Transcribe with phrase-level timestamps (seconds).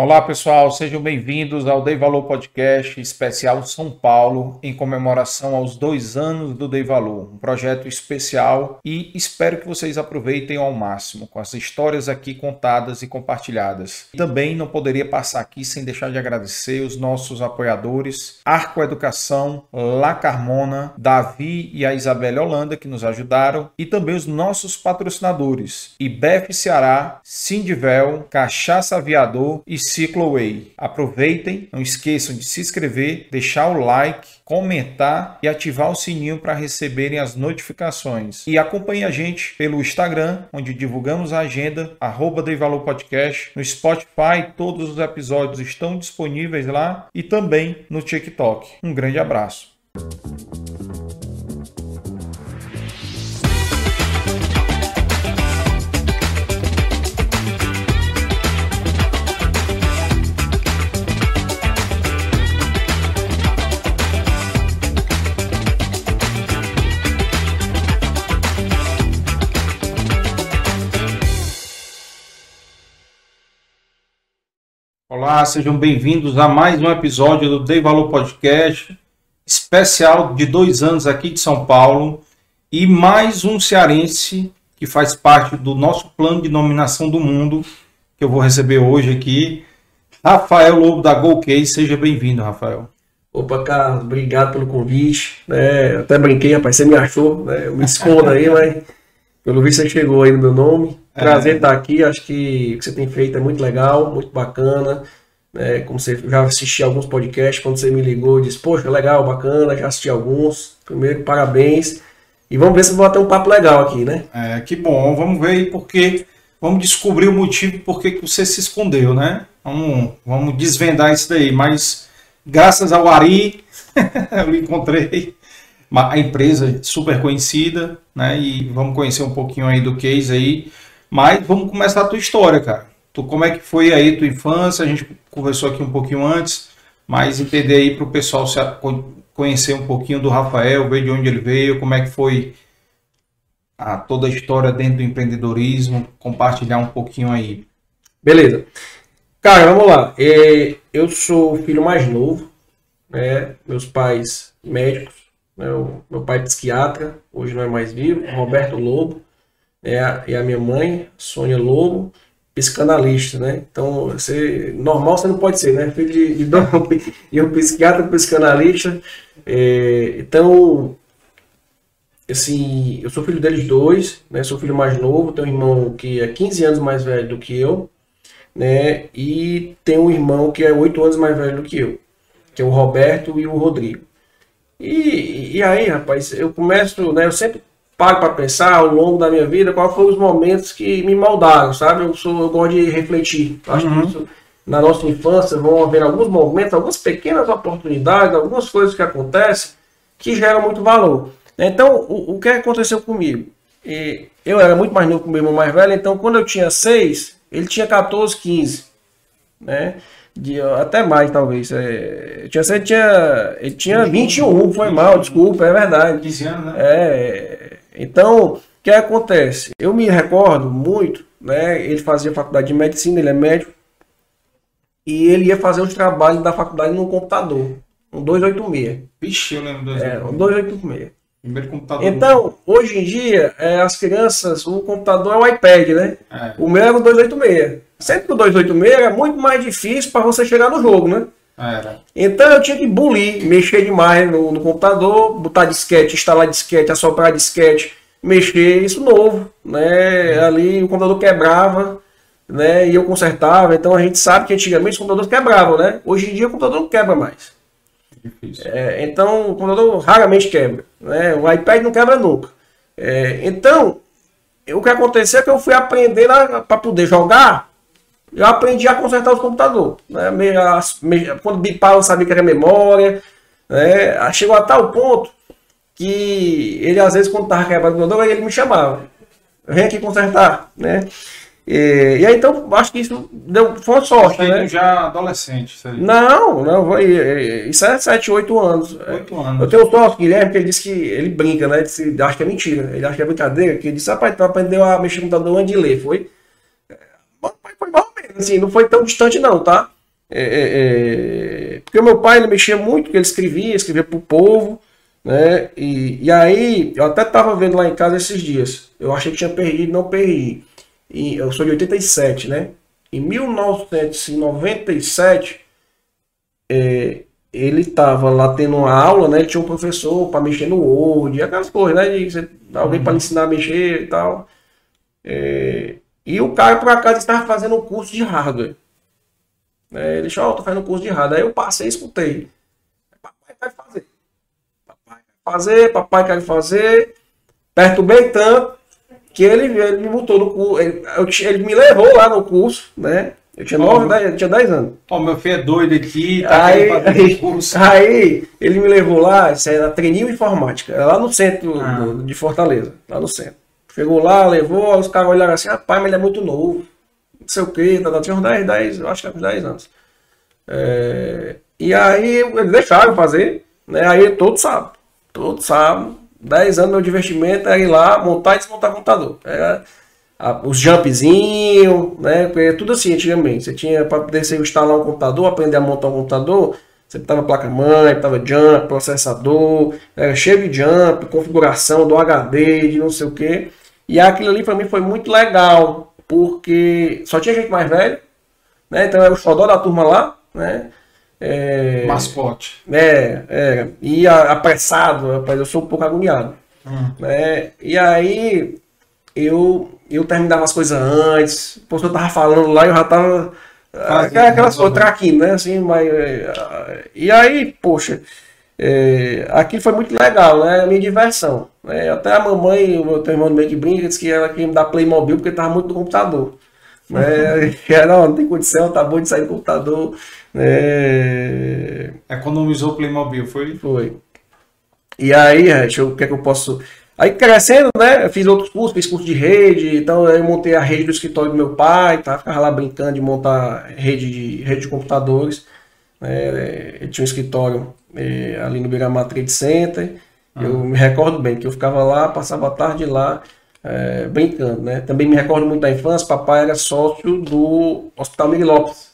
[0.00, 6.16] Olá pessoal, sejam bem-vindos ao Dei Valor Podcast especial São Paulo, em comemoração aos dois
[6.16, 11.40] anos do Dei Valor, um projeto especial e espero que vocês aproveitem ao máximo com
[11.40, 14.06] as histórias aqui contadas e compartilhadas.
[14.16, 20.14] Também não poderia passar aqui sem deixar de agradecer os nossos apoiadores, Arco Educação, La
[20.14, 26.54] Carmona, Davi e a Isabelle Holanda que nos ajudaram e também os nossos patrocinadores, IBEF
[26.54, 30.72] Ceará, Sindivel, Cachaça Aviador e Cicloway.
[30.76, 36.54] Aproveitem, não esqueçam de se inscrever, deixar o like, comentar e ativar o sininho para
[36.54, 38.46] receberem as notificações.
[38.46, 43.50] E acompanhe a gente pelo Instagram, onde divulgamos a agenda, arroba Valor Podcast.
[43.54, 48.68] No Spotify, todos os episódios estão disponíveis lá e também no TikTok.
[48.82, 49.76] Um grande abraço.
[75.18, 78.96] Olá, sejam bem-vindos a mais um episódio do Dei Valor Podcast,
[79.44, 82.20] especial de dois anos aqui de São Paulo
[82.70, 87.64] e mais um cearense que faz parte do nosso plano de nominação do mundo
[88.16, 89.64] que eu vou receber hoje aqui,
[90.24, 91.66] Rafael Lobo da Golcase.
[91.66, 92.88] Seja bem-vindo, Rafael.
[93.32, 95.38] Opa, Carlos, obrigado pelo convite.
[95.48, 95.96] Né?
[95.96, 97.66] Até brinquei, rapaz, você me achou, né?
[97.66, 98.84] Eu me escondo aí, mas
[99.48, 101.00] pelo visto você chegou aí no meu nome.
[101.14, 101.56] Prazer é.
[101.56, 102.04] estar aqui.
[102.04, 105.04] Acho que o que você tem feito é muito legal, muito bacana.
[105.56, 109.74] É, como você já assisti alguns podcasts, quando você me ligou, disse, poxa, legal, bacana,
[109.74, 110.76] já assisti alguns.
[110.84, 112.02] Primeiro, parabéns.
[112.50, 114.24] E vamos ver se vou ter um papo legal aqui, né?
[114.34, 115.16] É, que bom.
[115.16, 116.26] Vamos ver aí porque
[116.60, 119.46] vamos descobrir o motivo por que você se escondeu, né?
[119.64, 121.50] Vamos, vamos desvendar isso daí.
[121.50, 122.06] Mas
[122.44, 123.64] graças ao Ari,
[124.46, 125.37] eu encontrei
[125.94, 128.38] a empresa super conhecida, né?
[128.38, 130.72] E vamos conhecer um pouquinho aí do case aí.
[131.10, 132.88] Mas vamos começar a tua história, cara.
[133.12, 134.84] Tu, como é que foi aí tua infância?
[134.84, 136.70] A gente conversou aqui um pouquinho antes,
[137.06, 138.58] mas entender aí para o pessoal se,
[139.32, 142.54] conhecer um pouquinho do Rafael, ver de onde ele veio, como é que foi
[143.78, 147.66] a, toda a história dentro do empreendedorismo, compartilhar um pouquinho aí.
[148.22, 148.66] Beleza.
[149.40, 150.14] Cara, vamos lá.
[150.18, 152.50] É, eu sou o filho mais novo,
[153.08, 153.54] né?
[153.66, 155.14] meus pais médicos,
[155.58, 155.66] né?
[156.08, 159.20] meu pai é psiquiatra, hoje não é mais vivo, Roberto Lobo
[159.82, 162.12] é a, e a minha mãe, Sônia Lobo,
[162.54, 163.64] psicanalista, né?
[163.70, 165.90] Então, você, normal você não pode ser, né?
[165.90, 166.88] Filho de, de dom,
[167.30, 169.00] e um psiquiatra, psicanalista.
[169.46, 170.96] É, então,
[172.30, 174.42] assim, eu sou filho deles dois, né?
[174.42, 177.56] Sou filho mais novo, tenho um irmão que é 15 anos mais velho do que
[177.58, 177.88] eu,
[178.54, 179.06] né?
[179.14, 182.00] E tenho um irmão que é 8 anos mais velho do que eu,
[182.54, 184.07] que é o Roberto e o Rodrigo.
[184.80, 187.26] E, e aí, rapaz, eu começo, né?
[187.26, 187.62] Eu sempre
[187.96, 191.74] paro para pensar ao longo da minha vida quais foram os momentos que me moldaram,
[191.74, 192.04] sabe?
[192.04, 193.60] Eu, sou, eu gosto de refletir.
[193.66, 194.02] Acho uhum.
[194.02, 194.28] que isso,
[194.64, 199.72] na nossa infância vão haver alguns momentos, algumas pequenas oportunidades, algumas coisas que acontecem
[200.16, 201.30] que geram muito valor.
[201.58, 203.50] Então, o, o que aconteceu comigo?
[203.84, 206.44] E eu era muito mais novo que o meu irmão mais velho, então quando eu
[206.44, 208.84] tinha 6, ele tinha 14, 15.
[209.60, 209.96] Né?
[210.38, 211.72] De, até mais, talvez.
[211.72, 216.20] É, tinha, ele tinha, ele tinha 21, foi mal, desculpa, é verdade.
[216.20, 216.74] 15 anos, né?
[216.76, 219.70] É, então, o que acontece?
[219.80, 221.84] Eu me recordo muito, né?
[221.84, 223.72] Ele fazia faculdade de medicina, ele é médico,
[225.04, 227.76] e ele ia fazer os trabalhos da faculdade no computador,
[228.12, 229.00] um 286.
[229.20, 231.17] Vixe, eu lembro do É, um 286.
[231.42, 232.04] Primeiro computador.
[232.04, 236.16] Então, hoje em dia, é, as crianças, o computador é o iPad, né?
[236.30, 236.54] É.
[236.58, 237.80] O meu era o 286.
[237.98, 241.26] Sempre que o 286 é muito mais difícil para você chegar no jogo, né?
[241.56, 242.00] Era.
[242.14, 247.32] Então eu tinha que bulir, mexer demais no, no, computador, botar disquete, instalar disquete, assoprar
[247.32, 250.38] disquete, mexer, isso novo, né?
[250.40, 252.00] Ali o computador quebrava,
[252.48, 252.88] né?
[252.88, 253.74] E eu consertava.
[253.74, 256.00] Então a gente sabe que antigamente os computadores quebravam, né?
[256.04, 257.57] Hoje em dia o computador não quebra mais.
[258.66, 261.34] É, então o computador raramente quebra, né?
[261.34, 262.50] O iPad não quebra nunca.
[262.96, 264.00] É, então
[264.72, 266.28] o que aconteceu é que eu fui aprender
[266.66, 267.68] para poder jogar
[268.34, 269.96] eu aprendi a consertar os computadores.
[270.08, 270.30] Né?
[271.42, 273.22] quando bipava eu sabia que era memória.
[273.68, 274.32] Né?
[274.32, 275.30] Chegou a tal ponto
[275.94, 279.02] que ele, às vezes, quando estava quebrado o computador, ele me chamava.
[279.66, 280.70] Vem aqui consertar.
[280.76, 281.08] Né?
[281.70, 284.40] E, e aí, então, acho que isso deu, foi sorte.
[284.40, 284.66] Né?
[284.66, 285.78] já adolescente.
[285.98, 288.98] Não, não, foi, isso é 7, 8 anos.
[289.06, 289.60] 8 anos.
[289.60, 291.82] Eu tenho um sócio, Guilherme, que ele disse que ele brinca, né?
[291.82, 292.90] Disse, acho que é mentira.
[292.94, 295.58] Ele acha que é brincadeira, que ele disse, rapaz, tu aprendeu a mexer no computador
[295.58, 296.30] antes de ler, foi?
[297.38, 299.90] foi ou menos, assim, não foi tão distante não, tá?
[300.30, 301.80] É, é, é...
[301.80, 304.80] porque o meu pai ele mexia muito, ele escrevia, escrevia pro povo,
[305.22, 305.68] né?
[305.76, 309.36] E, e aí, eu até tava vendo lá em casa esses dias, eu achei que
[309.36, 310.62] tinha perdido, não perdi.
[311.10, 312.70] E eu sou de 87, né?
[313.12, 315.60] Em 1997,
[316.68, 319.44] é, ele estava lá tendo uma aula, né?
[319.44, 322.18] Tinha um professor para mexer no Word, aquelas coisas, né?
[322.18, 323.16] De você, alguém para uhum.
[323.16, 324.46] ensinar a mexer e tal.
[325.24, 325.96] É,
[326.26, 328.76] e o cara, por acaso, estava fazendo um curso de hardware.
[329.94, 331.40] É, ele disse, ó, oh, tô fazendo um curso de hardware.
[331.40, 332.48] Aí eu passei e escutei.
[333.22, 334.06] Papai vai fazer.
[334.86, 337.14] Papai vai fazer, papai quer fazer.
[337.74, 338.77] Perturbei tanto
[339.38, 340.80] que ele, ele me botou no curso.
[340.80, 341.00] Ele,
[341.42, 343.34] ele me levou lá no curso, né?
[343.56, 344.92] Eu tinha 9, oh, eu tinha 10 anos.
[345.08, 347.40] Ó, oh, meu filho é doido aqui, tá aí, aí,
[347.76, 352.00] aí, ele me levou lá, isso era treininho informática, era lá no centro ah.
[352.00, 353.54] do, de Fortaleza, lá no centro.
[353.94, 356.84] Chegou lá, levou, os caras olharam assim, rapaz, mas ele é muito novo,
[357.40, 359.64] não sei o que, tá, tinha uns 10, 10, eu acho que era uns 10
[359.64, 359.90] anos.
[360.66, 364.04] É, e aí eles deixaram fazer, né?
[364.06, 364.92] Aí todo sábado,
[365.32, 369.38] todo sábado, 10 anos meu divertimento era ir lá, montar e desmontar computador.
[369.44, 369.84] Era,
[370.64, 372.50] os jumpzinhos, né?
[372.54, 373.64] É tudo assim antigamente.
[373.64, 376.76] Você tinha para poder você instalar um computador, aprender a montar um computador,
[377.08, 383.10] você tava placa-mãe, tava jump, processador, era cheio de jump, configuração do HD, de não
[383.10, 383.72] sei o que.
[384.08, 388.20] E aquilo ali para mim foi muito legal, porque só tinha gente mais velha,
[388.90, 389.06] né?
[389.06, 390.90] Então era o xodó da turma lá, né?
[391.40, 392.82] É, Mascote.
[392.90, 393.86] É, é.
[394.02, 396.54] E apressado, rapaz, eu sou um pouco agoniado.
[396.86, 397.10] Hum.
[397.18, 397.70] Né?
[397.80, 398.78] E aí
[399.36, 403.52] eu eu terminava as coisas antes, o professor tava falando lá e eu já tava.
[403.92, 405.52] Ah, aquelas coisas, traquinho, né?
[405.52, 408.20] Assim, mas, é, e aí, poxa,
[408.78, 410.80] é, aqui foi muito legal, né?
[410.80, 411.68] A minha diversão.
[411.82, 412.10] Né?
[412.10, 414.86] Até a mamãe, o meu irmão meio que brinca, disse que ela queria me dar
[414.86, 416.54] Playmobil porque tava muito no computador.
[417.10, 417.74] Né?
[418.06, 420.16] não, não tem condição, tá bom de sair do computador.
[420.52, 422.14] Né?
[422.28, 423.76] Economizou o Playmobil, foi?
[423.76, 424.16] Foi.
[425.18, 426.80] E aí, deixa eu, o que é que eu posso
[427.18, 428.24] Aí crescendo, né?
[428.24, 431.50] Eu fiz outros cursos, fiz curso de rede, então eu montei a rede do escritório
[431.50, 432.38] do meu pai, tá?
[432.38, 435.66] Ficava lá brincando de montar rede de, rede de computadores.
[436.20, 436.94] Né?
[437.00, 440.14] Ele tinha um escritório é, ali no Beira Trade Center.
[440.54, 440.62] Uhum.
[440.62, 443.42] Eu me recordo bem que eu ficava lá, passava a tarde lá
[443.88, 445.00] é, brincando, né?
[445.00, 449.12] Também me recordo muito da infância, papai era sócio do Hospital Miguel Lopes.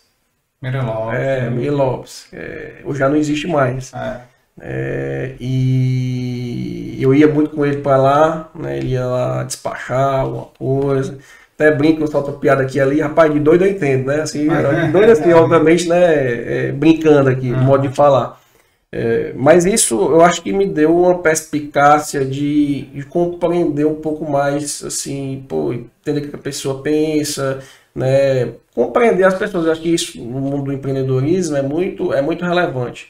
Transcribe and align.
Miguel 0.61 0.85
Lopes. 0.85 1.21
É, 1.21 1.51
Miguel 1.51 1.77
Lopes. 1.77 2.27
É, 2.33 2.73
hoje 2.85 2.99
já 2.99 3.09
não 3.09 3.17
existe 3.17 3.47
mais. 3.47 3.93
É. 3.95 4.21
É, 4.61 5.35
e 5.41 6.99
eu 7.01 7.15
ia 7.15 7.29
muito 7.29 7.51
com 7.51 7.65
ele 7.65 7.79
para 7.79 7.97
lá, 7.97 8.51
né? 8.55 8.79
Ele 8.79 8.89
ia 8.89 9.07
lá 9.07 9.45
despachar 9.45 10.21
alguma 10.21 10.47
coisa. 10.59 11.19
Até 11.55 11.71
brinco, 11.71 12.03
eu 12.03 12.09
solto 12.09 12.33
piada 12.33 12.65
aqui 12.65 12.81
ali, 12.81 13.01
rapaz, 13.01 13.33
de 13.33 13.39
doido 13.39 13.65
eu 13.65 13.71
entendo, 13.71 14.07
né? 14.07 14.23
Assim, 14.23 14.49
de 14.49 14.93
doido 14.93 15.13
assim, 15.13 15.31
obviamente, 15.35 15.89
né? 15.89 16.67
É, 16.69 16.73
brincando 16.73 17.31
aqui, 17.31 17.51
no 17.51 17.63
modo 17.63 17.87
de 17.87 17.95
falar. 17.95 18.41
É, 18.97 19.33
mas 19.35 19.65
isso 19.65 19.97
eu 20.01 20.21
acho 20.21 20.41
que 20.41 20.53
me 20.53 20.67
deu 20.67 20.97
uma 20.97 21.19
perspicácia 21.19 22.25
de, 22.25 22.83
de, 22.83 23.03
compreender 23.05 23.85
um 23.85 23.97
pouco 23.97 24.25
mais, 24.31 24.85
assim, 24.85 25.45
pô, 25.49 25.73
entender 25.73 26.21
o 26.21 26.31
que 26.31 26.37
a 26.37 26.39
pessoa 26.39 26.81
pensa, 26.81 27.61
né? 27.93 28.53
Compreender 28.73 29.25
as 29.25 29.35
pessoas. 29.35 29.67
Eu 29.67 29.73
acho 29.73 29.81
que 29.81 29.93
isso 29.93 30.23
no 30.23 30.41
mundo 30.41 30.67
do 30.67 30.73
empreendedorismo 30.73 31.57
é 31.57 31.63
muito, 31.63 32.13
é 32.13 32.23
muito 32.23 32.45
relevante. 32.45 33.09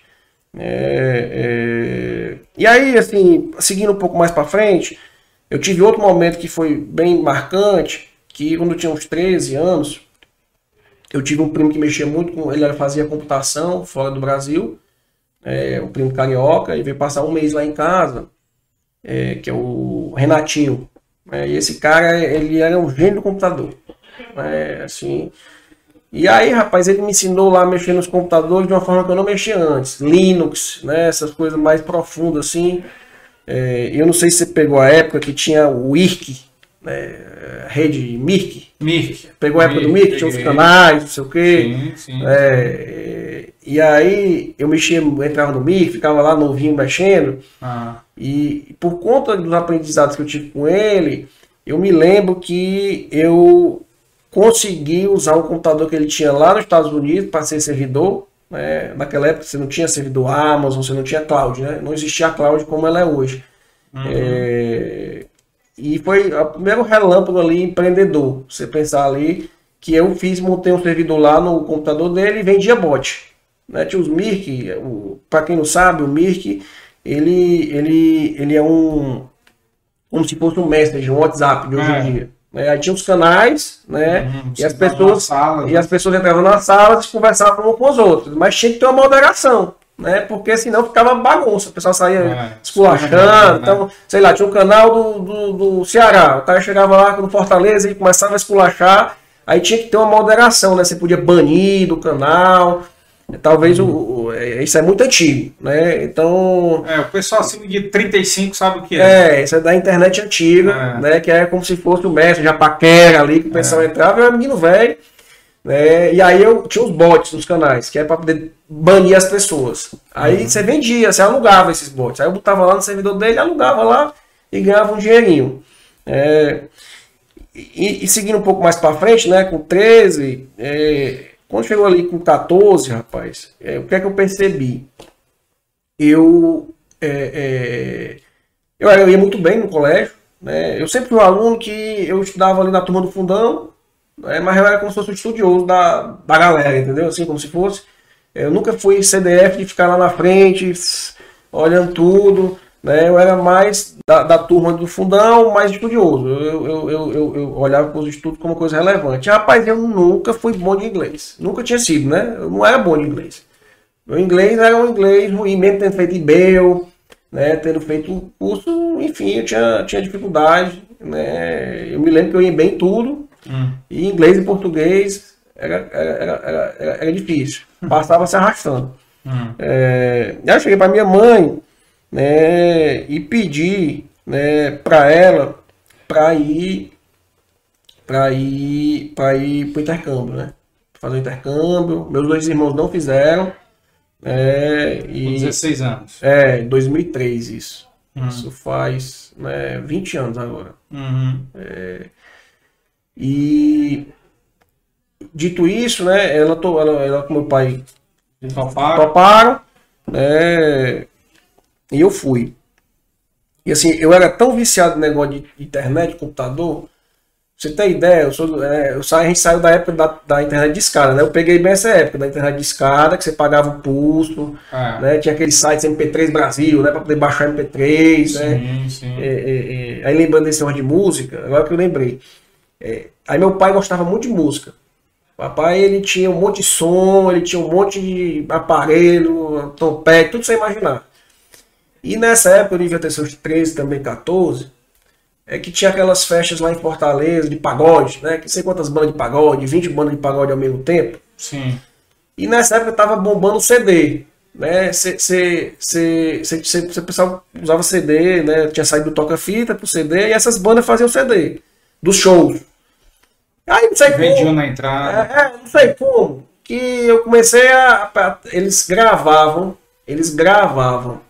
É, 0.57 2.39
é... 2.39 2.39
E 2.57 2.67
aí, 2.67 2.97
assim, 2.97 3.51
seguindo 3.59 3.93
um 3.93 3.99
pouco 3.99 4.17
mais 4.17 4.31
para 4.31 4.45
frente, 4.47 4.99
eu 5.51 5.59
tive 5.59 5.83
outro 5.83 6.01
momento 6.01 6.39
que 6.39 6.49
foi 6.49 6.75
bem 6.77 7.21
marcante, 7.23 8.09
que 8.29 8.57
quando 8.57 8.73
eu 8.73 8.79
tinha 8.79 8.91
uns 8.91 9.05
13 9.05 9.55
anos, 9.57 10.01
eu 11.13 11.21
tive 11.23 11.43
um 11.43 11.51
primo 11.51 11.71
que 11.71 11.79
mexia 11.79 12.07
muito 12.07 12.33
com, 12.33 12.51
ele 12.51 12.73
fazia 12.73 13.05
computação 13.05 13.85
fora 13.85 14.11
do 14.11 14.21
Brasil, 14.21 14.79
é, 15.45 15.81
o 15.81 15.89
primo 15.89 16.13
carioca, 16.13 16.77
e 16.77 16.83
veio 16.83 16.97
passar 16.97 17.25
um 17.25 17.31
mês 17.31 17.53
lá 17.53 17.65
em 17.65 17.73
casa, 17.73 18.29
é, 19.03 19.37
que 19.37 19.51
é 19.51 19.53
o 19.53 20.15
Renatinho. 20.17 20.89
É, 21.31 21.47
e 21.47 21.57
esse 21.57 21.75
cara, 21.75 22.19
ele 22.19 22.61
era 22.61 22.79
um 22.79 22.91
gênio 22.91 23.17
do 23.17 23.23
computador. 23.23 23.75
É, 24.37 24.83
assim, 24.85 25.31
e 26.17 26.29
aí, 26.29 26.53
rapaz, 26.53 26.87
ele 26.87 27.03
me 27.03 27.11
ensinou 27.11 27.51
lá 27.51 27.63
a 27.63 27.67
mexer 27.67 27.93
nos 27.93 28.07
computadores 28.07 28.69
de 28.69 28.73
uma 28.73 28.81
forma 28.81 29.03
que 29.03 29.11
eu 29.11 29.17
não 29.17 29.25
mexia 29.25 29.59
antes. 29.59 30.01
Linux, 30.01 30.79
né? 30.85 31.09
Essas 31.09 31.33
coisas 31.33 31.59
mais 31.59 31.81
profundas 31.81 32.47
assim. 32.47 32.85
É, 33.45 33.91
eu 33.93 34.07
não 34.07 34.13
sei 34.13 34.31
se 34.31 34.39
você 34.39 34.47
pegou 34.47 34.79
a 34.79 34.89
época 34.89 35.19
que 35.19 35.33
tinha 35.33 35.69
o 35.69 35.97
IRC, 35.97 36.37
né? 36.81 37.67
rede 37.69 38.17
Mirk. 38.17 38.69
Mirk. 38.81 39.29
Pegou 39.41 39.61
a 39.61 39.65
época 39.65 39.81
do 39.81 39.89
Mirk, 39.89 40.17
tinha 40.17 40.29
os 40.29 40.37
canais, 40.37 41.03
não 41.03 41.09
sei 41.09 41.23
o 41.25 41.29
quê. 41.29 41.63
Sim, 41.63 41.93
sim. 41.97 42.23
É, 42.25 43.34
e 43.67 43.81
aí 43.81 44.55
eu 44.59 44.69
mexia, 44.69 44.99
entrava 44.99 45.53
no 45.53 45.61
Mirk, 45.61 45.93
ficava 45.93 46.21
lá 46.21 46.37
novinho 46.37 46.77
mexendo. 46.77 47.39
Ah. 47.63 48.01
E 48.17 48.77
por 48.79 48.99
conta 48.99 49.37
dos 49.37 49.53
aprendizados 49.53 50.15
que 50.15 50.23
eu 50.23 50.27
tive 50.27 50.51
com 50.51 50.69
ele, 50.69 51.29
eu 51.65 51.79
me 51.79 51.91
lembro 51.91 52.37
que 52.37 53.09
eu 53.11 53.83
consegui 54.31 55.09
usar 55.09 55.35
o 55.37 55.45
computador 55.45 55.89
que 55.89 55.97
ele 55.97 56.07
tinha 56.07 56.31
lá 56.31 56.53
nos 56.53 56.65
Estados 56.65 56.93
Unidos 56.93 57.31
para 57.31 57.43
ser 57.43 57.59
servidor. 57.61 58.27
Né? 58.51 58.93
Naquela 58.95 59.29
época 59.29 59.45
você 59.45 59.57
não 59.57 59.67
tinha 59.67 59.89
servidor 59.89 60.31
Amazon, 60.31 60.83
você 60.83 60.93
não 60.93 61.03
tinha 61.03 61.23
cloud, 61.23 61.63
né? 61.63 61.81
não 61.83 61.95
existia 61.95 62.27
a 62.27 62.33
cloud 62.33 62.65
como 62.67 62.87
ela 62.87 63.01
é 63.01 63.05
hoje. 63.05 63.43
Uhum. 63.95 64.03
É... 64.07 65.27
E 65.79 65.99
foi 65.99 66.33
o 66.33 66.47
primeiro 66.47 66.83
relâmpago 66.83 67.41
ali 67.41 67.63
empreendedor. 67.63 68.45
Você 68.49 68.67
pensar 68.67 69.07
ali 69.07 69.51
que 69.81 69.95
eu 69.95 70.15
fiz, 70.15 70.39
montei 70.39 70.73
um 70.73 70.83
servidor 70.83 71.19
lá 71.19 71.41
no 71.41 71.65
computador 71.65 72.13
dele 72.13 72.41
e 72.41 72.43
vendia 72.43 72.77
bot. 72.77 73.34
Né? 73.69 73.85
Tinha 73.85 74.01
os 74.01 74.09
Mirk, 74.09 74.71
para 75.29 75.43
quem 75.43 75.57
não 75.57 75.65
sabe, 75.65 76.03
o 76.03 76.09
Mirk 76.09 76.63
ele, 77.05 77.71
ele, 77.73 78.37
ele 78.39 78.57
é 78.57 78.63
um 78.63 79.27
como 80.15 80.29
se 80.29 80.37
fosse 80.37 80.61
um 80.61 80.67
message, 80.67 81.11
um 81.11 81.19
WhatsApp 81.19 81.69
de 81.69 81.75
hoje 81.75 81.91
em 81.91 81.95
é. 81.95 82.01
dia. 82.03 82.31
Né? 82.53 82.69
Aí 82.69 82.79
tinha 82.79 82.95
os 82.95 83.03
canais, 83.03 83.81
né? 83.89 84.21
Uhum, 84.21 84.53
e 84.57 84.65
as 84.65 84.73
pessoas 84.73 85.25
sala, 85.25 85.69
e 85.69 85.73
né? 85.73 85.79
as 85.79 85.89
pessoas 85.89 86.15
entravam 86.15 86.41
nas 86.41 86.63
salas 86.63 87.05
e 87.05 87.09
conversavam 87.09 87.69
uns 87.69 87.77
com 87.77 87.91
os 87.91 87.99
outros. 87.99 88.37
Mas 88.37 88.55
tinha 88.55 88.73
que 88.73 88.79
ter 88.79 88.87
uma 88.87 89.03
moderação, 89.03 89.75
né? 89.99 90.21
Porque 90.21 90.57
senão 90.57 90.85
ficava 90.85 91.17
bagunça. 91.17 91.69
O 91.69 91.73
pessoal 91.73 91.93
saía 91.93 92.21
é, 92.21 92.53
esculachando. 92.63 93.17
Né? 93.17 93.59
Então, 93.61 93.91
sei 94.07 94.21
lá, 94.21 94.33
tinha 94.33 94.47
um 94.47 94.53
canal 94.53 94.95
do, 94.95 95.19
do, 95.19 95.53
do, 95.53 95.85
Ceará. 95.85 96.39
O 96.39 96.43
cara 96.43 96.61
chegava 96.61 96.97
lá 96.97 97.17
no 97.17 97.29
Fortaleza 97.29 97.91
e 97.91 97.95
começava 97.97 98.35
a 98.35 98.37
esculachar. 98.37 99.17
Aí 99.45 99.59
tinha 99.59 99.81
que 99.81 99.89
ter 99.89 99.97
uma 99.97 100.07
moderação, 100.07 100.77
né? 100.77 100.85
Você 100.85 100.95
podia 100.95 101.17
banir 101.17 101.89
do 101.89 101.97
canal. 101.97 102.85
Talvez 103.41 103.79
o, 103.79 103.87
o, 103.87 104.33
é, 104.33 104.63
isso 104.63 104.77
é 104.77 104.83
muito 104.83 105.03
antigo, 105.03 105.55
né? 105.61 106.05
Então. 106.05 106.85
É, 106.87 107.01
o 107.01 107.05
pessoal 107.07 107.41
acima 107.41 107.67
de 107.67 107.83
35 107.83 108.55
sabe 108.55 108.81
o 108.81 108.83
que 108.83 109.01
é. 109.01 109.41
É, 109.41 109.43
isso 109.43 109.57
é 109.57 109.61
da 109.61 109.75
internet 109.75 110.21
antiga, 110.21 110.73
é. 110.73 111.01
né? 111.01 111.21
Que 111.21 111.31
é 111.31 111.47
como 111.47 111.65
se 111.65 111.77
fosse 111.77 112.07
o 112.07 112.11
mestre, 112.11 112.45
já 112.45 112.53
paquera 112.53 113.23
ali, 113.23 113.41
que 113.41 113.49
o 113.49 113.53
pessoal 113.53 113.83
é. 113.83 113.87
entrava, 113.87 114.21
era 114.21 114.31
menino 114.31 114.57
velho. 114.57 114.97
Né? 115.65 116.13
E 116.13 116.21
aí 116.21 116.43
eu 116.43 116.65
tinha 116.69 116.85
os 116.85 116.91
bots 116.91 117.33
nos 117.33 117.47
canais, 117.47 117.89
que 117.89 117.99
é 117.99 118.05
para 118.05 118.19
poder 118.19 118.53
banir 118.69 119.17
as 119.17 119.25
pessoas. 119.25 119.95
Aí 120.15 120.43
uhum. 120.43 120.49
você 120.49 120.63
vendia, 120.63 121.11
você 121.11 121.23
alugava 121.23 121.73
esses 121.73 121.89
bots. 121.89 122.21
Aí 122.21 122.27
eu 122.27 122.33
botava 122.33 122.67
lá 122.67 122.75
no 122.75 122.83
servidor 122.83 123.17
dele, 123.17 123.39
alugava 123.39 123.83
lá 123.83 124.13
e 124.53 124.61
ganhava 124.61 124.93
um 124.93 124.99
dinheirinho. 124.99 125.65
É, 126.05 126.65
e, 127.55 128.05
e, 128.05 128.09
seguindo 128.09 128.37
um 128.39 128.43
pouco 128.43 128.63
mais 128.63 128.77
para 128.77 128.95
frente, 128.97 129.29
né, 129.29 129.45
com 129.45 129.59
13, 129.59 130.49
é, 130.59 131.34
quando 131.55 131.67
chegou 131.69 131.87
ali 131.87 132.03
com 132.03 132.19
14, 132.19 132.91
rapaz, 132.91 133.55
é, 133.61 133.79
o 133.79 133.85
que 133.85 133.95
é 133.95 134.01
que 134.01 134.07
eu 134.07 134.13
percebi? 134.13 134.89
Eu, 135.97 136.75
é, 137.01 137.07
é, 137.07 138.17
eu, 138.77 138.91
eu 138.91 139.09
ia 139.09 139.17
muito 139.17 139.39
bem 139.39 139.61
no 139.61 139.69
colégio, 139.69 140.15
né? 140.43 140.83
Eu 140.83 140.89
sempre 140.89 141.11
fui 141.11 141.19
um 141.19 141.21
aluno 141.21 141.57
que 141.57 141.71
eu 142.09 142.21
estudava 142.25 142.61
ali 142.61 142.73
na 142.73 142.81
turma 142.81 143.01
do 143.01 143.13
fundão, 143.13 143.71
né? 144.19 144.41
mas 144.41 144.57
eu 144.57 144.67
era 144.67 144.79
como 144.81 144.91
se 144.91 144.97
fosse 144.97 145.13
um 145.13 145.15
estudioso 145.15 145.65
da, 145.65 146.17
da 146.27 146.39
galera, 146.39 146.77
entendeu? 146.77 147.07
Assim, 147.07 147.25
como 147.25 147.39
se 147.39 147.47
fosse. 147.47 147.85
Eu 148.35 148.51
nunca 148.51 148.73
fui 148.73 149.01
CDF 149.01 149.57
de 149.57 149.65
ficar 149.65 149.87
lá 149.87 149.97
na 149.97 150.11
frente, 150.11 150.73
olhando 151.53 151.93
tudo. 151.93 152.59
Né? 152.85 153.09
Eu 153.09 153.19
era 153.19 153.35
mais 153.35 153.97
da, 154.07 154.23
da 154.25 154.37
turma 154.37 154.75
do 154.75 154.87
fundão, 154.87 155.51
mais 155.51 155.71
estudioso. 155.71 156.29
Eu, 156.29 156.67
eu, 156.67 156.91
eu, 156.91 157.13
eu, 157.15 157.37
eu 157.37 157.57
olhava 157.57 157.89
para 157.89 157.99
os 157.99 158.07
estudos 158.07 158.39
como 158.39 158.55
coisa 158.55 158.77
relevante. 158.77 159.31
Rapaz, 159.31 159.67
eu 159.67 159.79
nunca 159.79 160.35
fui 160.35 160.53
bom 160.53 160.77
de 160.77 160.85
inglês. 160.85 161.35
Nunca 161.41 161.63
tinha 161.63 161.79
sido, 161.79 162.11
né? 162.11 162.37
Eu 162.39 162.51
não 162.51 162.65
era 162.65 162.77
bom 162.77 162.99
de 162.99 163.05
inglês. 163.05 163.43
Meu 164.07 164.19
inglês 164.19 164.59
era 164.59 164.77
um 164.77 164.91
inglês 164.91 165.33
ruim, 165.33 165.57
mesmo 165.57 165.79
tendo 165.79 165.95
feito 165.95 166.15
IBEL, 166.15 166.87
né? 167.33 167.57
Tendo 167.57 167.81
feito 167.81 168.31
curso, 168.39 169.01
enfim, 169.01 169.39
eu 169.39 169.47
tinha, 169.47 169.85
tinha 169.85 170.03
dificuldade. 170.03 170.83
Né? 171.01 171.89
Eu 171.91 172.01
me 172.01 172.11
lembro 172.11 172.33
que 172.33 172.37
eu 172.37 172.43
ia 172.43 172.53
bem 172.53 172.75
em 172.75 172.79
tudo. 172.79 173.27
Hum. 173.49 173.73
E 173.89 174.07
inglês 174.07 174.37
e 174.37 174.43
português 174.43 175.37
era, 175.57 175.89
era, 175.91 176.11
era, 176.11 176.33
era, 176.79 176.97
era 177.01 177.13
difícil. 177.15 177.63
Passava 177.89 178.27
se 178.27 178.37
arrastando. 178.37 178.95
Hum. 179.25 179.55
É, 179.59 180.35
aí 180.47 180.55
eu 180.55 180.61
cheguei 180.61 180.77
para 180.77 180.89
minha 180.89 181.07
mãe 181.07 181.63
né, 182.15 183.11
e 183.11 183.19
pedi 183.19 184.05
né, 184.25 184.71
para 184.71 185.11
ela 185.11 185.59
para 186.07 186.33
ir 186.33 186.93
para 188.07 188.31
ir 188.31 189.13
para 189.17 189.35
ir 189.35 189.73
para 189.73 189.81
o 189.81 189.83
intercâmbio, 189.83 190.35
né? 190.37 190.53
Fazer 191.01 191.17
o 191.17 191.19
intercâmbio. 191.19 192.09
Meus 192.09 192.29
dois 192.29 192.47
irmãos 192.47 192.73
não 192.73 192.89
fizeram. 192.89 193.53
É, 194.23 195.03
e, 195.09 195.25
Com 195.25 195.33
16 195.33 195.83
anos. 195.83 196.23
É, 196.23 196.63
2003 196.63 197.49
isso. 197.51 197.89
Uhum. 198.15 198.29
Isso 198.29 198.51
faz 198.53 199.35
né, 199.37 199.81
20 199.81 200.17
anos 200.17 200.39
agora. 200.39 200.75
Uhum. 200.93 201.45
É, 201.57 202.07
e 203.17 204.07
dito 205.35 205.67
isso, 205.67 206.05
né, 206.05 206.37
ela, 206.37 206.57
ela, 206.63 207.03
ela 207.03 207.23
com 207.25 207.35
meu 207.35 207.47
pai 207.47 207.83
toparam, 208.55 209.07
toparam 209.07 209.61
né, 210.07 211.07
e 211.95 212.01
eu 212.01 212.11
fui. 212.11 212.55
E 213.65 213.73
assim, 213.73 213.93
eu 213.93 214.13
era 214.13 214.29
tão 214.29 214.55
viciado 214.55 214.95
no 214.95 215.01
negócio 215.01 215.33
de 215.33 215.45
internet, 215.59 216.17
computador. 216.17 216.89
Você 217.57 217.71
tem 217.71 217.93
ideia? 217.93 218.25
Eu 218.25 218.33
sou, 218.33 218.63
é, 218.63 218.95
eu 218.95 219.03
saí, 219.03 219.25
a 219.25 219.29
gente 219.29 219.39
saiu 219.39 219.61
da 219.61 219.71
época 219.71 219.93
da, 219.93 220.19
da 220.27 220.43
internet 220.43 220.73
de 220.73 220.81
escada, 220.81 221.15
né? 221.15 221.23
Eu 221.23 221.31
peguei 221.31 221.59
bem 221.59 221.73
essa 221.73 221.89
época 221.89 222.19
da 222.19 222.27
internet 222.27 222.57
de 222.57 222.63
escada, 222.63 223.17
que 223.17 223.25
você 223.25 223.33
pagava 223.33 223.71
o 223.71 223.81
custo, 223.81 224.59
é. 224.73 225.01
né? 225.01 225.19
Tinha 225.19 225.35
aqueles 225.35 225.55
sites 225.55 225.85
MP3 225.85 226.33
Brasil, 226.33 226.83
né? 226.83 226.91
Pra 226.91 227.01
poder 227.01 227.17
baixar 227.17 227.49
MP3, 227.49 227.79
né? 227.79 228.27
sim, 228.27 228.41
né? 228.41 228.87
Sim. 228.89 229.23
É, 229.23 229.27
é, 229.27 230.01
é, 230.01 230.07
aí 230.07 230.17
lembrando 230.17 230.45
desse 230.45 230.61
negócio 230.61 230.83
de 230.83 230.87
música, 230.87 231.43
agora 231.45 231.65
que 231.65 231.73
eu 231.73 231.77
lembrei. 231.77 232.21
É, 232.81 233.07
aí 233.27 233.39
meu 233.39 233.53
pai 233.53 233.73
gostava 233.73 234.05
muito 234.05 234.25
de 234.25 234.35
música. 234.35 234.73
Papai 235.37 235.81
ele 235.81 236.01
tinha 236.01 236.31
um 236.31 236.41
monte 236.41 236.57
de 236.59 236.65
som, 236.65 237.31
ele 237.31 237.41
tinha 237.41 237.61
um 237.61 237.69
monte 237.69 238.01
de 238.01 238.45
aparelho, 238.49 239.73
trompete, 239.77 240.31
tudo 240.31 240.45
sem 240.45 240.57
imaginar. 240.57 241.05
E 242.05 242.19
nessa 242.19 242.51
época, 242.51 242.75
eu 242.75 242.81
devia 242.81 242.99
ter 242.99 243.11
seus 243.11 243.35
13, 243.35 243.75
também 243.75 244.03
14, 244.03 244.71
é 245.47 245.59
que 245.59 245.73
tinha 245.73 245.91
aquelas 245.91 246.27
festas 246.27 246.61
lá 246.61 246.71
em 246.71 246.75
Fortaleza 246.75 247.49
de 247.49 247.57
pagode, 247.57 248.21
né? 248.23 248.37
Que 248.37 248.47
sei 248.47 248.63
quantas 248.63 248.91
bandas 248.91 249.13
de 249.13 249.17
pagode, 249.17 249.67
20 249.67 249.89
bandas 249.89 250.13
de 250.15 250.21
pagode 250.21 250.53
ao 250.53 250.59
mesmo 250.59 250.83
tempo. 250.83 251.19
Sim. 251.35 251.81
E 252.37 252.47
nessa 252.47 252.77
época 252.77 252.93
tava 252.93 253.17
bombando 253.17 253.57
o 253.57 253.61
CD, 253.61 254.27
né? 254.55 254.93
Você 254.93 255.73
pessoal 257.07 257.43
usava 257.63 257.83
CD, 257.83 258.43
né? 258.43 258.67
Tinha 258.67 258.85
saído 258.85 259.09
do 259.09 259.15
toca-fita 259.15 259.75
pro 259.75 259.87
CD 259.87 260.29
e 260.29 260.33
essas 260.33 260.59
bandas 260.59 260.85
faziam 260.85 261.09
CD 261.09 261.63
dos 262.03 262.17
shows. 262.17 262.61
Aí 263.67 263.89
não 263.89 263.97
sei 263.97 264.11
Vendiam 264.11 264.49
como. 264.49 264.57
na 264.57 264.67
entrada. 264.67 265.33
É, 265.33 265.41
é, 265.41 265.53
não 265.57 265.67
sei 265.67 265.95
como. 265.95 266.47
Que 266.63 266.75
eu 266.75 267.23
comecei 267.23 267.67
a, 267.69 268.11
a. 268.15 268.39
Eles 268.53 268.87
gravavam. 268.87 269.75
Eles 270.07 270.35
gravavam 270.35 271.24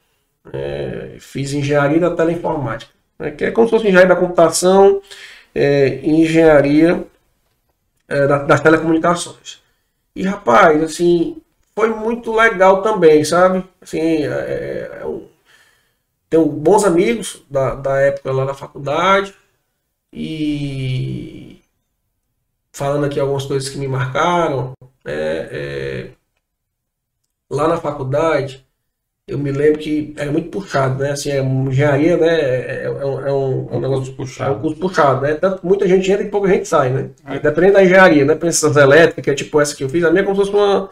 É, 0.52 1.18
fiz 1.20 1.54
engenharia 1.54 2.00
da 2.00 2.16
teleinformática, 2.16 2.92
né, 3.18 3.32
que 3.32 3.46
é 3.46 3.52
como 3.52 3.68
se 3.68 3.72
fosse 3.72 3.88
engenharia 3.88 4.14
da 4.14 4.20
computação 4.20 5.02
é, 5.56 6.00
e 6.04 6.10
engenharia 6.10 7.06
é, 8.08 8.28
das 8.28 8.62
telecomunicações. 8.62 9.62
E 10.16 10.24
rapaz, 10.24 10.82
assim, 10.84 11.38
foi 11.76 11.90
muito 11.90 12.34
legal 12.34 12.82
também, 12.82 13.24
sabe? 13.24 13.64
Assim, 13.82 14.00
é, 14.00 14.28
é, 14.28 15.02
é 15.02 15.06
tenho 16.30 16.46
bons 16.48 16.84
amigos 16.84 17.44
da, 17.50 17.76
da 17.76 18.00
época 18.00 18.32
lá 18.32 18.46
na 18.46 18.56
faculdade 18.56 19.36
e 20.12 21.62
falando 22.74 23.06
aqui 23.06 23.20
algumas 23.20 23.46
coisas 23.46 23.70
que 23.70 23.78
me 23.78 23.88
marcaram, 23.88 24.74
é, 25.06 25.50
é, 25.52 26.10
lá 27.50 27.68
na 27.68 27.78
faculdade 27.78 28.66
eu 29.26 29.38
me 29.38 29.52
lembro 29.52 29.80
que 29.80 30.14
era 30.18 30.30
muito 30.30 30.50
puxado, 30.50 31.02
né? 31.02 31.12
Assim, 31.12 31.32
é 31.32 31.42
engenharia, 31.42 32.18
né? 32.18 32.28
É, 32.28 32.84
é, 32.86 32.90
um, 32.90 33.28
é 33.28 33.34
um, 33.34 33.68
é 33.72 33.76
um 33.78 33.80
negócio 33.80 34.14
puxado. 34.14 34.54
É 34.54 34.58
um 34.58 34.60
curso 34.60 34.78
puxado, 34.78 35.22
né? 35.22 35.36
Tanto, 35.36 35.66
muita 35.66 35.88
gente 35.88 36.12
entra 36.12 36.26
e 36.26 36.30
pouca 36.30 36.50
gente 36.50 36.68
sai, 36.68 36.90
né? 36.90 37.10
É. 37.26 37.40
Dependendo 37.40 37.74
da 37.76 37.84
engenharia, 37.86 38.26
né? 38.26 38.36
Pensões 38.36 38.76
elétricas, 38.76 39.24
que 39.24 39.30
é 39.32 39.34
tipo 39.34 39.62
essa 39.62 39.76
que 39.76 39.84
eu 39.84 39.90
fiz, 39.90 40.04
a 40.04 40.12
minha 40.12 40.24
é 40.24 40.26
como 40.26 40.36
se 40.36 40.52
fosse 40.52 40.54
uma 40.54 40.90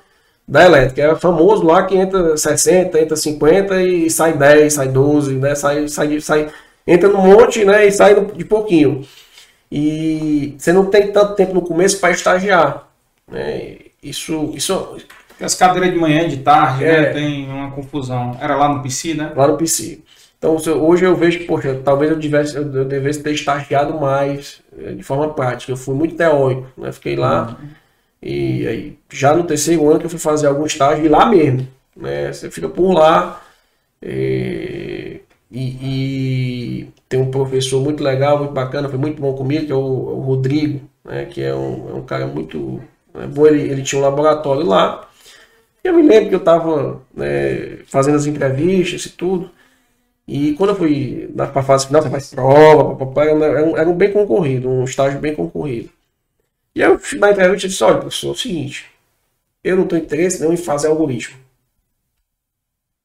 da 0.48 0.64
elétrica. 0.66 1.02
É 1.02 1.16
famoso 1.16 1.66
lá 1.66 1.84
que 1.86 1.96
entra 1.96 2.38
60, 2.38 3.00
entra 3.02 3.18
50 3.18 3.82
e 3.84 4.10
sai 4.10 4.34
10, 4.34 4.74
sai 4.74 4.88
12, 4.88 5.34
né? 5.36 5.54
Sai, 5.54 5.88
sai, 5.90 6.22
sai, 6.22 6.50
entra 6.88 7.10
no 7.10 7.22
monte, 7.22 7.66
né? 7.66 7.86
E 7.86 7.92
sai 7.92 8.16
de 8.16 8.46
pouquinho. 8.46 9.06
E 9.72 10.56
você 10.58 10.74
não 10.74 10.86
tem 10.88 11.12
tanto 11.12 11.36
tempo 11.36 11.54
no 11.54 11.62
começo 11.62 12.00
para 12.00 12.12
estagiar. 12.12 12.88
Né? 13.32 13.78
Isso, 14.04 14.52
isso 14.54 14.98
as 15.40 15.56
cadeiras 15.56 15.92
de 15.92 16.00
manhã, 16.00 16.28
de 16.28 16.38
tarde, 16.38 16.84
né, 16.84 16.90
é. 16.90 17.02
né? 17.02 17.14
Tem 17.14 17.50
uma 17.50 17.72
confusão. 17.72 18.38
Era 18.40 18.56
lá 18.56 18.70
no 18.70 18.82
PC, 18.82 19.14
né? 19.14 19.32
Lá 19.36 19.48
no 19.48 19.58
PC. 19.58 20.00
Então 20.38 20.56
hoje 20.56 21.06
eu 21.06 21.16
vejo 21.16 21.40
que, 21.40 21.46
poxa, 21.46 21.80
talvez 21.84 22.12
eu, 22.12 22.20
tivesse, 22.20 22.56
eu 22.56 22.86
devesse 22.86 23.22
ter 23.22 23.32
estagiado 23.32 24.00
mais 24.00 24.62
eh, 24.78 24.94
de 24.94 25.04
forma 25.04 25.34
prática. 25.34 25.72
Eu 25.72 25.78
fui 25.78 25.94
muito 25.94 26.16
teórico, 26.16 26.68
né? 26.78 26.92
Fiquei 26.92 27.16
lá. 27.16 27.58
Uhum. 27.62 27.70
E 28.24 28.68
aí, 28.68 28.98
já 29.12 29.36
no 29.36 29.44
terceiro 29.44 29.90
ano 29.90 30.00
que 30.00 30.06
eu 30.06 30.10
fui 30.10 30.20
fazer 30.20 30.48
algum 30.48 30.66
estágio, 30.66 31.06
e 31.06 31.10
lá 31.10 31.26
mesmo. 31.28 31.68
Né? 31.96 32.32
Você 32.32 32.50
fica 32.50 32.70
por 32.70 32.92
lá. 32.92 33.42
E, 34.02 35.21
e, 35.52 36.84
e, 36.84 36.88
tem 37.10 37.20
um 37.20 37.30
professor 37.30 37.82
muito 37.84 38.02
legal, 38.02 38.40
muito 38.40 38.54
bacana, 38.54 38.88
foi 38.88 38.98
muito 38.98 39.22
bom 39.22 39.34
comigo, 39.34 39.66
que 39.66 39.72
é 39.72 39.76
o, 39.76 39.80
o 39.80 40.20
Rodrigo, 40.22 40.82
né? 41.04 41.26
que 41.26 41.42
é 41.42 41.54
um, 41.54 41.90
é 41.90 41.94
um 41.94 42.04
cara 42.04 42.26
muito 42.26 42.82
né? 43.14 43.28
bom. 43.28 43.46
Ele, 43.46 43.62
ele 43.70 43.84
tinha 43.84 44.00
um 44.00 44.04
laboratório 44.04 44.66
lá. 44.66 45.10
Eu 45.84 45.94
me 45.94 46.04
lembro 46.04 46.30
que 46.30 46.36
eu 46.36 46.40
estava 46.40 47.02
né, 47.14 47.80
fazendo 47.88 48.16
as 48.16 48.26
entrevistas 48.26 49.06
e 49.06 49.10
tudo. 49.10 49.52
E 50.28 50.54
quando 50.54 50.70
eu 50.70 50.76
fui 50.76 51.30
para 51.36 51.52
a 51.60 51.64
fase 51.64 51.88
final, 51.88 52.02
você 52.02 52.10
faz 52.10 52.30
prova, 52.34 52.96
papai, 52.96 53.30
era, 53.30 53.66
um, 53.66 53.78
era 53.78 53.90
um 53.90 53.96
bem 53.96 54.14
concorrido, 54.14 54.70
um 54.70 54.86
estágio 54.86 55.20
bem 55.20 55.36
concorrido. 55.36 55.90
E 56.74 56.80
eu 56.80 57.00
na 57.20 57.32
entrevista 57.32 57.68
disse, 57.68 57.84
olha, 57.84 57.98
professor, 57.98 58.30
é 58.30 58.32
o 58.32 58.36
seguinte, 58.36 58.86
eu 59.64 59.76
não 59.76 59.86
tenho 59.86 60.04
interesse 60.04 60.40
nenhum 60.40 60.54
em 60.54 60.58
fazer 60.58 60.88
algoritmo. 60.88 61.36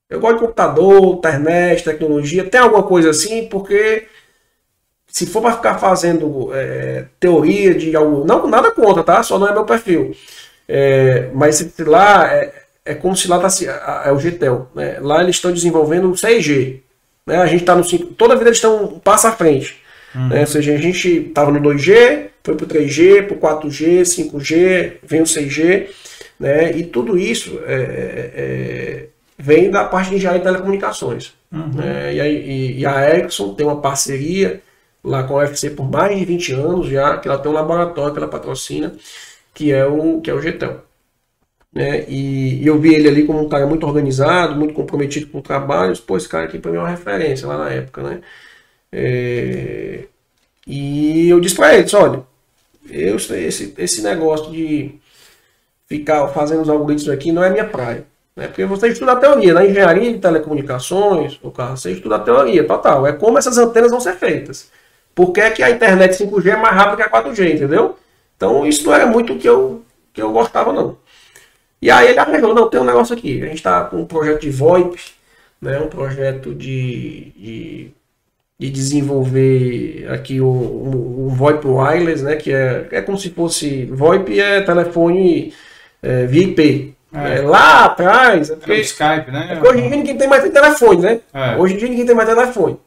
Eu 0.09 0.21
gosto 0.21 0.35
de 0.35 0.41
computador, 0.41 1.15
internet, 1.15 1.85
tecnologia, 1.85 2.45
tem 2.45 2.61
alguma 2.61 2.83
coisa 2.83 3.11
assim, 3.11 3.49
porque 3.49 4.07
se 5.07 5.27
for 5.27 5.43
para 5.43 5.57
ficar 5.57 5.79
fazendo 5.79 6.51
é, 6.55 7.07
teoria 7.19 7.75
de 7.75 7.97
algo, 7.97 8.25
não 8.25 8.47
nada 8.47 8.71
contra, 8.71 9.03
tá? 9.03 9.23
Só 9.23 9.39
não 9.39 9.49
é 9.49 9.53
meu 9.53 9.65
perfil. 9.65 10.15
É, 10.69 11.29
mas 11.33 11.75
lá 11.79 12.33
é, 12.33 12.53
é 12.85 12.95
como 12.95 13.17
se 13.17 13.29
lá 13.29 13.39
tá, 13.39 13.49
é 14.05 14.13
o 14.13 14.19
GTEL, 14.19 14.69
né? 14.75 14.99
Lá 15.01 15.23
eles 15.23 15.37
estão 15.37 15.53
desenvolvendo 15.53 16.11
o 16.11 16.15
6G. 16.15 16.81
Né? 17.27 17.37
A 17.39 17.47
gente 17.47 17.61
está 17.61 17.75
no 17.75 17.83
5, 17.83 18.15
toda 18.15 18.35
a 18.35 18.37
vida 18.37 18.51
eles 18.51 18.59
estão 18.59 18.85
um 18.85 18.99
passo 18.99 19.27
à 19.27 19.33
frente. 19.33 19.77
Uhum. 20.15 20.29
Né? 20.29 20.41
Ou 20.41 20.47
seja, 20.47 20.73
a 20.73 20.79
gente 20.79 21.09
estava 21.09 21.51
no 21.51 21.61
2G, 21.61 22.27
foi 22.45 22.55
para 22.55 22.65
o 22.65 22.69
3G, 22.69 23.27
para 23.27 23.37
o 23.37 23.41
4G, 23.61 24.03
5G, 24.03 24.93
vem 25.03 25.23
o 25.23 25.25
6G, 25.25 25.89
né? 26.39 26.73
E 26.77 26.85
tudo 26.85 27.19
isso 27.19 27.61
é, 27.67 27.75
é, 27.75 28.31
é, 28.35 29.07
vem 29.39 29.71
da 29.71 29.85
parte 29.85 30.11
de 30.11 30.17
engenharia 30.17 30.41
de 30.41 30.47
telecomunicações. 30.47 31.35
Uhum. 31.53 31.69
Né? 31.75 32.15
E, 32.15 32.21
a, 32.21 32.29
e, 32.29 32.79
e, 32.81 32.87
a 32.87 33.11
Ericsson 33.11 33.55
tem 33.55 33.67
uma 33.67 33.81
parceria 33.81 34.63
lá 35.03 35.23
com 35.23 35.39
a 35.39 35.43
UFC 35.43 35.71
por 35.71 35.91
mais 35.91 36.19
de 36.19 36.25
20 36.25 36.53
anos 36.53 36.89
já, 36.89 37.19
que 37.19 37.29
ela 37.29 37.39
tem 37.39 37.51
um 37.51 37.55
laboratório 37.55 38.13
que 38.13 38.19
ela 38.19 38.29
patrocina, 38.29 38.95
que 39.55 39.73
é 39.73 39.87
o, 39.87 40.21
que 40.21 40.31
é 40.31 40.35
o 40.35 40.41
GTEL. 40.41 40.83
Né? 41.73 42.05
E, 42.09 42.63
e, 42.63 42.67
eu 42.67 42.79
vi 42.79 42.95
ele 42.95 43.09
ali 43.09 43.27
como 43.27 43.41
um 43.45 43.49
cara 43.49 43.67
muito 43.67 43.87
organizado, 43.87 44.57
muito 44.57 44.75
comprometido 44.75 45.27
com 45.27 45.39
o 45.39 45.43
trabalho. 45.43 45.97
Pô, 45.99 46.17
esse 46.17 46.29
cara 46.29 46.45
aqui 46.45 46.59
para 46.59 46.71
mim 46.71 46.79
é 46.79 46.81
uma 46.81 46.89
referência 46.89 47.47
lá 47.47 47.59
na 47.59 47.71
época, 47.71 48.03
né? 48.03 48.21
É, 48.91 50.05
e 50.67 51.29
eu 51.29 51.39
disse 51.41 51.55
para 51.55 51.77
ele, 51.77 51.87
olha, 51.95 52.23
eu, 52.91 53.17
esse, 53.17 53.75
esse 53.77 54.03
negócio 54.03 54.51
de 54.51 54.95
ficar 55.87 56.29
fazendo 56.29 56.63
os 56.63 56.69
algoritmos 56.69 57.11
aqui 57.11 57.31
não 57.31 57.45
é 57.45 57.51
minha 57.51 57.69
praia. 57.69 58.07
Né? 58.37 58.47
Porque 58.49 58.67
você 58.67 58.89
estuda 58.89 59.13
a 59.13 59.17
teoria, 59.17 59.55
na 59.55 59.65
engenharia 59.65 60.13
de 60.13 60.19
telecomunicações, 60.19 61.41
você 61.43 61.93
estuda 61.93 62.17
a 62.17 62.21
teoria 62.21 62.65
total. 62.65 63.07
É 63.07 63.13
como 63.13 63.39
essas 63.39 63.57
antenas 63.57 63.91
vão 63.91 64.01
ser 64.01 64.15
feitas. 64.17 64.71
Por 65.15 65.33
que, 65.33 65.41
é 65.41 65.51
que 65.51 65.63
a 65.63 65.71
internet 65.71 66.23
5G 66.23 66.49
é 66.49 66.57
mais 66.57 66.75
rápida 66.75 66.97
que 66.97 67.03
a 67.03 67.23
4G, 67.23 67.55
entendeu? 67.55 67.97
Então 68.37 68.67
isso 68.67 68.85
não 68.87 68.95
era 68.95 69.07
muito 69.07 69.33
o 69.33 69.39
que 69.39 69.49
eu, 69.49 69.83
que 70.13 70.21
eu 70.21 70.31
gostava, 70.31 70.73
não. 70.73 70.99
E 71.81 71.91
aí 71.91 72.09
ele 72.09 72.19
arranjou, 72.19 72.55
não, 72.55 72.69
tem 72.69 72.81
um 72.81 72.85
negócio 72.85 73.17
aqui. 73.17 73.43
A 73.43 73.47
gente 73.47 73.57
está 73.57 73.85
com 73.85 74.03
um 74.03 74.07
projeto 74.07 74.43
de 74.43 74.51
VoIP, 74.51 75.01
né, 75.61 75.79
um 75.79 75.89
projeto 75.89 76.55
de, 76.55 77.33
de, 77.37 77.91
de 78.59 78.71
desenvolver 78.71 80.07
aqui 80.11 80.41
o, 80.41 80.47
o, 80.47 81.27
o, 81.27 81.31
VoIP 81.31 81.67
Wireless, 81.67 82.23
né, 82.23 82.37
que 82.37 82.53
é, 82.53 82.87
é 82.91 83.01
como 83.01 83.19
se 83.19 83.31
fosse 83.31 83.87
VoIP 83.87 84.39
é 84.39 84.61
telefone 84.63 85.55
é. 86.03 86.27
É. 87.15 87.39
É, 87.39 87.43
lá 87.43 87.85
atrás. 87.87 88.51
É 88.51 88.57
porque, 88.57 88.73
é 88.73 88.77
o 88.77 88.81
Skype, 88.81 89.31
né? 89.31 89.61
É 89.63 89.69
hoje 89.69 89.79
em 89.81 89.89
dia 89.89 89.97
ninguém 89.97 90.19
tem 90.19 90.29
mais 90.29 90.49
telefone, 90.49 91.01
né? 91.01 91.21
É. 91.33 91.57
Hoje 91.57 91.75
em 91.75 91.77
dia 91.77 91.89
ninguém 91.89 92.07
tem 92.07 92.15
mais 92.15 92.29
telefone. 92.29 92.79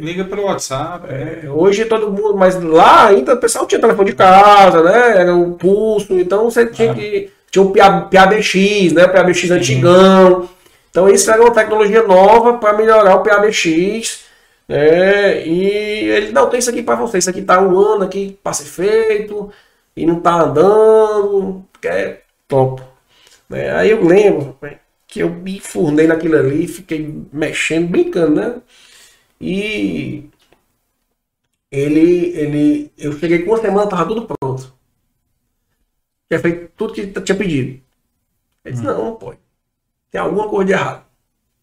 Liga 0.00 0.24
pelo 0.24 0.44
WhatsApp. 0.44 1.06
Né? 1.06 1.42
Hoje 1.48 1.84
todo 1.84 2.10
mundo, 2.10 2.36
mas 2.36 2.60
lá 2.60 3.06
ainda 3.06 3.34
o 3.34 3.36
pessoal 3.36 3.66
tinha 3.66 3.80
telefone 3.80 4.10
de 4.10 4.16
casa, 4.16 4.82
né? 4.82 5.20
Era 5.20 5.34
o 5.34 5.52
pulso, 5.52 6.18
então 6.18 6.50
você 6.50 6.66
tinha 6.66 6.92
que. 6.92 7.30
Tinha 7.50 7.62
o 7.62 7.72
PABX, 7.72 8.92
né? 8.92 9.04
O 9.04 9.12
PABX 9.12 9.50
antigão. 9.50 10.48
Então 10.90 11.08
isso 11.08 11.30
era 11.30 11.40
uma 11.40 11.52
tecnologia 11.52 12.02
nova 12.02 12.54
para 12.54 12.72
melhorar 12.72 13.14
o 13.14 13.22
PABX. 13.22 14.24
Né? 14.66 15.46
E 15.46 15.60
ele, 16.08 16.32
não, 16.32 16.48
tem 16.48 16.58
isso 16.58 16.70
aqui 16.70 16.82
para 16.82 16.96
você, 16.96 17.18
isso 17.18 17.30
aqui 17.30 17.42
tá 17.42 17.60
um 17.60 17.78
ano 17.78 18.04
aqui 18.04 18.38
para 18.42 18.54
ser 18.54 18.64
feito 18.64 19.50
e 19.94 20.06
não 20.06 20.18
tá 20.18 20.42
andando, 20.42 21.62
que 21.80 21.88
é 21.88 22.22
top. 22.48 22.82
Né? 23.52 23.70
Aí 23.70 23.90
eu 23.90 24.02
lembro 24.02 24.58
que 25.06 25.20
eu 25.20 25.28
me 25.28 25.60
furnei 25.60 26.06
naquilo 26.06 26.38
ali, 26.38 26.66
fiquei 26.66 27.22
mexendo, 27.30 27.90
brincando, 27.90 28.40
né? 28.40 28.62
E 29.38 30.30
ele, 31.70 32.28
ele, 32.34 32.92
eu 32.96 33.12
cheguei 33.18 33.40
com 33.40 33.50
uma 33.50 33.60
semana, 33.60 33.90
tava 33.90 34.06
tudo 34.08 34.26
pronto. 34.26 34.72
Tinha 36.28 36.40
feito 36.40 36.72
tudo 36.74 36.94
que 36.94 37.06
tinha 37.08 37.36
pedido. 37.36 37.82
Ele 38.64 38.74
disse, 38.74 38.82
hum. 38.86 38.86
não, 38.86 39.04
não 39.04 39.16
pode. 39.16 39.38
Tem 40.10 40.18
alguma 40.18 40.48
coisa 40.48 40.64
de 40.64 40.72
errado. 40.72 41.04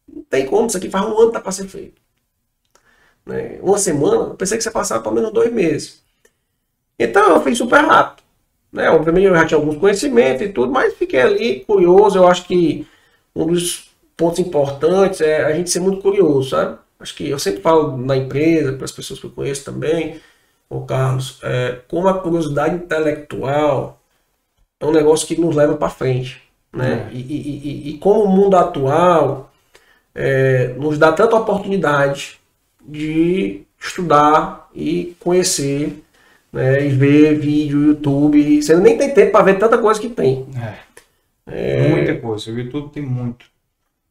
Não 0.07 0.23
tem 0.23 0.45
como, 0.45 0.67
isso 0.67 0.77
aqui 0.77 0.91
faz 0.91 1.05
um 1.05 1.17
ano 1.17 1.27
que 1.27 1.33
tá 1.33 1.41
para 1.41 1.51
ser 1.51 1.67
feito. 1.67 1.99
Né? 3.25 3.57
Uma 3.63 3.79
semana, 3.79 4.35
pensei 4.35 4.59
que 4.59 4.63
você 4.63 4.69
passava 4.69 5.01
pelo 5.01 5.15
menos 5.15 5.33
dois 5.33 5.51
meses. 5.51 6.03
Então 6.99 7.31
eu 7.31 7.41
fiz 7.41 7.57
super 7.57 7.83
rápido. 7.83 8.28
Né? 8.71 8.89
Obviamente 8.89 9.25
eu 9.25 9.35
já 9.35 9.45
tinha 9.45 9.57
alguns 9.57 9.77
conhecimentos 9.77 10.41
e 10.41 10.49
tudo, 10.49 10.71
mas 10.71 10.93
fiquei 10.93 11.21
ali 11.21 11.59
curioso. 11.61 12.17
Eu 12.17 12.27
acho 12.27 12.45
que 12.45 12.87
um 13.35 13.47
dos 13.47 13.89
pontos 14.15 14.39
importantes 14.39 15.21
é 15.21 15.43
a 15.45 15.53
gente 15.53 15.69
ser 15.69 15.79
muito 15.79 16.01
curioso, 16.01 16.49
sabe? 16.49 16.77
Acho 16.99 17.15
que 17.15 17.29
eu 17.29 17.39
sempre 17.39 17.61
falo 17.61 17.97
na 17.97 18.17
empresa, 18.17 18.73
para 18.73 18.85
as 18.85 18.91
pessoas 18.91 19.19
que 19.19 19.25
eu 19.25 19.31
conheço 19.31 19.63
também, 19.63 20.19
o 20.69 20.81
Carlos, 20.81 21.39
é, 21.41 21.79
como 21.87 22.07
a 22.07 22.19
curiosidade 22.19 22.75
intelectual 22.75 23.99
é 24.79 24.85
um 24.85 24.91
negócio 24.91 25.27
que 25.27 25.39
nos 25.39 25.55
leva 25.55 25.75
para 25.75 25.89
frente. 25.89 26.41
Né? 26.71 27.09
É. 27.09 27.15
E, 27.15 27.19
e, 27.19 27.89
e, 27.89 27.89
e, 27.89 27.97
como 27.97 28.23
o 28.23 28.27
mundo 28.27 28.55
atual 28.55 29.51
é, 30.13 30.73
nos 30.77 30.97
dá 30.99 31.11
tanta 31.11 31.35
oportunidade 31.35 32.39
de 32.81 33.63
estudar 33.79 34.69
e 34.73 35.15
conhecer 35.19 36.03
né, 36.51 36.85
e 36.85 36.89
ver 36.89 37.39
vídeo, 37.39 37.87
YouTube. 37.87 38.61
Você 38.61 38.75
nem 38.75 38.97
tem 38.97 39.13
tempo 39.13 39.31
para 39.31 39.45
ver 39.45 39.57
tanta 39.57 39.77
coisa 39.77 39.99
que 39.99 40.09
tem. 40.09 40.47
É. 41.47 41.85
é. 41.85 41.89
Muita 41.89 42.15
coisa. 42.15 42.51
O 42.51 42.57
YouTube 42.57 42.91
tem 42.91 43.03
muito. 43.03 43.45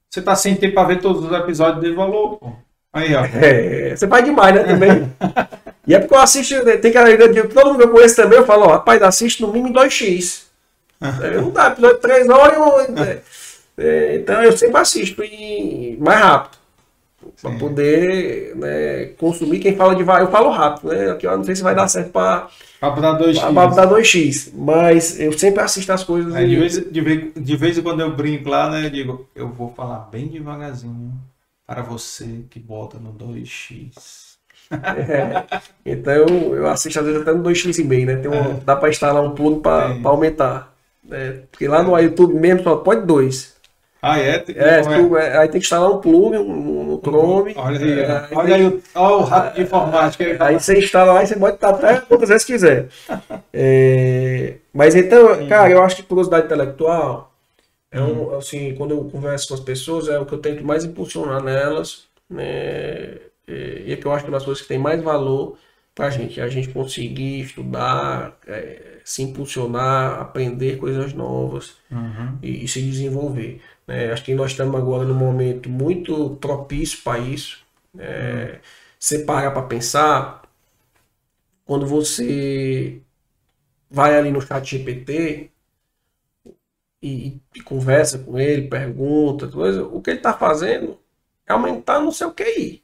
Você 0.09 0.23
tá 0.23 0.35
sem 0.35 0.57
tempo 0.57 0.75
para 0.75 0.89
ver 0.89 1.01
todos 1.01 1.25
os 1.25 1.33
episódios 1.33 1.83
de 1.83 1.93
valor, 1.93 2.39
pô. 2.39 2.53
Aí, 2.93 3.15
ó. 3.15 3.25
É, 3.25 3.95
você 3.95 4.07
vai 4.07 4.23
demais, 4.23 4.55
né, 4.55 4.65
também. 4.65 5.13
e 5.87 5.95
é 5.95 5.99
porque 5.99 6.15
eu 6.15 6.19
assisto, 6.19 6.55
tem 6.81 6.93
que 6.93 7.43
todo 7.49 7.67
mundo 7.67 7.79
que 7.79 7.85
eu 7.85 7.91
conheço 7.91 8.17
também, 8.17 8.39
eu 8.39 8.47
falo, 8.47 8.65
ó, 8.65 8.69
rapaz, 8.73 9.03
assiste 9.03 9.43
no 9.43 9.53
mínimo 9.53 9.75
2x. 9.75 10.45
é, 11.23 11.37
não 11.37 11.51
dá, 11.51 11.69
episódio 11.69 11.97
de 11.97 12.03
3 12.03 12.29
horas, 12.31 12.57
eu, 12.57 13.05
é, 13.05 13.21
é, 13.79 14.17
então 14.17 14.43
eu 14.43 14.53
sempre 14.57 14.79
assisto 14.79 15.23
e 15.23 15.97
mais 16.01 16.21
rápido. 16.21 16.59
Para 17.43 17.51
poder 17.53 18.55
né, 18.57 19.07
consumir. 19.19 19.59
Quem 19.59 19.77
fala 19.77 19.95
de 19.95 20.03
eu 20.03 20.31
falo 20.31 20.51
rápido, 20.51 20.93
né? 20.93 21.11
Aqui 21.11 21.27
eu 21.27 21.37
não 21.37 21.45
sei 21.45 21.57
se 21.57 21.63
vai 21.63 21.75
dar 21.75 21.89
certo 21.89 22.11
para 22.13 22.49
dar 22.81 23.19
2x. 23.19 23.55
Para 23.55 23.75
dar 23.75 23.89
2x. 23.89 24.53
Mas 24.55 25.19
eu 25.19 25.37
sempre 25.37 25.63
assisto 25.63 25.93
as 25.93 26.05
coisas. 26.05 26.35
É, 26.35 26.45
de, 26.45 26.57
vez, 26.57 26.91
de, 26.91 27.01
vez, 27.01 27.33
de 27.35 27.57
vez 27.57 27.79
em 27.79 27.83
quando 27.83 28.01
eu 28.01 28.15
brinco 28.15 28.49
lá, 28.49 28.71
né? 28.71 28.87
Eu 28.87 28.91
digo, 28.91 29.29
eu 29.35 29.49
vou 29.49 29.73
falar 29.75 30.09
bem 30.11 30.29
devagarzinho 30.29 31.13
para 31.67 31.83
você 31.83 32.45
que 32.49 32.61
bota 32.61 32.99
no 32.99 33.13
2x. 33.13 34.29
É, 34.71 35.61
então 35.85 36.13
eu, 36.13 36.55
eu 36.55 36.67
assisto 36.69 37.01
às 37.01 37.05
vezes 37.07 37.23
até 37.23 37.33
no 37.33 37.43
2x 37.43 37.79
e 37.79 37.85
meio, 37.85 38.07
né? 38.07 38.17
Tem 38.17 38.31
um, 38.31 38.35
é. 38.35 38.61
Dá 38.65 38.77
para 38.77 38.91
instalar 38.91 39.23
um 39.23 39.35
plano 39.35 39.61
para 39.61 39.97
aumentar. 40.05 40.75
Né? 41.03 41.43
Porque 41.51 41.67
lá 41.67 41.83
no 41.83 41.99
YouTube 41.99 42.35
mesmo 42.35 42.63
só 42.63 42.77
pode 42.77 43.07
2. 43.07 43.58
Ah, 44.01 44.19
é? 44.19 44.39
Tem 44.39 44.55
é, 44.57 44.81
tu, 44.81 45.17
é, 45.17 45.39
aí 45.39 45.49
tem 45.49 45.61
que 45.61 45.67
instalar 45.67 45.91
um 45.91 46.01
plug 46.01 46.37
no, 46.37 46.85
no 46.85 47.01
Chrome. 47.01 47.53
Olha 47.57 47.81
aí, 47.81 48.01
é, 48.01 48.29
olha 48.33 48.55
aí 48.55 48.67
o, 48.67 48.83
olha 48.95 49.17
o 49.17 49.23
rato 49.23 49.55
de 49.57 49.63
informática. 49.63 50.25
Aí, 50.25 50.37
aí 50.41 50.61
você 50.61 50.79
instala 50.79 51.15
lá 51.15 51.23
e 51.23 51.27
você 51.27 51.37
pode 51.37 51.57
estar 51.57 51.71
até 51.71 52.01
quantas 52.01 52.29
vezes 52.29 52.45
quiser. 52.45 52.89
é, 53.53 54.55
mas 54.73 54.95
então, 54.95 55.47
cara, 55.49 55.71
eu 55.71 55.83
acho 55.83 55.97
que 55.97 56.03
curiosidade 56.05 56.47
intelectual 56.47 57.33
é 57.91 58.01
um, 58.01 58.37
assim, 58.37 58.75
quando 58.77 58.93
eu 58.93 59.05
converso 59.05 59.49
com 59.49 59.55
as 59.55 59.61
pessoas, 59.61 60.09
é 60.09 60.19
o 60.19 60.27
que 60.27 60.35
eu 60.35 60.39
tento 60.39 60.65
mais 60.65 60.85
impulsionar 60.85 61.43
nelas, 61.43 62.05
né? 62.31 63.17
E 63.49 63.93
é 63.93 63.97
que 63.97 64.07
eu 64.07 64.13
acho 64.13 64.25
que 64.25 64.31
é 64.31 64.31
uma 64.31 64.37
das 64.37 64.45
coisas 64.45 64.63
que 64.63 64.69
tem 64.69 64.79
mais 64.79 65.03
valor 65.03 65.57
para 65.99 66.07
a 66.07 66.11
gente, 66.11 66.41
a 66.41 66.49
gente 66.49 66.69
conseguir 66.69 67.41
estudar, 67.41 68.39
é, 68.47 68.99
se 69.05 69.23
impulsionar, 69.23 70.21
aprender 70.21 70.77
coisas 70.77 71.13
novas 71.13 71.77
uhum. 71.91 72.39
e, 72.41 72.65
e, 72.65 72.69
se 72.69 72.81
desenvolver. 72.81 73.61
Né? 73.89 74.13
Acho 74.13 74.25
que 74.25 74.35
nós 74.35 74.53
estamos 74.53 74.77
agora 74.77 75.05
num 75.07 75.15
momento 75.15 75.71
muito 75.71 76.37
propício 76.37 77.01
para 77.05 77.21
isso. 77.21 77.65
É, 77.99 78.61
Você 79.01 79.21
para 79.21 79.51
para 79.53 79.63
pensar, 79.63 80.43
quando 81.65 81.87
você 81.87 83.01
vai 83.91 84.17
ali 84.19 84.31
no 84.33 84.43
chat 84.43 84.65
GPT 84.79 85.51
e, 87.03 87.41
e 87.55 87.61
conversa 87.63 88.19
com 88.19 88.39
ele, 88.39 88.69
pergunta, 88.69 89.49
coisa, 89.49 89.85
o 89.85 90.01
que 90.03 90.11
ele 90.11 90.19
está 90.19 90.35
fazendo 90.35 90.99
é 91.47 91.53
aumentar 91.53 92.01
no 92.01 92.13
seu 92.13 92.33
QI. 92.33 92.83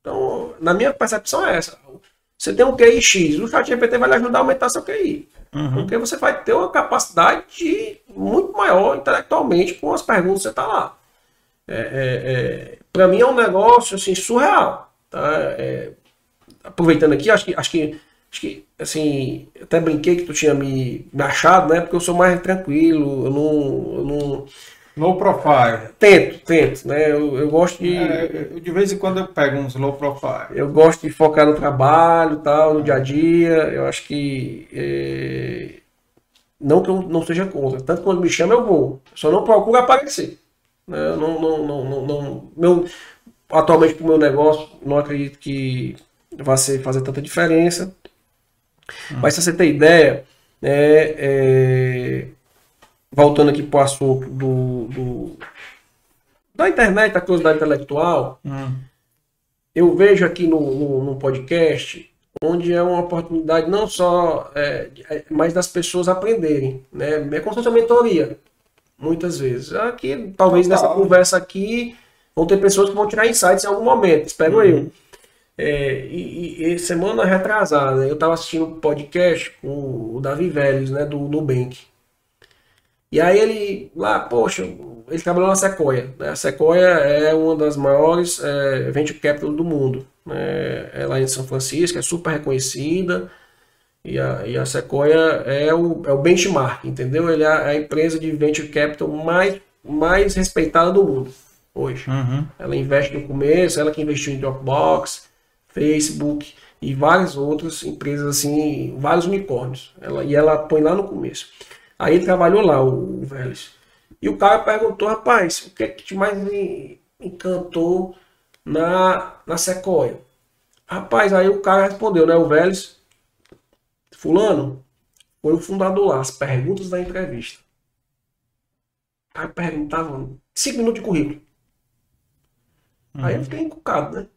Então, 0.00 0.54
na 0.60 0.74
minha 0.74 0.92
percepção 0.92 1.46
é 1.46 1.56
essa. 1.56 1.78
Você 2.38 2.54
tem 2.54 2.64
um 2.64 2.76
QI 2.76 3.00
X, 3.00 3.38
o 3.38 3.48
chat 3.48 3.66
GPT 3.66 3.98
vai 3.98 4.08
lhe 4.08 4.16
ajudar 4.16 4.40
a 4.40 4.42
aumentar 4.42 4.68
seu 4.68 4.82
QI. 4.82 5.28
Uhum. 5.54 5.74
Porque 5.74 5.96
você 5.96 6.16
vai 6.16 6.42
ter 6.42 6.52
uma 6.52 6.70
capacidade 6.70 8.00
muito 8.14 8.52
maior 8.52 8.96
intelectualmente 8.96 9.74
com 9.74 9.92
as 9.92 10.02
perguntas 10.02 10.38
que 10.38 10.42
você 10.44 10.48
está 10.50 10.66
lá. 10.66 10.96
É, 11.66 11.74
é, 11.74 12.32
é 12.74 12.78
Para 12.92 13.08
mim 13.08 13.20
é 13.20 13.26
um 13.26 13.34
negócio 13.34 13.96
assim, 13.96 14.14
surreal. 14.14 14.92
Tá? 15.08 15.20
É, 15.58 15.92
aproveitando 16.64 17.12
aqui, 17.12 17.30
acho 17.30 17.44
que, 17.44 17.54
acho 17.54 17.70
que, 17.70 18.00
acho 18.32 18.40
que 18.40 18.66
assim, 18.78 19.48
até 19.62 19.78
brinquei 19.78 20.16
que 20.16 20.24
tu 20.24 20.32
tinha 20.32 20.54
me, 20.54 21.06
me 21.12 21.22
achado, 21.22 21.72
né? 21.72 21.80
Porque 21.80 21.94
eu 21.94 22.00
sou 22.00 22.14
mais 22.14 22.40
tranquilo, 22.40 23.26
eu 23.26 23.30
não. 23.30 23.98
Eu 23.98 24.04
não 24.04 24.46
Low 24.96 25.16
profile. 25.16 25.88
Tento, 25.98 26.38
tento, 26.44 26.86
né? 26.86 27.10
Eu, 27.10 27.36
eu 27.36 27.50
gosto 27.50 27.82
de. 27.82 27.96
É, 27.96 28.26
de 28.60 28.70
vez 28.70 28.92
em 28.92 28.98
quando 28.98 29.18
eu 29.18 29.26
pego 29.26 29.56
uns 29.56 29.74
low 29.74 29.94
profile. 29.94 30.56
Eu 30.56 30.68
gosto 30.70 31.02
de 31.02 31.10
focar 31.12 31.46
no 31.46 31.56
trabalho 31.56 32.36
tal, 32.36 32.74
no 32.74 32.82
dia 32.82 32.94
a 32.94 32.98
dia. 33.00 33.54
Eu 33.72 33.86
acho 33.86 34.06
que. 34.06 34.68
É... 34.72 35.80
Não 36.60 36.80
que 36.80 36.90
eu 36.90 37.02
não 37.02 37.24
seja 37.26 37.44
contra. 37.46 37.80
Tanto 37.80 38.02
quando 38.02 38.20
me 38.20 38.30
chama, 38.30 38.54
eu 38.54 38.64
vou. 38.64 39.00
Só 39.14 39.30
não 39.32 39.42
procuro 39.42 39.78
aparecer. 39.78 40.38
Né? 40.86 41.16
Não, 41.16 41.40
não, 41.40 41.66
não, 41.66 41.84
não, 41.84 42.06
não, 42.06 42.50
meu, 42.56 42.86
atualmente, 43.50 43.94
para 43.94 44.04
o 44.04 44.08
meu 44.08 44.18
negócio, 44.18 44.68
não 44.84 44.98
acredito 44.98 45.38
que 45.38 45.96
vai 46.36 46.56
ser, 46.56 46.80
fazer 46.82 47.02
tanta 47.02 47.20
diferença. 47.20 47.94
Hum. 49.10 49.16
Mas 49.20 49.34
se 49.34 49.42
você 49.42 49.52
tem 49.52 49.70
ideia, 49.70 50.24
é, 50.62 51.14
é 51.18 52.26
voltando 53.14 53.50
aqui 53.50 53.62
para 53.62 53.80
o 53.80 53.82
assunto 53.82 54.28
do, 54.28 54.86
do, 54.88 55.36
da 56.54 56.68
internet, 56.68 57.12
da 57.12 57.20
curiosidade 57.20 57.56
intelectual, 57.56 58.40
hum. 58.44 58.74
eu 59.74 59.94
vejo 59.96 60.26
aqui 60.26 60.46
no, 60.46 60.60
no, 60.60 61.04
no, 61.04 61.16
podcast 61.16 62.10
onde 62.42 62.72
é 62.72 62.82
uma 62.82 63.00
oportunidade 63.00 63.70
não 63.70 63.86
só, 63.86 64.50
é, 64.54 64.88
é, 65.08 65.24
mas 65.30 65.52
das 65.52 65.68
pessoas 65.68 66.08
aprenderem, 66.08 66.84
né? 66.92 67.16
É 67.32 67.40
como 67.40 67.54
se 67.54 67.62
fosse 67.62 67.68
uma 67.68 67.78
mentoria, 67.78 68.36
muitas 68.98 69.38
vezes. 69.38 69.72
Aqui, 69.72 70.34
talvez 70.36 70.66
Total. 70.66 70.82
nessa 70.82 70.94
conversa 70.94 71.36
aqui, 71.36 71.96
vão 72.34 72.46
ter 72.46 72.56
pessoas 72.56 72.90
que 72.90 72.96
vão 72.96 73.06
tirar 73.06 73.28
insights 73.28 73.64
em 73.64 73.68
algum 73.68 73.84
momento, 73.84 74.26
espero 74.26 74.56
uhum. 74.56 74.64
eu. 74.64 74.92
É, 75.56 76.06
e, 76.06 76.74
e, 76.74 76.78
semana 76.80 77.24
retrasada, 77.24 78.04
eu 78.08 78.14
estava 78.14 78.34
assistindo 78.34 78.64
um 78.66 78.80
podcast 78.80 79.52
com 79.62 80.16
o 80.16 80.20
Davi 80.20 80.50
Vélez, 80.50 80.90
né, 80.90 81.04
do 81.04 81.18
Nubank. 81.20 81.93
E 83.10 83.20
aí 83.20 83.38
ele 83.38 83.92
lá, 83.94 84.20
poxa, 84.20 84.62
ele 84.62 85.22
trabalhou 85.22 85.48
na 85.48 85.56
Sequoia. 85.56 86.14
Né? 86.18 86.30
A 86.30 86.36
Sequoia 86.36 86.86
é 86.86 87.34
uma 87.34 87.56
das 87.56 87.76
maiores 87.76 88.42
é, 88.42 88.90
venture 88.90 89.18
capital 89.18 89.52
do 89.52 89.64
mundo. 89.64 90.06
né? 90.26 90.90
ela 90.92 91.18
é 91.18 91.22
em 91.22 91.26
São 91.26 91.44
Francisco, 91.46 91.98
é 91.98 92.02
super 92.02 92.30
reconhecida. 92.30 93.30
E 94.04 94.18
a, 94.18 94.46
e 94.46 94.58
a 94.58 94.66
Sequoia 94.66 95.16
é 95.46 95.72
o, 95.72 96.02
é 96.04 96.12
o 96.12 96.18
benchmark, 96.18 96.84
entendeu? 96.84 97.30
Ele 97.30 97.42
é 97.42 97.48
a 97.48 97.74
empresa 97.74 98.18
de 98.18 98.30
venture 98.32 98.68
capital 98.68 99.08
mais, 99.08 99.60
mais 99.82 100.34
respeitada 100.34 100.92
do 100.92 101.04
mundo 101.04 101.30
hoje. 101.74 102.08
Uhum. 102.08 102.46
Ela 102.58 102.76
investe 102.76 103.14
no 103.14 103.26
começo, 103.26 103.80
ela 103.80 103.90
que 103.90 104.00
investiu 104.00 104.32
em 104.32 104.38
Dropbox, 104.38 105.28
Facebook 105.68 106.54
e 106.80 106.94
várias 106.94 107.36
outras 107.36 107.82
empresas 107.82 108.38
assim, 108.38 108.94
vários 108.98 109.26
unicórnios. 109.26 109.92
Ela, 110.00 110.24
e 110.24 110.34
ela 110.34 110.56
põe 110.56 110.80
lá 110.80 110.94
no 110.94 111.04
começo. 111.04 111.48
Aí 111.98 112.16
ele 112.16 112.24
trabalhou 112.24 112.62
lá, 112.62 112.82
o, 112.82 113.22
o 113.22 113.26
Vélez. 113.26 113.74
E 114.20 114.28
o 114.28 114.38
cara 114.38 114.60
perguntou, 114.64 115.08
rapaz, 115.08 115.66
o 115.66 115.70
que 115.70 115.84
é 115.84 115.88
que 115.88 116.04
te 116.04 116.14
mais 116.14 116.36
me 116.38 117.00
encantou 117.20 118.16
na, 118.64 119.40
na 119.46 119.56
Sequoia? 119.58 120.20
Rapaz, 120.86 121.32
aí 121.32 121.48
o 121.48 121.60
cara 121.62 121.88
respondeu, 121.88 122.26
né? 122.26 122.34
O 122.36 122.48
Vélez, 122.48 122.98
Fulano 124.12 124.84
foi 125.42 125.52
o 125.54 125.60
fundador 125.60 126.06
lá, 126.08 126.20
as 126.20 126.30
perguntas 126.30 126.88
da 126.88 127.00
entrevista. 127.00 127.62
O 129.30 129.34
cara 129.34 129.48
perguntava 129.50 130.30
cinco 130.54 130.78
minutos 130.78 131.00
de 131.00 131.06
currículo. 131.06 131.42
Uhum. 133.14 133.24
Aí 133.24 133.34
eu 133.36 133.44
fiquei 133.44 133.60
encucado, 133.60 134.16
né? 134.16 134.28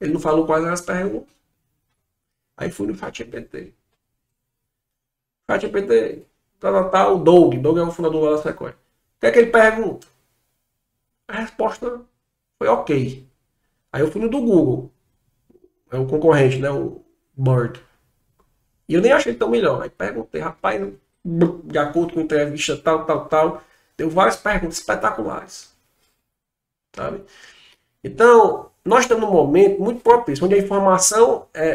Ele 0.00 0.12
não 0.12 0.20
falou 0.20 0.46
quais 0.46 0.62
eram 0.62 0.74
as 0.74 0.80
perguntas. 0.80 1.34
Aí 2.56 2.70
fui 2.70 2.86
no 2.88 2.94
FATGPT. 2.96 3.74
FATGPT, 5.46 6.26
tá, 6.72 6.84
tá, 6.84 6.88
tá, 6.88 7.08
o 7.08 7.18
Doug. 7.18 7.56
Doug 7.56 7.78
é 7.78 7.82
o 7.82 7.90
fundador 7.90 8.36
da 8.36 8.42
Sequoia. 8.42 8.72
O 8.72 9.20
que 9.20 9.26
é 9.26 9.30
que 9.30 9.38
ele 9.38 9.50
pergunta? 9.50 10.06
A 11.28 11.40
resposta 11.40 12.00
foi 12.58 12.68
ok. 12.68 13.28
Aí 13.92 14.00
eu 14.00 14.10
fui 14.10 14.20
no 14.20 14.28
do 14.28 14.40
Google. 14.40 14.90
É 15.90 15.98
o 15.98 16.06
concorrente, 16.06 16.58
né? 16.58 16.70
O 16.70 17.04
Bird. 17.36 17.80
E 18.88 18.94
eu 18.94 19.00
nem 19.00 19.12
achei 19.12 19.34
tão 19.34 19.48
melhor. 19.48 19.82
Aí 19.82 19.90
perguntei, 19.90 20.40
rapaz, 20.40 20.80
de 21.24 21.78
acordo 21.78 22.14
com 22.14 22.20
entrevista, 22.20 22.76
tal, 22.76 23.04
tal, 23.04 23.26
tal. 23.26 23.62
Deu 23.96 24.10
várias 24.10 24.36
perguntas 24.36 24.78
espetaculares. 24.78 25.72
Sabe? 26.94 27.24
Então, 28.02 28.70
nós 28.84 29.04
estamos 29.04 29.24
num 29.24 29.32
momento 29.32 29.80
muito 29.80 30.02
propício, 30.02 30.44
onde 30.44 30.54
a 30.54 30.58
informação 30.58 31.46
é, 31.54 31.68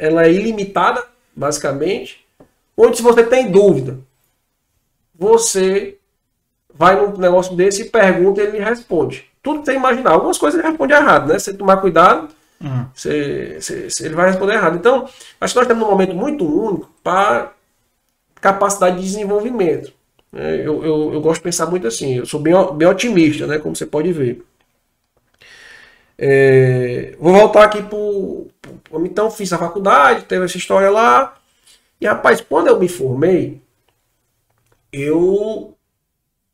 é, 0.00 0.06
ela 0.06 0.24
é 0.24 0.32
ilimitada, 0.32 1.06
basicamente. 1.34 2.26
Onde 2.76 2.96
se 2.96 3.02
você 3.02 3.24
tem 3.24 3.50
dúvida, 3.50 3.98
você 5.20 5.98
vai 6.74 6.96
num 6.96 7.16
negócio 7.16 7.54
desse 7.54 7.82
e 7.82 7.90
pergunta 7.90 8.42
e 8.42 8.46
ele 8.46 8.58
responde. 8.58 9.26
Tudo 9.42 9.60
que 9.60 9.66
você 9.66 9.74
imaginar. 9.74 10.12
Algumas 10.12 10.38
coisas 10.38 10.58
ele 10.58 10.68
responde 10.68 10.92
errado, 10.92 11.28
né? 11.28 11.38
Se 11.38 11.46
você 11.46 11.56
tomar 11.56 11.76
cuidado, 11.76 12.28
Uhum. 12.62 12.86
Você, 12.94 13.58
você, 13.58 14.04
ele 14.04 14.14
vai 14.14 14.26
responder 14.26 14.54
errado. 14.54 14.76
Então, 14.76 15.08
acho 15.40 15.54
que 15.54 15.58
nós 15.58 15.66
temos 15.66 15.82
um 15.82 15.90
momento 15.90 16.14
muito 16.14 16.44
único 16.44 16.90
para 17.02 17.52
capacidade 18.40 18.96
de 18.96 19.02
desenvolvimento. 19.02 19.92
É, 20.32 20.56
eu, 20.56 20.84
eu, 20.84 21.14
eu, 21.14 21.20
gosto 21.20 21.40
de 21.40 21.44
pensar 21.44 21.66
muito 21.66 21.86
assim, 21.88 22.18
eu 22.18 22.26
sou 22.26 22.38
bem, 22.38 22.54
bem 22.74 22.86
otimista, 22.86 23.46
né, 23.46 23.58
como 23.58 23.74
você 23.74 23.86
pode 23.86 24.12
ver. 24.12 24.44
É, 26.16 27.16
vou 27.18 27.32
voltar 27.32 27.64
aqui 27.64 27.82
para 27.82 27.96
o. 27.96 28.48
Então, 29.04 29.30
fiz 29.30 29.52
a 29.52 29.58
faculdade, 29.58 30.26
teve 30.26 30.44
essa 30.44 30.58
história 30.58 30.90
lá. 30.90 31.34
E 31.98 32.06
rapaz, 32.06 32.42
quando 32.42 32.68
eu 32.68 32.78
me 32.78 32.88
formei, 32.88 33.60
eu 34.92 35.76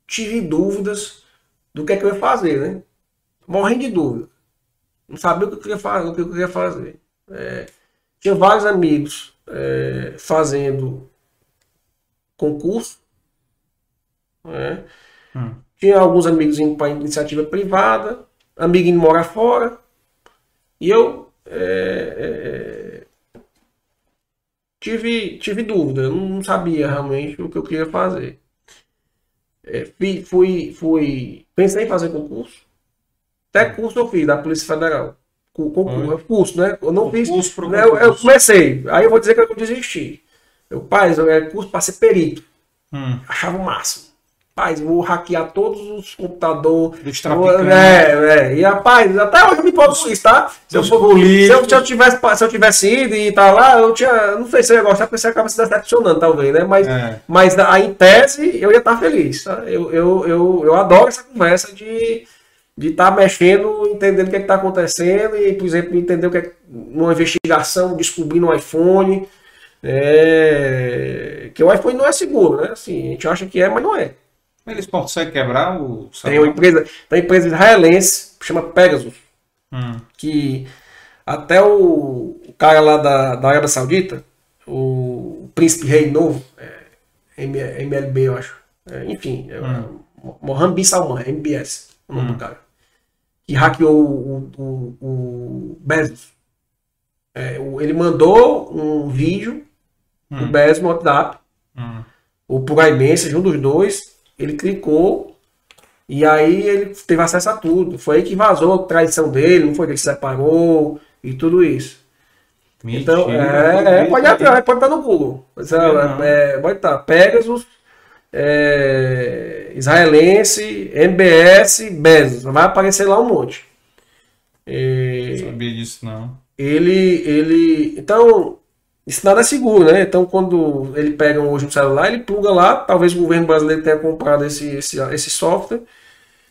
tive 0.07 0.41
dúvidas 0.41 1.25
do 1.75 1.85
que 1.85 1.93
é 1.93 1.97
que 1.97 2.05
eu 2.05 2.15
ia 2.15 2.21
fazer, 2.21 2.61
né? 2.61 2.83
Morrendo 3.47 3.81
de 3.81 3.91
dúvida. 3.91 4.29
Não 5.09 5.17
sabia 5.17 5.47
o 5.47 5.51
que 5.51 5.57
eu 5.57 5.61
queria 5.61 5.79
fazer. 5.79 6.09
O 6.09 6.15
que 6.15 6.21
eu 6.21 6.29
queria 6.29 6.49
fazer. 6.49 7.01
É, 7.31 7.67
tinha 8.19 8.35
vários 8.35 8.65
amigos 8.65 9.35
é, 9.47 10.15
fazendo 10.19 11.09
concurso. 12.37 12.99
Né? 14.45 14.85
Hum. 15.35 15.55
Tinha 15.79 15.99
alguns 15.99 16.27
amigos 16.27 16.59
indo 16.59 16.77
para 16.77 16.91
iniciativa 16.91 17.45
privada, 17.45 18.27
amigo 18.57 18.89
indo 18.89 18.99
morar 18.99 19.25
fora. 19.25 19.79
E 20.81 20.91
eu 20.91 21.31
é, 21.45 22.17
é, 22.19 22.96
tive, 24.87 25.39
tive 25.39 25.63
dúvida, 25.65 26.03
eu 26.03 26.15
não 26.15 26.43
sabia 26.45 26.89
realmente 26.89 27.43
o 27.43 27.49
que 27.49 27.59
eu 27.59 27.63
queria 27.63 27.87
fazer. 27.87 28.39
É, 29.65 29.85
fui, 30.25 30.73
fui, 30.73 31.45
pensei 31.57 31.85
em 31.85 31.89
fazer 31.89 32.11
concurso, 32.11 32.63
até 33.51 33.71
curso 33.71 33.99
eu 33.99 34.09
fiz 34.09 34.25
da 34.25 34.39
Polícia 34.39 34.67
Federal. 34.67 35.17
Concurso, 35.53 36.19
curso, 36.27 36.61
né? 36.61 36.79
Eu 36.81 36.93
não 36.93 37.09
o 37.09 37.11
fiz. 37.11 37.29
Curso 37.29 37.69
né? 37.69 37.83
eu, 37.83 37.97
eu, 37.97 38.15
comecei. 38.15 38.85
Aí 38.91 39.05
eu 39.05 39.11
vou 39.11 39.19
dizer 39.19 39.35
que 39.35 39.41
eu 39.41 39.57
desisti. 39.57 40.23
Eu, 40.69 40.83
paz, 40.83 41.17
eu 41.17 41.29
era 41.29 41.51
curso 41.51 41.71
para 41.71 41.81
ser 41.81 41.93
perito. 41.93 42.45
Hum. 42.93 43.19
Achava 43.27 43.57
o 43.57 43.65
máximo. 43.65 44.06
Paz, 44.57 44.81
vou 44.81 45.03
hackear 45.03 45.53
todos 45.53 45.83
os 45.83 46.15
computadores. 46.15 47.03
Dos 47.03 47.21
traficantes. 47.21 47.67
É, 47.67 48.39
é. 48.39 48.55
E 48.55 48.63
rapaz, 48.63 49.19
até 49.19 49.45
hoje 49.45 49.59
eu 49.59 49.65
me 49.65 49.71
posso 49.71 50.05
com 50.05 50.11
isso, 50.11 50.23
tá? 50.23 50.51
Se 50.67 50.79
eu, 50.79 50.83
for, 50.83 51.15
se, 51.15 51.47
eu, 51.49 51.69
se, 51.69 51.75
eu 51.75 51.83
tivesse, 51.83 52.19
se 52.37 52.45
eu 52.45 52.49
tivesse 52.49 52.91
ido 52.91 53.15
e 53.15 53.31
tá 53.33 53.53
lá, 53.53 53.79
eu 53.79 53.93
tinha. 53.93 54.33
Não 54.37 54.49
sei 54.49 54.63
se 54.63 54.73
eu 54.73 54.79
ia 54.79 54.83
gostar, 54.83 55.09
porque 55.09 55.19
você 55.19 55.29
acaba 55.29 55.47
se 55.51 55.59
decepcionando, 55.59 56.19
talvez, 56.19 56.55
né? 56.55 56.65
Mas, 56.65 56.89
é. 56.89 57.21
mas 57.29 57.59
aí, 57.59 57.85
em 57.85 57.93
tese, 57.93 58.59
eu 58.59 58.73
ia 58.73 58.79
estar 58.79 58.99
feliz. 58.99 59.45
Tá? 59.45 59.63
Eu, 59.67 59.93
eu, 59.93 60.27
eu, 60.27 60.63
eu 60.65 60.75
adoro 60.75 61.09
essa 61.09 61.23
conversa 61.23 61.75
de 61.75 62.27
de 62.79 62.89
estar 62.89 63.11
tá 63.11 63.17
mexendo, 63.17 63.89
entendendo 63.89 64.29
o 64.29 64.31
que 64.31 64.37
é 64.37 64.41
está 64.41 64.55
acontecendo 64.55 65.37
e, 65.37 65.53
por 65.53 65.67
exemplo, 65.67 65.97
entender 65.97 66.27
o 66.27 66.31
que 66.31 66.39
é 66.39 66.51
uma 66.69 67.13
investigação, 67.13 67.95
descobrindo 67.95 68.47
um 68.47 68.55
iPhone. 68.55 69.29
É... 69.83 71.51
Que 71.55 71.63
o 71.63 71.73
iPhone 71.73 71.97
não 71.97 72.07
é 72.07 72.13
seguro, 72.13 72.63
né? 72.63 72.71
Assim, 72.73 73.09
a 73.09 73.11
gente 73.13 73.29
acha 73.29 73.47
que 73.47 73.61
é, 73.61 73.69
mas 73.69 73.83
não 73.83 73.95
é. 73.95 74.13
Eles 74.67 74.87
conseguem 74.87 75.33
quebrar 75.33 75.81
o. 75.81 76.11
Tem 76.23 76.39
uma 76.39 76.49
empresa, 76.49 76.85
tem 77.09 77.19
uma 77.21 77.25
empresa 77.25 77.47
israelense, 77.47 78.33
chama 78.43 78.63
Pegasus, 78.63 79.15
hum. 79.73 80.01
que 80.17 80.67
até 81.25 81.63
o, 81.63 82.41
o, 82.47 82.55
cara 82.59 82.81
lá 82.81 82.97
da, 82.97 83.37
da 83.37 83.49
Arábia 83.49 83.69
Saudita, 83.69 84.25
o 84.67 85.49
príncipe 85.55 85.87
rei 85.87 86.11
novo, 86.11 86.45
é, 86.59 87.45
MLB, 87.45 88.23
eu 88.23 88.37
acho. 88.37 88.57
É, 88.91 89.05
enfim, 89.07 89.49
é, 89.51 89.61
hum. 89.61 90.01
Mohammed 90.43 90.75
bin 90.75 90.85
Salman, 90.85 91.23
MBS, 91.27 91.91
o 92.09 92.15
nome 92.15 92.31
hum. 92.31 92.33
do 92.33 92.39
cara 92.39 92.67
que 93.47 93.55
hackeou 93.55 93.95
o, 93.95 94.51
o, 94.59 94.97
o 95.01 95.79
Bezos. 95.81 96.33
É, 97.35 97.57
ele 97.81 97.93
mandou 97.93 98.75
um 98.75 99.09
vídeo 99.09 99.65
hum. 100.31 100.39
do 100.39 100.47
Bezos 100.47 100.83
no 100.83 100.89
WhatsApp, 100.89 101.39
hum. 101.79 102.03
ou 102.49 102.65
por 102.65 102.85
iMessage, 102.87 103.37
um 103.37 103.43
dos 103.43 103.61
dois. 103.61 104.16
Ele 104.39 104.55
clicou 104.55 105.37
e 106.09 106.25
aí 106.25 106.63
ele 106.67 106.95
teve 107.07 107.23
acesso 107.23 107.51
a 107.51 107.57
tudo. 107.57 107.99
Foi 107.99 108.17
aí 108.17 108.23
que 108.23 108.37
vazou 108.37 108.75
a 108.75 108.87
traição 108.87 109.31
dele, 109.31 109.65
não 109.65 109.75
foi 109.75 109.87
que 109.87 109.93
ele 109.93 109.99
se 109.99 110.05
separou 110.05 111.01
e 111.23 111.35
tudo 111.35 111.65
isso. 111.65 112.05
Mentira, 112.85 113.03
então, 113.03 113.31
é, 113.31 114.03
é, 114.03 114.05
pode, 114.05 114.27
pode 114.65 114.79
estar 114.79 114.89
no 114.89 115.03
Google. 115.03 115.45
É, 116.23 116.59
pode 116.59 116.77
estar. 116.77 116.99
Pegasus 116.99 117.67
é, 118.33 119.73
israelense, 119.75 120.91
MBS, 120.95 121.91
Bezos. 121.91 122.43
Vai 122.43 122.65
aparecer 122.65 123.07
lá 123.07 123.19
um 123.19 123.27
monte. 123.27 123.65
É, 124.67 125.29
não 125.31 125.47
sabia 125.47 125.75
disso, 125.75 126.05
não. 126.05 126.37
Ele, 126.59 127.23
ele. 127.27 127.95
Então, 127.99 128.59
isso 129.07 129.25
nada 129.25 129.41
é 129.41 129.45
seguro, 129.45 129.85
né? 129.85 130.03
Então, 130.03 130.27
quando 130.27 130.93
ele 130.97 131.13
pega 131.13 131.41
hoje 131.41 131.67
um 131.67 131.71
celular, 131.71 132.13
ele 132.13 132.25
pluga 132.25 132.51
lá. 132.51 132.77
Talvez 132.77 133.15
o 133.15 133.21
governo 133.21 133.47
brasileiro 133.47 133.83
tenha 133.83 133.99
comprado 133.99 134.45
esse, 134.45 134.69
esse, 134.77 134.99
esse 135.01 135.31
software 135.31 135.83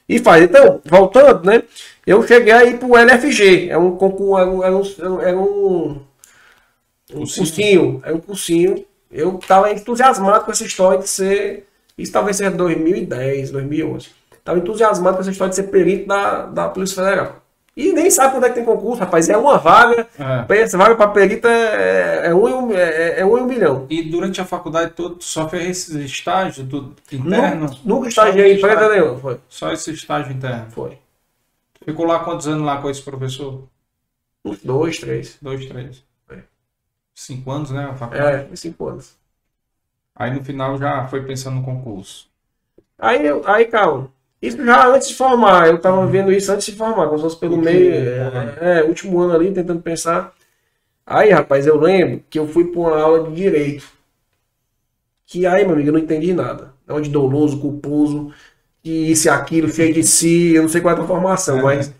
e 0.07 0.19
faz. 0.19 0.43
Então, 0.43 0.81
voltando, 0.85 1.45
né? 1.45 1.63
Eu 2.07 2.25
cheguei 2.25 2.53
aí 2.53 2.77
pro 2.77 2.95
LFG. 2.95 3.69
É 3.69 3.77
um 3.77 3.97
concurso, 3.97 4.37
é 4.41 4.45
um, 4.45 4.63
é 4.63 4.71
um, 4.71 5.21
é 5.21 5.35
um, 5.35 6.01
um 7.13 7.25
cursinho. 7.25 8.01
É 8.05 8.13
um 8.13 8.19
cursinho. 8.19 8.85
Eu 9.11 9.37
estava 9.37 9.71
entusiasmado 9.71 10.45
com 10.45 10.51
essa 10.51 10.65
história 10.65 10.99
de 10.99 11.09
ser 11.09 11.65
isso 11.97 12.11
talvez 12.11 12.37
seja 12.37 12.51
2010, 12.51 13.51
2011. 13.51 14.09
Estava 14.37 14.59
entusiasmado 14.59 15.15
com 15.15 15.21
essa 15.21 15.31
história 15.31 15.49
de 15.49 15.55
ser 15.55 15.63
perito 15.63 16.07
da, 16.07 16.45
da 16.45 16.69
Polícia 16.69 17.03
Federal. 17.03 17.41
E 17.75 17.91
nem 17.91 18.09
sabe 18.09 18.33
quando 18.33 18.45
é 18.45 18.49
que 18.49 18.55
tem 18.55 18.63
concurso, 18.63 19.01
rapaz. 19.01 19.27
É 19.27 19.35
uma 19.35 19.57
vaga. 19.57 20.07
É. 20.17 20.61
Essa 20.61 20.77
vaga 20.77 20.95
para 20.95 21.09
perito 21.09 21.45
é, 21.45 22.27
é, 22.27 22.33
um, 22.33 22.71
é, 22.71 23.19
é 23.19 23.25
um 23.25 23.37
em 23.37 23.41
um 23.41 23.45
milhão. 23.45 23.85
E 23.89 24.01
durante 24.01 24.39
a 24.39 24.45
faculdade 24.45 24.91
toda, 24.91 25.17
só 25.19 25.49
fez 25.49 25.69
esses 25.69 25.95
estágios 25.95 26.65
do 26.65 26.95
interno? 27.11 27.65
Nunca, 27.65 27.79
nunca 27.83 28.07
estagiei 28.07 28.53
em 28.53 28.57
empresa 28.57 28.89
nenhuma, 28.89 29.17
foi. 29.17 29.39
Só 29.49 29.73
esse 29.73 29.91
estágio 29.91 30.31
interno? 30.31 30.71
Foi. 30.71 30.97
Ficou 31.83 32.05
lá 32.05 32.19
quantos 32.19 32.47
anos 32.47 32.65
lá 32.65 32.81
com 32.81 32.89
esse 32.89 33.01
professor? 33.01 33.63
Dois, 34.63 34.97
três. 34.97 35.37
Dois, 35.41 35.65
três. 35.65 36.03
É. 36.29 36.39
Cinco 37.13 37.51
anos, 37.51 37.71
né? 37.71 37.89
A 37.91 37.95
faculdade? 37.95 38.47
É, 38.51 38.55
cinco 38.55 38.87
anos. 38.87 39.17
Aí 40.15 40.33
no 40.33 40.43
final 40.45 40.77
já 40.77 41.05
foi 41.07 41.23
pensando 41.23 41.57
no 41.57 41.63
concurso. 41.63 42.29
Aí, 42.97 43.21
aí 43.45 43.65
calma. 43.65 44.09
Isso 44.45 44.63
já 44.63 44.87
antes 44.87 45.07
de 45.07 45.15
formar, 45.15 45.67
eu 45.67 45.79
tava 45.79 46.05
vendo 46.05 46.31
isso 46.31 46.51
antes 46.51 46.67
de 46.67 46.73
formar, 46.73 47.05
como 47.05 47.17
se 47.17 47.23
fosse 47.23 47.37
pelo 47.37 47.57
meio, 47.57 47.93
é, 47.93 48.79
é, 48.79 48.83
último 48.83 49.19
ano 49.19 49.33
ali, 49.33 49.51
tentando 49.51 49.81
pensar. 49.81 50.33
Aí, 51.05 51.31
rapaz, 51.31 51.65
eu 51.65 51.79
lembro 51.79 52.23
que 52.29 52.37
eu 52.37 52.47
fui 52.47 52.65
para 52.65 52.79
uma 52.79 53.01
aula 53.01 53.29
de 53.29 53.35
direito. 53.35 53.85
Que 55.25 55.47
aí, 55.47 55.63
meu 55.63 55.73
amigo, 55.73 55.89
eu 55.89 55.93
não 55.93 55.99
entendi 55.99 56.33
nada. 56.33 56.73
Onde 56.87 57.09
doloso, 57.09 57.59
culposo, 57.59 58.31
que 58.83 59.11
isso 59.11 59.27
e 59.27 59.29
aquilo, 59.29 59.67
cheio 59.67 59.93
de 59.93 60.03
si, 60.03 60.53
eu 60.53 60.61
não 60.61 60.69
sei 60.69 60.79
qual 60.79 60.91
é 60.91 60.93
a 60.93 60.97
tua 60.97 61.07
formação, 61.07 61.59
é. 61.59 61.63
mas. 61.63 61.93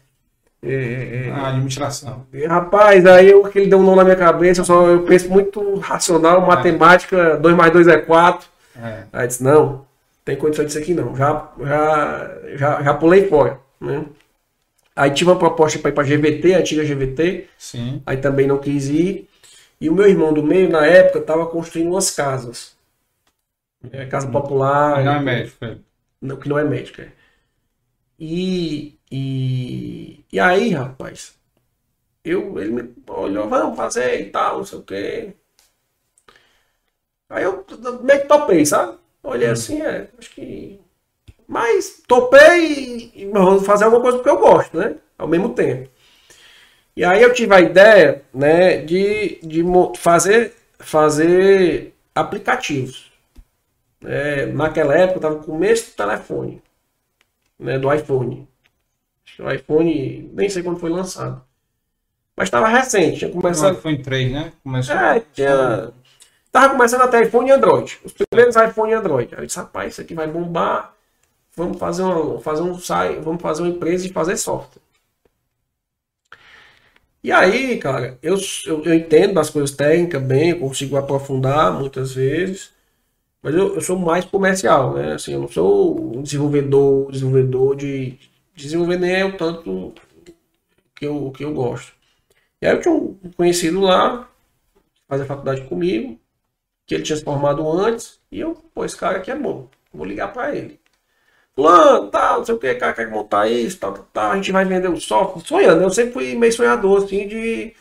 É, 0.61 0.73
é, 0.73 1.27
é. 1.27 1.31
a 1.31 1.49
administração. 1.49 2.25
Rapaz, 2.47 3.05
aí 3.05 3.29
eu, 3.29 3.43
que 3.43 3.59
ele 3.59 3.69
deu 3.69 3.79
um 3.79 3.83
nome 3.83 3.97
na 3.97 4.03
minha 4.03 4.15
cabeça, 4.15 4.61
eu, 4.61 4.65
só, 4.65 4.87
eu 4.87 5.03
penso 5.03 5.29
muito 5.29 5.75
racional, 5.79 6.43
é. 6.43 6.45
matemática, 6.45 7.37
2 7.37 7.55
mais 7.55 7.71
2 7.71 7.87
é 7.87 7.97
4. 7.97 8.47
É. 8.83 9.03
Aí 9.13 9.27
disse, 9.27 9.43
não, 9.43 9.85
tem 10.25 10.35
condição 10.35 10.65
disso 10.65 10.79
aqui 10.79 10.93
não. 10.95 11.15
Já, 11.15 11.53
já, 11.59 12.39
já, 12.57 12.83
já 12.83 12.93
pulei 12.95 13.27
fora. 13.29 13.59
Né? 13.79 14.03
Aí 14.95 15.11
tive 15.11 15.29
uma 15.29 15.37
proposta 15.37 15.77
para 15.77 15.91
ir 15.91 15.93
para 15.93 16.03
GVT, 16.03 16.53
a 16.55 16.59
antiga 16.59 16.83
GVT. 16.83 17.47
Sim. 17.57 18.01
Aí 18.05 18.17
também 18.17 18.47
não 18.47 18.57
quis 18.57 18.89
ir. 18.89 19.29
E 19.79 19.87
o 19.87 19.93
meu 19.93 20.07
irmão 20.07 20.33
do 20.33 20.41
meio, 20.41 20.67
na 20.67 20.83
época, 20.85 21.19
estava 21.19 21.45
construindo 21.45 21.91
umas 21.91 22.09
casas. 22.09 22.75
É, 23.91 24.07
casa 24.07 24.27
popular. 24.27 25.03
Não 25.03 25.13
é 25.13 25.19
médico, 25.19 25.63
é. 25.63 25.77
Não, 26.19 26.37
que 26.37 26.49
não 26.49 26.57
é 26.57 26.63
médico, 26.63 27.01
é. 27.01 27.11
E, 28.17 28.97
e, 29.11 30.25
e 30.31 30.39
aí, 30.39 30.71
rapaz, 30.71 31.35
eu, 32.23 32.57
ele 32.59 32.71
me 32.71 32.93
olhou, 33.07 33.47
vamos 33.47 33.77
fazer 33.77 34.21
e 34.21 34.29
tal, 34.31 34.57
não 34.57 34.65
sei 34.65 34.79
o 34.79 34.83
quê. 34.83 35.35
Aí 37.29 37.43
eu 37.43 37.65
meio 38.01 38.21
que 38.21 38.27
topei, 38.27 38.65
sabe? 38.65 38.97
Olhei 39.25 39.49
hum. 39.49 39.51
assim, 39.51 39.81
é, 39.81 40.07
acho 40.17 40.29
que. 40.29 40.79
Mas 41.47 42.01
topei 42.07 43.11
e 43.13 43.25
vou 43.25 43.59
fazer 43.59 43.85
alguma 43.85 44.01
coisa 44.01 44.17
porque 44.17 44.29
eu 44.29 44.39
gosto, 44.39 44.77
né? 44.77 44.95
Ao 45.17 45.27
mesmo 45.27 45.49
tempo. 45.53 45.89
E 46.95 47.03
aí 47.03 47.21
eu 47.21 47.33
tive 47.33 47.53
a 47.53 47.59
ideia, 47.59 48.23
né, 48.33 48.77
de, 48.77 49.39
de 49.43 49.63
fazer, 49.97 50.53
fazer 50.79 51.93
aplicativos. 52.13 53.11
É, 54.03 54.45
naquela 54.45 54.95
época 54.95 55.15
eu 55.15 55.17
estava 55.17 55.35
no 55.35 55.43
começo 55.43 55.91
do 55.91 55.95
telefone, 55.95 56.61
né, 57.59 57.77
do 57.77 57.93
iPhone. 57.93 58.47
O 59.39 59.51
iPhone, 59.51 60.31
nem 60.33 60.47
sei 60.49 60.63
quando 60.63 60.79
foi 60.79 60.89
lançado. 60.89 61.43
Mas 62.35 62.47
estava 62.47 62.67
recente, 62.67 63.19
tinha 63.19 63.31
começado. 63.31 63.75
O 63.75 63.77
iPhone 63.77 64.01
3, 64.01 64.31
né? 64.31 64.53
Começou. 64.63 64.95
É, 64.95 65.19
tinha 65.33 65.91
Tava 66.55 66.69
começando 66.69 67.01
até 67.01 67.21
iPhone 67.21 67.49
e 67.49 67.51
Android. 67.51 67.99
Os 68.01 68.13
primeiros 68.13 68.55
iPhone 68.55 68.89
e 68.89 68.95
Android. 68.95 69.35
Aí 69.35 69.41
eu 69.41 69.45
disse, 69.45 69.57
rapaz, 69.57 69.91
isso 69.91 69.99
aqui 69.99 70.13
vai 70.13 70.25
bombar. 70.25 70.95
Vamos 71.53 71.77
fazer, 71.77 72.01
uma, 72.01 72.39
fazer 72.39 72.61
um 72.61 72.79
site, 72.79 73.19
vamos 73.19 73.41
fazer 73.41 73.61
uma 73.63 73.71
empresa 73.71 74.07
de 74.07 74.13
fazer 74.13 74.37
software. 74.37 74.81
E 77.21 77.29
aí, 77.29 77.77
cara, 77.77 78.17
eu, 78.23 78.37
eu, 78.65 78.81
eu 78.85 78.93
entendo 78.93 79.33
das 79.33 79.49
coisas 79.49 79.75
técnicas 79.75 80.23
bem, 80.23 80.51
eu 80.51 80.59
consigo 80.59 80.95
aprofundar 80.95 81.73
muitas 81.73 82.13
vezes, 82.13 82.71
mas 83.43 83.53
eu, 83.53 83.75
eu 83.75 83.81
sou 83.81 83.99
mais 83.99 84.23
comercial, 84.23 84.93
né? 84.93 85.15
Assim, 85.15 85.33
eu 85.33 85.41
não 85.41 85.49
sou 85.49 86.17
um 86.17 86.21
desenvolvedor, 86.21 87.11
desenvolvedor 87.11 87.75
de 87.75 88.17
desenvolver 88.55 88.97
nem 88.97 89.13
é 89.13 89.25
o 89.25 89.35
tanto 89.35 89.93
que 90.95 91.05
eu, 91.05 91.33
que 91.35 91.43
eu 91.43 91.53
gosto. 91.53 91.91
E 92.61 92.65
aí 92.65 92.73
eu 92.73 92.81
tinha 92.81 92.93
um 92.93 93.17
conhecido 93.35 93.81
lá, 93.81 94.29
faz 95.05 95.21
a 95.21 95.25
faculdade 95.25 95.65
comigo, 95.65 96.17
que 96.85 96.95
ele 96.95 97.03
tinha 97.03 97.17
se 97.17 97.23
formado 97.23 97.69
antes, 97.71 98.19
e 98.31 98.39
eu, 98.39 98.55
pô, 98.73 98.85
esse 98.85 98.97
cara 98.97 99.17
aqui 99.17 99.31
é 99.31 99.35
bom, 99.35 99.67
vou 99.93 100.05
ligar 100.05 100.31
para 100.33 100.55
ele. 100.55 100.79
Plano, 101.55 102.09
tal, 102.11 102.39
não 102.39 102.45
sei 102.45 102.55
o 102.55 102.59
que, 102.59 102.75
cara 102.75 102.93
quer 102.93 103.09
montar 103.09 103.47
isso, 103.49 103.79
tal, 103.79 103.93
tal, 103.93 104.07
tal, 104.13 104.31
a 104.31 104.35
gente 104.35 104.51
vai 104.51 104.65
vender 104.65 104.89
o 104.89 104.99
software, 104.99 105.41
sonhando, 105.45 105.83
eu 105.83 105.89
sempre 105.89 106.13
fui 106.13 106.35
meio 106.35 106.53
sonhador, 106.53 107.03
assim, 107.03 107.27
de, 107.27 107.75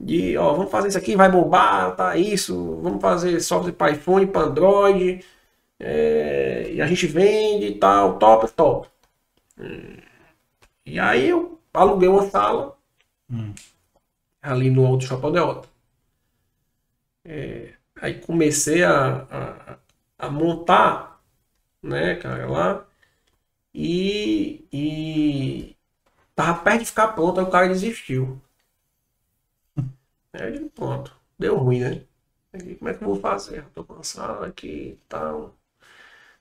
de, 0.00 0.36
ó, 0.36 0.54
vamos 0.54 0.70
fazer 0.70 0.88
isso 0.88 0.98
aqui, 0.98 1.16
vai 1.16 1.30
bombar, 1.30 1.96
tá, 1.96 2.16
isso, 2.16 2.80
vamos 2.82 3.00
fazer 3.02 3.40
software 3.40 3.72
para 3.72 3.92
iPhone, 3.92 4.26
para 4.26 4.42
Android, 4.42 5.24
é, 5.80 6.70
e 6.72 6.80
a 6.80 6.86
gente 6.86 7.06
vende 7.06 7.66
e 7.66 7.74
tal, 7.78 8.18
top, 8.18 8.50
top. 8.52 8.88
E 10.84 10.98
aí 10.98 11.28
eu 11.28 11.60
aluguei 11.72 12.08
uma 12.08 12.28
sala, 12.28 12.76
hum. 13.30 13.54
ali 14.40 14.70
no 14.70 14.86
Auto 14.86 15.04
Shop 15.04 15.24
Aldeota. 15.24 15.68
É, 17.24 17.74
Aí 18.02 18.20
comecei 18.20 18.84
a, 18.84 19.22
a, 19.30 19.78
a 20.18 20.30
montar, 20.30 21.22
né, 21.82 22.16
cara, 22.16 22.48
lá. 22.50 22.86
E, 23.74 24.66
e 24.72 25.76
tava 26.36 26.62
perto 26.64 26.80
de 26.80 26.86
ficar 26.86 27.08
pronto, 27.10 27.40
aí 27.40 27.46
o 27.46 27.50
cara 27.50 27.68
desistiu. 27.68 28.40
Aí 30.32 30.46
eu 30.48 30.52
digo, 30.52 30.70
pronto, 30.70 31.14
deu 31.38 31.56
ruim, 31.56 31.80
né? 31.80 32.02
Aí, 32.52 32.74
como 32.76 32.90
é 32.90 32.94
que 32.94 33.02
eu 33.02 33.08
vou 33.08 33.20
fazer? 33.20 33.64
Tô 33.74 33.84
cansado 33.84 34.44
aqui 34.44 34.68
e 34.68 34.98
tal. 35.08 35.54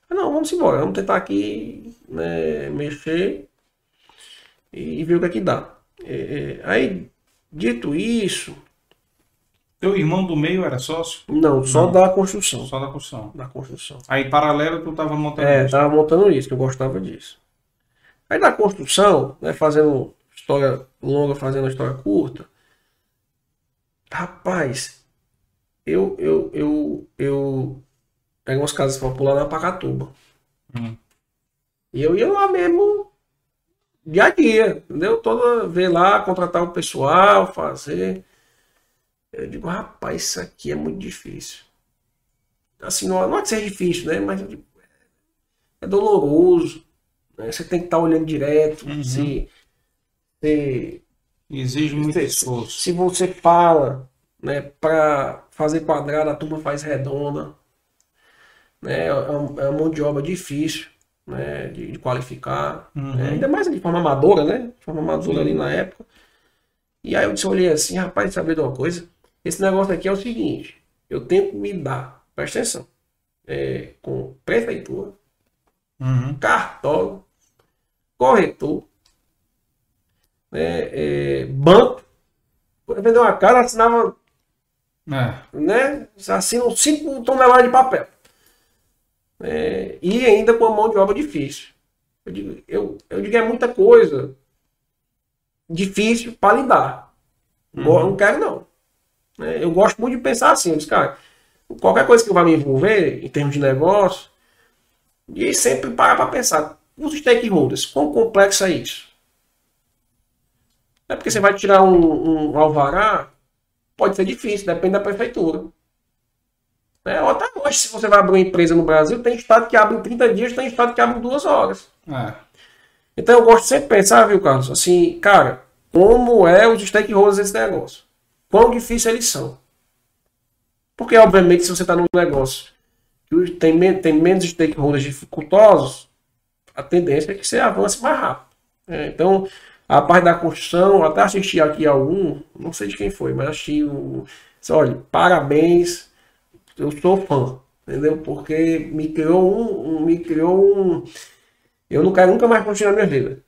Não, 0.10 0.34
vamos 0.34 0.52
embora, 0.52 0.80
vamos 0.80 0.96
tentar 0.96 1.16
aqui 1.18 1.96
né, 2.08 2.70
mexer 2.70 3.50
e 4.72 5.04
ver 5.04 5.16
o 5.16 5.20
que 5.20 5.26
é 5.26 5.30
que 5.30 5.42
dá. 5.42 5.76
É, 6.04 6.60
é, 6.62 6.70
aí, 6.70 7.10
dito 7.52 7.94
isso, 7.96 8.56
teu 9.82 9.98
irmão 9.98 10.24
do 10.24 10.36
meio 10.36 10.64
era 10.64 10.78
sócio? 10.78 11.22
Não, 11.28 11.64
só 11.64 11.88
Não. 11.88 11.92
da 11.92 12.08
construção. 12.08 12.68
Só 12.68 12.80
da 12.80 12.88
construção. 12.88 13.32
Da 13.34 13.48
construção. 13.48 13.98
Aí, 14.08 14.30
paralelo, 14.30 14.84
tu 14.84 14.94
tava 14.94 15.16
montando 15.16 15.48
é, 15.48 15.66
isso? 15.66 15.76
É, 15.76 15.80
tava 15.80 15.94
montando 15.94 16.32
isso, 16.32 16.48
que 16.48 16.54
eu 16.54 16.58
gostava 16.58 17.02
disso. 17.02 17.40
Aí, 18.30 18.38
na 18.38 18.52
construção, 18.52 19.36
né, 19.42 19.52
fazendo 19.54 20.14
história 20.34 20.86
longa, 21.02 21.34
fazendo 21.34 21.68
história 21.68 21.96
curta, 21.96 22.46
rapaz, 24.12 25.04
eu, 25.84 26.16
eu, 26.20 26.52
eu, 26.54 27.08
eu 27.18 27.84
peguei 28.46 28.62
umas 28.62 28.72
casas 28.72 28.98
populares 28.98 29.42
na 29.42 29.50
Pacatuba. 29.50 30.10
Hum. 30.78 30.96
E 31.92 32.04
eu 32.04 32.16
ia 32.16 32.32
lá 32.32 32.48
mesmo, 32.48 33.12
dia 34.06 34.26
a 34.26 34.30
dia, 34.30 34.84
entendeu? 34.88 35.18
Toda 35.18 35.68
vez 35.68 35.92
lá, 35.92 36.20
contratar 36.22 36.62
o 36.62 36.72
pessoal, 36.72 37.52
fazer. 37.52 38.24
Eu 39.32 39.48
digo, 39.48 39.68
rapaz, 39.68 40.24
isso 40.24 40.42
aqui 40.42 40.72
é 40.72 40.76
muito 40.76 41.00
difícil. 41.00 41.64
Assim, 42.82 43.08
não, 43.08 43.28
não 43.28 43.38
é 43.38 43.42
que 43.42 43.50
seja 43.50 43.70
difícil, 43.70 44.12
né? 44.12 44.20
Mas 44.20 44.46
digo, 44.48 44.64
é 45.80 45.88
doloroso. 45.88 46.84
Né? 47.38 47.52
Você 47.52 47.64
tem 47.64 47.80
que 47.80 47.86
estar 47.86 47.98
tá 47.98 48.04
olhando 48.04 48.26
direto. 48.26 48.86
Uhum. 48.86 49.04
Se, 49.04 49.48
se, 50.42 51.02
Exige 51.50 51.96
muito 51.96 52.14
se, 52.14 52.24
esforço. 52.24 52.80
Se 52.80 52.92
você 52.92 53.28
fala 53.28 54.10
né, 54.42 54.62
para 54.62 55.44
fazer 55.52 55.82
quadrado, 55.82 56.30
a 56.30 56.36
turma 56.36 56.60
faz 56.60 56.82
redonda. 56.82 57.54
Né? 58.82 59.08
É, 59.08 59.14
uma, 59.14 59.62
é 59.62 59.70
uma 59.70 59.80
mão 59.80 59.90
de 59.90 60.02
obra 60.02 60.22
difícil 60.22 60.88
né, 61.26 61.68
de, 61.68 61.92
de 61.92 62.00
qualificar. 62.00 62.90
Uhum. 62.96 63.16
Né? 63.16 63.30
Ainda 63.32 63.48
mais 63.48 63.70
de 63.70 63.80
forma 63.80 64.00
amadora, 64.00 64.44
né? 64.44 64.72
De 64.78 64.86
forma 64.86 65.02
amadora 65.02 65.42
ali 65.42 65.54
na 65.54 65.72
época. 65.72 66.06
E 67.04 67.16
aí 67.16 67.26
eu 67.26 67.34
disse, 67.34 67.48
olhei 67.48 67.70
assim, 67.70 67.98
rapaz, 67.98 68.34
saber 68.34 68.56
de 68.56 68.62
uma 68.62 68.74
coisa? 68.76 69.08
Esse 69.44 69.62
negócio 69.62 69.94
aqui 69.94 70.08
é 70.08 70.12
o 70.12 70.16
seguinte: 70.16 70.82
eu 71.10 71.26
tenho 71.26 71.50
que 71.50 71.56
me 71.56 71.74
dar, 71.74 72.26
presta 72.36 72.60
atenção, 72.60 72.88
é, 73.46 73.94
com 74.02 74.36
prefeitura, 74.46 75.14
uhum. 76.00 76.38
cartório, 76.40 77.24
corretor, 78.18 78.84
né, 80.52 80.90
é, 80.92 81.46
banco. 81.46 82.04
Vender 82.88 83.20
uma 83.20 83.38
casa, 83.38 83.60
assinava. 83.62 84.16
É. 85.08 85.58
Né, 85.58 86.08
assinam 86.28 86.76
5 86.76 87.24
toneladas 87.24 87.66
de 87.66 87.72
papel. 87.72 88.08
É, 89.40 89.98
e 90.02 90.26
ainda 90.26 90.54
com 90.54 90.66
a 90.66 90.76
mão 90.76 90.90
de 90.90 90.98
obra 90.98 91.16
difícil. 91.16 91.70
Eu 92.26 92.32
digo, 92.32 92.64
eu, 92.68 92.98
eu 93.10 93.22
digo 93.22 93.36
é 93.36 93.42
muita 93.44 93.68
coisa 93.68 94.36
difícil 95.70 96.34
para 96.34 96.62
lidar. 96.62 97.16
Uhum. 97.74 97.84
Não 97.84 98.16
quero, 98.16 98.40
não. 98.40 98.68
Né? 99.42 99.62
Eu 99.62 99.72
gosto 99.72 100.00
muito 100.00 100.16
de 100.16 100.22
pensar 100.22 100.52
assim, 100.52 100.78
disse, 100.78 100.88
cara, 100.88 101.18
qualquer 101.82 102.06
coisa 102.06 102.24
que 102.24 102.32
vá 102.32 102.44
me 102.44 102.54
envolver 102.54 103.26
em 103.26 103.28
termos 103.28 103.54
de 103.54 103.60
negócio, 103.60 104.30
e 105.34 105.54
sempre 105.54 105.92
parar 105.92 106.16
para 106.16 106.28
pensar, 106.28 106.78
os 106.96 107.14
stakeholders, 107.14 107.86
quão 107.86 108.14
complexo 108.14 108.64
é 108.64 108.72
isso? 108.72 109.10
É 111.10 111.16
porque 111.16 111.32
você 111.32 111.40
vai 111.40 111.54
tirar 111.56 111.82
um, 111.82 112.52
um 112.52 112.60
alvará, 112.60 113.30
pode 113.98 114.16
ser 114.16 114.26
difícil, 114.26 114.68
depende 114.68 114.94
da 114.94 115.00
prefeitura. 115.00 115.66
É, 117.04 117.18
até 117.18 117.50
hoje, 117.56 117.80
se 117.80 117.88
você 117.92 118.08
vai 118.08 118.20
abrir 118.20 118.32
uma 118.32 118.40
empresa 118.40 118.76
no 118.76 118.84
Brasil, 118.84 119.24
tem 119.24 119.36
estado 119.36 119.68
que 119.68 119.76
abre 119.76 119.98
em 119.98 120.02
30 120.04 120.34
dias, 120.34 120.54
tem 120.54 120.68
estado 120.68 120.94
que 120.94 121.02
abre 121.02 121.18
em 121.18 121.22
2 121.22 121.46
horas. 121.46 121.88
É. 122.08 122.34
Então 123.18 123.40
eu 123.40 123.44
gosto 123.44 123.66
sempre 123.66 123.84
de 123.84 123.90
pensar, 123.90 124.28
viu, 124.28 124.40
Carlos, 124.40 124.70
assim, 124.70 125.20
cara, 125.20 125.64
como 125.92 126.48
é 126.48 126.68
os 126.68 126.82
stakeholders 126.82 127.38
desse 127.38 127.54
negócio? 127.54 128.04
Quão 128.52 128.70
difícil 128.70 129.12
eles 129.12 129.28
são. 129.28 129.58
Porque, 130.96 131.18
obviamente, 131.18 131.64
se 131.64 131.76
você 131.76 131.84
está 131.84 131.96
num 131.96 132.06
negócio 132.14 132.72
que 133.28 133.52
tem, 133.52 134.02
tem 134.02 134.14
menos 134.14 134.44
stakeholders 134.44 135.04
dificultosos, 135.04 136.10
a 136.76 136.84
tendência 136.84 137.32
é 137.32 137.36
que 137.36 137.48
você 137.48 137.60
avance 137.60 138.02
mais 138.02 138.20
rápido. 138.20 138.52
É, 138.88 139.08
então, 139.08 139.48
a 139.88 140.02
parte 140.02 140.26
da 140.26 140.34
construção, 140.34 141.04
até 141.04 141.22
assisti 141.22 141.60
aqui 141.62 141.86
algum, 141.86 142.42
não 142.58 142.74
sei 142.74 142.88
de 142.88 142.98
quem 142.98 143.10
foi, 143.10 143.34
mas 143.34 143.50
assisti 143.50 143.84
o. 143.84 144.26
Olha, 144.70 145.02
parabéns, 145.12 146.10
eu 146.78 146.92
sou 146.92 147.18
fã, 147.26 147.60
entendeu? 147.88 148.18
Porque 148.18 148.80
me 148.92 149.10
criou 149.10 149.42
um. 149.42 149.98
um 149.98 150.06
me 150.06 150.20
criou 150.20 150.78
um. 150.78 151.04
Eu 151.90 152.04
não 152.04 152.14
quero 152.14 152.32
nunca 152.32 152.48
mais 152.48 152.64
continuar 152.64 152.94
minha 152.94 153.08
vida. 153.08 153.44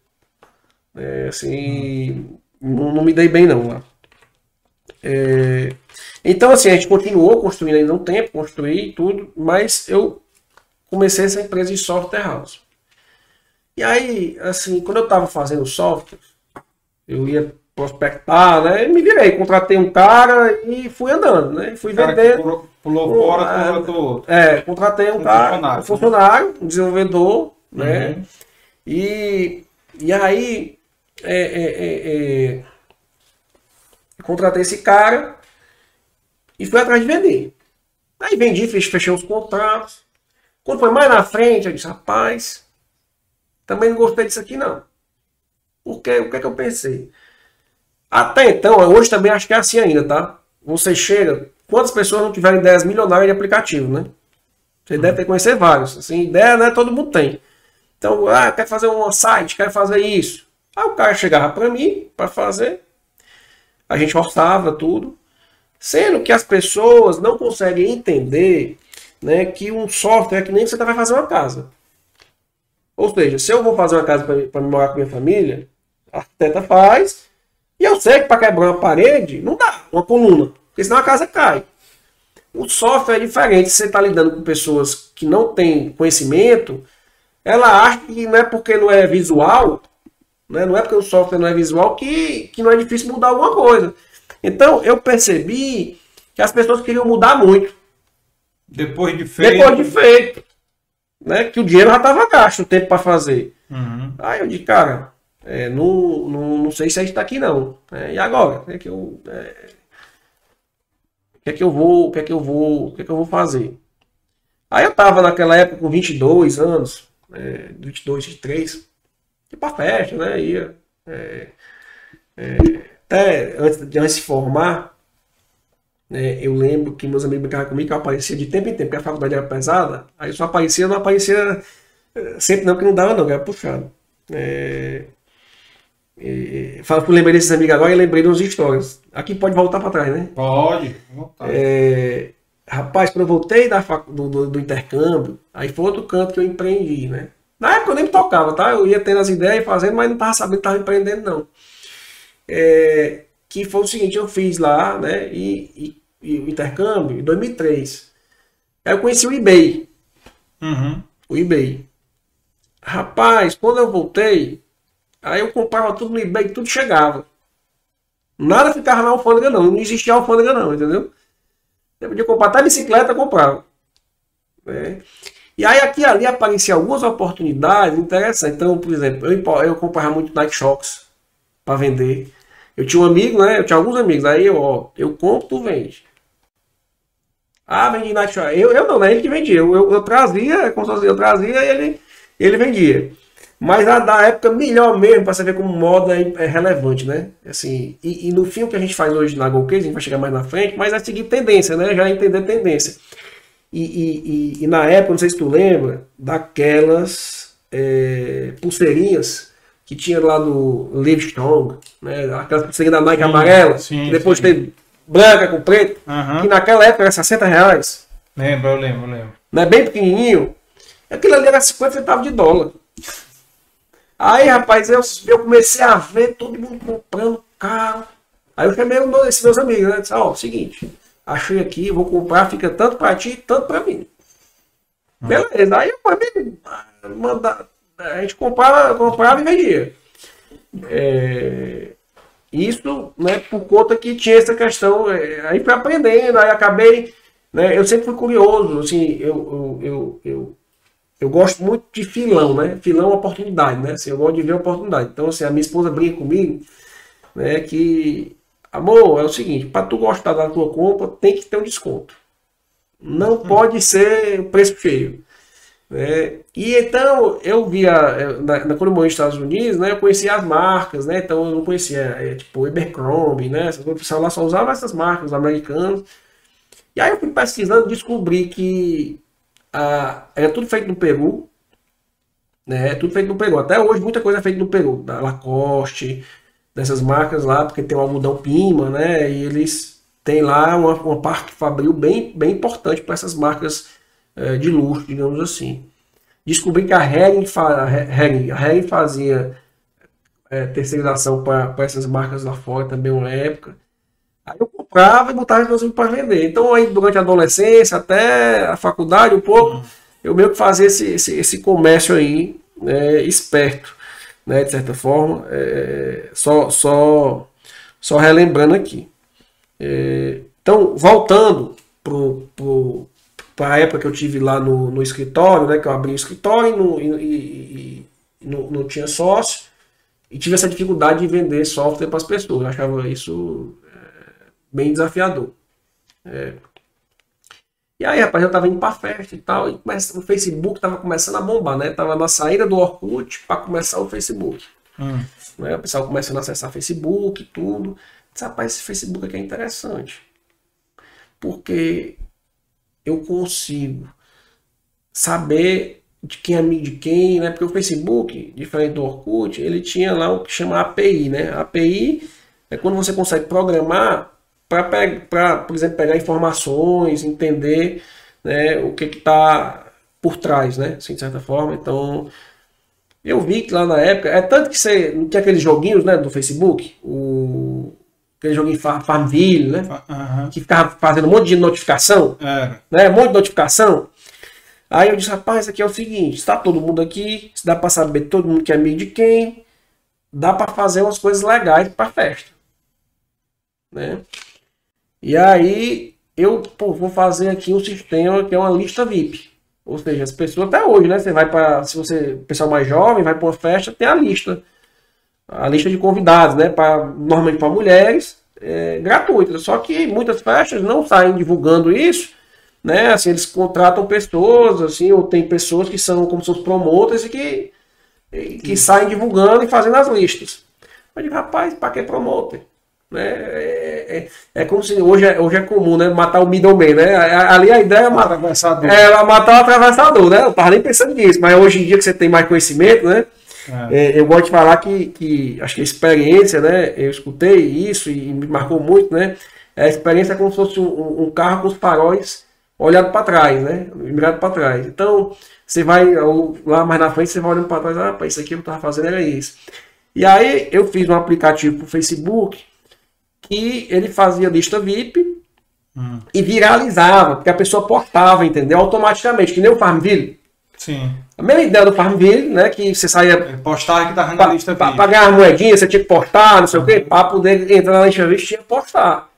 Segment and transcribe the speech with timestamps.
[0.96, 3.84] É, assim, não, não, me dei bem não lá.
[5.04, 5.76] É,
[6.24, 10.22] então, assim, a gente continuou construindo ainda um tempo, construí tudo, mas eu
[10.90, 12.62] comecei essa empresa de software house.
[13.76, 16.20] E aí, assim, quando eu estava fazendo software,
[17.08, 18.88] eu ia prospectar, né?
[18.88, 21.76] Me virei, contratei um cara e fui andando, né?
[21.76, 22.38] Fui vender.
[22.38, 24.24] Pulou, pulou fora, contratou.
[24.28, 28.10] É, contratei um, um cara, funcionário, um funcionário, um desenvolvedor, né?
[28.10, 28.24] Uhum.
[28.86, 29.64] E,
[30.00, 30.78] e aí
[31.24, 32.64] é, é, é, é,
[34.22, 35.38] contratei esse cara
[36.60, 37.56] e fui atrás de vender.
[38.20, 40.04] Aí vendi, fechei os contratos.
[40.64, 42.66] Quando foi mais na frente, eu disse, rapaz,
[43.66, 44.84] também não gostei disso aqui não.
[45.84, 46.20] Por quê?
[46.20, 47.12] O que é que eu pensei?
[48.10, 50.40] Até então, hoje também acho que é assim ainda, tá?
[50.62, 54.06] Você chega, quantas pessoas não tiveram ideias milionárias de aplicativo, né?
[54.86, 55.98] Você deve ter conhecer vários.
[55.98, 56.72] Assim, ideia, né?
[56.72, 57.42] Todo mundo tem.
[57.98, 60.48] Então, ah, quer fazer um site, quer fazer isso.
[60.76, 62.83] Aí o cara chegava para mim para fazer.
[63.88, 65.18] A gente orçava tudo.
[65.80, 68.78] Sendo que as pessoas não conseguem entender
[69.22, 71.70] né, que um software é que nem você vai fazer uma casa.
[72.96, 75.68] Ou seja, se eu vou fazer uma casa para morar com minha família,
[76.12, 77.26] a arquiteta faz,
[77.80, 81.04] e eu sei que para quebrar uma parede, não dá, uma coluna, porque senão a
[81.04, 81.64] casa cai.
[82.54, 86.84] O software é diferente, você está lidando com pessoas que não têm conhecimento,
[87.44, 89.82] ela acha que não é porque não é visual,
[90.54, 93.30] né, não é porque o software não é visual que, que não é difícil mudar
[93.30, 93.94] alguma coisa.
[94.42, 96.00] Então eu percebi
[96.36, 97.74] que as pessoas queriam mudar muito.
[98.68, 99.58] Depois de feito.
[99.58, 100.44] Depois de feito
[101.24, 103.56] né, que o dinheiro já estava gasto, o tempo para fazer.
[103.70, 104.14] Uhum.
[104.20, 105.14] Aí eu disse, cara,
[105.46, 107.78] é, não, não, não sei se a gente está aqui não.
[107.92, 108.60] É, e agora?
[108.60, 109.22] O que é que eu.
[109.28, 109.70] É,
[111.36, 112.08] o que é que eu vou.
[112.08, 112.88] O que é que eu vou.
[112.88, 113.78] O que é que eu vou fazer?
[114.70, 118.90] Aí eu estava naquela época com 22 anos, é, 22, 23,
[119.54, 120.40] ia pra festa, né?
[120.40, 120.76] Ia.
[121.08, 121.48] É,
[122.38, 122.58] é,
[123.06, 124.98] até antes de, de formar,
[126.10, 126.40] né?
[126.46, 128.98] Eu lembro que meus amigos brincavam comigo que eu aparecia de tempo em tempo, porque
[129.02, 131.62] a faculdade era pesada, aí eu só aparecia, não aparecia
[132.16, 133.92] eh, sempre não, que não dava não, que era puxado.
[134.32, 135.06] É...
[136.18, 139.02] E, falo, lembrei desses amigos agora e lembrei de umas histórias.
[139.12, 140.30] Aqui pode voltar para trás, né?
[140.36, 141.48] Pode, voltar.
[141.50, 142.32] É...
[142.68, 146.44] Rapaz, quando eu voltei da do, do, do, intercâmbio, aí foi outro canto que eu
[146.44, 147.30] empreendi, né?
[147.64, 148.72] Na época eu nem me tocava, tá?
[148.72, 151.48] Eu ia tendo as ideias e fazendo, mas não tava sabendo que tava empreendendo, não.
[152.48, 153.26] É...
[153.50, 155.32] Que foi o seguinte, eu fiz lá, né?
[155.32, 158.12] E, e e o intercâmbio em 2003.
[158.86, 159.90] Aí eu conheci o eBay.
[160.62, 161.04] Uhum.
[161.28, 161.88] O eBay.
[162.82, 164.64] Rapaz, quando eu voltei,
[165.22, 167.26] aí eu comprava tudo no eBay, tudo chegava.
[168.38, 171.12] Nada ficava na alfândega não, não existia alfândega não, entendeu?
[172.00, 173.66] Eu podia comprar até bicicleta, comprava.
[174.66, 175.02] Né?
[175.58, 178.56] E aí aqui ali apareciam algumas oportunidades interessantes.
[178.56, 181.08] Então, por exemplo, eu, eu comprava muito Nike Shocks
[181.64, 182.32] para vender.
[182.76, 183.60] Eu tinha um amigo, né?
[183.60, 184.26] Eu tinha alguns amigos.
[184.26, 186.04] Aí eu, ó, eu compro, tu vende.
[187.66, 188.60] Ah, vendi Night Shy.
[188.60, 189.12] Eu, eu não, né?
[189.12, 189.58] Ele que vendia.
[189.58, 192.02] Eu, eu, eu trazia, como se eu trazia e ele,
[192.40, 193.12] ele vendia.
[193.60, 197.30] Mas a da época melhor mesmo, para você ver como moda é, é relevante, né?
[197.46, 199.94] Assim, e, e, no fim o que a gente faz hoje na GoCase, a gente
[199.94, 201.96] vai chegar mais na frente, mas é seguir tendência, né?
[201.96, 202.96] Já entender tendência.
[203.74, 209.52] E, e, e, na época, não sei se tu lembra, daquelas é, pulseirinhas
[209.84, 212.32] que tinha lá no Livestrong, né?
[212.36, 214.44] Aquelas pulseirinhas da Nike sim, amarela, sim, depois sim.
[214.44, 214.74] teve
[215.08, 216.42] branca com preto, uhum.
[216.42, 218.08] que naquela época era 60 reais.
[218.38, 219.34] Lembro, eu lembro, lembro.
[219.52, 220.56] Não é bem pequenininho.
[221.10, 222.70] Aquilo ali era 50 centavos de dólar.
[224.20, 228.04] Aí, rapaz, eu, eu comecei a ver todo mundo comprando carro.
[228.56, 230.02] Aí eu chamei um esses meus amigos, né?
[230.02, 230.88] Disse, ó, oh, seguinte,
[231.26, 234.08] achei aqui, vou comprar, fica tanto pra ti, tanto pra mim.
[235.22, 235.28] Hum.
[235.28, 237.68] Beleza, aí eu manda,
[237.98, 239.94] a gente comprava, comprava e vendia.
[240.90, 241.94] É,
[242.52, 247.14] isso, né, por conta que tinha essa questão, é, aí fui aprendendo, aí acabei,
[247.52, 250.58] né, eu sempre fui curioso, assim, eu, eu, eu, eu,
[251.20, 254.54] eu gosto muito de filão, né, filão é oportunidade, né, assim, eu gosto de ver
[254.54, 255.10] oportunidade.
[255.12, 256.64] Então, assim, a minha esposa brinca comigo,
[257.36, 258.36] né, que,
[258.74, 262.16] amor, é o seguinte, para tu gostar da tua compra, tem que ter um desconto.
[263.00, 263.44] Não hum.
[263.44, 265.24] pode ser preço cheio.
[265.90, 266.40] Né?
[266.56, 270.44] E então eu via, na, quando eu morei nos Estados Unidos, né, eu conhecia as
[270.44, 271.20] marcas, né?
[271.20, 273.70] Então eu não conhecia, é, tipo, Abercrombie, né?
[273.86, 276.04] O pessoal lá só usava essas marcas americanas.
[276.96, 279.22] E aí eu fui pesquisando descobri que
[279.72, 281.50] a, era tudo feito no Peru.
[282.66, 282.96] Né?
[282.96, 283.60] Tudo feito no Peru.
[283.60, 285.04] Até hoje muita coisa é feita no Peru.
[285.04, 286.26] Da Lacoste,
[286.76, 289.30] dessas marcas lá, porque tem o algodão Pima, né?
[289.30, 293.88] E eles têm lá uma, uma parte fabril bem, bem importante para essas marcas
[294.36, 295.86] é, de luxo, digamos assim.
[296.46, 299.58] Descobri que a Hering, a Hering, a Hering fazia
[300.50, 303.76] é, terceirização para essas marcas lá fora também uma época.
[304.46, 306.50] Aí eu comprava e botava inclusive para vender.
[306.50, 309.84] Então aí durante a adolescência até a faculdade um pouco, uhum.
[310.24, 313.96] eu meio que fazia esse, esse, esse comércio aí né, esperto
[314.46, 315.46] né, de certa forma.
[315.50, 317.50] É, só, só,
[318.00, 319.10] só relembrando aqui.
[319.80, 321.76] É, então, voltando
[323.56, 326.16] para a época que eu tive lá no, no escritório, né, que eu abri o
[326.16, 328.06] escritório e, no, e, e,
[328.42, 329.66] não, não tinha sócio,
[330.30, 332.62] e tive essa dificuldade de vender software para as pessoas.
[332.62, 335.50] Eu achava isso é, bem desafiador.
[336.26, 336.54] É,
[338.04, 341.38] e aí, rapaz, eu tava indo pra festa e tal, e o Facebook tava começando
[341.38, 341.92] a bombar, né?
[341.92, 344.62] Tava na saída do Orkut para começar o Facebook.
[345.00, 345.24] Hum.
[345.58, 345.78] Né?
[345.78, 347.98] O pessoal começando a acessar Facebook e tudo.
[348.34, 350.22] Disse, rapaz, esse Facebook aqui é interessante.
[351.40, 352.18] Porque
[353.06, 354.14] eu consigo
[355.14, 357.52] saber de quem é amigo de quem, né?
[357.52, 361.52] Porque o Facebook, diferente do Orkut, ele tinha lá o que chama API, né?
[361.52, 362.30] A API
[362.70, 364.30] é quando você consegue programar
[365.30, 368.02] para, por exemplo, pegar informações, entender
[368.44, 369.86] né, o que está
[370.22, 370.96] por trás, né?
[370.98, 371.74] Assim, de certa forma.
[371.74, 372.30] Então,
[373.24, 376.18] eu vi que lá na época, é tanto que você não tinha aqueles joguinhos né,
[376.18, 377.94] do Facebook, o,
[378.40, 379.82] aquele joguinho Farmville, né?
[380.10, 380.50] Uhum.
[380.50, 382.76] Que ficava fazendo um monte de notificação, é.
[382.90, 383.10] né?
[383.10, 384.10] Um monte de notificação.
[384.90, 388.22] Aí eu disse, rapaz, aqui é o seguinte, está todo mundo aqui, dá para saber
[388.22, 389.66] todo mundo que é amigo de quem,
[390.32, 392.52] dá para fazer umas coisas legais para festa,
[393.92, 394.20] né?
[395.24, 399.52] E aí eu pô, vou fazer aqui um sistema que é uma lista VIP.
[399.86, 401.18] Ou seja, as pessoas até hoje, né?
[401.18, 404.62] Você vai para, se você, pessoal mais jovem, vai para uma festa, tem a lista,
[405.48, 406.70] a lista de convidados, né?
[406.70, 409.58] Para normalmente para mulheres, é, gratuita.
[409.60, 412.34] Só que muitas festas não saem divulgando isso,
[412.84, 413.14] né?
[413.14, 417.72] Assim, eles contratam pessoas, assim, ou tem pessoas que são como seus promotores e que
[418.64, 420.66] que saem divulgando e fazendo as listas.
[421.16, 422.66] Eu digo, rapaz, para que promoter?
[423.14, 423.28] Né?
[423.28, 426.10] É, é, é, como se hoje é, hoje é comum né?
[426.10, 426.96] matar o middleman.
[426.96, 427.16] Né?
[427.16, 428.40] Ali a ideia é matar,
[428.84, 430.30] é, matar o atravessador.
[430.30, 430.42] Né?
[430.42, 433.26] Eu estava nem pensando nisso, mas hoje em dia que você tem mais conhecimento, né?
[433.92, 433.96] É.
[433.96, 434.20] é.
[434.20, 436.94] eu gosto de falar que, que acho que a experiência, né?
[436.98, 439.36] Eu escutei isso e me marcou muito, né?
[439.76, 442.46] A experiência é como se fosse um, um carro com os faróis
[442.78, 443.88] olhado para trás, né?
[443.96, 444.86] Mirado para trás.
[444.86, 445.36] Então,
[445.66, 446.06] você vai
[446.66, 449.08] lá mais na frente, você vai olhando para trás, ah, isso aqui eu estava fazendo
[449.08, 449.56] era isso.
[450.16, 452.60] E aí eu fiz um aplicativo para o Facebook
[453.48, 455.20] que ele fazia lista VIP
[455.96, 456.20] hum.
[456.34, 458.80] e viralizava, porque a pessoa portava, entendeu?
[458.80, 460.40] Automaticamente, que nem o Farmville.
[460.78, 461.12] Sim.
[461.38, 462.70] A mesma ideia do Farmville, né?
[462.70, 463.34] Que você saía.
[463.34, 464.96] É, postar que tava na lista VIP.
[464.96, 466.86] Para ganhar moedinha, você tinha que postar, não sei uhum.
[466.86, 469.30] o quê, para poder entrar na lista VIP, tinha que postar.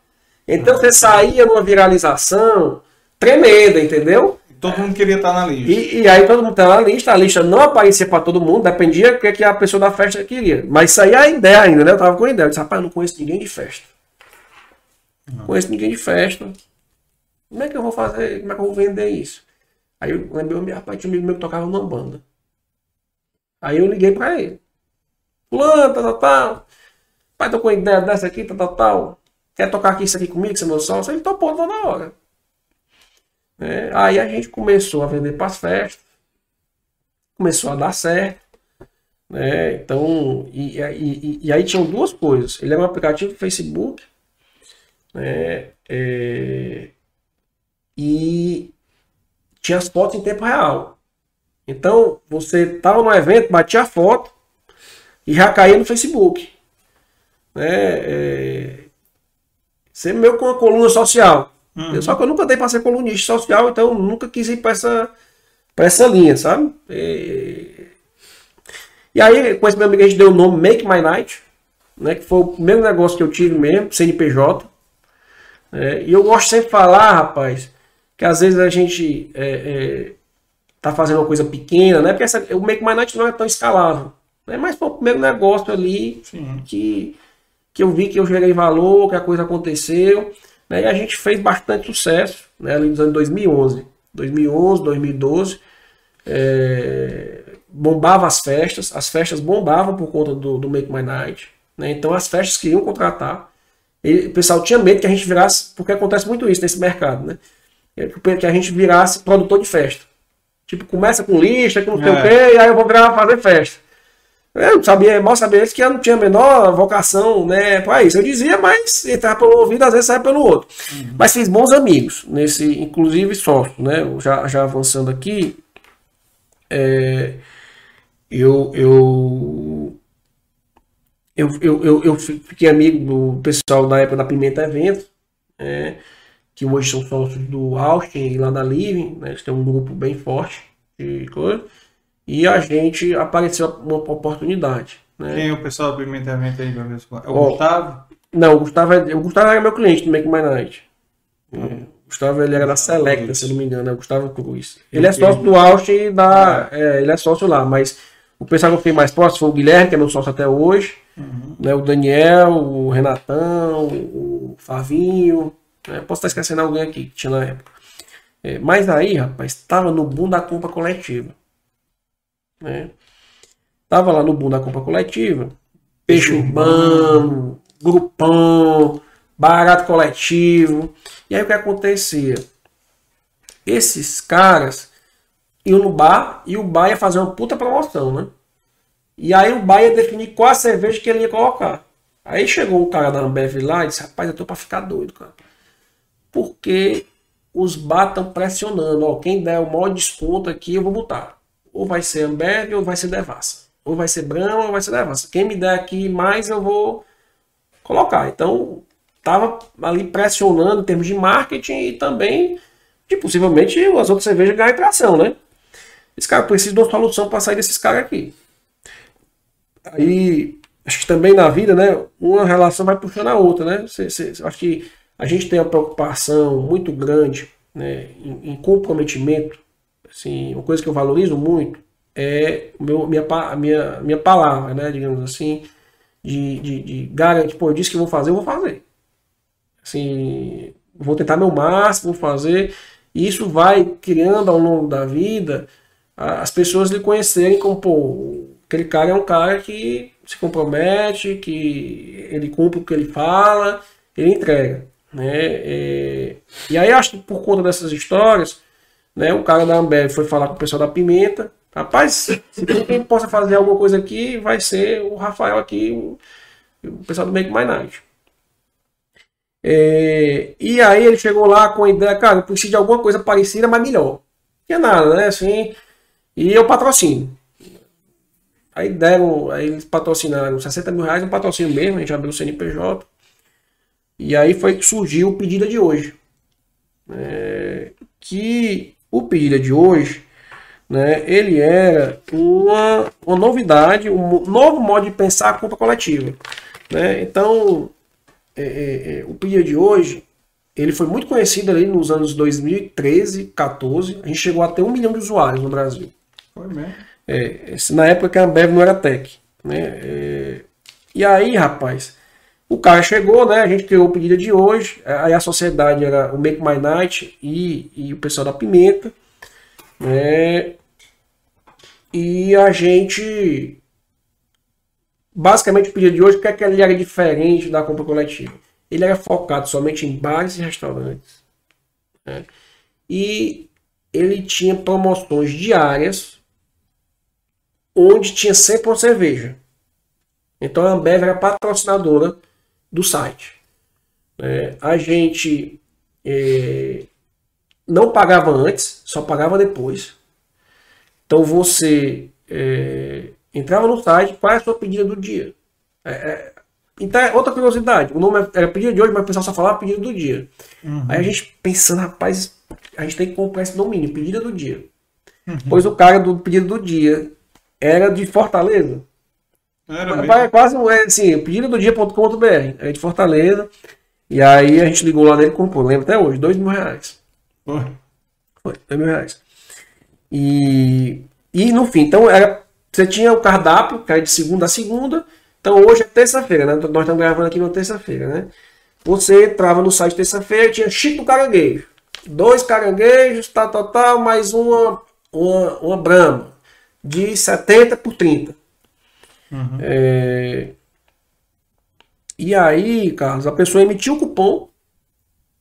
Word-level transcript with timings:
Então 0.48 0.76
uhum. 0.76 0.80
você 0.80 0.92
saía 0.92 1.46
numa 1.46 1.62
viralização 1.62 2.82
tremenda, 3.20 3.80
entendeu? 3.80 4.40
Todo 4.60 4.80
mundo 4.80 4.96
queria 4.96 5.18
estar 5.18 5.34
na 5.34 5.46
lista. 5.46 5.72
E, 5.72 6.02
e 6.02 6.08
aí 6.08 6.26
todo 6.26 6.42
mundo 6.42 6.52
estava 6.52 6.76
na 6.76 6.82
lista, 6.82 7.14
a 7.14 7.18
lista 7.18 7.44
não 7.44 7.62
aparecia 7.62 8.08
para 8.08 8.22
todo 8.22 8.42
mundo, 8.42 8.64
dependia 8.64 9.14
do 9.14 9.20
que, 9.20 9.32
que 9.32 9.44
a 9.44 9.54
pessoa 9.54 9.80
da 9.80 9.92
festa 9.92 10.24
queria. 10.24 10.66
Mas 10.68 10.92
isso 10.92 11.02
aí 11.02 11.12
é 11.12 11.18
a 11.18 11.30
ideia 11.30 11.62
ainda, 11.62 11.84
né? 11.84 11.92
Eu 11.92 11.98
tava 11.98 12.18
com 12.18 12.26
a 12.26 12.30
ideia. 12.30 12.46
Eu 12.46 12.50
disse, 12.50 12.60
rapaz, 12.60 12.80
eu 12.80 12.84
não 12.84 12.90
conheço 12.90 13.20
ninguém 13.20 13.40
de 13.40 13.48
festa. 13.48 13.84
Não 15.32 15.46
conheço 15.46 15.70
ninguém 15.72 15.90
de 15.90 15.98
festa. 15.98 16.52
Como 17.50 17.64
é 17.64 17.70
que 17.70 17.78
eu 17.78 17.82
vou 17.82 17.92
fazer? 17.92 18.42
Como 18.42 18.52
é 18.52 18.56
que 18.56 18.62
eu 18.62 18.66
vou 18.66 18.76
vender 18.76 19.10
isso? 19.10 19.46
Aí 20.00 20.12
eu 20.12 20.30
lembrei, 20.32 20.74
rapaz, 20.74 21.00
tinha 21.00 21.10
um 21.10 21.14
amigo 21.14 21.26
meu 21.26 21.36
que 21.36 21.42
tocava 21.42 21.66
numa 21.66 21.84
banda. 21.84 22.22
Aí 23.62 23.78
eu 23.78 23.88
liguei 23.88 24.12
pra 24.12 24.40
ele. 24.40 24.62
Fulano, 25.50 25.94
tal, 25.94 26.20
tal. 26.20 26.68
Pai, 27.38 27.50
tô 27.50 27.60
com 27.60 27.72
ideia 27.72 28.02
dessa 28.02 28.28
aqui, 28.28 28.44
tal, 28.44 28.58
tal, 28.58 28.76
tal. 28.76 29.20
Quer 29.56 29.72
tocar 29.72 29.94
aqui 29.94 30.04
isso 30.04 30.18
aqui 30.18 30.28
comigo, 30.28 30.58
seu 30.58 30.68
meu 30.68 30.80
sócio? 30.80 31.12
Ele 31.14 31.22
topou 31.22 31.56
toda 31.56 31.88
hora. 31.88 32.14
É, 33.60 33.90
aí 33.94 34.20
a 34.20 34.28
gente 34.28 34.50
começou 34.50 35.02
a 35.04 35.08
vender 35.08 35.34
para 35.34 35.48
as 35.48 35.58
festas. 35.58 36.04
Começou 37.38 37.72
a 37.72 37.76
dar 37.76 37.94
certo. 37.94 38.40
Né? 39.30 39.76
Então, 39.76 40.48
e, 40.54 40.80
e, 40.80 41.40
e, 41.44 41.54
aí 41.54 41.64
tinham 41.64 41.86
duas 41.86 42.14
coisas. 42.14 42.62
Ele 42.62 42.74
é 42.74 42.78
um 42.78 42.84
aplicativo 42.84 43.32
do 43.34 43.38
Facebook 43.38 44.04
né? 45.16 45.70
É, 45.88 46.90
e 47.98 48.74
tinha 49.62 49.78
as 49.78 49.88
fotos 49.88 50.20
em 50.20 50.24
tempo 50.24 50.44
real. 50.44 51.00
Então, 51.66 52.20
você 52.30 52.64
estava 52.64 53.02
no 53.02 53.12
evento, 53.12 53.52
batia 53.52 53.82
a 53.82 53.86
foto 53.86 54.30
e 55.26 55.34
já 55.34 55.52
caía 55.52 55.78
no 55.78 55.86
Facebook. 55.86 56.50
Né? 57.56 57.66
É, 57.66 58.80
sempre 59.92 60.20
meio 60.20 60.38
com 60.38 60.46
uma 60.46 60.58
coluna 60.58 60.90
social. 60.90 61.54
Uhum. 61.76 62.02
Só 62.02 62.14
que 62.16 62.24
eu 62.24 62.28
nunca 62.28 62.46
dei 62.46 62.58
para 62.58 62.70
ser 62.70 62.82
colunista 62.82 63.34
social, 63.34 63.70
então 63.70 63.94
nunca 63.94 64.28
quis 64.28 64.50
ir 64.50 64.58
para 64.58 64.72
essa, 64.72 65.10
essa 65.78 66.08
linha, 66.08 66.38
sabe? 66.38 66.74
E, 66.90 67.88
e 69.16 69.22
aí, 69.22 69.56
com 69.56 69.68
esse 69.68 69.78
meu 69.78 69.88
amigo, 69.88 70.04
a 70.04 70.08
gente 70.08 70.18
deu 70.18 70.30
o 70.30 70.34
nome 70.34 70.62
Make 70.62 70.88
My 70.88 71.02
Night, 71.02 71.42
né? 71.98 72.16
Que 72.16 72.24
foi 72.24 72.40
o 72.40 72.48
primeiro 72.48 72.82
negócio 72.82 73.18
que 73.18 73.24
eu 73.24 73.32
tive 73.32 73.58
mesmo, 73.58 73.92
CNPJ. 73.92 74.75
É, 75.76 76.04
e 76.04 76.14
eu 76.14 76.24
gosto 76.24 76.50
sempre 76.50 76.66
de 76.66 76.72
falar, 76.72 77.12
rapaz, 77.12 77.70
que 78.16 78.24
às 78.24 78.40
vezes 78.40 78.58
a 78.58 78.70
gente 78.70 79.30
é, 79.34 79.50
é, 79.50 80.12
tá 80.82 80.94
fazendo 80.94 81.18
uma 81.18 81.26
coisa 81.26 81.44
pequena, 81.44 82.02
né? 82.02 82.14
Porque 82.14 82.24
essa, 82.24 82.40
o 82.56 82.62
Make 82.62 82.84
My 82.84 82.94
Night 82.94 83.18
não 83.18 83.28
é 83.28 83.32
tão 83.32 83.46
escalável. 83.46 84.14
Né? 84.48 84.56
Mas 84.58 84.76
foi 84.78 84.88
o 84.88 84.92
primeiro 84.92 85.20
negócio 85.20 85.74
ali 85.74 86.24
que, 86.66 87.18
que 87.74 87.84
eu 87.84 87.92
vi 87.92 88.08
que 88.08 88.20
eu 88.20 88.26
gerei 88.26 88.54
valor, 88.54 89.10
que 89.10 89.16
a 89.16 89.20
coisa 89.22 89.44
aconteceu. 89.44 90.34
Né? 90.70 90.84
E 90.84 90.86
a 90.86 90.94
gente 90.94 91.18
fez 91.18 91.40
bastante 91.40 91.88
sucesso 91.88 92.46
né? 92.60 92.76
ali 92.76 92.90
nos 92.90 93.00
anos 93.00 93.14
2011. 93.14 93.86
2011, 94.14 94.84
2012. 94.84 95.60
É, 96.26 97.42
bombava 97.68 98.26
as 98.26 98.40
festas, 98.40 98.96
as 98.96 99.10
festas 99.10 99.40
bombavam 99.40 99.98
por 99.98 100.08
conta 100.08 100.34
do, 100.34 100.58
do 100.58 100.70
Make 100.70 100.92
My 100.92 101.04
Night. 101.04 101.50
Né? 101.78 101.92
Então 101.92 102.14
as 102.14 102.28
festas 102.28 102.56
queriam 102.58 102.82
contratar. 102.82 103.52
E 104.06 104.28
o 104.28 104.32
pessoal 104.32 104.64
tinha 104.64 104.80
medo 104.80 105.02
que 105.02 105.08
a 105.08 105.10
gente 105.10 105.26
virasse, 105.26 105.74
porque 105.76 105.92
acontece 105.92 106.28
muito 106.28 106.50
isso 106.50 106.62
nesse 106.62 106.80
mercado, 106.80 107.26
né? 107.26 107.38
Que 108.40 108.46
a 108.46 108.52
gente 108.52 108.72
virasse 108.72 109.20
produtor 109.20 109.60
de 109.60 109.68
festa. 109.68 110.06
Tipo, 110.68 110.86
começa 110.86 111.24
com 111.24 111.40
lista, 111.40 111.82
com 111.82 111.92
não 111.92 112.04
sei 112.04 112.08
é. 112.08 112.12
o 112.12 112.22
quê, 112.22 112.56
e 112.56 112.58
aí 112.60 112.68
eu 112.68 112.76
vou 112.76 112.86
virar 112.86 113.14
fazer 113.14 113.38
festa. 113.38 113.86
Eu 114.56 114.82
sabia, 114.82 115.22
mal 115.22 115.36
sabia 115.36 115.60
eles 115.60 115.74
que 115.74 115.84
eu 115.84 115.90
não 115.90 116.00
tinha 116.00 116.16
a 116.16 116.20
menor 116.20 116.74
vocação, 116.74 117.46
né, 117.46 117.82
para 117.82 118.04
isso. 118.04 118.18
Eu 118.18 118.24
dizia, 118.24 118.58
mas 118.58 119.04
entrar 119.04 119.36
pelo 119.36 119.58
ouvido, 119.58 119.84
às 119.84 119.92
vezes 119.92 120.06
sai 120.06 120.22
pelo 120.22 120.40
outro. 120.40 120.70
Uhum. 120.94 121.10
Mas 121.20 121.34
fiz 121.34 121.50
bons 121.50 121.74
amigos, 121.74 122.24
nesse, 122.28 122.80
inclusive 122.80 123.36
sócio, 123.36 123.74
né? 123.78 124.06
Já, 124.20 124.48
já 124.48 124.64
avançando 124.64 125.12
aqui, 125.12 125.58
é, 126.70 127.34
eu, 128.32 128.72
eu, 128.74 129.85
eu, 131.36 131.50
eu, 131.62 131.84
eu, 131.84 132.04
eu, 132.04 132.16
fiquei 132.16 132.70
amigo 132.70 133.06
do 133.06 133.42
pessoal 133.42 133.88
da 133.88 134.00
época 134.00 134.18
da 134.18 134.26
Pimenta 134.26 134.64
Evento, 134.64 135.06
é, 135.60 135.96
que 136.54 136.66
hoje 136.66 136.92
são 136.92 137.04
sócios 137.04 137.44
do 137.46 137.78
Austin 137.78 138.28
e 138.28 138.38
lá 138.38 138.50
da 138.50 138.64
Living, 138.64 139.18
né? 139.20 139.30
Eles 139.30 139.44
têm 139.44 139.54
um 139.54 139.64
grupo 139.64 139.94
bem 139.94 140.16
forte 140.16 140.64
de 140.98 141.28
coisa. 141.28 141.64
E 142.26 142.48
a 142.48 142.60
gente 142.60 143.14
apareceu 143.14 143.68
uma 143.68 143.98
oportunidade. 143.98 145.00
Né? 145.20 145.36
Quem 145.36 145.50
é 145.50 145.54
o 145.54 145.62
pessoal 145.62 145.96
do 145.96 146.02
implementamento 146.02 146.62
aí, 146.62 146.72
meu 146.72 146.86
Deus? 146.86 147.08
É 147.12 147.30
o 147.30 147.36
oh, 147.36 147.50
Gustavo? 147.50 148.04
Não, 148.34 148.56
o 148.56 148.60
Gustavo, 148.60 148.94
é, 148.94 149.16
o 149.16 149.22
Gustavo 149.22 149.52
era 149.52 149.62
meu 149.62 149.74
cliente 149.74 150.06
do 150.06 150.12
Make 150.12 150.28
My 150.28 150.42
Night. 150.42 150.84
O 151.52 151.88
Gustavo 152.08 152.42
ele 152.42 152.56
era 152.56 152.66
da 152.66 152.76
Selecta, 152.76 153.34
se 153.34 153.48
não 153.48 153.56
me 153.56 153.66
engano, 153.66 153.90
é 153.90 153.94
o 153.94 153.98
Gustavo 153.98 154.30
Cruz. 154.30 154.80
Ele 154.92 155.08
é 155.08 155.12
sócio 155.12 155.44
do 155.44 155.56
Austin 155.56 155.92
e 155.92 156.12
da. 156.12 156.70
É. 156.72 156.80
é, 156.80 157.02
ele 157.02 157.12
é 157.12 157.18
sócio 157.18 157.48
lá, 157.48 157.64
mas 157.64 158.00
o 158.40 158.46
pessoal 158.46 158.72
que 158.72 158.76
eu 158.76 158.80
fiquei 158.80 158.94
mais 158.94 159.12
próximo 159.12 159.40
foi 159.40 159.50
o 159.50 159.54
Guilherme, 159.54 159.90
que 159.90 159.96
é 159.96 159.98
meu 159.98 160.10
sócio 160.10 160.32
até 160.32 160.48
hoje. 160.48 160.96
Uhum. 161.18 161.56
Né, 161.60 161.74
o 161.74 161.82
Daniel, 161.82 162.52
o 162.52 162.90
Renatão, 162.90 163.88
o 163.88 164.56
Favinho. 164.58 165.56
Né, 165.88 166.02
posso 166.02 166.20
estar 166.20 166.28
esquecendo 166.28 166.62
alguém 166.62 166.84
aqui 166.84 167.06
que 167.06 167.16
tinha 167.16 167.32
na 167.32 167.46
época. 167.46 167.72
É, 168.44 168.60
mas 168.60 168.90
aí, 168.90 169.16
rapaz, 169.16 169.54
estava 169.54 169.92
no 169.92 170.04
boom 170.04 170.30
da 170.30 170.42
compra 170.42 170.70
coletiva. 170.70 171.34
Né? 172.62 172.92
Tava 173.88 174.12
lá 174.12 174.24
no 174.24 174.34
boom 174.34 174.50
da 174.50 174.60
compra 174.60 174.82
coletiva, 174.82 175.50
peixe 176.06 176.34
urbano, 176.34 177.60
grupão, 177.82 179.02
barato 179.38 179.86
coletivo. 179.86 180.94
E 181.30 181.36
aí 181.36 181.44
o 181.44 181.46
que 181.46 181.54
acontecia? 181.54 182.36
Esses 183.66 184.22
caras 184.22 184.92
iam 185.66 185.80
no 185.80 185.92
bar 185.92 186.44
e 186.46 186.58
o 186.58 186.64
bar 186.64 186.90
ia 186.90 186.98
fazer 186.98 187.20
uma 187.20 187.32
puta 187.32 187.56
promoção, 187.56 188.14
né? 188.14 188.28
E 189.18 189.34
aí 189.34 189.54
o 189.54 189.62
bar 189.62 189.82
ia 189.82 189.96
definir 189.96 190.34
qual 190.34 190.50
a 190.50 190.56
cerveja 190.56 191.00
que 191.00 191.10
ele 191.10 191.20
ia 191.20 191.30
colocar. 191.30 191.86
Aí 192.24 192.48
chegou 192.48 192.82
o 192.84 192.90
cara 192.90 193.12
da 193.12 193.20
Ambev 193.20 193.62
lá 193.62 193.84
e 193.84 193.88
disse, 193.88 194.02
rapaz, 194.02 194.30
eu 194.30 194.36
tô 194.36 194.46
pra 194.46 194.56
ficar 194.56 194.82
doido, 194.82 195.14
cara. 195.14 195.34
Porque 196.32 197.06
os 197.54 197.76
bar 197.76 198.10
estão 198.10 198.34
pressionando, 198.34 199.06
ó, 199.06 199.16
quem 199.20 199.44
der 199.44 199.60
o 199.60 199.66
maior 199.72 199.90
desconto 199.94 200.50
aqui 200.50 200.76
eu 200.76 200.84
vou 200.84 200.92
botar 200.92 201.36
ou 201.76 201.86
vai 201.86 202.02
ser 202.02 202.24
Amberg 202.24 202.74
ou 202.74 202.82
vai 202.82 202.96
ser 202.96 203.10
Devassa. 203.10 203.66
Ou 203.84 203.98
vai 203.98 204.08
ser 204.08 204.22
Brahma 204.22 204.66
ou 204.66 204.72
vai 204.72 204.82
ser 204.82 204.92
Devassa. 204.92 205.28
Quem 205.30 205.44
me 205.44 205.56
der 205.58 205.76
aqui 205.76 206.08
mais 206.08 206.50
eu 206.50 206.62
vou 206.62 207.06
colocar. 207.84 208.30
Então, 208.30 208.82
estava 209.18 209.60
ali 209.82 210.06
pressionando 210.06 210.82
em 210.82 210.86
termos 210.86 211.06
de 211.06 211.14
marketing 211.14 211.90
e 211.90 211.94
também 211.94 212.58
de 213.10 213.18
possivelmente 213.18 213.78
as 213.88 214.10
outras 214.10 214.24
cervejas 214.24 214.56
ganharem 214.56 214.78
tração, 214.78 215.18
né? 215.18 215.36
Esse 216.16 216.30
cara 216.30 216.44
precisa 216.44 216.74
de 216.74 216.80
uma 216.80 216.90
solução 216.90 217.28
para 217.28 217.42
sair 217.42 217.58
desses 217.58 217.78
caras 217.78 218.06
aqui. 218.06 218.34
Aí, 219.94 220.60
acho 220.86 221.00
que 221.00 221.08
também 221.08 221.34
na 221.34 221.50
vida, 221.50 221.76
né? 221.76 222.06
Uma 222.20 222.46
relação 222.46 222.86
vai 222.86 223.00
puxando 223.00 223.28
a 223.28 223.38
outra, 223.38 223.66
né? 223.66 223.88
Cê, 223.88 224.10
cê, 224.10 224.34
acho 224.44 224.58
que 224.58 224.90
a 225.18 225.26
gente 225.26 225.50
tem 225.50 225.60
uma 225.60 225.70
preocupação 225.70 226.62
muito 226.62 226.92
grande 226.92 227.50
né, 227.74 228.10
em, 228.24 228.52
em 228.52 228.56
comprometimento 228.58 229.60
Assim, 230.16 230.54
uma 230.54 230.64
coisa 230.64 230.82
que 230.82 230.88
eu 230.88 230.94
valorizo 230.94 231.36
muito 231.38 231.80
é 232.16 232.70
meu, 232.80 233.06
minha, 233.06 233.26
minha, 233.58 234.02
minha 234.02 234.18
palavra, 234.18 234.74
né? 234.74 234.92
Digamos 234.92 235.22
assim, 235.22 235.64
de, 236.24 236.60
de, 236.60 236.84
de 236.84 237.06
garantir, 237.08 237.56
pô, 237.58 237.70
eu 237.70 237.74
disse 237.74 237.92
que 237.92 237.98
vou 237.98 238.08
fazer, 238.08 238.30
eu 238.30 238.36
vou 238.36 238.44
fazer. 238.44 238.84
Assim, 239.84 240.74
vou 240.96 241.16
tentar 241.16 241.38
meu 241.38 241.52
máximo, 241.52 242.14
vou 242.14 242.22
fazer. 242.22 242.74
E 243.14 243.28
isso 243.28 243.50
vai 243.50 243.86
criando 243.86 244.50
ao 244.50 244.58
longo 244.58 244.88
da 244.88 245.06
vida 245.06 245.68
as 246.18 246.50
pessoas 246.52 246.92
lhe 246.92 247.00
conhecerem 247.02 247.60
como, 247.60 247.76
pô, 247.82 248.55
aquele 248.68 248.86
cara 248.86 249.12
é 249.12 249.14
um 249.14 249.24
cara 249.24 249.60
que 249.60 250.12
se 250.26 250.38
compromete, 250.38 251.36
que 251.36 252.28
ele 252.32 252.50
cumpre 252.50 252.80
o 252.80 252.84
que 252.84 252.94
ele 252.94 253.06
fala, 253.06 253.82
ele 254.18 254.34
entrega. 254.34 254.88
Né? 255.14 255.32
É, 255.34 256.36
e 256.70 256.78
aí 256.78 256.92
acho 256.92 257.12
que 257.12 257.18
por 257.20 257.42
conta 257.44 257.64
dessas 257.64 257.92
histórias, 257.92 258.62
né? 259.16 259.34
O 259.34 259.44
cara 259.44 259.66
da 259.66 259.76
Ambev 259.78 260.10
foi 260.12 260.26
falar 260.26 260.48
com 260.50 260.56
o 260.56 260.58
pessoal 260.58 260.80
da 260.80 260.88
Pimenta. 260.88 261.52
Rapaz, 261.74 262.14
se 262.52 262.66
tem 262.66 262.86
quem 262.86 263.04
possa 263.04 263.28
fazer 263.30 263.56
alguma 263.56 263.78
coisa 263.78 263.98
aqui, 263.98 264.38
vai 264.38 264.60
ser 264.60 265.02
o 265.04 265.16
Rafael 265.16 265.58
aqui, 265.58 265.92
o, 265.92 266.18
o 266.88 267.04
pessoal 267.06 267.28
do 267.28 267.34
Make 267.34 267.50
My 267.50 267.66
Night. 267.66 268.04
É, 269.64 270.54
e 270.60 270.80
aí 270.82 271.06
ele 271.06 271.18
chegou 271.18 271.46
lá 271.48 271.70
com 271.70 271.84
a 271.86 271.90
ideia, 271.90 272.16
cara, 272.18 272.40
eu 272.40 272.44
preciso 272.44 272.70
de 272.70 272.76
alguma 272.76 273.00
coisa 273.02 273.20
parecida, 273.20 273.68
mas 273.68 273.82
melhor. 273.82 274.04
Não 274.14 274.22
tinha 274.68 274.80
nada, 274.80 275.16
né? 275.16 275.28
Assim, 275.28 275.76
e 276.36 276.54
eu 276.54 276.68
patrocino. 276.68 277.36
Aí 278.76 278.90
deram, 278.90 279.50
aí 279.50 279.68
eles 279.68 279.86
patrocinaram 279.86 280.60
60 280.60 280.92
mil 280.92 281.06
reais, 281.06 281.24
um 281.24 281.30
patrocínio 281.30 281.74
mesmo, 281.74 281.96
a 281.96 282.00
gente 282.02 282.14
abriu 282.14 282.30
o 282.30 282.34
CNPJ. 282.34 283.08
E 284.20 284.36
aí 284.36 284.54
foi 284.54 284.76
que 284.76 284.86
surgiu 284.86 285.30
o 285.30 285.38
pedido 285.38 285.66
de 285.66 285.80
hoje. 285.80 286.14
É, 287.10 287.92
que 288.20 288.94
o 289.10 289.24
pedido 289.24 289.58
de 289.60 289.72
hoje, 289.72 290.24
né, 290.90 291.24
ele 291.26 291.60
era 291.60 292.20
uma, 292.34 293.12
uma 293.26 293.38
novidade, 293.38 294.10
um 294.10 294.44
novo 294.46 294.82
modo 294.82 295.06
de 295.06 295.12
pensar 295.12 295.52
a 295.52 295.54
compra 295.54 295.78
coletiva. 295.78 296.34
Né? 296.92 297.22
Então, 297.22 297.90
é, 298.56 298.64
é, 298.64 299.20
é 299.20 299.26
o 299.26 299.36
pedido 299.36 299.64
de 299.64 299.78
hoje, 299.78 300.22
ele 300.76 300.92
foi 300.92 301.08
muito 301.08 301.28
conhecido 301.28 301.72
ali 301.72 301.86
nos 301.86 302.12
anos 302.12 302.34
2013, 302.34 303.46
14. 303.56 304.20
A 304.22 304.28
gente 304.28 304.40
chegou 304.40 304.62
a 304.62 304.68
ter 304.68 304.82
um 304.82 304.92
milhão 304.92 305.14
de 305.14 305.20
usuários 305.20 305.64
no 305.64 305.70
Brasil. 305.70 306.12
Foi 306.54 306.68
mesmo? 306.68 306.94
É, 307.28 307.76
na 307.92 308.06
época 308.08 308.30
que 308.30 308.40
a 308.40 308.44
Ambev 308.44 308.72
não 308.72 308.82
era 308.82 308.94
tech. 308.94 309.40
Né? 309.64 309.80
É, 309.80 310.62
e 311.14 311.26
aí, 311.26 311.56
rapaz, 311.56 312.16
o 312.68 312.78
cara 312.78 313.02
chegou, 313.02 313.48
né? 313.48 313.62
A 313.62 313.68
gente 313.68 313.84
criou 313.84 314.08
o 314.08 314.12
pedido 314.12 314.38
de 314.38 314.52
hoje. 314.52 315.02
Aí 315.06 315.34
a 315.34 315.40
sociedade 315.40 316.04
era 316.04 316.34
o 316.34 316.38
Make 316.38 316.62
My 316.62 316.78
Night 316.78 317.38
e, 317.42 317.92
e 317.96 318.14
o 318.14 318.18
pessoal 318.18 318.46
da 318.46 318.54
Pimenta. 318.54 319.14
Né? 320.00 320.76
E 322.14 322.56
a 322.56 322.72
gente. 322.72 323.78
Basicamente 325.34 325.90
o 325.90 325.94
pedido 325.94 326.16
de 326.16 326.24
hoje, 326.24 326.38
o 326.38 326.42
que 326.42 326.48
é 326.48 326.54
que 326.54 326.64
ele 326.64 326.82
era 326.82 326.96
diferente 326.96 327.70
da 327.70 327.84
compra 327.84 328.06
coletiva? 328.06 328.54
Ele 328.90 329.04
era 329.04 329.16
focado 329.16 329.68
somente 329.68 330.06
em 330.06 330.16
bares 330.16 330.58
e 330.58 330.62
restaurantes. 330.62 331.44
Né? 332.26 332.46
E 333.10 333.70
ele 334.14 334.42
tinha 334.42 334.76
promoções 334.76 335.52
diárias 335.52 336.40
onde 337.96 338.34
tinha 338.34 338.54
sempre 338.54 338.90
uma 338.90 338.96
cerveja. 338.96 339.56
Então 340.60 340.86
a 340.86 340.92
Ambev 340.92 341.24
era 341.24 341.36
patrocinadora 341.36 342.36
do 342.92 343.04
site. 343.04 343.54
É, 344.38 344.76
a 344.82 344.98
gente 344.98 345.80
é, 346.24 347.04
não 347.88 348.12
pagava 348.12 348.52
antes, 348.52 349.02
só 349.06 349.22
pagava 349.22 349.58
depois. 349.58 350.16
Então 351.26 351.44
você 351.44 352.30
é, 352.50 353.30
entrava 353.54 353.88
no 353.88 354.02
site, 354.02 354.38
qual 354.40 354.54
é 354.54 354.58
a 354.58 354.60
sua 354.60 354.76
pedida 354.76 355.06
do 355.06 355.16
dia? 355.16 355.54
É, 356.04 356.12
é 356.12 356.56
então, 357.00 357.20
é 357.20 357.34
outra 357.34 357.52
curiosidade, 357.52 358.14
o 358.14 358.20
nome 358.20 358.48
era 358.54 358.70
pedido 358.70 358.94
de 358.94 359.02
hoje, 359.02 359.12
mas 359.12 359.24
o 359.24 359.26
pessoal 359.26 359.44
só 359.44 359.54
falava 359.54 359.80
pedido 359.80 360.00
do 360.00 360.14
dia. 360.14 360.48
Uhum. 360.82 361.06
Aí 361.10 361.20
a 361.20 361.22
gente 361.22 361.58
pensando, 361.62 362.00
rapaz, 362.00 362.56
a 362.96 363.04
gente 363.04 363.18
tem 363.18 363.28
que 363.28 363.36
comprar 363.36 363.64
esse 363.64 363.76
domínio, 363.76 364.14
pedida 364.14 364.40
do 364.40 364.50
dia. 364.50 364.86
Uhum. 365.46 365.58
Pois 365.68 365.86
o 365.86 365.94
cara 365.94 366.20
do 366.20 366.40
pedido 366.40 366.68
do 366.68 366.82
dia 366.82 367.35
era 367.86 368.10
de 368.10 368.26
Fortaleza. 368.26 369.02
Era 369.88 370.24
Vai, 370.24 370.50
quase 370.50 370.76
é 370.76 371.04
assim, 371.04 371.38
pedido 371.40 371.68
do 371.68 371.80
dia.com.br, 371.80 372.46
é 372.80 372.92
de 372.92 373.00
Fortaleza. 373.00 373.70
E 374.30 374.42
aí 374.42 374.82
a 374.82 374.86
gente 374.86 375.06
ligou 375.06 375.24
lá 375.24 375.36
nele 375.36 375.52
e 375.52 375.54
comprou, 375.54 375.84
lembro 375.84 376.04
até 376.04 376.18
hoje, 376.18 376.40
dois 376.40 376.58
mil 376.58 376.68
reais. 376.68 377.20
Foi. 377.64 377.86
Foi, 378.64 378.74
dois 378.88 379.00
mil 379.00 379.08
reais. 379.08 379.40
E, 380.32 381.22
e 381.54 381.72
no 381.72 381.86
fim, 381.86 382.02
então 382.02 382.30
era, 382.30 382.64
você 382.92 383.06
tinha 383.06 383.32
o 383.32 383.42
cardápio, 383.42 384.00
que 384.00 384.12
era 384.12 384.22
de 384.22 384.30
segunda 384.30 384.66
a 384.66 384.70
segunda. 384.70 385.26
Então 385.62 385.84
hoje 385.86 386.02
é 386.02 386.06
terça-feira, 386.06 386.66
né? 386.66 386.76
Nós 386.76 386.84
estamos 386.84 387.18
gravando 387.18 387.48
aqui 387.48 387.60
na 387.60 387.70
terça-feira, 387.70 388.28
né? 388.28 388.48
Você 389.04 389.46
entrava 389.46 389.84
no 389.84 389.92
site 389.92 390.16
terça-feira 390.16 390.72
tinha 390.72 390.90
Chico 390.90 391.18
do 391.18 391.26
Caranguejo. 391.26 391.88
Dois 392.26 392.64
caranguejos, 392.64 393.48
tal, 393.50 393.70
tal, 393.70 393.92
tal, 393.92 394.20
mais 394.20 394.52
uma, 394.52 395.00
uma, 395.32 395.78
uma 395.80 395.98
brama. 395.98 396.55
De 397.08 397.38
70 397.38 397.98
por 397.98 398.16
30. 398.16 398.56
Uhum. 399.52 399.78
É... 399.80 400.70
E 402.38 402.56
aí, 402.56 403.12
Carlos, 403.12 403.46
a 403.46 403.52
pessoa 403.52 403.84
emitiu 403.84 404.16
o 404.16 404.20
cupom, 404.20 404.70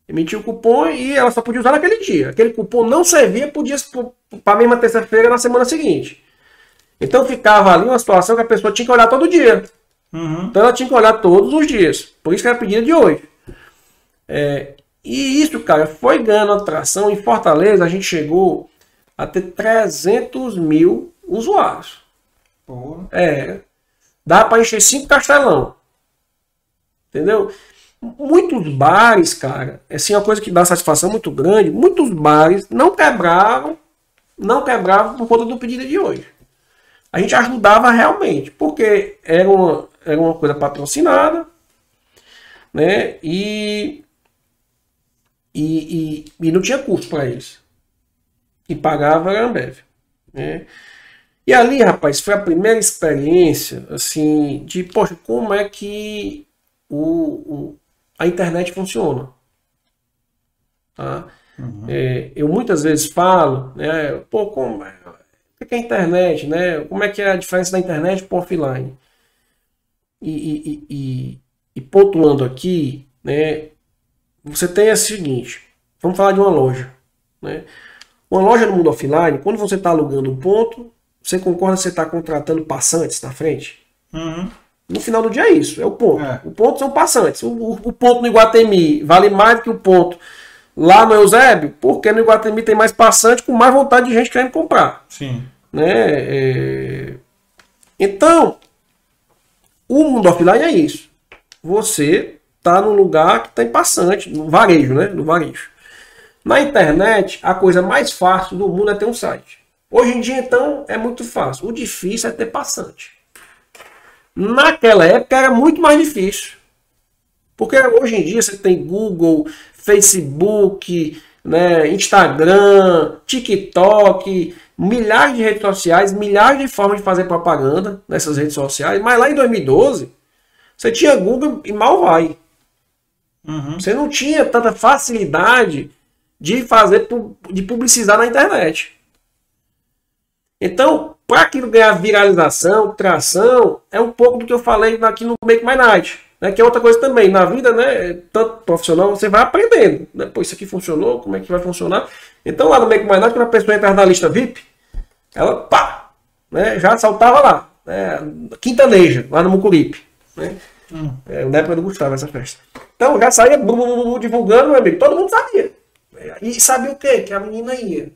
emitiu 0.08 0.40
o 0.40 0.42
cupom 0.42 0.86
e 0.88 1.14
ela 1.14 1.30
só 1.30 1.42
podia 1.42 1.60
usar 1.60 1.72
naquele 1.72 1.98
dia. 1.98 2.30
Aquele 2.30 2.54
cupom 2.54 2.86
não 2.86 3.04
servia 3.04 3.52
para 4.42 4.54
a 4.54 4.56
mesma 4.56 4.76
terça-feira 4.78 5.28
na 5.28 5.38
semana 5.38 5.64
seguinte. 5.64 6.24
Então 7.00 7.26
ficava 7.26 7.72
ali 7.72 7.84
uma 7.84 7.98
situação 7.98 8.34
que 8.34 8.42
a 8.42 8.46
pessoa 8.46 8.72
tinha 8.72 8.86
que 8.86 8.92
olhar 8.92 9.06
todo 9.06 9.28
dia. 9.28 9.64
Uhum. 10.12 10.46
Então 10.46 10.62
ela 10.62 10.72
tinha 10.72 10.88
que 10.88 10.94
olhar 10.94 11.12
todos 11.14 11.52
os 11.52 11.66
dias. 11.66 12.12
Por 12.22 12.34
isso 12.34 12.42
que 12.42 12.48
era 12.48 12.58
pedida 12.58 12.82
de 12.82 12.92
hoje. 12.92 13.22
É, 14.26 14.74
e 15.04 15.42
isso, 15.42 15.60
cara, 15.60 15.86
foi 15.86 16.22
ganhando 16.22 16.52
atração. 16.52 17.10
Em 17.10 17.22
Fortaleza, 17.22 17.84
a 17.84 17.88
gente 17.88 18.04
chegou 18.04 18.70
a 19.16 19.26
ter 19.26 19.42
300 19.42 20.56
mil 20.56 21.13
usuários. 21.26 22.02
Porra. 22.66 23.08
É. 23.12 23.60
Dá 24.24 24.44
para 24.44 24.60
encher 24.60 24.80
cinco 24.80 25.06
castelão. 25.06 25.74
Entendeu? 27.08 27.52
Muitos 28.00 28.68
bares, 28.74 29.32
cara, 29.32 29.80
assim, 29.90 30.12
é 30.12 30.18
uma 30.18 30.24
coisa 30.24 30.40
que 30.40 30.50
dá 30.50 30.64
satisfação 30.64 31.10
muito 31.10 31.30
grande. 31.30 31.70
Muitos 31.70 32.10
bares 32.10 32.68
não 32.68 32.94
quebravam, 32.94 33.78
não 34.36 34.64
quebravam 34.64 35.16
por 35.16 35.26
conta 35.26 35.44
do 35.46 35.58
pedido 35.58 35.86
de 35.86 35.98
hoje. 35.98 36.26
A 37.10 37.20
gente 37.20 37.34
ajudava 37.34 37.90
realmente, 37.90 38.50
porque 38.50 39.18
era 39.22 39.48
uma, 39.48 39.88
era 40.04 40.20
uma 40.20 40.34
coisa 40.34 40.54
patrocinada, 40.54 41.46
né? 42.72 43.18
E, 43.22 44.04
e, 45.54 46.24
e, 46.34 46.48
e 46.48 46.52
não 46.52 46.60
tinha 46.60 46.78
custo 46.78 47.08
para 47.08 47.26
eles. 47.26 47.60
E 48.68 48.74
pagava 48.74 49.30
a 49.30 49.40
Ambev. 49.40 49.78
Né? 50.32 50.66
E 51.46 51.52
ali, 51.52 51.82
rapaz, 51.82 52.20
foi 52.20 52.34
a 52.34 52.40
primeira 52.40 52.78
experiência, 52.78 53.86
assim, 53.90 54.64
de, 54.64 54.82
poxa, 54.82 55.16
como 55.24 55.52
é 55.52 55.68
que 55.68 56.46
o, 56.88 56.98
o 56.98 57.78
a 58.18 58.26
internet 58.26 58.72
funciona. 58.72 59.28
Tá? 60.94 61.28
Uhum. 61.58 61.84
É, 61.88 62.32
eu 62.34 62.48
muitas 62.48 62.82
vezes 62.82 63.06
falo, 63.06 63.72
né, 63.76 64.18
pô, 64.30 64.46
como 64.48 64.84
é, 64.84 64.94
o 65.60 65.66
que 65.66 65.74
é 65.74 65.78
a 65.78 65.80
internet, 65.80 66.46
né? 66.46 66.80
Como 66.84 67.02
é 67.02 67.08
que 67.08 67.22
é 67.22 67.30
a 67.30 67.36
diferença 67.36 67.72
da 67.72 67.78
internet 67.78 68.24
para 68.24 68.38
offline? 68.38 68.96
E, 70.20 70.30
e, 70.30 70.86
e, 70.90 71.40
e, 71.76 71.80
pontuando 71.80 72.44
aqui, 72.44 73.06
né, 73.22 73.68
você 74.42 74.66
tem 74.68 74.90
o 74.90 74.96
seguinte, 74.96 75.62
vamos 76.00 76.16
falar 76.16 76.32
de 76.32 76.40
uma 76.40 76.50
loja, 76.50 76.92
né? 77.42 77.64
Uma 78.30 78.42
loja 78.42 78.66
no 78.66 78.76
mundo 78.76 78.90
offline, 78.90 79.38
quando 79.38 79.58
você 79.58 79.76
está 79.76 79.90
alugando 79.90 80.30
um 80.30 80.36
ponto, 80.36 80.92
você 81.24 81.38
concorda 81.38 81.76
que 81.76 81.82
você 81.82 81.88
está 81.88 82.04
contratando 82.04 82.62
passantes 82.66 83.22
na 83.22 83.30
frente? 83.30 83.78
Uhum. 84.12 84.50
No 84.86 85.00
final 85.00 85.22
do 85.22 85.30
dia 85.30 85.44
é 85.44 85.52
isso, 85.52 85.80
é 85.80 85.86
o 85.86 85.92
ponto. 85.92 86.22
É. 86.22 86.42
O 86.44 86.50
ponto 86.50 86.78
são 86.78 86.90
passantes. 86.90 87.42
O, 87.42 87.48
o, 87.48 87.72
o, 87.82 87.92
ponto 87.92 88.20
no 88.20 88.26
Iguatemi 88.26 89.02
vale 89.02 89.30
mais 89.30 89.56
do 89.56 89.62
que 89.62 89.70
o 89.70 89.78
ponto 89.78 90.18
lá 90.76 91.06
no 91.06 91.14
Eusébio, 91.14 91.74
porque 91.80 92.12
no 92.12 92.20
Iguatemi 92.20 92.62
tem 92.62 92.74
mais 92.74 92.92
passante 92.92 93.42
com 93.42 93.52
mais 93.52 93.72
vontade 93.72 94.06
de 94.06 94.12
gente 94.12 94.28
querendo 94.28 94.50
comprar. 94.50 95.06
Sim. 95.08 95.42
Né? 95.72 95.92
É... 95.96 97.14
Então, 97.98 98.58
o 99.88 100.04
mundo 100.04 100.28
offline 100.28 100.62
é 100.62 100.70
isso. 100.70 101.08
Você 101.62 102.36
está 102.58 102.82
num 102.82 102.92
lugar 102.92 103.44
que 103.44 103.48
tem 103.52 103.70
passante, 103.70 104.28
no 104.28 104.50
varejo, 104.50 104.92
né? 104.92 105.06
No 105.06 105.24
varejo. 105.24 105.70
Na 106.44 106.60
internet, 106.60 107.38
a 107.42 107.54
coisa 107.54 107.80
mais 107.80 108.12
fácil 108.12 108.58
do 108.58 108.68
mundo 108.68 108.90
é 108.90 108.94
ter 108.94 109.06
um 109.06 109.14
site. 109.14 109.63
Hoje 109.96 110.10
em 110.10 110.20
dia, 110.20 110.38
então, 110.38 110.84
é 110.88 110.96
muito 110.98 111.22
fácil. 111.22 111.68
O 111.68 111.72
difícil 111.72 112.28
é 112.28 112.32
ter 112.32 112.46
passante. 112.46 113.12
Naquela 114.34 115.06
época 115.06 115.36
era 115.36 115.52
muito 115.52 115.80
mais 115.80 116.00
difícil. 116.00 116.54
Porque 117.56 117.78
hoje 117.78 118.16
em 118.16 118.24
dia 118.24 118.42
você 118.42 118.56
tem 118.56 118.84
Google, 118.84 119.46
Facebook, 119.72 121.22
né, 121.44 121.86
Instagram, 121.86 123.18
TikTok, 123.24 124.56
milhares 124.76 125.36
de 125.36 125.44
redes 125.44 125.62
sociais, 125.62 126.12
milhares 126.12 126.58
de 126.58 126.66
formas 126.66 126.98
de 126.98 127.04
fazer 127.04 127.26
propaganda 127.26 128.02
nessas 128.08 128.36
redes 128.36 128.54
sociais. 128.54 129.00
Mas 129.00 129.16
lá 129.16 129.30
em 129.30 129.36
2012, 129.36 130.10
você 130.76 130.90
tinha 130.90 131.14
Google 131.14 131.60
e 131.64 131.72
mal 131.72 132.02
vai. 132.02 132.36
Uhum. 133.46 133.78
Você 133.78 133.94
não 133.94 134.08
tinha 134.08 134.44
tanta 134.44 134.72
facilidade 134.72 135.88
de 136.40 136.64
fazer, 136.64 137.06
de 137.48 137.62
publicizar 137.62 138.18
na 138.18 138.26
internet. 138.26 138.92
Então, 140.64 141.14
para 141.26 141.42
aquilo 141.42 141.68
ganhar 141.68 141.92
viralização, 141.92 142.92
tração, 142.92 143.82
é 143.92 144.00
um 144.00 144.10
pouco 144.10 144.38
do 144.38 144.46
que 144.46 144.52
eu 144.52 144.58
falei 144.58 144.98
aqui 145.02 145.22
no 145.22 145.34
Make 145.44 145.62
My 145.62 145.76
Night. 145.76 146.18
Né, 146.40 146.52
que 146.52 146.60
é 146.60 146.64
outra 146.64 146.80
coisa 146.80 146.98
também. 146.98 147.28
Na 147.28 147.44
vida, 147.44 147.70
né, 147.70 148.14
tanto 148.32 148.62
profissional, 148.64 149.10
você 149.10 149.28
vai 149.28 149.42
aprendendo. 149.42 150.06
Né, 150.14 150.24
Pô, 150.24 150.40
isso 150.40 150.54
aqui 150.54 150.64
funcionou, 150.64 151.20
como 151.20 151.36
é 151.36 151.40
que 151.40 151.52
vai 151.52 151.60
funcionar. 151.60 152.08
Então, 152.46 152.70
lá 152.70 152.80
no 152.80 152.88
Make 152.88 153.04
My 153.04 153.20
Night, 153.20 153.34
quando 153.34 153.42
a 153.42 153.50
pessoa 153.50 153.74
entra 153.74 153.92
na 153.92 154.06
lista 154.06 154.26
VIP, 154.30 154.62
ela, 155.34 155.54
pá, 155.64 156.12
né, 156.50 156.78
já 156.78 156.96
saltava 156.96 157.40
lá. 157.40 157.68
Né, 157.84 158.20
quintaneja, 158.58 159.26
lá 159.30 159.42
no 159.42 159.50
Mucuripe. 159.50 160.02
Né? 160.34 160.56
Hum. 160.90 161.12
É, 161.28 161.44
na 161.44 161.58
época 161.58 161.76
do 161.76 161.82
Gustavo, 161.82 162.14
essa 162.14 162.26
festa. 162.26 162.60
Então, 162.96 163.20
já 163.20 163.30
saía 163.30 163.58
divulgando, 164.18 164.70
meu 164.70 164.78
amigo. 164.78 164.98
Todo 164.98 165.14
mundo 165.14 165.28
sabia. 165.28 165.72
E 166.40 166.58
sabia 166.58 166.92
o 166.92 166.96
quê? 166.96 167.20
Que 167.20 167.34
a 167.34 167.40
menina 167.40 167.74
ia. 167.74 168.10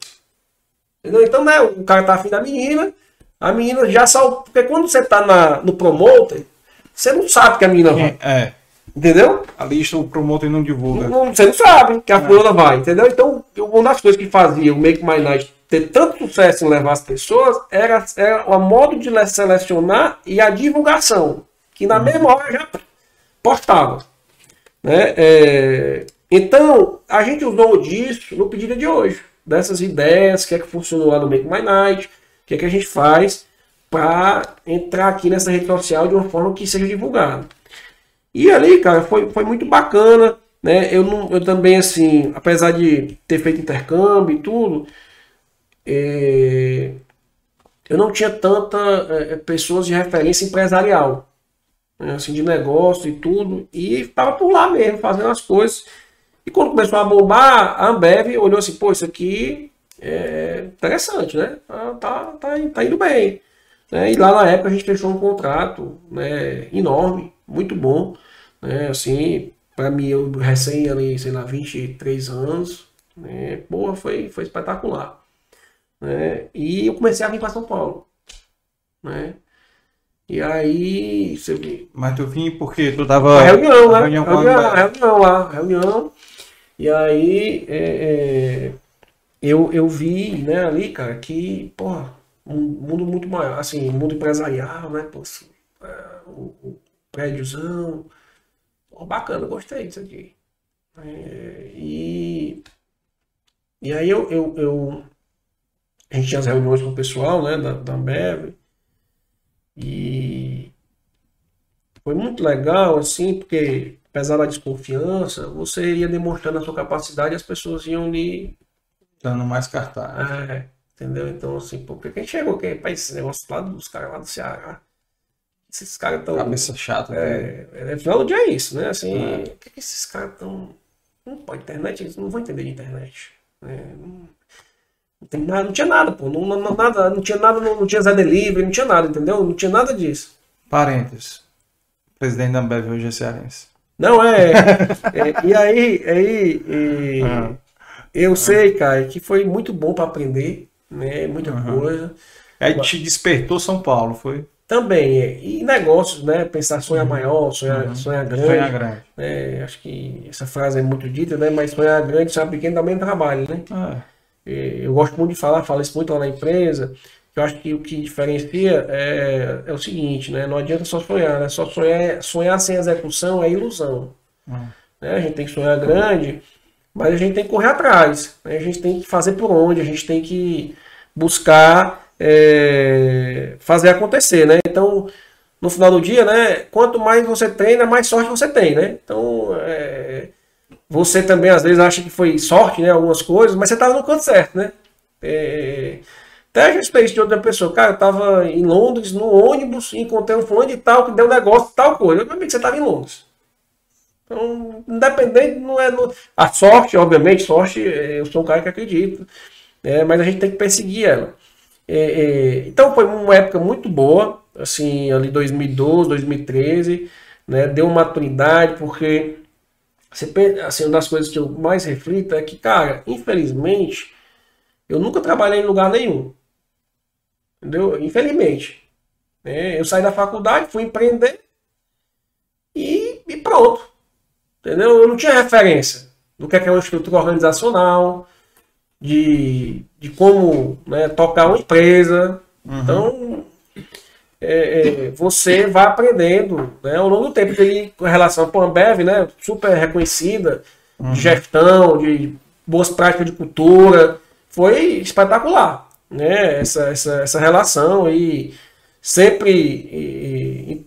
Entendeu? 1.09 1.27
Então, 1.27 1.45
né, 1.45 1.61
o 1.61 1.83
cara 1.85 2.03
tá 2.03 2.15
afim 2.15 2.29
da 2.29 2.41
menina, 2.41 2.93
a 3.41 3.53
menina 3.53 3.89
já 3.89 4.07
saltou. 4.07 4.43
Porque 4.43 4.63
quando 4.65 4.87
você 4.87 5.03
tá 5.03 5.25
na, 5.25 5.63
no 5.63 5.73
promoter, 5.73 6.47
você 6.95 7.13
não 7.13 7.27
sabe 7.29 7.59
que 7.59 7.65
a 7.65 7.69
menina 7.69 7.93
vai. 7.93 8.17
É. 8.21 8.53
Entendeu? 8.95 9.45
A 9.57 9.65
lista 9.65 9.97
o 9.97 10.05
promoter 10.05 10.51
não 10.51 10.63
divulga. 10.63 11.09
Não, 11.09 11.35
você 11.35 11.47
não 11.47 11.53
sabe 11.53 12.01
que 12.01 12.13
a 12.13 12.17
é. 12.17 12.21
fulana 12.21 12.53
vai, 12.53 12.77
entendeu? 12.77 13.07
Então, 13.07 13.45
uma 13.57 13.91
das 13.91 14.01
coisas 14.01 14.21
que 14.21 14.29
fazia 14.29 14.73
o 14.73 14.77
Make 14.77 15.05
My 15.05 15.19
Night 15.19 15.55
ter 15.69 15.89
tanto 15.89 16.19
sucesso 16.19 16.65
em 16.65 16.69
levar 16.69 16.93
as 16.93 17.03
pessoas 17.03 17.59
era, 17.71 18.05
era 18.17 18.45
o 18.47 18.59
modo 18.59 18.99
de 18.99 19.11
selecionar 19.27 20.19
e 20.27 20.41
a 20.41 20.51
divulgação. 20.51 21.45
Que 21.75 21.87
na 21.87 21.99
uhum. 21.99 22.05
mesma 22.05 22.35
hora 22.35 22.53
já 22.53 22.67
postava. 23.43 24.05
Né? 24.83 25.15
É, 25.17 26.07
então, 26.31 27.01
a 27.09 27.23
gente 27.23 27.45
usou 27.45 27.81
disso 27.81 28.35
no 28.35 28.49
pedido 28.49 28.75
de 28.75 28.87
hoje 28.87 29.28
dessas 29.49 29.81
ideias, 29.81 30.45
o 30.45 30.49
que 30.49 30.55
é 30.55 30.59
que 30.59 30.67
funcionou 30.67 31.09
lá 31.09 31.19
no 31.19 31.29
Make 31.29 31.45
My 31.45 31.63
Night, 31.63 32.07
o 32.07 32.11
que 32.47 32.55
é 32.55 32.59
que 32.59 32.65
a 32.67 32.69
gente 32.69 32.87
faz 32.87 33.47
para 33.91 34.57
entrar 34.67 35.09
aqui 35.09 35.31
nessa 35.31 35.51
rede 35.51 35.67
social 35.67 36.07
de 36.09 36.15
uma 36.15 36.29
forma 36.29 36.53
que 36.55 36.67
seja 36.67 36.87
divulgada. 36.87 37.47
E 38.35 38.51
ali, 38.51 38.79
cara, 38.81 39.03
foi, 39.03 39.31
foi 39.31 39.45
muito 39.45 39.65
bacana, 39.67 40.37
né? 40.63 40.95
Eu, 40.95 41.03
não, 41.03 41.31
eu 41.31 41.43
também, 41.43 41.77
assim, 41.77 42.33
apesar 42.35 42.73
de 42.73 43.19
ter 43.27 43.39
feito 43.39 43.61
intercâmbio 43.61 44.37
e 44.37 44.41
tudo, 44.43 44.87
é, 45.87 46.93
eu 47.89 47.97
não 47.97 48.13
tinha 48.13 48.31
tanta 48.31 48.79
é, 49.11 49.37
pessoas 49.37 49.87
de 49.87 49.95
referência 49.95 50.45
empresarial, 50.45 51.29
né? 51.99 52.15
assim, 52.15 52.33
de 52.35 52.43
negócio 52.43 53.09
e 53.09 53.15
tudo, 53.15 53.67
e 53.73 54.03
estava 54.03 54.33
por 54.33 54.53
lá 54.53 54.71
mesmo, 54.71 54.99
fazendo 54.99 55.29
as 55.29 55.41
coisas. 55.41 55.87
E 56.49 56.51
quando 56.51 56.71
começou 56.71 56.99
a 56.99 57.05
bombar, 57.05 57.79
a 57.79 57.89
Ambev 57.89 58.39
olhou 58.39 58.59
assim, 58.59 58.75
pô, 58.77 58.91
isso 58.91 59.05
aqui 59.05 59.71
é 60.01 60.65
interessante, 60.65 61.37
né? 61.37 61.59
Tá, 61.69 61.91
tá, 62.01 62.25
tá, 62.41 62.59
tá 62.73 62.85
indo 62.85 62.97
bem. 62.97 63.43
Né? 63.93 64.13
E 64.13 64.17
lá 64.17 64.33
na 64.33 64.51
época 64.51 64.71
a 64.71 64.73
gente 64.73 64.85
fechou 64.85 65.11
um 65.11 65.19
contrato 65.19 65.99
né, 66.11 66.71
enorme, 66.73 67.35
muito 67.47 67.77
bom. 67.77 68.17
Né? 68.63 68.89
Assim, 68.89 69.53
para 69.77 69.91
mim, 69.91 70.07
eu 70.09 70.31
recém 70.31 70.89
ali, 70.89 71.19
sei 71.19 71.33
lá, 71.33 71.43
23 71.43 72.31
anos, 72.31 72.89
né? 73.15 73.59
Porra, 73.69 73.95
foi, 73.95 74.31
foi 74.31 74.45
espetacular. 74.45 75.23
Né? 76.01 76.47
E 76.55 76.87
eu 76.87 76.95
comecei 76.95 77.27
a 77.27 77.29
vir 77.29 77.41
para 77.41 77.51
São 77.51 77.65
Paulo. 77.65 78.07
Né? 79.03 79.35
E 80.27 80.41
aí. 80.41 81.37
Você... 81.37 81.89
Mas 81.93 82.17
tu 82.17 82.27
vim 82.27 82.53
porque 82.53 82.93
tu 82.93 83.05
tava. 83.05 83.39
A 83.39 83.43
reunião, 83.43 83.93
né? 83.93 84.01
Reunião, 84.01 84.25
reunião, 84.25 84.75
reunião 84.75 85.19
lá, 85.19 85.51
reunião. 85.51 86.13
E 86.79 86.89
aí 86.91 87.65
é, 87.69 88.67
é, 88.69 88.75
eu, 89.43 89.73
eu 89.73 89.89
vi, 89.89 90.43
né, 90.43 90.65
ali, 90.67 90.93
cara, 90.93 91.19
que, 91.19 91.71
porra, 91.77 92.15
um 92.47 92.57
mundo 92.61 93.07
muito 93.07 93.29
maior, 93.29 93.59
assim, 93.59 93.91
mundo 93.91 94.15
empresarial, 94.17 94.91
né, 94.91 95.03
pô, 95.05 95.23
assim, 95.23 95.47
é, 95.83 96.21
o, 96.29 96.55
o 96.63 96.81
prédiozão, 97.13 98.07
pô, 98.91 99.07
bacana, 99.07 99.47
gostei 99.47 99.87
disso 99.89 100.01
aqui. 100.01 100.37
É, 100.99 101.73
e, 101.75 102.63
e 103.83 103.93
aí 103.93 104.09
eu, 104.11 104.31
eu, 104.31 104.55
eu, 104.57 105.05
a 106.11 106.17
gente 106.17 106.29
tinha 106.29 106.39
as 106.41 106.45
reuniões 106.47 106.83
com 106.83 106.91
o 106.91 106.95
pessoal, 106.95 107.43
né, 107.43 107.57
da, 107.57 107.73
da 107.73 107.95
Ambev, 107.95 108.55
e 109.77 110.71
foi 112.03 112.15
muito 112.15 112.43
legal, 112.43 112.99
assim, 112.99 113.39
porque 113.39 113.98
apesar 114.19 114.37
da 114.37 114.47
desconfiança, 114.47 115.47
você 115.47 115.95
ia 115.95 116.09
demonstrando 116.09 116.59
a 116.59 116.61
sua 116.61 116.75
capacidade 116.75 117.35
e 117.35 117.37
as 117.37 117.43
pessoas 117.43 117.87
iam 117.87 118.11
lhe. 118.11 118.59
Dando 119.23 119.45
mais 119.45 119.69
cartaz. 119.69 120.51
É, 120.51 120.67
entendeu? 120.95 121.29
Então, 121.29 121.57
assim, 121.57 121.85
porque 121.85 122.11
quem 122.11 122.27
chegou 122.27 122.57
aqui 122.57 122.75
para 122.75 122.91
esse 122.91 123.15
negócio 123.15 123.47
lá 123.49 123.61
dos 123.61 123.87
caras 123.87 124.11
lá 124.11 124.19
do 124.19 124.27
Ceará? 124.27 124.81
Esses 125.73 125.97
caras 125.97 126.21
estão. 126.21 126.37
Cabeça 126.37 126.75
chata. 126.75 127.15
É, 127.15 127.69
né? 127.73 127.93
é, 127.93 127.97
final 127.97 128.19
do 128.19 128.25
dia 128.25 128.37
é 128.37 128.51
isso, 128.51 128.77
né? 128.77 128.89
Assim, 128.89 129.17
é. 129.17 129.37
o 129.37 129.57
que, 129.57 129.71
que 129.71 129.79
esses 129.79 130.05
caras 130.07 130.33
estão. 130.33 130.71
Não 131.25 131.37
pode 131.37 131.63
internet, 131.63 132.03
eles 132.03 132.17
não 132.17 132.29
vão 132.29 132.41
entender 132.41 132.65
de 132.65 132.71
internet. 132.71 133.33
Né? 133.61 133.95
Não, 134.01 135.29
tem 135.29 135.43
nada, 135.43 135.65
não 135.65 135.73
tinha 135.73 135.87
nada, 135.87 136.11
pô. 136.11 136.29
Não, 136.29 136.45
não, 136.45 136.75
nada, 136.75 137.11
não 137.11 137.21
tinha 137.21 137.39
nada, 137.39 137.61
não, 137.61 137.81
não 137.81 137.87
tinha 137.87 138.01
Zé 138.01 138.15
Delivery, 138.15 138.65
não 138.65 138.71
tinha 138.71 138.87
nada, 138.87 139.09
entendeu? 139.09 139.45
Não 139.45 139.53
tinha 139.53 139.71
nada 139.71 139.93
disso. 139.93 140.37
Parênteses. 140.71 141.37
O 142.17 142.19
presidente 142.19 142.53
da 142.53 142.61
Ambev 142.61 142.89
hoje 142.89 143.07
é 143.07 143.11
cearense. 143.11 143.68
Não, 143.99 144.23
é. 144.23 144.53
é 145.13 145.47
e 145.47 145.55
aí, 145.55 146.05
aí 146.07 146.63
e, 146.69 147.23
uhum. 147.23 147.57
eu 148.15 148.37
sei, 148.37 148.73
cara, 148.75 149.05
que 149.05 149.19
foi 149.19 149.45
muito 149.45 149.73
bom 149.73 149.93
para 149.93 150.05
aprender, 150.05 150.69
né? 150.91 151.27
Muita 151.27 151.51
uhum. 151.51 151.81
coisa. 151.81 152.15
Aí 152.61 152.81
te 152.81 152.99
despertou 152.99 153.59
São 153.59 153.83
Paulo, 153.83 154.15
foi? 154.15 154.45
Também, 154.67 155.23
é. 155.23 155.41
e 155.43 155.65
negócios, 155.65 156.23
né? 156.23 156.45
Pensar 156.45 156.83
sonhar 156.83 157.05
uhum. 157.05 157.11
maior, 157.11 157.51
sonhar, 157.53 157.87
uhum. 157.87 157.95
sonhar 157.95 158.25
grande. 158.27 158.47
Sonhar 158.47 158.71
grande. 158.71 159.03
É, 159.17 159.63
acho 159.65 159.81
que 159.81 160.27
essa 160.29 160.47
frase 160.47 160.79
é 160.79 160.83
muito 160.83 161.09
dita, 161.09 161.37
né? 161.37 161.49
Mas 161.49 161.71
sonhar 161.71 162.07
grande, 162.07 162.31
sonhar 162.31 162.51
pequeno 162.51 162.77
também 162.77 162.99
trabalho, 162.99 163.49
né? 163.49 163.63
Ah. 163.71 163.97
É, 164.45 164.81
eu 164.83 164.93
gosto 164.95 165.17
muito 165.17 165.33
de 165.33 165.41
falar, 165.41 165.65
falo 165.65 165.81
isso 165.81 165.97
muito 165.97 166.13
lá 166.13 166.21
na 166.21 166.29
empresa. 166.29 166.95
Eu 167.39 167.45
acho 167.45 167.59
que 167.61 167.73
o 167.73 167.81
que 167.81 168.01
diferencia 168.01 168.87
é, 168.89 169.63
é 169.67 169.73
o 169.73 169.79
seguinte, 169.79 170.33
né? 170.33 170.47
Não 170.47 170.57
adianta 170.57 170.85
só 170.85 170.99
sonhar, 171.01 171.39
né? 171.39 171.49
Só 171.49 171.67
sonhar, 171.67 172.23
sonhar 172.23 172.59
sem 172.61 172.77
execução 172.77 173.43
é 173.43 173.51
ilusão. 173.51 174.13
Uhum. 174.47 174.67
Né? 175.01 175.15
A 175.15 175.21
gente 175.21 175.35
tem 175.35 175.47
que 175.47 175.53
sonhar 175.53 175.79
grande, 175.79 176.43
mas 176.93 177.15
a 177.15 177.17
gente 177.17 177.35
tem 177.35 177.45
que 177.45 177.51
correr 177.51 177.69
atrás. 177.69 178.37
Né? 178.45 178.57
A 178.57 178.61
gente 178.61 178.81
tem 178.81 179.01
que 179.01 179.07
fazer 179.07 179.33
por 179.33 179.51
onde, 179.53 179.81
a 179.81 179.85
gente 179.85 180.05
tem 180.05 180.21
que 180.21 180.75
buscar 181.15 182.09
é, 182.19 183.55
fazer 183.61 183.91
acontecer, 183.91 184.45
né? 184.45 184.59
Então, 184.67 185.09
no 185.61 185.71
final 185.71 185.93
do 185.93 186.01
dia, 186.01 186.25
né? 186.25 186.67
Quanto 186.73 186.99
mais 186.99 187.25
você 187.25 187.49
treina, 187.49 187.87
mais 187.87 188.09
sorte 188.09 188.29
você 188.31 188.49
tem, 188.49 188.75
né? 188.75 188.99
Então, 189.05 189.57
é, 189.61 190.29
você 190.91 191.23
também 191.23 191.51
às 191.51 191.63
vezes 191.63 191.79
acha 191.79 192.03
que 192.03 192.11
foi 192.11 192.37
sorte, 192.39 192.83
né? 192.83 192.91
Algumas 192.91 193.23
coisas, 193.23 193.57
mas 193.57 193.69
você 193.69 193.75
estava 193.75 193.95
no 193.95 194.05
canto 194.05 194.25
certo, 194.25 194.57
né? 194.59 194.73
É, 195.23 195.99
até 196.51 196.71
a 196.71 196.73
respeito 196.73 197.13
de 197.15 197.21
outra 197.21 197.39
pessoa, 197.39 197.73
cara, 197.73 197.91
eu 197.91 197.95
estava 197.95 198.49
em 198.49 198.65
Londres, 198.65 199.13
no 199.13 199.27
ônibus, 199.27 199.93
encontrei 199.93 200.37
um 200.37 200.43
fulano 200.43 200.69
de 200.69 200.77
tal 200.79 201.05
que 201.07 201.13
deu 201.13 201.27
um 201.27 201.29
negócio, 201.29 201.73
tal 201.75 201.97
coisa. 201.97 202.25
Meu 202.25 202.33
amigo, 202.33 202.51
você 202.51 202.57
estava 202.57 202.77
em 202.77 202.81
Londres. 202.81 203.27
Então, 204.25 204.85
independente, 204.89 205.59
não 205.61 205.81
é. 205.81 205.91
No... 205.91 206.13
A 206.37 206.49
sorte, 206.49 206.97
obviamente, 206.97 207.45
sorte, 207.45 207.81
eu 207.81 208.27
sou 208.27 208.43
um 208.43 208.45
cara 208.45 208.63
que 208.63 208.69
acredita. 208.69 209.27
É, 209.83 210.05
mas 210.05 210.21
a 210.21 210.25
gente 210.25 210.39
tem 210.39 210.51
que 210.51 210.57
perseguir 210.57 211.07
ela. 211.07 211.35
É, 211.87 211.99
é, 211.99 212.69
então 212.69 212.95
foi 212.95 213.05
uma 213.05 213.35
época 213.35 213.59
muito 213.59 213.89
boa, 213.89 214.43
assim, 214.59 215.11
ali 215.13 215.31
2012, 215.31 216.09
2013, 216.11 217.11
né? 217.47 217.67
Deu 217.69 217.89
maturidade, 217.89 218.79
porque 218.79 219.39
você, 220.13 220.33
assim, 220.67 220.85
uma 220.85 220.93
das 220.93 221.09
coisas 221.09 221.31
que 221.31 221.39
eu 221.39 221.49
mais 221.49 221.85
reflito 221.85 222.35
é 222.35 222.43
que, 222.43 222.57
cara, 222.57 223.03
infelizmente, 223.07 224.13
eu 224.89 224.99
nunca 224.99 225.21
trabalhei 225.21 225.61
em 225.61 225.67
lugar 225.67 225.91
nenhum. 225.91 226.35
Entendeu? 227.61 228.01
Infelizmente. 228.03 228.89
É, 229.45 229.81
eu 229.81 229.85
saí 229.85 230.03
da 230.03 230.13
faculdade, 230.13 230.71
fui 230.71 230.83
empreender 230.83 231.41
e, 232.75 233.21
e 233.27 233.37
pronto. 233.37 233.89
Entendeu? 234.61 235.03
Eu 235.03 235.09
não 235.09 235.17
tinha 235.17 235.33
referência 235.33 236.09
do 236.39 236.47
que 236.47 236.57
é, 236.57 236.61
que 236.61 236.69
é 236.69 236.73
uma 236.73 236.79
estrutura 236.79 237.17
organizacional, 237.17 238.29
de, 239.01 239.83
de 239.99 240.11
como 240.11 240.79
né, 240.87 241.09
tocar 241.09 241.47
uma 241.47 241.59
empresa. 241.59 242.41
Uhum. 242.65 242.81
Então, 242.83 243.45
é, 244.41 245.07
é, 245.07 245.11
você 245.11 245.67
vai 245.67 245.85
aprendendo 245.85 246.73
né, 246.83 246.97
ao 246.97 247.09
longo 247.09 247.29
do 247.29 247.35
tempo. 247.35 247.55
Tem 247.55 247.93
relação 248.01 248.51
com 248.51 248.61
a 248.61 248.67
Ambev, 248.67 249.01
né, 249.01 249.29
super 249.41 249.75
reconhecida, 249.77 250.63
uhum. 250.99 251.13
de 251.13 251.21
gestão, 251.21 251.99
de 251.99 252.37
boas 252.67 252.91
práticas 252.91 253.27
de 253.27 253.33
cultura. 253.33 254.21
Foi 254.51 254.99
espetacular 254.99 255.88
né, 256.11 256.61
essa, 256.61 256.89
essa, 256.89 257.23
essa 257.23 257.41
relação 257.41 258.11
e 258.11 258.55
sempre 259.01 259.51
e, 259.51 260.73
e, 260.73 260.87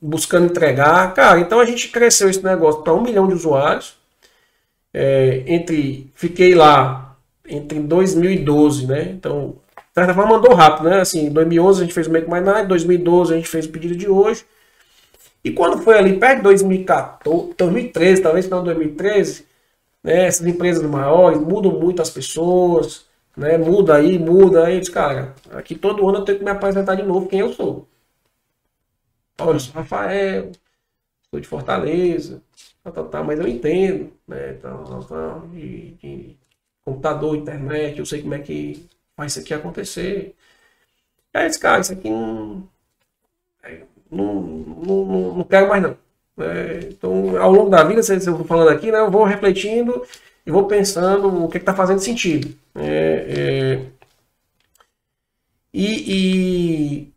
buscando 0.00 0.46
entregar. 0.46 1.12
Cara, 1.14 1.40
então 1.40 1.60
a 1.60 1.64
gente 1.64 1.88
cresceu 1.88 2.28
esse 2.28 2.42
negócio 2.42 2.82
para 2.82 2.94
um 2.94 3.02
milhão 3.02 3.28
de 3.28 3.34
usuários. 3.34 3.98
É, 4.92 5.44
entre 5.46 6.10
fiquei 6.14 6.54
lá 6.54 7.16
entre 7.48 7.78
2012, 7.80 8.86
né? 8.86 9.02
Então, 9.10 9.56
de 9.76 9.94
certa 9.94 10.14
forma 10.14 10.36
andou 10.36 10.54
rápido, 10.54 10.88
né? 10.88 11.00
Assim, 11.00 11.26
em 11.26 11.32
2011 11.32 11.80
a 11.80 11.84
gente 11.84 11.94
fez 11.94 12.06
o 12.06 12.10
Make 12.10 12.30
My 12.30 12.40
Night, 12.40 12.64
em 12.64 12.68
2012 12.68 13.32
a 13.32 13.36
gente 13.36 13.48
fez 13.48 13.66
o 13.66 13.70
pedido 13.70 13.96
de 13.96 14.08
hoje. 14.08 14.44
E 15.44 15.50
quando 15.52 15.82
foi 15.82 15.96
ali 15.96 16.18
perto 16.18 16.38
de 16.38 16.42
2014, 16.44 17.54
2013, 17.56 18.22
talvez 18.22 18.48
não 18.48 18.64
2013, 18.64 19.46
né? 20.02 20.26
Essas 20.26 20.46
empresas 20.46 20.82
maiores 20.82 21.40
mudam 21.40 21.72
muito 21.72 22.02
as 22.02 22.10
pessoas, 22.10 23.06
né? 23.36 23.58
Muda 23.58 23.96
aí, 23.96 24.18
muda 24.18 24.66
aí. 24.66 24.84
Cara, 24.90 25.34
aqui 25.52 25.74
todo 25.76 26.08
ano 26.08 26.18
eu 26.18 26.24
tenho 26.24 26.38
que 26.38 26.44
me 26.44 26.50
apresentar 26.50 26.94
de 26.94 27.02
novo 27.02 27.28
quem 27.28 27.40
eu 27.40 27.52
sou. 27.52 27.88
Olha, 29.40 29.56
eu 29.56 29.60
sou 29.60 29.74
Rafael, 29.74 30.52
sou 31.30 31.40
de 31.40 31.48
Fortaleza, 31.48 32.42
tá, 32.84 32.90
tá, 32.92 33.04
tá, 33.04 33.24
mas 33.24 33.38
eu 33.40 33.48
entendo, 33.48 34.12
né? 34.28 34.52
Então, 34.52 35.00
então, 35.04 35.48
de, 35.50 35.92
de 35.94 36.38
computador, 36.84 37.36
internet, 37.36 37.98
eu 37.98 38.06
sei 38.06 38.22
como 38.22 38.34
é 38.34 38.40
que 38.40 38.86
faz 39.16 39.32
isso 39.32 39.40
aqui 39.40 39.54
acontecer. 39.54 40.34
Aí 41.34 41.46
esse 41.46 41.58
cara, 41.58 41.80
isso 41.80 41.92
aqui 41.92 42.10
não, 42.10 42.68
é, 43.62 43.82
não, 44.10 44.42
não, 44.42 45.04
não, 45.06 45.34
não 45.36 45.44
quero 45.44 45.68
mais 45.68 45.82
não. 45.82 45.96
É, 46.38 46.88
então, 46.88 47.36
ao 47.40 47.52
longo 47.52 47.70
da 47.70 47.84
vida, 47.84 48.02
vocês 48.02 48.26
estão 48.26 48.44
falando 48.44 48.68
aqui, 48.70 48.90
né, 48.90 48.98
eu 48.98 49.10
vou 49.10 49.24
refletindo 49.24 50.04
e 50.46 50.50
vou 50.50 50.66
pensando 50.66 51.44
o 51.44 51.48
que 51.48 51.58
está 51.58 51.74
fazendo 51.74 52.00
sentido. 52.00 52.54
É, 52.74 53.26
é, 53.28 53.86
e, 55.72 57.06
e, 57.08 57.12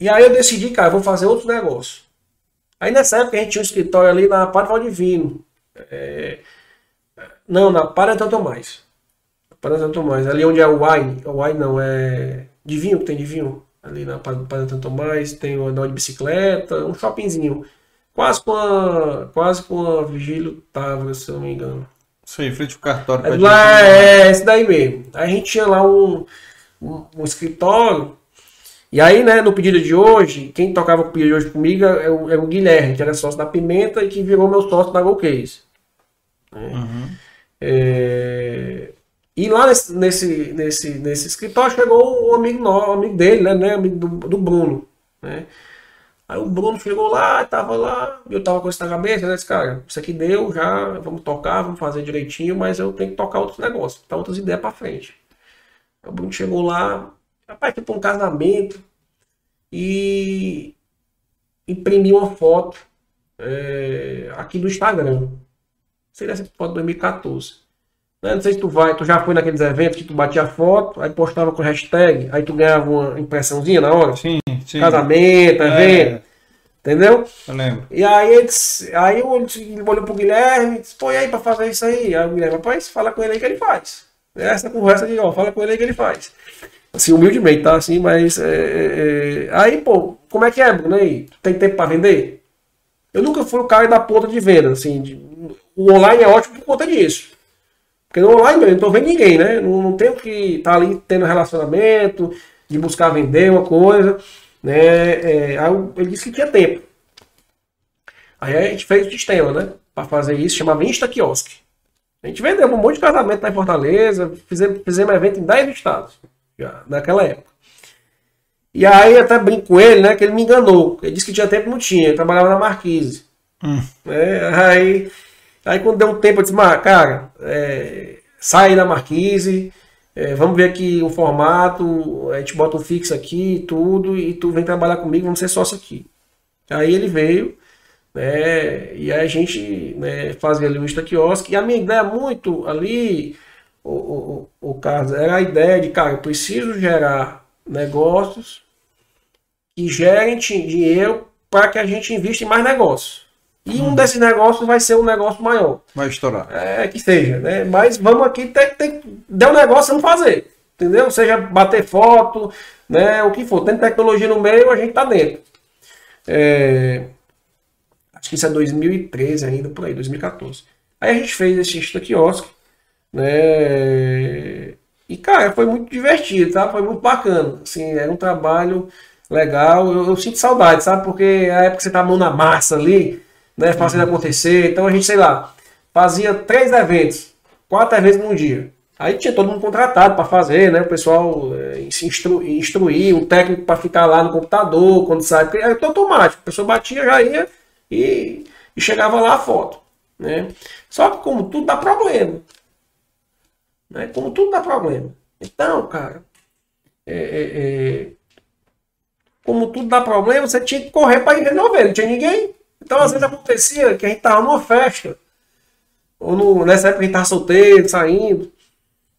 e, 0.00 0.08
aí 0.08 0.24
eu 0.24 0.30
decidi, 0.30 0.70
cara, 0.70 0.90
vou 0.90 1.02
fazer 1.02 1.26
outro 1.26 1.48
negócio. 1.48 2.02
Aí 2.78 2.90
nessa 2.92 3.18
época 3.18 3.36
a 3.36 3.40
gente 3.40 3.52
tinha 3.52 3.62
um 3.62 3.64
escritório 3.64 4.10
ali 4.10 4.28
na 4.28 4.46
Padre 4.46 4.70
Valdivino. 4.70 5.44
É, 5.90 6.40
não, 7.46 7.70
na 7.70 7.86
Padre 7.86 8.16
Tanto 8.16 8.40
Mais. 8.40 8.82
Paraná 9.60 9.88
Tomás. 9.90 10.26
Ali 10.26 10.44
onde 10.44 10.60
é 10.60 10.66
o 10.66 10.82
Wine. 10.82 11.22
O 11.24 11.42
Wine 11.42 11.58
não, 11.58 11.80
é. 11.80 12.46
De 12.64 12.78
vinho 12.78 12.98
que 12.98 13.04
tem 13.04 13.16
de 13.16 13.24
vinho. 13.24 13.62
Ali 13.82 14.04
na 14.04 14.18
Paraná 14.18 14.78
Tomás. 14.80 15.32
Tem 15.34 15.58
o 15.58 15.66
andar 15.66 15.86
de 15.86 15.92
bicicleta. 15.92 16.84
Um 16.86 16.94
shoppingzinho. 16.94 17.64
Quase 18.14 18.42
com 18.42 18.52
a. 18.52 19.26
Quase 19.32 19.62
com 19.62 19.98
a 19.98 20.04
Vigílio 20.04 20.62
Távora, 20.72 21.14
se 21.14 21.28
eu 21.28 21.34
não 21.34 21.42
me 21.42 21.52
engano. 21.52 21.86
Isso 22.30 22.42
aí, 22.42 22.54
frente 22.54 22.76
ao 22.76 22.80
cartório. 22.80 23.26
É, 23.26 23.36
lá 23.36 23.84
é 23.84 24.30
esse 24.30 24.44
daí 24.44 24.64
mesmo. 24.64 25.06
A 25.12 25.26
gente 25.26 25.50
tinha 25.50 25.66
lá 25.66 25.84
um, 25.84 26.24
um, 26.80 27.04
um, 27.16 27.24
escritório. 27.24 28.16
E 28.92 29.00
aí, 29.00 29.24
né, 29.24 29.42
no 29.42 29.52
pedido 29.52 29.80
de 29.80 29.92
hoje, 29.92 30.52
quem 30.54 30.72
tocava 30.72 31.02
o 31.02 31.10
pedido 31.10 31.26
de 31.26 31.34
hoje 31.34 31.50
comigo 31.50 31.84
é 31.84 32.08
o, 32.08 32.30
é 32.30 32.36
o 32.36 32.46
Guilherme, 32.46 32.94
que 32.94 33.02
era 33.02 33.14
sócio 33.14 33.36
da 33.36 33.46
Pimenta 33.46 34.04
e 34.04 34.08
que 34.08 34.22
virou 34.22 34.48
meu 34.48 34.62
sócio 34.62 34.92
da 34.92 35.02
GoCase. 35.02 35.62
Uhum. 36.54 37.08
É, 37.60 38.90
e 39.36 39.48
lá 39.48 39.66
nesse, 39.66 39.92
nesse, 39.92 40.52
nesse, 40.52 40.90
nesse 41.00 41.26
escritório 41.26 41.74
chegou 41.74 42.30
um 42.30 42.34
amigo, 42.36 42.62
nosso, 42.62 42.90
um 42.90 42.92
amigo 42.92 43.16
dele, 43.16 43.42
né, 43.42 43.54
né 43.56 43.74
amigo 43.74 43.96
do, 43.96 44.28
do 44.28 44.38
Bruno. 44.38 44.86
Né? 45.20 45.46
Aí 46.30 46.38
o 46.38 46.48
Bruno 46.48 46.78
chegou 46.78 47.08
lá, 47.08 47.44
tava 47.44 47.74
lá, 47.76 48.22
eu 48.30 48.42
tava 48.42 48.60
com 48.60 48.68
isso 48.68 48.80
na 48.84 48.88
cabeça, 48.88 49.26
né? 49.26 49.34
Disse, 49.34 49.46
cara, 49.46 49.82
isso 49.84 49.98
aqui 49.98 50.12
deu, 50.12 50.52
já 50.52 50.90
vamos 51.00 51.22
tocar, 51.22 51.62
vamos 51.62 51.80
fazer 51.80 52.04
direitinho, 52.04 52.54
mas 52.54 52.78
eu 52.78 52.92
tenho 52.92 53.10
que 53.10 53.16
tocar 53.16 53.40
outros 53.40 53.58
negócios, 53.58 54.00
botar 54.02 54.16
outras 54.16 54.38
ideias 54.38 54.60
para 54.60 54.70
frente. 54.70 55.12
Aí 56.00 56.08
o 56.08 56.12
Bruno 56.12 56.32
chegou 56.32 56.62
lá, 56.62 57.12
rapaz, 57.48 57.74
foi 57.74 57.82
para 57.82 57.96
um 57.96 58.00
casamento 58.00 58.80
e 59.72 60.76
imprimiu 61.66 62.18
uma 62.18 62.30
foto 62.30 62.78
é, 63.36 64.32
aqui 64.36 64.56
do 64.60 64.68
Instagram. 64.68 65.30
Seria 66.12 66.34
essa 66.34 66.44
foto 66.44 66.68
de 66.68 66.74
2014. 66.74 67.54
Né? 68.22 68.36
Não 68.36 68.40
sei 68.40 68.52
se 68.52 68.60
tu 68.60 68.68
vai, 68.68 68.96
tu 68.96 69.04
já 69.04 69.24
foi 69.24 69.34
naqueles 69.34 69.60
eventos 69.60 69.98
que 69.98 70.04
tu 70.04 70.14
batia 70.14 70.46
foto, 70.46 71.00
aí 71.02 71.10
postava 71.10 71.50
com 71.50 71.60
hashtag, 71.60 72.28
aí 72.30 72.44
tu 72.44 72.54
ganhava 72.54 72.88
uma 72.88 73.18
impressãozinha 73.18 73.80
na 73.80 73.92
hora. 73.92 74.14
Sim, 74.14 74.38
sim. 74.66 74.80
Casamento, 74.80 75.62
é. 75.62 75.66
evento. 75.66 76.22
É. 76.26 76.30
Entendeu? 76.80 77.24
Eu 77.46 77.54
lembro. 77.54 77.86
E 77.90 78.02
aí 78.02 78.34
ele, 78.34 78.48
aí 78.94 79.20
eu 79.20 79.28
olhou 79.28 80.04
pro 80.04 80.14
Guilherme 80.14 80.76
e 80.76 80.80
disse, 80.80 80.94
pô, 80.94 81.12
e 81.12 81.16
aí 81.16 81.28
pra 81.28 81.38
fazer 81.38 81.68
isso 81.68 81.84
aí? 81.84 82.14
Aí 82.14 82.26
o 82.26 82.30
Guilherme, 82.30 82.56
rapaz, 82.56 82.88
fala 82.88 83.12
com 83.12 83.22
ele 83.22 83.34
aí 83.34 83.38
que 83.38 83.44
ele 83.44 83.58
faz. 83.58 84.06
Essa 84.34 84.70
conversa 84.70 85.04
aqui, 85.04 85.18
ó, 85.18 85.30
fala 85.32 85.52
com 85.52 85.62
ele 85.62 85.72
aí 85.72 85.78
que 85.78 85.84
ele 85.84 85.92
faz. 85.92 86.32
Assim, 86.92 87.12
humildemente, 87.12 87.62
tá? 87.62 87.74
Assim, 87.74 87.98
mas. 87.98 88.38
É, 88.38 88.48
é, 88.48 89.46
é 89.46 89.48
aí, 89.52 89.78
pô, 89.78 90.16
como 90.30 90.44
é 90.44 90.50
que 90.50 90.62
é, 90.62 90.72
Bruno? 90.72 90.96
Aí, 90.96 91.28
tem 91.42 91.54
tempo 91.54 91.76
pra 91.76 91.86
vender? 91.86 92.42
Eu 93.12 93.22
nunca 93.22 93.44
fui 93.44 93.60
o 93.60 93.64
cara 93.64 93.86
da 93.86 94.00
ponta 94.00 94.26
de 94.26 94.40
venda, 94.40 94.70
assim. 94.70 95.02
De, 95.02 95.20
o 95.76 95.92
online 95.92 96.22
é 96.22 96.28
ótimo 96.28 96.56
por 96.56 96.64
conta 96.64 96.86
disso. 96.86 97.30
Porque 98.08 98.20
no 98.20 98.36
online 98.36 98.64
eu 98.64 98.70
não 98.72 98.78
tô 98.78 98.90
vendo 98.90 99.06
ninguém, 99.06 99.38
né? 99.38 99.60
Não, 99.60 99.82
não 99.82 99.96
tenho 99.96 100.16
que 100.16 100.56
estar 100.56 100.72
tá 100.72 100.76
ali 100.76 101.00
tendo 101.06 101.24
relacionamento, 101.24 102.34
de 102.68 102.78
buscar 102.78 103.10
vender 103.10 103.50
uma 103.50 103.64
coisa. 103.64 104.18
Né? 104.62 105.52
É, 105.52 105.58
aí 105.58 105.72
ele 105.96 106.10
disse 106.10 106.24
que 106.24 106.32
tinha 106.32 106.46
tempo. 106.46 106.82
Aí 108.40 108.56
a 108.56 108.62
gente 108.70 108.86
fez 108.86 109.06
o 109.06 109.10
sistema, 109.10 109.52
né? 109.52 109.72
Para 109.94 110.04
fazer 110.04 110.34
isso, 110.34 110.56
chamava 110.56 110.84
Insta 110.84 111.06
Kiosk. 111.06 111.60
A 112.22 112.26
gente 112.26 112.42
vendeu 112.42 112.66
um 112.68 112.76
monte 112.76 112.96
de 112.96 113.00
casamento 113.00 113.46
em 113.46 113.52
Fortaleza, 113.52 114.32
fizemos, 114.46 114.82
fizemos 114.84 115.14
evento 115.14 115.40
em 115.40 115.44
10 115.44 115.68
estados, 115.74 116.18
já, 116.58 116.82
naquela 116.86 117.22
época. 117.22 117.50
E 118.72 118.86
aí 118.86 119.18
até 119.18 119.38
brinco 119.38 119.68
com 119.68 119.80
ele, 119.80 120.02
né, 120.02 120.14
que 120.14 120.24
ele 120.24 120.32
me 120.32 120.42
enganou. 120.42 120.98
Ele 121.02 121.12
disse 121.12 121.26
que 121.26 121.32
tinha 121.32 121.48
tempo, 121.48 121.70
não 121.70 121.78
tinha, 121.78 122.08
ele 122.08 122.16
trabalhava 122.16 122.50
na 122.50 122.58
Marquise. 122.58 123.24
Hum. 123.62 123.82
É, 124.06 124.48
aí, 124.54 125.12
aí 125.64 125.80
quando 125.80 125.98
deu 125.98 126.10
um 126.10 126.20
tempo, 126.20 126.40
eu 126.40 126.42
disse, 126.42 126.56
cara, 126.82 127.30
é, 127.40 128.18
sai 128.38 128.76
da 128.76 128.84
Marquise, 128.84 129.72
é, 130.14 130.34
vamos 130.34 130.56
ver 130.56 130.70
aqui 130.70 131.02
o 131.02 131.10
formato, 131.10 132.30
a 132.32 132.38
gente 132.40 132.54
bota 132.56 132.76
um 132.76 132.80
fixo 132.80 133.14
aqui 133.14 133.64
tudo, 133.68 134.16
e 134.16 134.34
tu 134.34 134.50
vem 134.50 134.64
trabalhar 134.64 134.96
comigo, 134.98 135.24
vamos 135.24 135.38
ser 135.38 135.48
sócio 135.48 135.76
aqui. 135.76 136.06
Aí 136.68 136.94
ele 136.94 137.08
veio, 137.08 137.56
né, 138.14 138.94
e 138.96 139.12
aí 139.12 139.20
a 139.20 139.26
gente 139.26 139.94
né, 139.98 140.32
fazia 140.34 140.68
ali 140.68 140.78
um 140.78 140.86
quiosque, 140.86 141.52
e 141.52 141.56
a 141.56 141.62
minha 141.62 141.80
ideia 141.80 142.04
muito 142.04 142.66
ali, 142.66 143.36
o, 143.84 143.92
o, 144.60 144.70
o 144.72 144.74
caso, 144.74 145.14
era 145.14 145.36
a 145.36 145.42
ideia 145.42 145.80
de, 145.80 145.90
cara, 145.90 146.12
eu 146.12 146.18
preciso 146.18 146.78
gerar 146.78 147.46
negócios 147.66 148.62
que 149.76 149.88
gerem 149.88 150.38
dinheiro 150.38 151.28
para 151.50 151.68
que 151.68 151.78
a 151.78 151.86
gente 151.86 152.14
invista 152.14 152.44
em 152.44 152.48
mais 152.48 152.64
negócios. 152.64 153.29
E 153.66 153.80
um 153.80 153.94
desses 153.94 154.18
negócios 154.18 154.66
vai 154.66 154.80
ser 154.80 154.96
um 154.96 155.04
negócio 155.04 155.42
maior. 155.42 155.80
Vai 155.94 156.08
estourar. 156.08 156.48
É, 156.50 156.88
que 156.88 156.98
seja, 156.98 157.38
né? 157.38 157.64
Mas 157.64 157.98
vamos 157.98 158.26
aqui, 158.26 158.46
tem, 158.46 158.70
tem, 158.70 159.02
deu 159.28 159.50
um 159.50 159.54
negócio, 159.54 159.88
vamos 159.88 160.02
fazer. 160.02 160.50
Entendeu? 160.74 161.10
Seja 161.10 161.36
bater 161.36 161.84
foto, 161.84 162.52
né? 162.88 163.22
O 163.22 163.30
que 163.30 163.44
for. 163.44 163.64
Tem 163.64 163.76
tecnologia 163.76 164.28
no 164.28 164.40
meio, 164.40 164.70
a 164.70 164.76
gente 164.76 164.92
tá 164.92 165.04
dentro. 165.04 165.42
É, 166.26 167.04
acho 168.14 168.30
que 168.30 168.34
isso 168.34 168.46
é 168.46 168.50
2013 168.50 169.44
ainda, 169.44 169.68
por 169.68 169.84
aí, 169.84 169.94
2014. 169.94 170.64
Aí 171.00 171.10
a 171.10 171.14
gente 171.14 171.34
fez 171.34 171.58
esse 171.58 171.78
Insta 171.78 172.00
Quiosque, 172.00 172.48
né? 173.12 174.74
E, 175.08 175.16
cara, 175.16 175.52
foi 175.52 175.66
muito 175.66 175.90
divertido, 175.90 176.52
tá? 176.52 176.68
Foi 176.68 176.82
muito 176.82 177.00
bacana. 177.00 177.60
Assim, 177.62 177.92
era 177.92 178.10
um 178.10 178.16
trabalho 178.16 178.88
legal. 179.28 179.92
Eu, 179.92 180.06
eu 180.06 180.16
sinto 180.16 180.38
saudade, 180.38 180.84
sabe? 180.84 181.04
Porque 181.04 181.24
a 181.52 181.64
época 181.64 181.78
que 181.78 181.82
você 181.82 181.90
tá 181.90 182.00
a 182.00 182.04
mão 182.04 182.16
na 182.16 182.30
massa 182.30 182.76
ali, 182.76 183.22
né, 183.60 183.72
fazendo 183.74 184.04
acontecer. 184.04 184.72
Então 184.72 184.86
a 184.86 184.90
gente, 184.90 185.04
sei 185.04 185.16
lá, 185.16 185.54
fazia 185.92 186.32
três 186.34 186.72
eventos, 186.72 187.34
quatro 187.68 187.98
eventos 187.98 188.18
num 188.18 188.34
dia. 188.34 188.72
Aí 188.98 189.16
tinha 189.16 189.34
todo 189.34 189.48
mundo 189.48 189.60
contratado 189.60 190.14
para 190.14 190.24
fazer, 190.24 190.70
né? 190.72 190.82
O 190.82 190.88
pessoal 190.88 191.54
é, 191.54 191.88
se 191.90 192.06
instru, 192.06 192.42
instruir, 192.42 193.14
um 193.14 193.24
técnico 193.24 193.62
para 193.62 193.76
ficar 193.76 194.06
lá 194.06 194.22
no 194.22 194.32
computador 194.32 195.06
quando 195.06 195.22
sai, 195.22 195.48
é 195.54 195.84
automático. 195.84 196.42
A 196.42 196.44
pessoa 196.44 196.66
batia, 196.66 197.04
já 197.04 197.22
ia 197.22 197.48
e, 197.90 198.44
e 198.76 198.80
chegava 198.80 199.20
lá 199.20 199.34
a 199.34 199.38
foto. 199.38 199.78
Né? 200.18 200.48
Só 200.88 201.10
que 201.10 201.22
como 201.22 201.44
tudo 201.48 201.66
dá 201.66 201.76
problema. 201.76 202.40
Né? 203.88 204.06
Como 204.08 204.30
tudo 204.32 204.50
dá 204.50 204.60
problema. 204.60 205.14
Então, 205.40 205.86
cara, 205.86 206.22
é, 207.06 207.14
é, 207.14 207.60
é 208.02 208.06
como 209.44 209.68
tudo 209.68 209.88
dá 209.88 210.02
problema, 210.02 210.46
você 210.46 210.60
tinha 210.60 210.80
que 210.82 210.90
correr 210.90 211.20
para 211.20 211.38
resolver. 211.38 211.84
Não 211.84 211.92
tinha 211.94 212.06
ninguém. 212.06 212.54
Então, 212.90 213.02
às 213.02 213.12
vezes 213.12 213.24
acontecia 213.24 213.96
que 213.96 214.04
a 214.04 214.08
gente 214.08 214.20
tava 214.20 214.42
numa 214.42 214.60
festa, 214.60 215.16
ou 216.18 216.34
no, 216.34 216.66
nessa 216.66 216.88
época 216.88 217.02
a 217.02 217.04
gente 217.04 217.12
tava 217.12 217.24
solteiro, 217.24 217.88
saindo, 217.88 218.50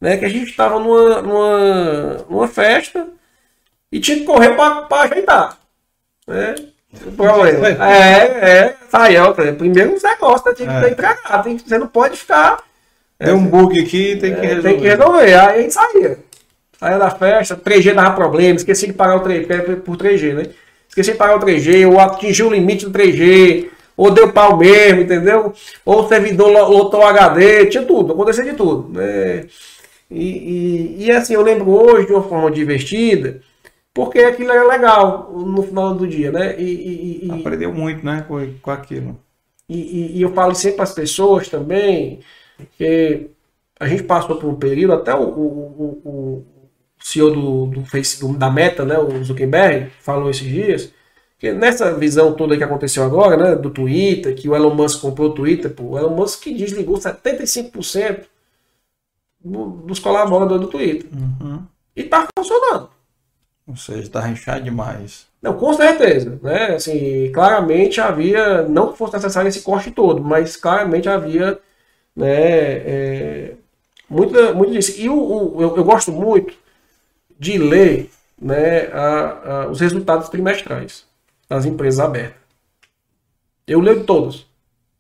né? 0.02 0.18
Que 0.18 0.26
a 0.26 0.30
gente 0.30 0.54
tava 0.58 0.78
numa, 0.78 1.22
numa, 1.22 2.26
numa 2.30 2.48
festa 2.50 3.08
e 3.90 4.02
tinha 4.02 4.18
que 4.18 4.26
correr 4.26 4.58
para 4.58 4.88
ajeitar. 5.04 5.58
Né? 6.28 6.56
O 7.08 7.12
problema. 7.14 7.66
É, 7.70 8.58
é, 8.58 8.78
Saiu, 8.90 9.34
primeiro 9.58 9.98
você 9.98 10.18
gosta, 10.18 10.54
tem 10.54 10.68
que 10.68 10.74
é. 10.74 10.78
entregar, 10.78 11.42
tem, 11.42 11.58
você 11.58 11.78
não 11.78 11.88
pode 11.88 12.18
ficar. 12.18 12.62
Tem 13.18 13.34
um 13.34 13.48
bug 13.48 13.80
aqui, 13.80 14.18
tem 14.18 14.36
que 14.36 14.42
resolver. 14.42 14.70
Tem 14.70 14.80
que 14.82 14.88
resolver. 14.90 15.34
Aí 15.34 15.60
a 15.60 15.62
gente 15.62 15.74
saía. 15.74 16.20
Saía 16.78 16.98
da 16.98 17.10
festa, 17.10 17.56
3G 17.56 17.94
dava 17.94 18.16
problema, 18.16 18.58
esqueci 18.58 18.88
de 18.88 18.94
pagar 18.94 19.16
o 19.16 19.24
3G, 19.24 19.80
por 19.80 19.96
3G, 19.96 20.34
né? 20.34 20.54
Esqueci 20.92 21.14
de 21.14 21.18
pagar 21.18 21.38
o 21.38 21.40
3G, 21.40 21.90
ou 21.90 22.00
atingiu 22.00 22.48
o 22.48 22.54
limite 22.54 22.86
do 22.86 22.92
3G, 22.92 23.70
ou 23.96 24.12
deu 24.12 24.32
pau 24.32 24.58
mesmo, 24.58 25.02
entendeu? 25.02 25.54
Ou 25.86 26.04
o 26.04 26.08
servidor 26.08 26.50
lotou 26.50 27.00
o 27.00 27.06
HD, 27.06 27.68
tinha 27.68 27.84
tudo, 27.84 28.14
acontecia 28.14 28.44
de 28.44 28.54
tudo. 28.54 28.90
Né? 28.90 29.48
E, 30.10 30.98
e, 31.00 31.06
e, 31.06 31.12
assim, 31.12 31.34
eu 31.34 31.42
lembro 31.42 31.72
hoje 31.72 32.08
de 32.08 32.14
uma 32.14 32.24
forma 32.24 32.52
divertida, 32.52 33.42
porque 33.94 34.20
aquilo 34.20 34.52
era 34.52 34.68
legal 34.68 35.32
no 35.34 35.64
final 35.64 35.96
do 35.96 36.08
dia, 36.08 36.32
né? 36.32 36.56
E, 36.60 37.26
e 37.26 37.32
Aprendeu 37.32 37.74
muito, 37.74 38.06
né, 38.06 38.26
com, 38.28 38.54
com 38.62 38.72
aquilo. 38.72 39.18
E, 39.70 40.22
eu 40.22 40.34
falo 40.34 40.54
sempre 40.54 40.78
para 40.78 40.84
as 40.84 40.94
pessoas 40.94 41.48
também 41.48 42.20
que 42.78 43.28
a 43.80 43.88
gente 43.88 44.04
passou 44.04 44.36
por 44.36 44.50
um 44.50 44.56
período, 44.56 44.94
até 44.94 45.16
o, 45.16 45.24
o, 45.24 46.02
o, 46.04 46.46
CEO 47.02 47.32
do, 47.32 47.66
do 47.66 47.86
Facebook, 47.86 48.38
da 48.38 48.50
Meta, 48.50 48.86
né, 48.86 48.98
o 48.98 49.24
Zuckerberg, 49.24 49.92
falou 50.00 50.30
esses 50.30 50.48
dias, 50.48 50.94
que 51.40 51.52
nessa 51.52 51.94
visão 51.94 52.34
toda 52.34 52.56
que 52.56 52.64
aconteceu 52.64 53.04
agora, 53.04 53.36
né, 53.36 53.56
do 53.56 53.72
Twitter, 53.72 54.36
que 54.36 54.48
o 54.48 54.56
Elon 54.56 54.76
Musk 54.76 55.02
comprou 55.02 55.30
o 55.30 55.34
Twitter, 55.34 55.74
pô, 55.74 55.84
o 55.84 55.98
Elon 55.98 56.16
Musk 56.16 56.44
que 56.44 56.54
desligou 56.54 56.98
75% 56.98 58.26
do, 59.44 59.66
dos 59.66 59.98
colaboradores 59.98 60.62
do 60.62 60.70
Twitter. 60.70 61.10
Uhum. 61.12 61.64
E 61.96 62.04
tá 62.04 62.28
funcionando. 62.38 62.90
Ou 63.68 63.76
seja, 63.76 64.10
tá 64.10 64.30
inchado 64.30 64.64
demais. 64.64 65.26
Não, 65.42 65.56
com 65.56 65.74
certeza, 65.74 66.40
né, 66.44 66.76
assim, 66.76 67.32
claramente 67.32 68.00
havia, 68.00 68.62
não 68.68 68.92
que 68.92 68.98
fosse 69.00 69.16
necessário 69.16 69.50
esse 69.50 69.62
corte 69.62 69.90
todo, 69.90 70.24
mas 70.24 70.56
claramente 70.56 71.10
havia, 71.10 71.60
né, 72.16 72.28
é, 72.30 73.54
muito, 74.08 74.56
muito 74.56 74.74
disso. 74.74 74.94
E 75.02 75.10
o, 75.10 75.16
o 75.16 75.62
eu, 75.62 75.76
eu 75.76 75.84
gosto 75.84 76.12
muito 76.12 76.61
de 77.42 77.58
ler 77.58 78.12
né, 78.40 78.86
a, 78.94 79.64
a, 79.64 79.68
os 79.68 79.80
resultados 79.80 80.30
trimestrais 80.30 81.08
das 81.50 81.66
empresas 81.66 82.00
abertas. 82.00 82.40
Eu 83.66 83.80
leio 83.80 84.04
todos. 84.04 84.48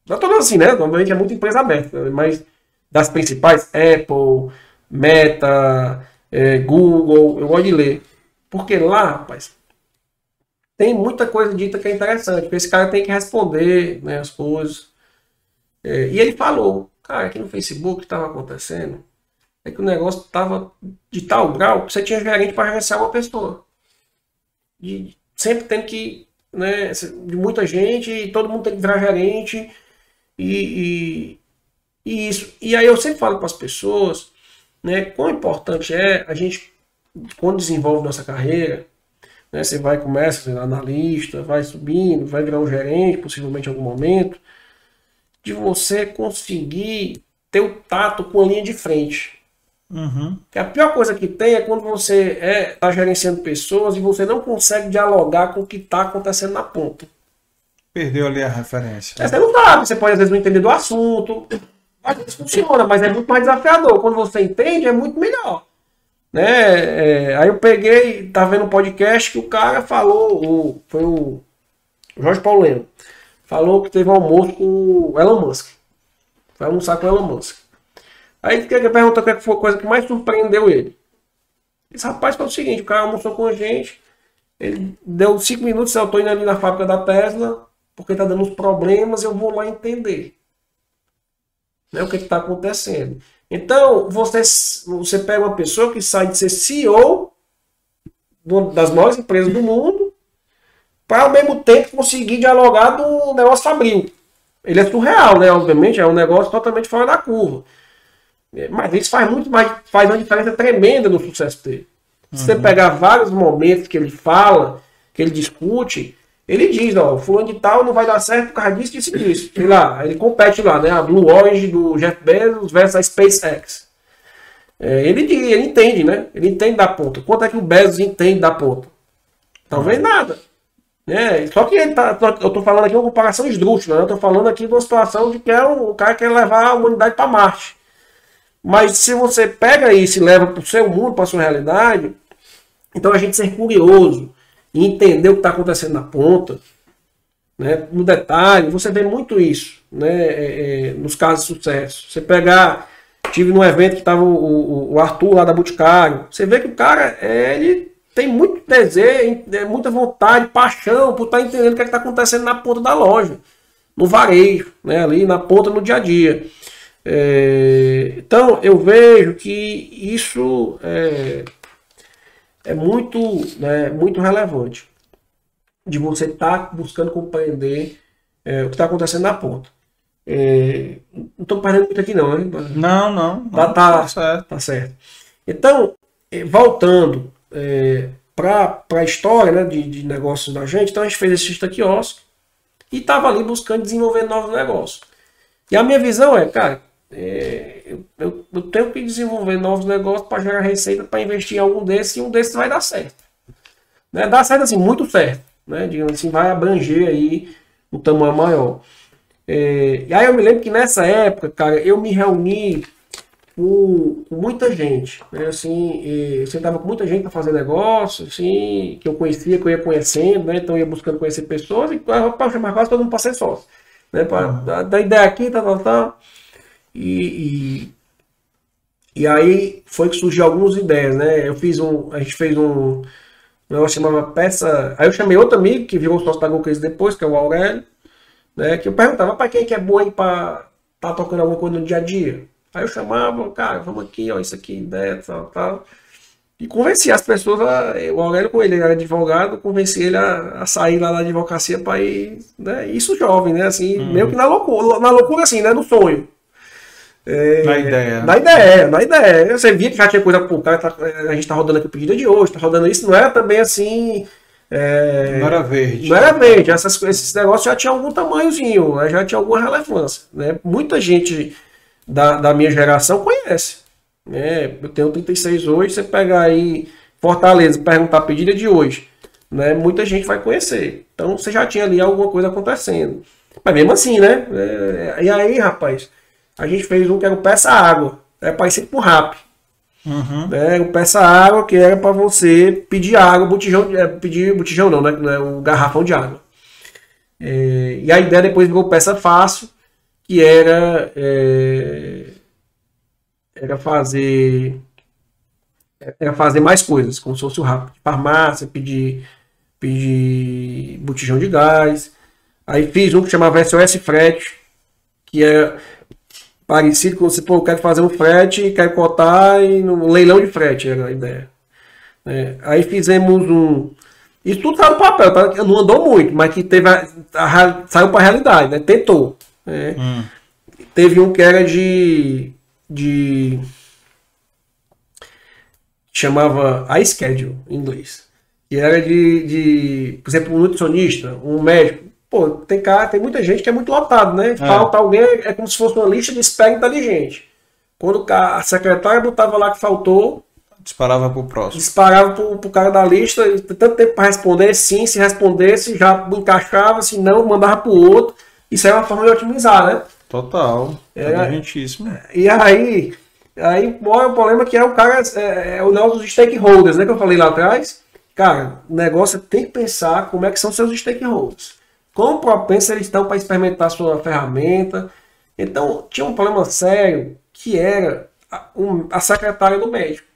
Não 0.10 0.18
todas 0.18 0.40
assim, 0.40 0.58
né? 0.58 0.72
Normalmente 0.74 1.12
é 1.12 1.16
muita 1.16 1.36
empresa 1.36 1.60
aberta, 1.60 2.10
mas 2.10 2.44
das 2.92 3.10
principais, 3.10 3.70
Apple, 3.76 4.52
Meta, 4.90 6.04
é, 6.32 6.58
Google, 6.58 7.40
eu 7.40 7.48
gosto 7.48 7.64
de 7.64 7.72
ler. 7.72 8.02
Porque 8.50 8.76
lá, 8.80 9.04
rapaz, 9.12 9.56
tem 10.76 10.96
muita 10.96 11.28
coisa 11.28 11.54
dita 11.54 11.78
que 11.78 11.88
é 11.88 11.96
interessante. 11.96 12.42
Porque 12.42 12.56
esse 12.56 12.72
cara 12.72 12.90
tem 12.90 13.04
que 13.04 13.12
responder 13.12 14.04
né, 14.04 14.18
as 14.18 14.32
coisas. 14.32 14.90
É, 15.84 16.08
e 16.08 16.20
ele 16.20 16.32
falou, 16.32 16.90
cara, 17.04 17.28
aqui 17.28 17.38
no 17.38 17.48
Facebook 17.48 18.02
estava 18.02 18.26
acontecendo 18.26 19.04
é 19.66 19.72
que 19.72 19.82
o 19.82 19.84
negócio 19.84 20.22
estava 20.22 20.72
de 21.12 21.22
tal 21.24 21.54
grau 21.54 21.86
que 21.86 21.94
você 21.94 22.04
tinha 22.04 22.20
gerente 22.20 22.54
para 22.54 22.70
gerenciar 22.70 23.00
uma 23.02 23.12
pessoa. 23.12 23.66
E 24.82 25.16
sempre 25.36 25.66
tem 25.66 25.86
que, 25.86 26.28
né, 26.52 26.92
de 26.92 27.36
muita 27.38 27.66
gente, 27.66 28.12
e 28.12 28.32
todo 28.32 28.50
mundo 28.50 28.64
tem 28.64 28.76
que 28.76 28.82
virar 28.82 29.00
gerente, 29.00 29.72
e, 30.38 31.40
e, 32.06 32.14
e 32.14 32.30
isso. 32.30 32.54
E 32.62 32.76
aí 32.76 32.86
eu 32.86 32.98
sempre 32.98 33.20
falo 33.20 33.38
para 33.38 33.48
as 33.48 33.54
pessoas, 33.54 34.32
né, 34.84 35.06
quão 35.06 35.30
importante 35.32 35.94
é 35.94 36.26
a 36.28 36.34
gente, 36.34 36.74
quando 37.38 37.58
desenvolve 37.58 38.06
nossa 38.06 38.24
carreira, 38.24 38.88
né, 39.52 39.64
você 39.64 39.80
vai, 39.80 40.00
começa 40.02 40.44
sendo 40.44 40.60
analista, 40.62 41.42
vai 41.44 41.64
subindo, 41.64 42.26
vai 42.26 42.44
virar 42.44 42.60
um 42.60 42.68
gerente, 42.68 43.20
possivelmente 43.20 43.70
em 43.70 43.72
algum 43.74 43.84
momento, 43.84 44.40
de 45.44 45.54
você 45.54 46.06
conseguir 46.06 47.24
ter 47.52 47.62
o 47.62 47.76
tato 47.84 48.24
com 48.26 48.42
a 48.42 48.46
linha 48.46 48.64
de 48.64 48.74
frente. 48.74 49.41
Uhum. 49.92 50.38
a 50.56 50.64
pior 50.64 50.94
coisa 50.94 51.14
que 51.14 51.28
tem 51.28 51.56
é 51.56 51.62
quando 51.62 51.82
você 51.82 52.32
está 52.32 52.46
é, 52.46 52.64
tá 52.80 52.92
gerenciando 52.92 53.42
pessoas 53.42 53.96
e 53.96 54.00
você 54.00 54.26
não 54.26 54.40
consegue 54.40 54.90
dialogar 54.90 55.54
com 55.54 55.62
o 55.62 55.68
que 55.68 55.76
está 55.76 56.04
acontecendo 56.04 56.54
na 56.54 56.64
ponta. 56.64 57.06
Perdeu 57.94 58.28
ali 58.28 58.42
a 58.42 58.48
referência. 58.48 59.28
Você 59.28 59.38
não 59.38 59.52
dá, 59.52 59.78
você 59.78 59.96
pode 59.96 60.14
às 60.14 60.18
vezes 60.18 60.32
não 60.32 60.40
entender 60.40 60.62
do 60.62 60.70
assunto. 60.70 61.46
Às 62.02 62.18
vezes 62.18 62.36
funciona, 62.36 62.88
mas 62.88 63.04
é 63.04 63.12
muito 63.12 63.28
mais 63.28 63.44
desafiador. 63.44 64.00
Quando 64.00 64.16
você 64.16 64.42
entende, 64.42 64.88
é 64.88 64.92
muito 64.94 65.20
melhor. 65.20 65.66
Né? 66.32 67.32
É, 67.32 67.36
aí 67.36 67.50
eu 67.50 67.58
peguei, 67.58 68.30
tá 68.30 68.46
vendo 68.46 68.64
um 68.64 68.70
podcast 68.70 69.32
que 69.32 69.38
o 69.38 69.50
cara 69.50 69.82
falou, 69.82 70.46
o, 70.46 70.82
foi 70.88 71.04
o 71.04 71.42
Jorge 72.18 72.40
Paulo 72.40 72.62
Leno, 72.62 72.88
falou 73.44 73.82
que 73.82 73.90
teve 73.90 74.10
um 74.10 74.14
almoço 74.14 74.54
com 74.54 74.64
o 74.64 75.20
Elon 75.20 75.42
Musk. 75.42 75.68
Foi 76.56 76.68
almoçar 76.68 76.98
com 76.98 77.06
o 77.06 77.10
Elon 77.10 77.24
Musk. 77.24 77.58
Aí 78.42 78.58
ele 78.58 78.90
pergunta 78.90 79.22
qual 79.22 79.40
foi 79.40 79.54
a 79.56 79.60
coisa 79.60 79.78
que 79.78 79.86
mais 79.86 80.06
surpreendeu 80.06 80.70
ele. 80.70 80.98
Esse 81.94 82.08
rapaz 82.08 82.36
foi 82.36 82.46
o 82.46 82.50
seguinte, 82.50 82.82
o 82.82 82.86
cara 82.86 83.02
almoçou 83.02 83.36
com 83.36 83.46
a 83.46 83.54
gente, 83.54 84.02
ele 84.60 84.98
deu 85.06 85.38
cinco 85.40 85.64
minutos, 85.64 85.94
eu 85.94 86.06
estou 86.06 86.20
indo 86.20 86.30
ali 86.30 86.46
na 86.46 86.56
fábrica 86.56 86.86
da 86.86 87.04
Tesla, 87.04 87.68
porque 87.96 88.14
está 88.14 88.26
dando 88.26 88.42
uns 88.42 88.52
problemas, 88.52 89.24
eu 89.24 89.34
vou 89.34 89.54
lá 89.54 89.68
entender. 89.68 90.38
Né, 91.92 92.02
o 92.02 92.10
que 92.10 92.16
está 92.16 92.38
acontecendo. 92.38 93.22
Então, 93.50 94.10
você, 94.10 94.42
você 94.88 95.20
pega 95.20 95.46
uma 95.46 95.56
pessoa 95.56 95.92
que 95.92 96.02
sai 96.02 96.28
de 96.28 96.38
ser 96.38 96.50
CEO 96.50 97.34
das 98.74 98.90
maiores 98.92 99.18
empresas 99.18 99.52
do 99.52 99.62
mundo, 99.62 100.14
para 101.06 101.24
ao 101.24 101.30
mesmo 101.30 101.62
tempo 101.62 101.98
conseguir 101.98 102.38
dialogar 102.38 102.92
do 102.92 103.34
negócio 103.34 103.64
fabril. 103.64 104.10
Ele 104.64 104.80
é 104.80 104.90
surreal, 104.90 105.38
né? 105.38 105.52
Obviamente, 105.52 106.00
é 106.00 106.08
um 106.08 106.14
negócio 106.14 106.50
totalmente 106.50 106.88
fora 106.88 107.06
da 107.06 107.18
curva. 107.18 107.66
É, 108.56 108.68
mas 108.68 108.94
isso 108.94 109.10
faz 109.10 109.30
muito 109.30 109.50
mais, 109.50 109.72
faz 109.86 110.10
uma 110.10 110.18
diferença 110.18 110.52
tremenda 110.52 111.08
no 111.08 111.20
sucesso 111.20 111.64
dele. 111.64 111.88
Se 112.34 112.46
você 112.46 112.54
uhum. 112.54 112.62
pegar 112.62 112.90
vários 112.90 113.30
momentos 113.30 113.88
que 113.88 113.98
ele 113.98 114.10
fala, 114.10 114.82
que 115.14 115.22
ele 115.22 115.32
discute, 115.32 116.18
ele 116.48 116.68
diz, 116.70 116.96
ó, 116.96 117.18
fulano 117.18 117.54
de 117.54 117.60
tal 117.60 117.84
não 117.84 117.94
vai 117.94 118.06
dar 118.06 118.20
certo 118.20 118.48
por 118.48 118.56
causa 118.56 118.76
disso, 118.76 118.92
disso, 118.94 119.18
disso. 119.18 119.52
Sei 119.54 119.68
lá, 119.68 120.06
ele 120.06 120.16
compete 120.16 120.62
lá, 120.62 120.80
né? 120.82 120.90
A 120.90 121.02
Blue 121.02 121.32
Origin 121.32 121.70
do 121.70 121.98
Jeff 121.98 122.18
Bezos 122.24 122.72
versus 122.72 122.96
a 122.96 123.04
SpaceX. 123.04 123.88
É, 124.80 125.08
ele, 125.08 125.22
ele 125.32 125.64
entende, 125.64 126.04
né? 126.04 126.28
Ele 126.34 126.50
entende 126.50 126.78
da 126.78 126.88
ponta. 126.88 127.22
Quanto 127.22 127.46
é 127.46 127.50
que 127.50 127.58
o 127.58 127.62
Bezos 127.62 128.00
entende 128.00 128.40
da 128.40 128.52
ponta? 128.52 128.88
Talvez 129.70 129.98
uhum. 129.98 130.04
nada. 130.04 130.38
É, 131.08 131.48
só 131.48 131.66
que 131.66 131.76
ele 131.76 131.94
tá, 131.94 132.18
eu 132.42 132.48
estou 132.48 132.64
falando 132.64 132.86
aqui 132.86 132.96
uma 132.96 133.04
comparação 133.04 133.48
esdrúxula, 133.48 133.96
né? 133.96 134.02
eu 134.02 134.06
estou 134.06 134.20
falando 134.20 134.48
aqui 134.48 134.68
de 134.68 134.74
uma 134.74 134.80
situação 134.80 135.32
de 135.32 135.40
que 135.40 135.52
é 135.52 135.66
um, 135.66 135.90
o 135.90 135.96
cara 135.96 136.14
quer 136.14 136.30
levar 136.30 136.66
a 136.66 136.74
humanidade 136.74 137.16
para 137.16 137.28
Marte. 137.28 137.76
Mas 138.64 138.98
se 138.98 139.14
você 139.14 139.48
pega 139.48 139.94
isso 139.94 140.20
e 140.20 140.24
leva 140.24 140.48
para 140.48 140.62
o 140.62 140.66
seu 140.66 140.90
mundo, 140.90 141.14
para 141.14 141.24
a 141.24 141.28
sua 141.28 141.42
realidade, 141.42 142.14
então 142.96 143.12
a 143.12 143.18
gente 143.18 143.36
ser 143.36 143.56
curioso 143.56 144.34
e 144.74 144.86
entender 144.86 145.30
o 145.30 145.34
que 145.34 145.40
está 145.40 145.50
acontecendo 145.50 145.94
na 145.94 146.04
ponta, 146.04 146.60
né? 147.58 147.88
no 147.92 148.04
detalhe, 148.04 148.70
você 148.70 148.92
vê 148.92 149.04
muito 149.04 149.40
isso 149.40 149.82
né? 149.92 150.10
É, 150.10 150.90
é, 150.90 150.94
nos 150.94 151.16
casos 151.16 151.48
de 151.48 151.56
sucesso. 151.56 152.10
Você 152.10 152.22
pegar, 152.22 152.90
tive 153.32 153.52
num 153.52 153.64
evento 153.64 153.94
que 153.94 154.00
estava 154.00 154.22
o, 154.22 154.34
o, 154.34 154.94
o, 154.94 155.00
Arthur 155.00 155.36
lá 155.36 155.44
da 155.44 155.54
Boticário, 155.54 156.28
você 156.32 156.46
vê 156.46 156.60
que 156.60 156.68
o 156.68 156.76
cara, 156.76 157.18
é, 157.22 157.56
ele 157.56 157.92
tem 158.16 158.28
muito 158.28 158.64
desejo, 158.68 159.42
é, 159.52 159.66
muita 159.66 159.92
vontade, 159.92 160.48
paixão 160.48 161.14
por 161.14 161.26
estar 161.26 161.40
tá 161.40 161.44
entendendo 161.44 161.74
o 161.74 161.76
que 161.76 161.82
é 161.82 161.86
está 161.86 161.98
acontecendo 161.98 162.44
na 162.44 162.56
ponta 162.56 162.80
da 162.80 162.94
loja, 162.94 163.38
no 163.96 164.06
varejo, 164.06 164.72
né? 164.84 165.04
ali 165.04 165.26
na 165.26 165.38
ponta 165.38 165.70
no 165.70 165.82
dia 165.82 165.96
a 165.96 166.00
dia. 166.00 166.46
É, 167.04 168.14
então 168.18 168.60
eu 168.62 168.78
vejo 168.78 169.34
que 169.36 169.52
isso 169.92 170.80
é, 170.84 171.44
é 172.64 172.74
muito, 172.74 173.20
né, 173.60 173.90
muito 173.90 174.22
relevante 174.22 174.88
de 175.86 175.98
você 175.98 176.26
estar 176.26 176.70
tá 176.70 176.76
buscando 176.76 177.12
compreender 177.12 178.00
é, 178.46 178.64
o 178.64 178.68
que 178.70 178.76
está 178.76 178.86
acontecendo 178.86 179.24
na 179.24 179.34
ponta. 179.34 179.70
É, 180.26 180.98
não 181.14 181.30
estou 181.40 181.62
perdendo 181.62 181.86
muito 181.86 182.00
aqui 182.00 182.14
não, 182.14 182.38
né? 182.38 182.46
Não, 182.76 183.12
não. 183.12 183.50
Tá, 183.50 183.68
não 183.68 183.74
tá, 183.74 183.92
tá, 184.02 184.08
certo. 184.08 184.48
tá 184.48 184.60
certo. 184.60 184.96
Então, 185.48 185.96
é, 186.32 186.44
voltando 186.44 187.34
é, 187.52 188.10
para 188.36 188.84
a 188.94 189.04
história 189.04 189.52
né, 189.52 189.64
de, 189.64 189.82
de 189.84 190.06
negócios 190.06 190.54
da 190.54 190.66
gente, 190.66 190.92
então 190.92 191.04
a 191.04 191.08
gente 191.08 191.18
fez 191.18 191.34
esse 191.34 191.70
quiosque 191.70 192.22
e 192.92 192.98
estava 193.00 193.28
ali 193.28 193.44
buscando 193.44 193.84
desenvolver 193.84 194.24
novos 194.24 194.54
negócios. 194.54 195.02
E 195.70 195.76
a 195.76 195.84
minha 195.84 196.00
visão 196.00 196.38
é, 196.38 196.46
cara, 196.48 196.82
é, 197.12 197.82
eu, 197.86 198.06
eu, 198.18 198.46
eu, 198.54 198.62
tenho 198.64 198.92
que 198.92 199.04
desenvolver 199.04 199.58
novos 199.58 199.86
negócios 199.86 200.28
para 200.28 200.42
gerar 200.42 200.62
receita 200.62 201.04
para 201.04 201.22
investir 201.22 201.58
em 201.58 201.60
algum 201.60 201.84
desses 201.84 202.16
e 202.16 202.22
um 202.22 202.32
desses 202.32 202.54
vai 202.54 202.70
dar 202.70 202.82
certo. 202.82 203.24
Né? 204.12 204.28
Dá 204.28 204.44
certo 204.44 204.64
assim, 204.64 204.78
muito 204.78 205.06
certo. 205.10 205.42
Né? 205.68 205.88
Digamos 205.88 206.14
assim, 206.14 206.30
vai 206.30 206.50
abranger 206.50 207.08
aí 207.08 207.56
um 207.92 208.00
tamanho 208.00 208.34
maior. 208.34 208.82
É, 209.48 210.06
e 210.08 210.14
aí 210.14 210.26
eu 210.26 210.34
me 210.34 210.42
lembro 210.42 210.62
que 210.62 210.70
nessa 210.70 211.06
época, 211.06 211.50
cara, 211.50 211.80
eu 211.82 212.00
me 212.00 212.12
reuni 212.12 212.86
com, 213.56 214.24
com 214.30 214.36
muita 214.36 214.74
gente. 214.74 215.22
Né? 215.32 215.48
Assim, 215.48 216.02
eu 216.06 216.48
sentava 216.48 216.80
com 216.80 216.88
muita 216.88 217.06
gente 217.06 217.24
para 217.24 217.32
fazer 217.32 217.52
negócio, 217.52 218.26
assim, 218.26 218.98
que 219.02 219.08
eu 219.08 219.16
conhecia, 219.16 219.58
que 219.58 219.66
eu 219.66 219.72
ia 219.72 219.78
conhecendo, 219.78 220.46
né? 220.46 220.58
então 220.58 220.76
eu 220.76 220.80
ia 220.80 220.86
buscando 220.86 221.20
conhecer 221.20 221.44
pessoas 221.44 221.92
e 221.92 222.00
para 222.00 222.50
chamar 222.50 222.74
quase 222.74 222.90
todo 222.90 223.00
mundo 223.00 223.10
para 223.10 223.20
ser 223.20 223.34
sócio. 223.34 223.66
Né? 224.14 224.24
Pra, 224.24 224.48
da, 224.48 224.84
da 224.84 225.00
ideia 225.00 225.24
aqui, 225.24 225.50
tal, 225.50 225.64
tal, 225.64 225.80
tal. 225.80 226.20
E, 226.94 227.92
e, 229.16 229.22
e, 229.22 229.28
aí 229.28 229.84
foi 229.86 230.10
que 230.10 230.18
surgiu 230.18 230.46
algumas 230.46 230.76
ideias, 230.76 231.16
né? 231.16 231.48
Eu 231.48 231.56
fiz 231.56 231.80
um. 231.80 232.12
A 232.14 232.20
gente 232.20 232.36
fez 232.36 232.58
um. 232.58 233.02
Um 233.70 233.74
negócio 233.76 234.02
chamava 234.02 234.32
peça. 234.32 234.96
Aí 234.98 235.08
eu 235.08 235.14
chamei 235.14 235.38
outro 235.38 235.58
amigo 235.58 235.86
que 235.86 235.98
virou 235.98 236.20
sócio 236.20 236.42
da 236.42 236.48
Golcase 236.48 236.82
depois, 236.82 237.16
que 237.16 237.24
é 237.24 237.28
o 237.28 237.36
Aurélio, 237.36 237.84
né? 238.56 238.78
Que 238.78 238.90
eu 238.90 238.94
perguntava 238.94 239.36
para 239.36 239.50
quem 239.50 239.66
que 239.66 239.74
é 239.74 239.80
bom 239.80 239.98
aí 239.98 240.12
para 240.12 240.68
tá 241.00 241.14
tocando 241.14 241.42
alguma 241.42 241.60
coisa 241.60 241.80
no 241.80 241.86
dia 241.86 241.98
a 241.98 242.02
dia. 242.02 242.46
Aí 242.74 242.84
eu 242.84 242.88
chamava, 242.88 243.50
cara, 243.52 243.80
vamos 243.80 244.06
aqui, 244.06 244.32
ó, 244.32 244.40
isso 244.40 244.56
aqui, 244.56 244.78
ideia, 244.78 245.22
tal, 245.26 245.46
tal. 245.48 245.86
E 246.60 246.68
convenci 246.68 247.12
as 247.12 247.24
pessoas, 247.24 247.60
a, 247.60 247.96
o 248.14 248.22
Aurélio 248.22 248.50
com 248.50 248.62
ele, 248.62 248.76
ele 248.76 248.84
era 248.84 248.94
advogado, 248.94 249.58
convenci 249.58 250.04
ele 250.04 250.16
a, 250.16 250.62
a 250.62 250.66
sair 250.68 251.00
lá 251.00 251.12
da 251.12 251.20
advocacia 251.20 251.80
para 251.80 252.00
ir, 252.00 252.38
né? 252.58 252.88
Isso 252.88 253.18
jovem, 253.18 253.52
né? 253.52 253.64
Assim, 253.64 253.98
uhum. 253.98 254.14
meio 254.14 254.30
que 254.30 254.36
na 254.36 254.46
loucura, 254.46 255.00
na 255.00 255.10
loucura 255.10 255.44
assim, 255.44 255.62
né? 255.62 255.74
No 255.74 255.84
sonho. 255.84 256.28
É, 257.26 257.64
na 257.64 257.78
ideia. 257.78 258.24
Na 258.24 258.38
ideia, 258.38 258.88
na 258.88 259.04
ideia. 259.04 259.58
Você 259.58 259.72
via 259.72 259.92
que 259.92 259.98
já 259.98 260.08
tinha 260.08 260.22
coisa 260.22 260.42
por 260.42 260.62
cá, 260.62 260.78
tá, 260.78 260.96
a 261.30 261.36
gente 261.36 261.48
tá 261.48 261.54
rodando 261.54 261.78
aqui 261.78 261.88
o 261.88 261.92
pedido 261.92 262.16
de 262.16 262.28
hoje, 262.28 262.52
tá 262.52 262.60
rodando 262.60 262.88
isso, 262.88 263.08
não 263.08 263.16
era 263.16 263.30
também 263.30 263.60
assim. 263.60 264.28
É, 264.70 265.38
não 265.40 265.48
era 265.48 265.62
verde. 265.62 266.10
Não 266.10 266.16
era 266.16 266.32
verde. 266.32 266.72
Essas, 266.72 267.02
esses 267.04 267.34
negócios 267.34 267.66
já 267.66 267.76
tinham 267.76 267.96
algum 267.96 268.12
tamanhozinho, 268.12 268.96
né, 268.96 269.10
já 269.10 269.24
tinha 269.26 269.38
alguma 269.38 269.62
relevância. 269.62 270.24
Né? 270.34 270.58
Muita 270.64 271.00
gente 271.00 271.56
da, 272.08 272.38
da 272.38 272.54
minha 272.54 272.72
geração 272.72 273.24
conhece. 273.24 273.78
Né? 274.28 274.76
Eu 274.82 274.90
tenho 274.90 275.12
36 275.12 275.68
hoje, 275.68 275.94
você 275.94 276.04
pegar 276.04 276.42
aí 276.42 276.88
Fortaleza 277.20 277.78
perguntar 277.80 278.22
pedido 278.22 278.54
de 278.54 278.68
hoje, 278.68 279.08
né? 279.50 279.76
muita 279.76 280.06
gente 280.06 280.26
vai 280.26 280.40
conhecer. 280.40 281.06
Então 281.14 281.38
você 281.38 281.52
já 281.52 281.68
tinha 281.68 281.84
ali 281.84 282.02
alguma 282.02 282.32
coisa 282.32 282.48
acontecendo. 282.48 283.22
Mas 283.64 283.74
mesmo 283.76 283.92
assim, 283.92 284.20
né? 284.20 284.48
É, 284.54 285.24
e 285.24 285.30
aí, 285.30 285.60
rapaz 285.60 286.10
a 286.62 286.68
gente 286.68 286.84
fez 286.84 287.10
um 287.10 287.18
que 287.18 287.26
era 287.26 287.34
o 287.34 287.42
Peça 287.42 287.72
Água. 287.72 288.20
Era 288.40 288.56
parecido 288.56 288.86
com 288.86 288.98
o 288.98 289.02
Rap. 289.02 289.36
Uhum. 290.06 290.48
Né? 290.48 290.80
O 290.80 290.92
Peça 290.92 291.20
Água, 291.20 291.66
que 291.66 291.76
era 291.76 291.98
para 291.98 292.12
você 292.12 292.86
pedir 292.88 293.16
água, 293.16 293.48
botijão, 293.48 293.96
é, 293.98 294.08
pedir 294.08 294.56
botijão 294.56 294.88
não, 294.88 295.02
né? 295.02 295.10
É 295.34 295.40
o 295.40 295.60
garrafão 295.60 296.04
de 296.04 296.14
água. 296.14 296.40
É, 297.40 298.00
e 298.04 298.12
a 298.12 298.20
ideia 298.20 298.44
depois 298.44 298.68
virou 298.68 298.90
Peça 298.90 299.16
Fácil, 299.16 299.70
que 300.24 300.44
era, 300.44 301.12
é, 301.16 302.26
era 303.56 303.78
fazer 303.78 304.80
era 306.20 306.34
fazer 306.34 306.60
mais 306.60 306.84
coisas, 306.84 307.18
como 307.18 307.36
se 307.36 307.42
fosse 307.42 307.60
o 307.60 307.64
Rap. 307.64 307.92
Farmácia, 308.04 308.68
pedir, 308.68 309.28
pedir 309.80 311.00
botijão 311.00 311.40
de 311.40 311.48
gás. 311.48 312.12
Aí 312.68 312.86
fiz 312.92 313.16
um 313.16 313.24
que 313.24 313.32
chamava 313.32 313.64
SOS 313.64 313.96
Frete, 313.96 314.54
que 315.26 315.44
é 315.44 315.76
parecido 316.72 317.18
com 317.18 317.30
você, 317.30 317.42
pô, 317.42 317.56
eu 317.56 317.64
quero 317.64 317.80
fazer 317.80 318.00
um 318.00 318.08
frete, 318.08 318.72
quero 318.72 318.96
cotar 318.96 319.62
e 319.62 319.84
no 319.84 320.10
leilão 320.10 320.40
de 320.40 320.48
frete, 320.48 320.88
era 320.88 321.08
a 321.08 321.12
ideia. 321.12 321.50
É, 322.26 322.56
aí 322.62 322.82
fizemos 322.84 323.42
um. 323.50 323.90
Isso 324.46 324.62
tudo 324.62 324.78
saiu 324.78 324.92
no 324.92 324.98
papel, 324.98 325.34
tá? 325.34 325.64
não 325.66 325.80
andou 325.80 326.10
muito, 326.10 326.34
mas 326.34 326.54
que 326.54 326.64
teve 326.64 326.88
a, 326.88 327.06
a, 327.34 327.86
saiu 327.88 328.08
para 328.08 328.22
a 328.22 328.24
realidade, 328.24 328.72
né? 328.72 328.80
Tentou. 328.80 329.38
Né? 329.66 329.98
Hum. 330.00 330.24
Teve 330.96 331.20
um 331.20 331.34
que 331.34 331.42
era 331.42 331.62
de. 331.62 332.54
de 332.90 333.60
chamava 336.14 336.86
a 336.88 337.04
schedule 337.04 337.58
em 337.70 337.76
inglês. 337.76 338.30
Que 338.70 338.78
era 338.78 339.02
de, 339.02 339.46
de, 339.46 340.20
por 340.24 340.30
exemplo, 340.30 340.56
um 340.56 340.60
nutricionista, 340.60 341.38
um 341.44 341.62
médico, 341.62 342.06
Pô, 342.32 342.50
tem 342.50 342.80
cara, 342.80 343.10
tem 343.10 343.20
muita 343.20 343.44
gente 343.44 343.62
que 343.62 343.68
é 343.68 343.74
muito 343.74 343.92
lotado, 343.92 344.38
né? 344.38 344.52
É. 344.52 344.56
Falta 344.56 344.98
alguém, 344.98 345.22
é 345.22 345.52
como 345.52 345.68
se 345.68 345.78
fosse 345.78 346.00
uma 346.00 346.08
lista 346.08 346.32
de 346.32 346.40
espera 346.40 346.72
inteligente. 346.72 347.44
Quando 348.00 348.26
a 348.32 348.62
secretária 348.64 349.20
botava 349.20 349.58
lá 349.58 349.72
que 349.72 349.82
faltou, 349.82 350.42
disparava 350.80 351.30
pro 351.30 351.44
próximo. 351.44 351.82
Disparava 351.82 352.32
pro, 352.32 352.58
pro 352.58 352.70
cara 352.70 352.90
da 352.90 353.04
lista, 353.04 353.46
e 353.46 353.60
tanto 353.60 353.98
tempo 353.98 354.16
para 354.16 354.28
responder, 354.28 354.74
sim, 354.74 355.06
se 355.06 355.20
respondesse, 355.20 355.98
já 355.98 356.26
encaixava, 356.32 357.02
se 357.02 357.20
não, 357.20 357.46
mandava 357.46 357.82
pro 357.82 357.92
outro. 357.92 358.34
Isso 358.72 358.88
é 358.88 358.94
uma 358.94 359.04
forma 359.04 359.26
de 359.26 359.32
otimizar, 359.32 359.86
né? 359.88 360.02
Total. 360.30 360.96
É, 361.14 361.34
inteligentíssimo. 361.34 362.18
E 362.34 362.48
aí, 362.48 363.14
aí 363.58 363.88
o 363.88 364.34
problema 364.34 364.64
é 364.64 364.66
que 364.66 364.78
é 364.78 364.84
o 364.86 364.94
cara, 364.94 365.22
é, 365.36 365.80
é 365.80 365.84
o 365.84 365.92
negócio 365.92 366.20
dos 366.20 366.32
stakeholders, 366.32 366.96
né? 366.96 367.06
Que 367.06 367.12
eu 367.12 367.20
falei 367.20 367.38
lá 367.38 367.50
atrás. 367.50 368.00
Cara, 368.34 368.78
o 368.90 368.96
negócio 368.96 369.36
é 369.36 369.42
tem 369.50 369.66
que 369.66 369.72
pensar 369.72 370.32
como 370.32 370.46
é 370.46 370.52
que 370.52 370.60
são 370.62 370.72
seus 370.72 370.98
stakeholders 370.98 371.81
quão 372.14 372.40
propensos 372.40 372.90
eles 372.90 373.08
estão 373.08 373.26
para 373.26 373.38
experimentar 373.38 373.92
sua 373.92 374.22
ferramenta. 374.22 375.12
Então, 375.58 376.08
tinha 376.10 376.26
um 376.26 376.34
problema 376.34 376.66
sério 376.66 377.38
que 377.54 377.78
era 377.78 378.30
a, 378.50 378.70
um, 378.76 379.08
a 379.12 379.20
secretária 379.20 379.80
do 379.80 379.92
médico. 379.92 380.28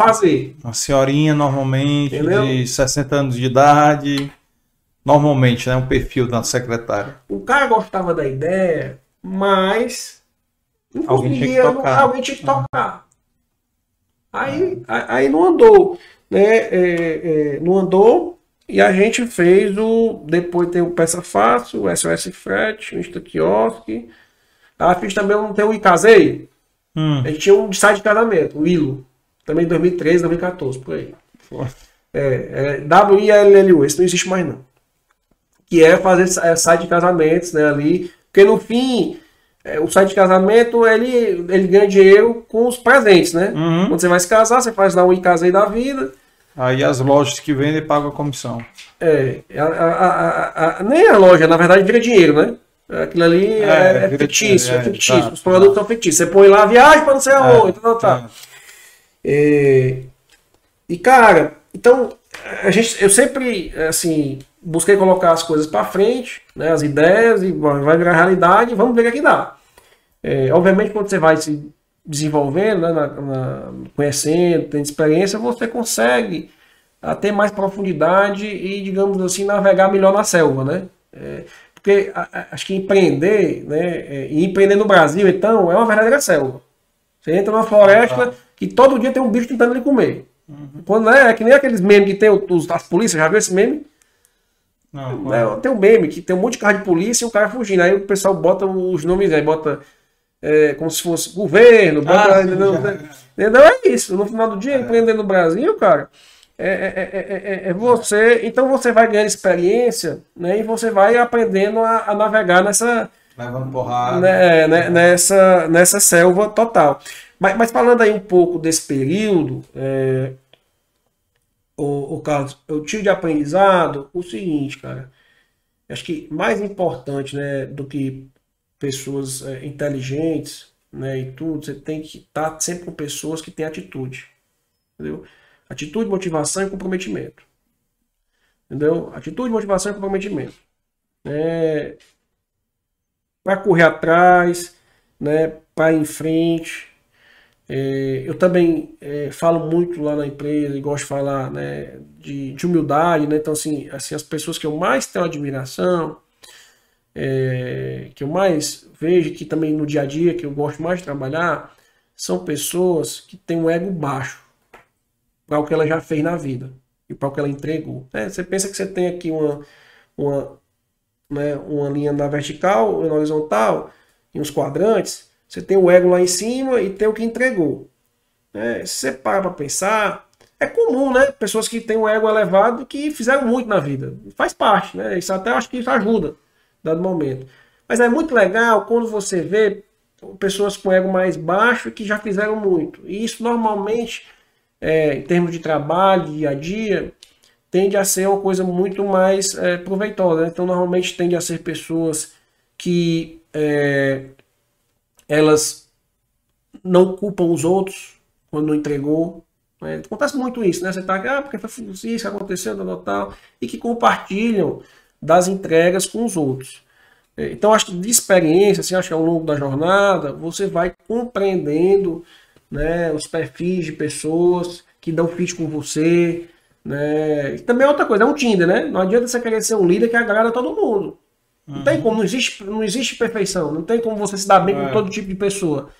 Fazer. 0.00 0.56
Uma 0.64 0.72
senhorinha, 0.72 1.34
normalmente, 1.34 2.16
Entendeu? 2.16 2.44
de 2.46 2.66
60 2.66 3.14
anos 3.14 3.34
de 3.34 3.44
idade. 3.44 4.32
Normalmente, 5.04 5.68
né? 5.68 5.76
Um 5.76 5.86
perfil 5.86 6.26
da 6.26 6.42
secretária. 6.42 7.16
O 7.28 7.40
cara 7.40 7.66
gostava 7.66 8.14
da 8.14 8.26
ideia, 8.26 8.98
mas. 9.22 10.22
Não 10.94 11.04
alguém 11.06 11.34
tinha 11.34 11.62
que 11.62 11.74
tocar. 11.74 12.00
Alguém 12.00 12.22
tinha 12.22 12.36
que 12.36 12.44
tocar. 12.44 13.06
Aí, 14.32 14.82
aí 14.86 15.28
não 15.28 15.44
andou. 15.48 15.98
Né? 16.30 16.44
É, 16.46 17.56
é, 17.56 17.60
não 17.60 17.78
andou 17.78 18.39
e 18.70 18.80
a 18.80 18.92
gente 18.92 19.26
fez 19.26 19.76
o. 19.76 20.24
Depois 20.26 20.68
tem 20.68 20.82
o 20.82 20.90
Peça 20.90 21.22
Fácil, 21.22 21.84
o 21.84 21.96
SOS 21.96 22.30
Frete, 22.32 22.94
o 22.94 23.00
Insta 23.00 23.20
Kiosk. 23.20 23.88
Ela 24.78 24.94
fiz 24.94 25.12
também 25.12 25.36
um, 25.36 25.52
tem 25.52 25.64
um 25.64 25.74
Icasei. 25.74 26.48
Hum. 26.96 27.20
A 27.20 27.28
gente 27.28 27.40
tinha 27.40 27.54
um 27.54 27.68
de 27.68 27.76
site 27.76 27.96
de 27.96 28.02
casamento, 28.02 28.58
o 28.58 28.66
Ilo. 28.66 29.06
Também 29.44 29.64
em 29.64 29.68
2013, 29.68 30.22
2014, 30.22 30.78
por 30.78 30.94
aí. 30.94 31.14
É, 32.12 32.78
é 32.78 32.80
W-I-L-L-U, 32.80 33.84
esse 33.84 33.98
não 33.98 34.04
existe 34.04 34.28
mais 34.28 34.46
não. 34.46 34.64
Que 35.66 35.84
é 35.84 35.96
fazer 35.96 36.40
é, 36.44 36.56
site 36.56 36.82
de 36.82 36.86
casamentos, 36.88 37.52
né, 37.52 37.68
ali. 37.68 38.10
Porque 38.32 38.44
no 38.44 38.58
fim, 38.58 39.18
é, 39.64 39.78
o 39.78 39.88
site 39.88 40.10
de 40.10 40.14
casamento, 40.14 40.86
ele, 40.86 41.10
ele 41.48 41.68
ganha 41.68 41.86
dinheiro 41.86 42.44
com 42.48 42.66
os 42.66 42.76
presentes, 42.76 43.32
né? 43.32 43.52
Uhum. 43.54 43.88
Quando 43.88 44.00
você 44.00 44.08
vai 44.08 44.20
se 44.20 44.28
casar, 44.28 44.60
você 44.60 44.72
faz 44.72 44.94
lá 44.94 45.04
um 45.04 45.12
Icasei 45.12 45.52
da 45.52 45.66
vida. 45.66 46.12
Aí 46.56 46.82
as 46.82 47.00
lojas 47.00 47.38
que 47.38 47.52
vendem 47.52 47.84
pagam 47.84 48.08
a 48.08 48.12
comissão. 48.12 48.64
É, 49.00 49.40
a, 49.56 49.64
a, 49.64 50.80
a, 50.80 50.82
nem 50.82 51.08
a 51.08 51.16
loja, 51.16 51.46
na 51.46 51.56
verdade, 51.56 51.84
vira 51.84 52.00
dinheiro, 52.00 52.34
né? 52.34 52.56
Aquilo 53.02 53.24
ali 53.24 53.46
é, 53.46 53.64
é, 53.64 54.04
é 54.12 54.18
fictício, 54.18 54.74
é, 54.74 54.78
é 54.78 54.82
fictício. 54.82 55.22
Tá, 55.22 55.32
Os 55.32 55.40
produtos 55.40 55.74
tá. 55.74 55.80
são 55.80 55.88
fictícios. 55.88 56.16
Você 56.16 56.26
põe 56.26 56.48
lá 56.48 56.66
viagem 56.66 57.04
para 57.04 57.14
não 57.14 57.20
ser 57.20 57.34
aonde, 57.34 57.78
é, 57.78 57.80
tá, 57.80 57.94
tá. 57.94 58.30
É, 59.24 59.98
e 60.88 60.98
cara, 60.98 61.52
então 61.72 62.12
a 62.62 62.70
gente, 62.70 63.00
eu 63.02 63.08
sempre 63.08 63.72
assim 63.88 64.40
busquei 64.60 64.96
colocar 64.96 65.30
as 65.30 65.42
coisas 65.42 65.66
para 65.66 65.84
frente, 65.84 66.42
né, 66.54 66.72
as 66.72 66.82
ideias 66.82 67.42
e 67.42 67.52
vai 67.52 67.96
virar 67.96 68.12
realidade. 68.12 68.74
Vamos 68.74 68.94
ver 68.94 69.02
o 69.02 69.04
que, 69.04 69.08
é 69.08 69.12
que 69.12 69.22
dá. 69.22 69.56
É, 70.22 70.52
obviamente, 70.52 70.90
quando 70.90 71.08
você 71.08 71.18
vai 71.18 71.36
se 71.36 71.70
desenvolvendo, 72.04 72.80
né, 72.80 72.92
na, 72.92 73.06
na, 73.06 73.72
conhecendo, 73.94 74.68
tendo 74.68 74.84
experiência, 74.84 75.38
você 75.38 75.66
consegue 75.66 76.50
ter 77.20 77.32
mais 77.32 77.50
profundidade 77.50 78.46
e, 78.46 78.82
digamos 78.82 79.20
assim, 79.22 79.44
navegar 79.44 79.90
melhor 79.90 80.12
na 80.12 80.22
selva, 80.22 80.64
né? 80.64 80.82
É, 81.12 81.44
porque 81.74 82.12
acho 82.50 82.66
que 82.66 82.74
empreender, 82.74 83.64
né? 83.66 83.80
É, 83.80 84.28
e 84.30 84.44
empreender 84.44 84.76
no 84.76 84.84
Brasil, 84.84 85.26
então, 85.26 85.72
é 85.72 85.76
uma 85.76 85.86
verdadeira 85.86 86.20
selva. 86.20 86.60
Você 87.20 87.32
entra 87.32 87.52
numa 87.52 87.64
floresta 87.64 88.28
ah, 88.28 88.32
que 88.54 88.66
todo 88.66 88.98
dia 88.98 89.12
tem 89.12 89.22
um 89.22 89.30
bicho 89.30 89.48
tentando 89.48 89.74
lhe 89.74 89.80
comer. 89.80 90.26
Uhum. 90.48 90.82
Quando 90.84 91.10
é, 91.10 91.30
é 91.30 91.34
que 91.34 91.44
nem 91.44 91.52
aqueles 91.52 91.80
memes 91.80 92.12
que 92.12 92.18
tem 92.18 92.28
os, 92.28 92.70
as 92.70 92.82
polícias, 92.82 93.20
já 93.20 93.28
viu 93.28 93.38
esse 93.38 93.52
meme? 93.52 93.86
Não, 94.92 95.32
é, 95.32 95.56
tem 95.56 95.70
um 95.70 95.78
meme 95.78 96.08
que 96.08 96.20
tem 96.20 96.34
um 96.34 96.40
monte 96.40 96.54
de 96.54 96.58
carro 96.58 96.78
de 96.78 96.84
polícia 96.84 97.24
e 97.24 97.28
um 97.28 97.30
cara 97.30 97.48
fugindo. 97.48 97.82
Aí 97.82 97.94
o 97.94 98.00
pessoal 98.00 98.34
bota 98.34 98.66
os 98.66 99.04
nomes 99.04 99.32
aí, 99.32 99.40
bota 99.40 99.80
é, 100.42 100.74
como 100.74 100.90
se 100.90 101.02
fosse 101.02 101.30
governo, 101.30 102.02
bota. 102.02 102.36
Ah, 102.36 102.42
entendeu? 102.42 102.74
entendeu? 103.36 103.62
É 103.62 103.88
isso. 103.88 104.16
No 104.16 104.26
final 104.26 104.50
do 104.50 104.58
dia, 104.58 104.74
é. 104.74 104.80
empreender 104.80 105.14
no 105.14 105.24
Brasil, 105.24 105.76
cara, 105.76 106.08
é, 106.56 106.68
é, 107.64 107.68
é, 107.68 107.72
você. 107.72 108.40
Então 108.44 108.68
você 108.68 108.92
vai 108.92 109.06
ganhando 109.08 109.28
experiência, 109.28 110.20
né? 110.36 110.58
E 110.58 110.62
você 110.62 110.90
vai 110.90 111.16
aprendendo 111.16 111.80
a, 111.80 112.10
a 112.10 112.14
navegar 112.14 112.62
nessa. 112.62 113.10
Levando 113.36 113.72
porrada. 113.72 114.20
Né, 114.20 114.66
né, 114.66 114.90
nessa, 114.90 115.68
nessa 115.68 115.98
selva 115.98 116.50
total. 116.50 117.00
Mas, 117.38 117.56
mas 117.56 117.70
falando 117.70 118.02
aí 118.02 118.10
um 118.10 118.20
pouco 118.20 118.58
desse 118.58 118.86
período, 118.86 119.64
é, 119.74 120.32
o, 121.74 122.16
o 122.16 122.20
Carlos, 122.20 122.58
eu 122.68 122.82
tive 122.82 123.04
de 123.04 123.08
aprendizado 123.08 124.10
o 124.12 124.22
seguinte, 124.22 124.78
cara. 124.78 125.10
Acho 125.88 126.04
que 126.04 126.28
mais 126.30 126.60
importante, 126.60 127.34
né, 127.34 127.66
do 127.66 127.84
que 127.84 128.28
pessoas 128.80 129.42
é, 129.42 129.64
inteligentes, 129.64 130.72
né, 130.92 131.20
e 131.20 131.32
tudo, 131.32 131.64
você 131.64 131.74
tem 131.74 132.02
que 132.02 132.18
estar 132.18 132.58
sempre 132.60 132.86
com 132.86 132.92
pessoas 132.92 133.40
que 133.40 133.50
têm 133.50 133.66
atitude, 133.66 134.26
entendeu? 134.94 135.24
Atitude, 135.68 136.10
motivação 136.10 136.66
e 136.66 136.70
comprometimento. 136.70 137.44
Entendeu? 138.68 139.12
Atitude, 139.14 139.50
motivação 139.50 139.92
e 139.92 139.94
comprometimento. 139.94 140.54
É, 141.24 141.96
para 143.44 143.56
correr 143.58 143.82
atrás, 143.84 144.76
né, 145.18 145.52
para 145.74 145.92
ir 145.92 146.00
em 146.00 146.04
frente. 146.04 146.88
É, 147.68 148.24
eu 148.26 148.36
também 148.36 148.96
é, 149.00 149.30
falo 149.30 149.70
muito 149.70 150.02
lá 150.02 150.16
na 150.16 150.26
empresa 150.26 150.76
e 150.76 150.80
gosto 150.80 151.04
de 151.04 151.08
falar 151.08 151.50
né, 151.50 152.00
de, 152.18 152.52
de, 152.54 152.66
humildade, 152.66 153.26
né? 153.26 153.36
Então, 153.36 153.52
assim, 153.52 153.88
assim, 153.90 154.14
as 154.14 154.22
pessoas 154.22 154.58
que 154.58 154.66
eu 154.66 154.76
mais 154.76 155.06
tenho 155.06 155.24
admiração, 155.24 156.20
é, 157.14 158.10
que 158.14 158.24
eu 158.24 158.28
mais 158.28 158.88
vejo, 159.00 159.32
que 159.32 159.44
também 159.44 159.72
no 159.72 159.86
dia 159.86 160.02
a 160.02 160.06
dia, 160.06 160.34
que 160.34 160.46
eu 160.46 160.50
gosto 160.50 160.82
mais 160.82 160.98
de 161.00 161.04
trabalhar, 161.04 161.74
são 162.14 162.44
pessoas 162.44 163.20
que 163.20 163.36
têm 163.36 163.56
um 163.58 163.70
ego 163.70 163.90
baixo 163.90 164.44
para 165.46 165.58
o 165.58 165.66
que 165.66 165.74
ela 165.74 165.86
já 165.86 166.00
fez 166.00 166.22
na 166.22 166.36
vida 166.36 166.72
e 167.08 167.14
para 167.14 167.28
o 167.28 167.32
que 167.32 167.40
ela 167.40 167.48
entregou. 167.48 168.06
É, 168.12 168.28
você 168.28 168.44
pensa 168.44 168.68
que 168.68 168.76
você 168.76 168.86
tem 168.86 169.08
aqui 169.08 169.30
uma, 169.30 169.64
uma, 170.16 170.58
né, 171.28 171.56
uma 171.56 171.88
linha 171.90 172.12
na 172.12 172.28
vertical, 172.28 173.02
na 173.02 173.14
horizontal, 173.14 173.90
e 174.32 174.40
uns 174.40 174.50
quadrantes, 174.50 175.30
você 175.48 175.60
tem 175.60 175.76
o 175.76 175.90
ego 175.90 176.08
lá 176.08 176.20
em 176.20 176.26
cima 176.26 176.80
e 176.80 176.90
tem 176.90 177.08
o 177.08 177.12
que 177.12 177.24
entregou. 177.24 177.90
É, 178.54 178.84
se 178.86 178.94
você 178.94 179.12
para 179.12 179.42
para 179.42 179.50
pensar, 179.50 180.28
é 180.58 180.66
comum, 180.66 181.12
né? 181.12 181.32
Pessoas 181.32 181.66
que 181.68 181.80
têm 181.80 181.96
um 181.96 182.08
ego 182.08 182.28
elevado 182.28 182.84
que 182.86 183.10
fizeram 183.10 183.46
muito 183.46 183.68
na 183.68 183.80
vida. 183.80 184.14
Faz 184.36 184.52
parte, 184.52 184.96
né? 184.96 185.18
Isso 185.18 185.32
até 185.32 185.50
acho 185.50 185.70
que 185.70 185.78
isso 185.78 185.90
ajuda, 185.90 186.36
dado 186.82 187.02
momento. 187.02 187.46
Mas 187.88 188.00
é 188.00 188.08
muito 188.08 188.34
legal 188.34 188.86
quando 188.86 189.08
você 189.08 189.42
vê 189.42 189.84
pessoas 190.38 190.76
com 190.76 190.92
ego 190.92 191.10
mais 191.10 191.36
baixo 191.36 191.90
que 191.90 192.04
já 192.04 192.18
fizeram 192.18 192.56
muito. 192.56 193.00
E 193.04 193.24
isso 193.24 193.42
normalmente 193.42 194.26
é, 194.80 195.14
em 195.14 195.22
termos 195.22 195.52
de 195.52 195.58
trabalho, 195.58 196.32
dia 196.32 196.50
a 196.50 196.54
dia, 196.54 197.12
tende 197.70 197.96
a 197.96 198.04
ser 198.04 198.28
uma 198.28 198.40
coisa 198.40 198.64
muito 198.64 199.04
mais 199.04 199.54
é, 199.54 199.76
proveitosa. 199.76 200.42
Né? 200.42 200.48
Então, 200.48 200.66
normalmente 200.66 201.16
tende 201.16 201.36
a 201.36 201.40
ser 201.40 201.58
pessoas 201.58 202.32
que 202.78 203.40
é, 203.52 204.26
elas 205.28 205.88
não 206.82 207.14
culpam 207.16 207.44
os 207.44 207.64
outros 207.64 208.18
quando 208.50 208.68
não 208.68 208.74
entregou. 208.74 209.44
Né? 209.80 210.02
Acontece 210.04 210.36
muito 210.36 210.64
isso, 210.64 210.82
né? 210.82 210.92
Você 210.92 211.02
tá, 211.02 211.16
ah, 211.16 211.42
porque 211.42 211.58
foi 211.58 211.84
isso 211.84 212.06
que 212.06 212.26
aconteceu, 212.26 212.76
tal, 212.76 212.96
tal, 212.98 213.34
e 213.60 213.66
que 213.66 213.78
compartilham 213.78 214.82
das 215.20 215.48
entregas 215.48 216.06
com 216.06 216.24
os 216.24 216.36
outros. 216.36 216.82
É, 217.36 217.52
então, 217.52 217.72
acho 217.72 217.86
que 217.86 217.92
de 217.92 218.10
experiência, 218.10 218.80
assim, 218.80 218.94
acho 218.94 219.08
que 219.08 219.14
ao 219.14 219.24
longo 219.24 219.44
da 219.44 219.56
jornada, 219.56 220.32
você 220.32 220.66
vai 220.66 220.94
compreendendo 221.08 222.24
né, 222.70 223.12
os 223.12 223.26
perfis 223.26 223.86
de 223.86 223.92
pessoas 223.92 224.84
que 225.00 225.10
dão 225.12 225.28
fit 225.28 225.54
com 225.54 225.66
você, 225.66 226.48
né? 226.84 227.54
E 227.56 227.58
também 227.60 227.86
é 227.86 227.88
outra 227.88 228.06
coisa, 228.06 228.24
é 228.24 228.26
um 228.26 228.34
Tinder, 228.34 228.66
né? 228.66 228.84
Não 228.84 229.00
adianta 229.00 229.28
você 229.28 229.40
querer 229.40 229.62
ser 229.62 229.74
um 229.74 229.86
líder 229.86 230.08
que 230.08 230.16
agrada 230.16 230.52
todo 230.52 230.74
mundo. 230.74 231.18
Não 231.66 231.78
uhum. 231.78 231.84
tem 231.84 232.00
como, 232.00 232.16
não 232.16 232.24
existe, 232.24 232.64
não 232.64 232.82
existe 232.82 233.16
perfeição, 233.16 233.72
não 233.72 233.82
tem 233.82 234.00
como 234.00 234.16
você 234.16 234.36
se 234.36 234.48
dar 234.48 234.60
bem 234.60 234.76
é. 234.76 234.86
com 234.86 234.92
todo 234.92 235.10
tipo 235.10 235.28
de 235.28 235.34
pessoa. 235.34 235.90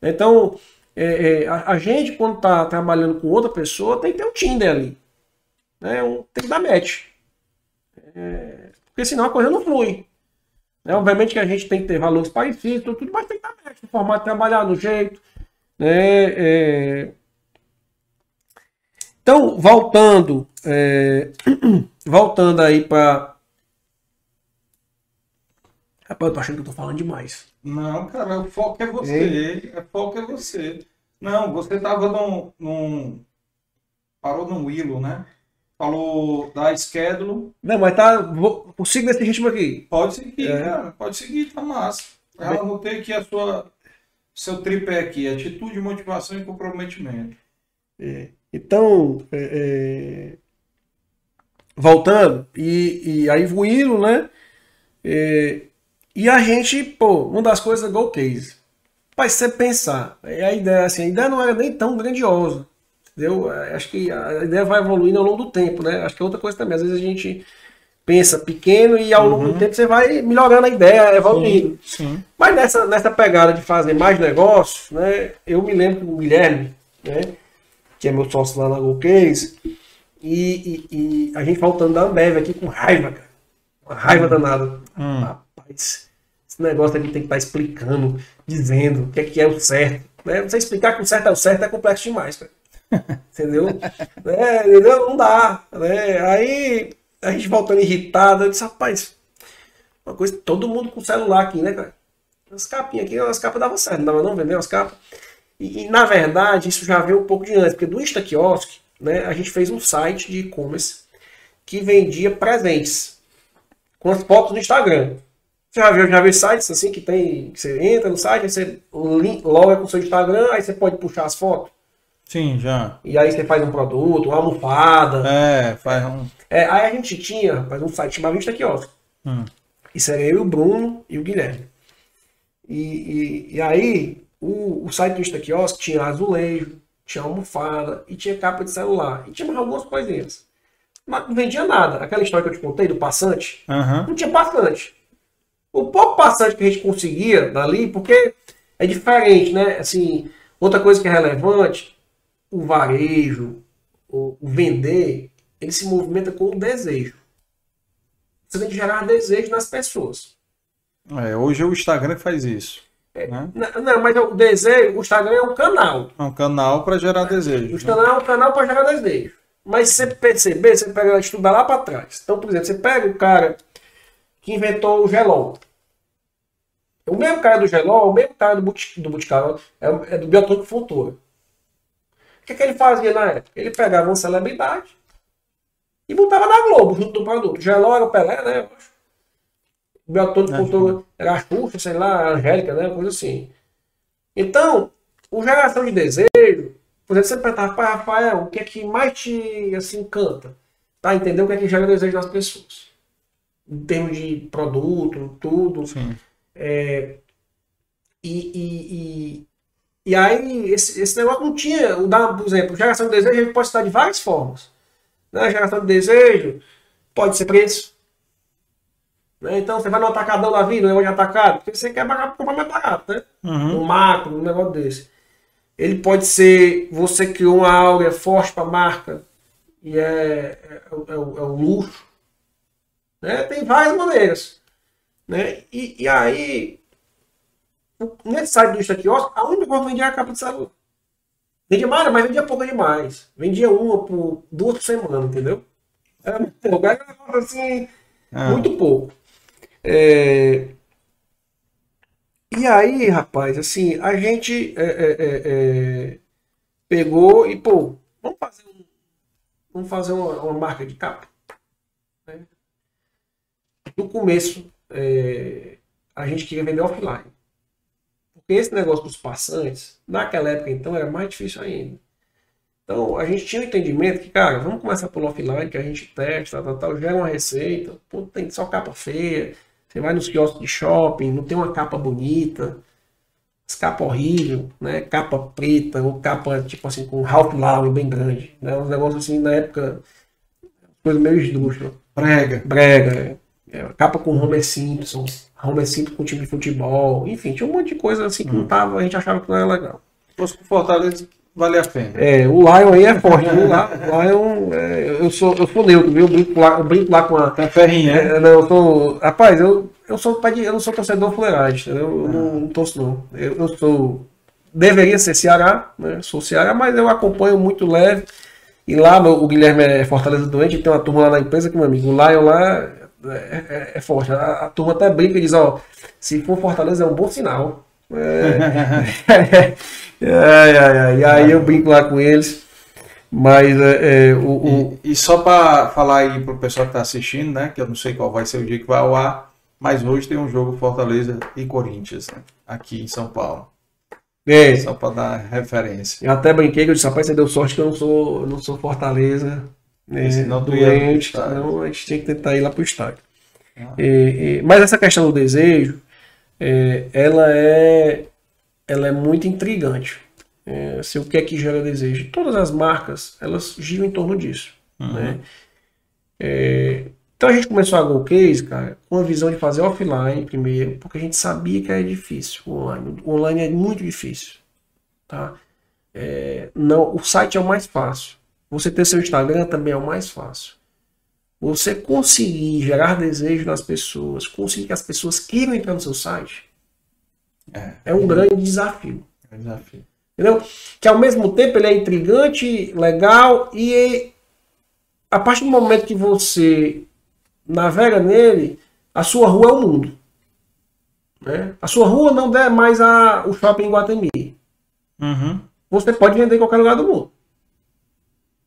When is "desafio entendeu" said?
389.58-390.62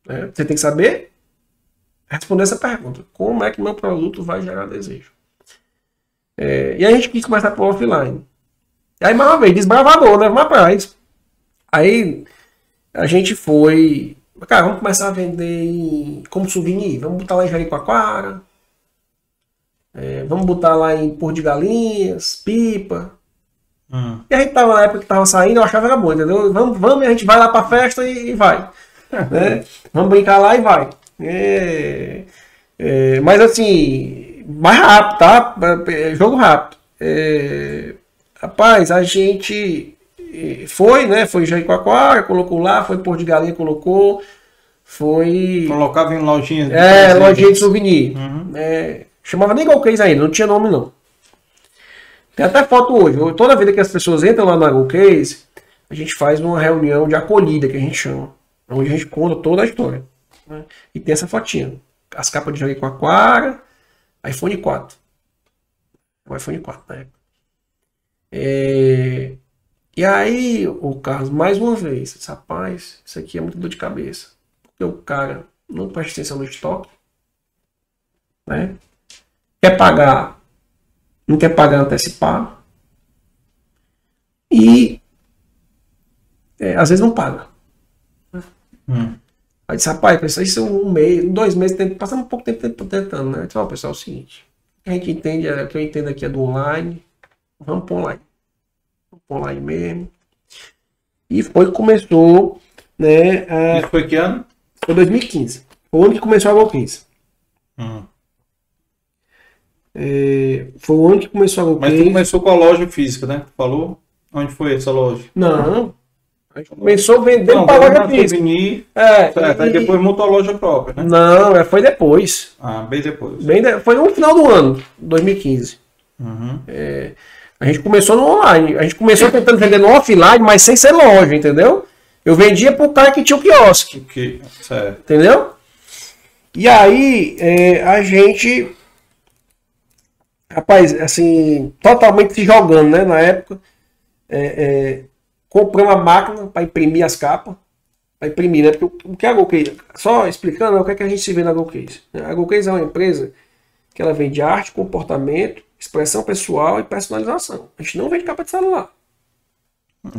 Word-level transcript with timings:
Né? 0.09 0.31
Você 0.33 0.43
tem 0.43 0.55
que 0.55 0.61
saber 0.61 1.11
responder 2.09 2.43
essa 2.43 2.57
pergunta. 2.57 3.05
Como 3.13 3.43
é 3.43 3.51
que 3.51 3.61
meu 3.61 3.75
produto 3.75 4.23
vai 4.23 4.41
gerar 4.41 4.65
desejo? 4.65 5.11
É, 6.35 6.75
e 6.79 6.85
aí 6.85 6.93
a 6.93 6.95
gente 6.95 7.09
quis 7.09 7.23
começar 7.23 7.51
por 7.51 7.67
offline. 7.67 8.25
E 8.99 9.05
aí, 9.05 9.13
mais 9.13 9.29
uma 9.29 9.39
vez, 9.39 9.53
desbravador, 9.53 10.17
né? 10.17 10.27
Vamos 10.27 10.43
atrás. 10.43 10.95
Aí 11.71 12.25
a 12.93 13.05
gente 13.05 13.35
foi. 13.35 14.17
Cara, 14.47 14.65
vamos 14.65 14.79
começar 14.79 15.09
a 15.09 15.11
vender 15.11 16.23
como 16.29 16.49
souvenir. 16.49 16.99
Vamos 16.99 17.21
botar 17.21 17.35
lá 17.35 17.45
em 17.45 17.49
Jericoacoara. 17.49 18.41
É, 19.93 20.23
vamos 20.23 20.45
botar 20.45 20.75
lá 20.75 20.95
em 20.95 21.09
Porto 21.15 21.35
de 21.35 21.41
Galinhas, 21.41 22.41
Pipa. 22.43 23.11
Uhum. 23.91 24.21
E 24.29 24.35
a 24.35 24.39
gente 24.39 24.53
tava 24.53 24.73
na 24.73 24.83
época 24.83 24.99
que 24.99 25.05
tava 25.05 25.25
saindo, 25.25 25.57
eu 25.59 25.63
achava 25.63 25.87
que 25.87 25.93
era 25.93 26.01
bom, 26.01 26.13
entendeu? 26.13 26.53
Vamos, 26.53 26.77
vamos, 26.77 27.05
a 27.05 27.09
gente 27.09 27.25
vai 27.25 27.37
lá 27.37 27.49
pra 27.49 27.67
festa 27.67 28.07
e, 28.07 28.29
e 28.29 28.35
vai. 28.35 28.69
né? 29.31 29.63
Vamos 29.93 30.09
brincar 30.09 30.37
lá 30.37 30.55
e 30.55 30.61
vai. 30.61 30.89
É, 31.19 32.21
é, 32.77 33.19
mas 33.19 33.41
assim, 33.41 34.43
mais 34.47 34.79
rápido, 34.79 35.17
tá? 35.17 35.55
É, 35.87 36.15
jogo 36.15 36.35
rápido. 36.35 36.77
É, 36.99 37.93
rapaz, 38.41 38.91
a 38.91 39.03
gente 39.03 39.95
foi, 40.67 41.05
né? 41.05 41.25
Foi 41.25 41.45
Jaicoacoara, 41.45 42.23
colocou 42.23 42.59
lá, 42.59 42.83
foi 42.83 42.97
Porto 42.97 43.19
de 43.19 43.25
Galinha, 43.25 43.53
colocou. 43.53 44.21
Foi. 44.83 45.65
Colocava 45.67 46.15
em 46.15 46.19
lojinha. 46.19 46.67
É, 46.73 47.13
lojinha 47.13 47.51
de 47.51 47.59
souvenir. 47.59 48.17
Uhum. 48.17 48.51
É, 48.55 49.01
chamava 49.23 49.53
nem 49.53 49.65
Golcase 49.65 50.01
ainda, 50.01 50.23
não 50.23 50.31
tinha 50.31 50.47
nome 50.47 50.69
não. 50.69 50.91
Tem 52.35 52.45
até 52.45 52.63
foto 52.63 52.95
hoje. 52.95 53.17
Toda 53.35 53.55
vida 53.55 53.73
que 53.73 53.79
as 53.79 53.91
pessoas 53.91 54.23
entram 54.23 54.45
lá 54.45 54.57
na 54.57 54.71
Golcase, 54.71 55.39
a 55.89 55.93
gente 55.93 56.15
faz 56.15 56.39
uma 56.39 56.59
reunião 56.59 57.07
de 57.07 57.15
acolhida, 57.15 57.67
que 57.67 57.77
a 57.77 57.79
gente 57.79 57.95
chama. 57.95 58.31
Onde 58.69 58.89
a 58.89 58.91
gente 58.91 59.07
conta 59.07 59.41
toda 59.41 59.63
a 59.63 59.65
história. 59.65 60.05
Né? 60.45 60.65
E 60.93 60.99
tem 60.99 61.13
essa 61.13 61.27
fotinha. 61.27 61.79
As 62.15 62.29
capas 62.29 62.53
de 62.53 62.59
Jaicoacoara, 62.59 63.63
iPhone 64.27 64.57
4. 64.57 64.97
O 66.27 66.35
iPhone 66.35 66.59
4 66.59 66.83
na 66.87 66.95
época. 66.95 67.19
É... 68.31 69.35
E 69.97 70.05
aí, 70.05 70.67
o 70.67 70.95
Carlos, 71.01 71.29
mais 71.29 71.57
uma 71.57 71.75
vez, 71.75 72.13
disse, 72.13 72.29
rapaz, 72.29 73.01
isso 73.03 73.19
aqui 73.19 73.37
é 73.37 73.41
muito 73.41 73.57
dor 73.57 73.69
de 73.69 73.77
cabeça. 73.77 74.29
Porque 74.63 74.83
o 74.83 75.01
cara 75.01 75.45
não 75.67 75.89
presta 75.89 76.13
atenção 76.13 76.37
no 76.37 76.45
estoque, 76.45 76.89
né? 78.47 78.77
Quer 79.61 79.75
pagar, 79.75 80.39
não 81.27 81.37
quer 81.37 81.49
pagar 81.49 81.81
antecipado. 81.81 82.57
E 84.49 85.01
é, 86.57 86.75
às 86.75 86.89
vezes 86.89 87.03
não 87.03 87.13
paga. 87.13 87.48
Hum. 88.89 89.15
Aí 89.67 89.77
disse, 89.77 89.87
rapaz, 89.87 90.37
isso 90.37 90.65
um 90.65 90.91
mês, 90.91 91.23
dois 91.29 91.53
meses, 91.53 91.77
passando 91.97 92.21
um 92.21 92.25
pouco 92.25 92.43
tempo 92.43 92.85
tentando, 92.85 93.29
né? 93.29 93.43
Eu 93.43 93.45
disse, 93.45 93.57
ó, 93.57 93.65
pessoal, 93.65 93.93
é 93.93 93.95
o 93.95 93.99
seguinte, 93.99 94.45
o 94.79 94.83
que 94.83 94.89
a 94.89 94.93
gente 94.93 95.11
entende, 95.11 95.47
é, 95.47 95.63
o 95.63 95.67
que 95.67 95.77
eu 95.77 95.81
entendo 95.81 96.09
aqui 96.09 96.25
é 96.25 96.29
do 96.29 96.41
online, 96.41 97.03
vamos 97.59 97.85
para 97.85 97.95
online 97.95 98.21
online 99.29 99.61
mesmo. 99.61 100.07
E 101.29 101.43
foi 101.43 101.67
que 101.67 101.71
começou, 101.71 102.59
né? 102.97 103.45
A... 103.49 103.79
Isso 103.79 103.87
foi 103.89 104.07
que 104.07 104.15
ano? 104.15 104.45
Foi 104.83 104.95
2015. 104.95 105.65
Foi 105.91 105.99
o 105.99 106.05
ano 106.05 106.13
que 106.13 106.19
começou 106.19 106.51
a 106.51 106.53
Golcase. 106.53 107.01
Hum. 107.77 108.03
É, 109.93 110.67
foi 110.77 110.95
o 110.95 111.07
ano 111.07 111.19
que 111.19 111.27
começou 111.27 111.63
a 111.63 111.65
Golcase. 111.65 111.93
Mas 111.93 112.03
tu 112.03 112.07
começou 112.11 112.41
com 112.41 112.49
a 112.49 112.55
loja 112.55 112.87
física, 112.87 113.27
né? 113.27 113.39
Tu 113.39 113.51
falou? 113.55 114.01
Onde 114.33 114.51
foi 114.53 114.75
essa 114.75 114.91
loja? 114.91 115.25
Não. 115.35 115.93
A 116.53 116.59
gente 116.59 116.71
começou 116.71 117.21
vendendo 117.21 117.63
para 117.65 117.75
a 117.75 117.89
loja 117.89 118.07
física. 118.07 118.43
É, 118.95 119.31
certo, 119.31 119.59
e... 119.59 119.63
aí 119.63 119.71
depois 119.71 120.01
montou 120.01 120.25
a 120.25 120.29
loja 120.29 120.53
própria, 120.55 120.95
né? 120.95 121.03
Não, 121.07 121.55
é, 121.55 121.63
foi 121.63 121.79
depois. 121.79 122.55
Ah, 122.59 122.81
bem 122.81 123.01
depois. 123.01 123.43
Bem 123.43 123.61
de... 123.61 123.79
Foi 123.81 123.95
no 123.95 124.09
final 124.09 124.33
do 124.33 124.47
ano, 124.49 124.83
2015. 124.97 125.77
Uhum. 126.19 126.59
É, 126.67 127.11
a 127.59 127.65
gente 127.65 127.79
começou 127.79 128.15
no 128.15 128.25
online. 128.25 128.77
A 128.77 128.81
gente 128.81 128.95
começou 128.95 129.29
tentando 129.29 129.59
vender 129.59 129.77
no 129.77 129.89
offline, 129.89 130.39
mas 130.39 130.63
sem 130.63 130.75
ser 130.75 130.91
loja, 130.91 131.35
entendeu? 131.35 131.85
Eu 132.25 132.35
vendia 132.35 132.71
pro 132.71 132.89
cara 132.89 133.11
que 133.11 133.23
tinha 133.23 133.37
o 133.37 133.41
quiosque. 133.41 133.99
Que, 133.99 134.41
certo. 134.61 135.01
Entendeu? 135.01 135.51
E 136.55 136.67
aí 136.67 137.37
é, 137.39 137.83
a 137.83 138.01
gente. 138.01 138.75
Rapaz, 140.51 140.99
assim, 140.99 141.71
totalmente 141.79 142.33
se 142.33 142.43
jogando, 142.43 142.89
né? 142.89 143.05
Na 143.05 143.19
época. 143.19 143.59
É, 144.27 144.39
é, 144.39 145.08
comprei 145.49 145.83
uma 145.83 145.97
máquina 145.97 146.47
para 146.47 146.63
imprimir 146.63 147.03
as 147.03 147.15
capas. 147.15 147.55
Para 148.19 148.27
imprimir, 148.29 148.65
né? 148.65 148.71
Porque 148.71 149.07
o 149.07 149.15
que 149.15 149.25
é 149.25 149.29
a 149.29 149.33
GoCase? 149.33 149.77
Só 149.95 150.27
explicando 150.27 150.77
o 150.77 150.83
que, 150.83 150.91
é 150.91 150.95
que 150.95 151.03
a 151.03 151.09
gente 151.09 151.21
se 151.21 151.33
vê 151.33 151.43
na 151.43 151.53
GoCase. 151.53 152.01
A 152.13 152.33
GoCase 152.33 152.67
é 152.67 152.71
uma 152.71 152.81
empresa 152.81 153.31
que 153.93 154.01
ela 154.01 154.13
vende 154.13 154.41
arte, 154.41 154.71
comportamento 154.71 155.63
expressão 155.79 156.23
pessoal 156.23 156.79
e 156.79 156.83
personalização. 156.83 157.69
A 157.77 157.81
gente 157.81 157.97
não 157.97 158.09
vende 158.09 158.25
capa 158.25 158.43
de 158.43 158.49
celular. 158.49 158.93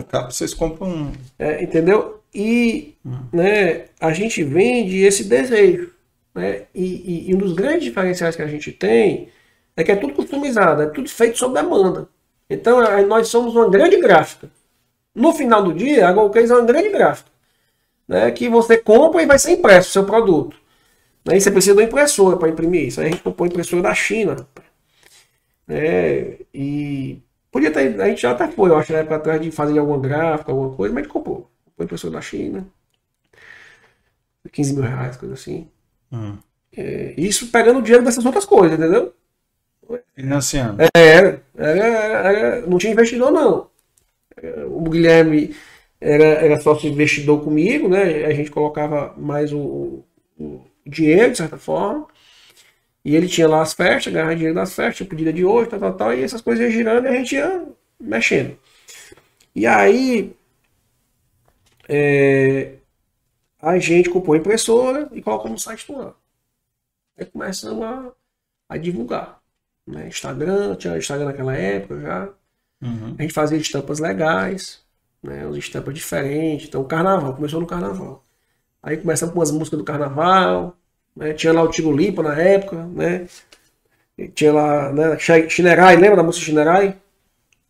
Capa 0.09 0.31
vocês 0.31 0.55
compram. 0.55 1.13
É, 1.39 1.63
entendeu? 1.63 2.23
E 2.35 2.95
hum. 3.05 3.19
né, 3.33 3.87
a 4.01 4.13
gente 4.13 4.43
vende 4.43 4.99
esse 5.03 5.25
desejo. 5.25 5.93
Né? 6.35 6.63
E, 6.75 6.85
e, 6.85 7.31
e, 7.31 7.35
um 7.35 7.39
dos 7.39 7.53
grandes 7.53 7.85
diferenciais 7.85 8.35
que 8.35 8.43
a 8.43 8.47
gente 8.47 8.73
tem 8.73 9.29
é 9.77 9.85
que 9.85 9.93
é 9.93 9.97
tudo 9.97 10.15
customizado, 10.15 10.83
é 10.83 10.87
tudo 10.87 11.09
feito 11.09 11.39
sob 11.39 11.55
demanda. 11.55 12.09
Então 12.49 12.81
nós 13.07 13.29
somos 13.29 13.55
uma 13.55 13.69
grande 13.69 14.01
gráfica. 14.01 14.51
No 15.15 15.33
final 15.33 15.63
do 15.63 15.73
dia, 15.75 16.09
a 16.09 16.13
Golcase 16.13 16.53
é 16.53 16.55
uma 16.55 16.65
grande 16.65 16.91
gráfica. 16.91 17.31
Né, 18.07 18.31
que 18.33 18.49
você 18.49 18.77
compra 18.77 19.23
e 19.23 19.27
vai 19.27 19.39
ser 19.39 19.53
impresso 19.53 19.91
o 19.91 19.93
seu 19.93 20.05
produto. 20.05 20.57
Aí 21.29 21.35
né, 21.35 21.41
você 21.41 21.51
precisa 21.51 21.75
de 21.75 21.81
uma 21.81 21.87
impressora 21.87 22.37
para 22.37 22.49
imprimir 22.49 22.89
isso. 22.89 23.01
Aí 23.01 23.07
a 23.07 23.11
gente 23.11 23.23
comprou 23.23 23.47
impressora 23.47 23.83
da 23.83 23.95
China. 23.95 24.49
É, 25.69 26.41
e 26.53 27.23
podia 27.53 27.71
ter, 27.71 28.01
a 28.01 28.09
gente 28.09 28.23
já 28.23 28.33
até 28.33 28.49
foi, 28.49 28.71
eu 28.71 28.77
acho, 28.77 28.93
na 28.93 28.99
época 28.99 29.17
atrás 29.17 29.41
de 29.41 29.53
fazer 29.53 29.79
alguma 29.79 29.99
gráfica, 29.99 30.51
alguma 30.51 30.75
coisa, 30.75 30.93
mas 30.93 31.03
a 31.03 31.05
gente 31.05 31.13
comprou. 31.13 31.49
Comprou 31.65 31.85
impressora 31.85 32.15
da 32.15 32.21
China. 32.21 32.67
15 34.51 34.75
mil 34.75 34.83
reais, 34.83 35.17
coisa 35.17 35.35
assim. 35.35 35.69
Hum. 36.11 36.37
É, 36.77 37.15
isso 37.17 37.51
pegando 37.53 37.79
o 37.79 37.83
dinheiro 37.83 38.05
dessas 38.05 38.25
outras 38.25 38.45
coisas, 38.45 38.79
entendeu? 38.79 39.15
Financiando. 40.15 40.83
É, 40.83 40.89
era, 40.95 41.43
era, 41.57 42.33
era, 42.33 42.67
não 42.67 42.79
tinha 42.79 42.93
investidor, 42.93 43.31
não. 43.31 43.70
O 44.69 44.89
Guilherme 44.89 45.55
era, 46.01 46.25
era 46.25 46.61
sócio 46.61 46.89
investidor 46.89 47.43
comigo, 47.45 47.89
né? 47.89 48.25
A 48.25 48.33
gente 48.33 48.51
colocava 48.51 49.15
mais 49.17 49.53
o, 49.53 50.05
o 50.39 50.65
dinheiro, 50.87 51.33
de 51.33 51.39
certa 51.39 51.59
forma. 51.59 52.07
E 53.05 53.17
ele 53.17 53.29
tinha 53.29 53.49
lá 53.49 53.63
as 53.63 53.73
festas, 53.73 54.13
ganhava 54.13 54.35
dinheiro 54.35 54.55
das 54.55 54.75
festas, 54.75 55.07
pedida 55.07 55.33
de 55.33 55.45
hoje, 55.45 55.71
tal, 55.71 55.81
tal, 55.81 55.95
tal, 55.95 56.15
e 56.15 56.23
essas 56.23 56.41
coisas 56.41 56.65
iam 56.65 56.73
girando 56.73 57.07
e 57.07 57.09
a 57.09 57.13
gente 57.13 57.35
ia 57.35 57.67
mexendo. 57.99 58.59
E 59.55 59.67
aí 59.67 60.35
é, 61.89 62.75
a 63.61 63.79
gente 63.79 64.11
comprou 64.11 64.35
a 64.35 64.39
impressora 64.39 65.09
e 65.13 65.23
colocou 65.23 65.51
no 65.51 65.59
site 65.59 65.87
do 65.87 66.01
ar. 66.01 66.15
Aí 67.19 67.27
começamos 67.27 67.85
a, 67.85 68.13
a 68.69 68.77
divulgar. 68.77 69.41
Né? 69.87 70.09
Instagram, 70.09 70.77
tinha 70.77 70.97
Instagram 70.97 71.27
naquela 71.27 71.57
época 71.57 72.01
já. 72.01 72.29
Uhum. 72.83 73.15
A 73.19 73.23
gente 73.23 73.35
fazia 73.35 73.59
estampas 73.59 73.99
legais, 73.99 74.81
né? 75.23 75.45
Umas 75.45 75.57
estampas 75.57 75.95
diferentes. 75.95 76.69
Então, 76.69 76.83
carnaval, 76.85 77.35
começou 77.35 77.61
no 77.61 77.67
carnaval. 77.67 78.25
Aí 78.83 78.97
começamos 78.97 79.35
com 79.35 79.43
as 79.43 79.51
músicas 79.51 79.79
do 79.79 79.85
carnaval, 79.85 80.77
né? 81.15 81.33
Tinha 81.35 81.53
lá 81.53 81.63
o 81.63 81.69
Tiro 81.69 81.95
Limpo 81.95 82.23
na 82.23 82.35
época, 82.35 82.87
né? 82.87 83.27
Tinha 84.35 84.53
lá, 84.53 84.93
né? 84.93 85.19
Shinerai, 85.49 85.97
lembra 85.97 86.17
da 86.17 86.23
música 86.23 86.47
Shinerai? 86.47 86.97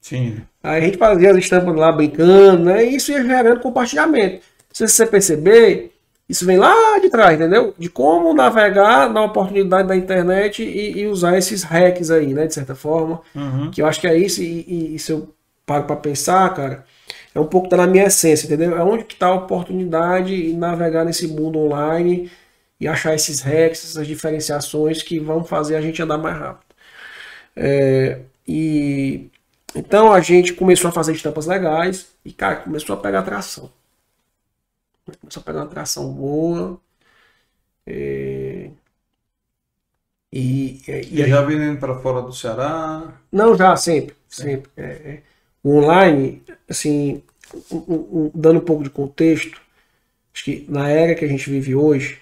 Sim. 0.01 0.41
Aí 0.63 0.83
a 0.83 0.85
gente 0.85 0.99
fazia 0.99 1.31
as 1.31 1.37
estampas 1.37 1.75
lá 1.75 1.93
brincando, 1.93 2.65
né? 2.65 2.85
E 2.85 2.97
isso 2.97 3.11
ia 3.13 3.23
gerando 3.23 3.61
compartilhamento. 3.61 4.45
Se 4.73 4.87
você 4.87 5.07
perceber, 5.07 5.93
isso 6.31 6.47
vem 6.47 6.59
lá 6.59 6.97
de 7.01 7.11
trás, 7.11 7.35
entendeu? 7.35 7.75
De 7.77 7.91
como 7.91 8.33
navegar 8.33 9.11
na 9.11 9.25
oportunidade 9.25 9.89
da 9.89 9.97
internet 9.97 10.63
e, 10.63 11.01
e 11.01 11.07
usar 11.09 11.37
esses 11.37 11.65
hacks 11.65 12.09
aí, 12.09 12.33
né? 12.33 12.47
De 12.47 12.55
certa 12.55 12.73
forma. 12.73 13.21
Uhum. 13.35 13.69
Que 13.73 13.83
eu 13.83 13.87
acho 13.87 14.01
que 14.01 14.07
é 14.07 14.17
isso. 14.17 14.41
E, 14.41 14.61
e, 14.61 14.95
e 14.95 14.99
se 15.01 15.11
eu 15.11 15.35
paro 15.67 15.87
para 15.87 15.97
pensar, 15.97 16.55
cara, 16.55 16.85
é 17.35 17.41
um 17.41 17.47
pouco 17.47 17.69
da 17.69 17.85
minha 17.85 18.05
essência, 18.05 18.47
entendeu? 18.47 18.79
É 18.79 18.85
onde 18.85 19.03
que 19.03 19.15
está 19.15 19.27
a 19.27 19.35
oportunidade 19.35 20.53
de 20.53 20.53
navegar 20.53 21.05
nesse 21.05 21.27
mundo 21.27 21.59
online 21.59 22.31
e 22.79 22.87
achar 22.87 23.13
esses 23.13 23.41
hacks, 23.41 23.85
essas 23.85 24.07
diferenciações 24.07 25.03
que 25.03 25.19
vão 25.19 25.43
fazer 25.43 25.75
a 25.75 25.81
gente 25.81 26.01
andar 26.01 26.17
mais 26.17 26.39
rápido. 26.39 26.75
É, 27.57 28.21
e 28.47 29.29
então 29.75 30.13
a 30.13 30.21
gente 30.21 30.53
começou 30.53 30.91
a 30.91 30.93
fazer 30.93 31.13
estampas 31.13 31.47
legais 31.47 32.07
e, 32.25 32.33
cara, 32.33 32.57
começou 32.57 32.95
a 32.95 33.01
pegar 33.01 33.19
atração. 33.19 33.69
Começou 35.19 35.41
a 35.41 35.45
pegar 35.45 35.61
uma 35.61 35.67
atração 35.67 36.13
boa. 36.13 36.81
É, 37.87 38.71
e, 40.33 40.81
e, 40.87 41.23
e, 41.23 41.29
já 41.29 41.43
vendendo 41.43 41.79
para 41.81 41.99
fora 41.99 42.23
do 42.23 42.33
Ceará? 42.33 43.13
Não, 43.33 43.57
já, 43.57 43.75
sempre. 43.77 44.15
sempre. 44.29 44.71
É, 44.77 44.85
é. 44.85 45.23
o 45.63 45.77
online, 45.79 46.43
assim, 46.69 47.23
um, 47.71 47.77
um, 47.77 48.31
dando 48.33 48.59
um 48.61 48.65
pouco 48.65 48.85
de 48.85 48.91
contexto, 48.91 49.61
acho 50.33 50.45
que 50.45 50.67
na 50.69 50.89
era 50.89 51.17
que 51.17 51.25
a 51.25 51.29
gente 51.29 51.51
vive 51.51 51.75
hoje, 51.75 52.21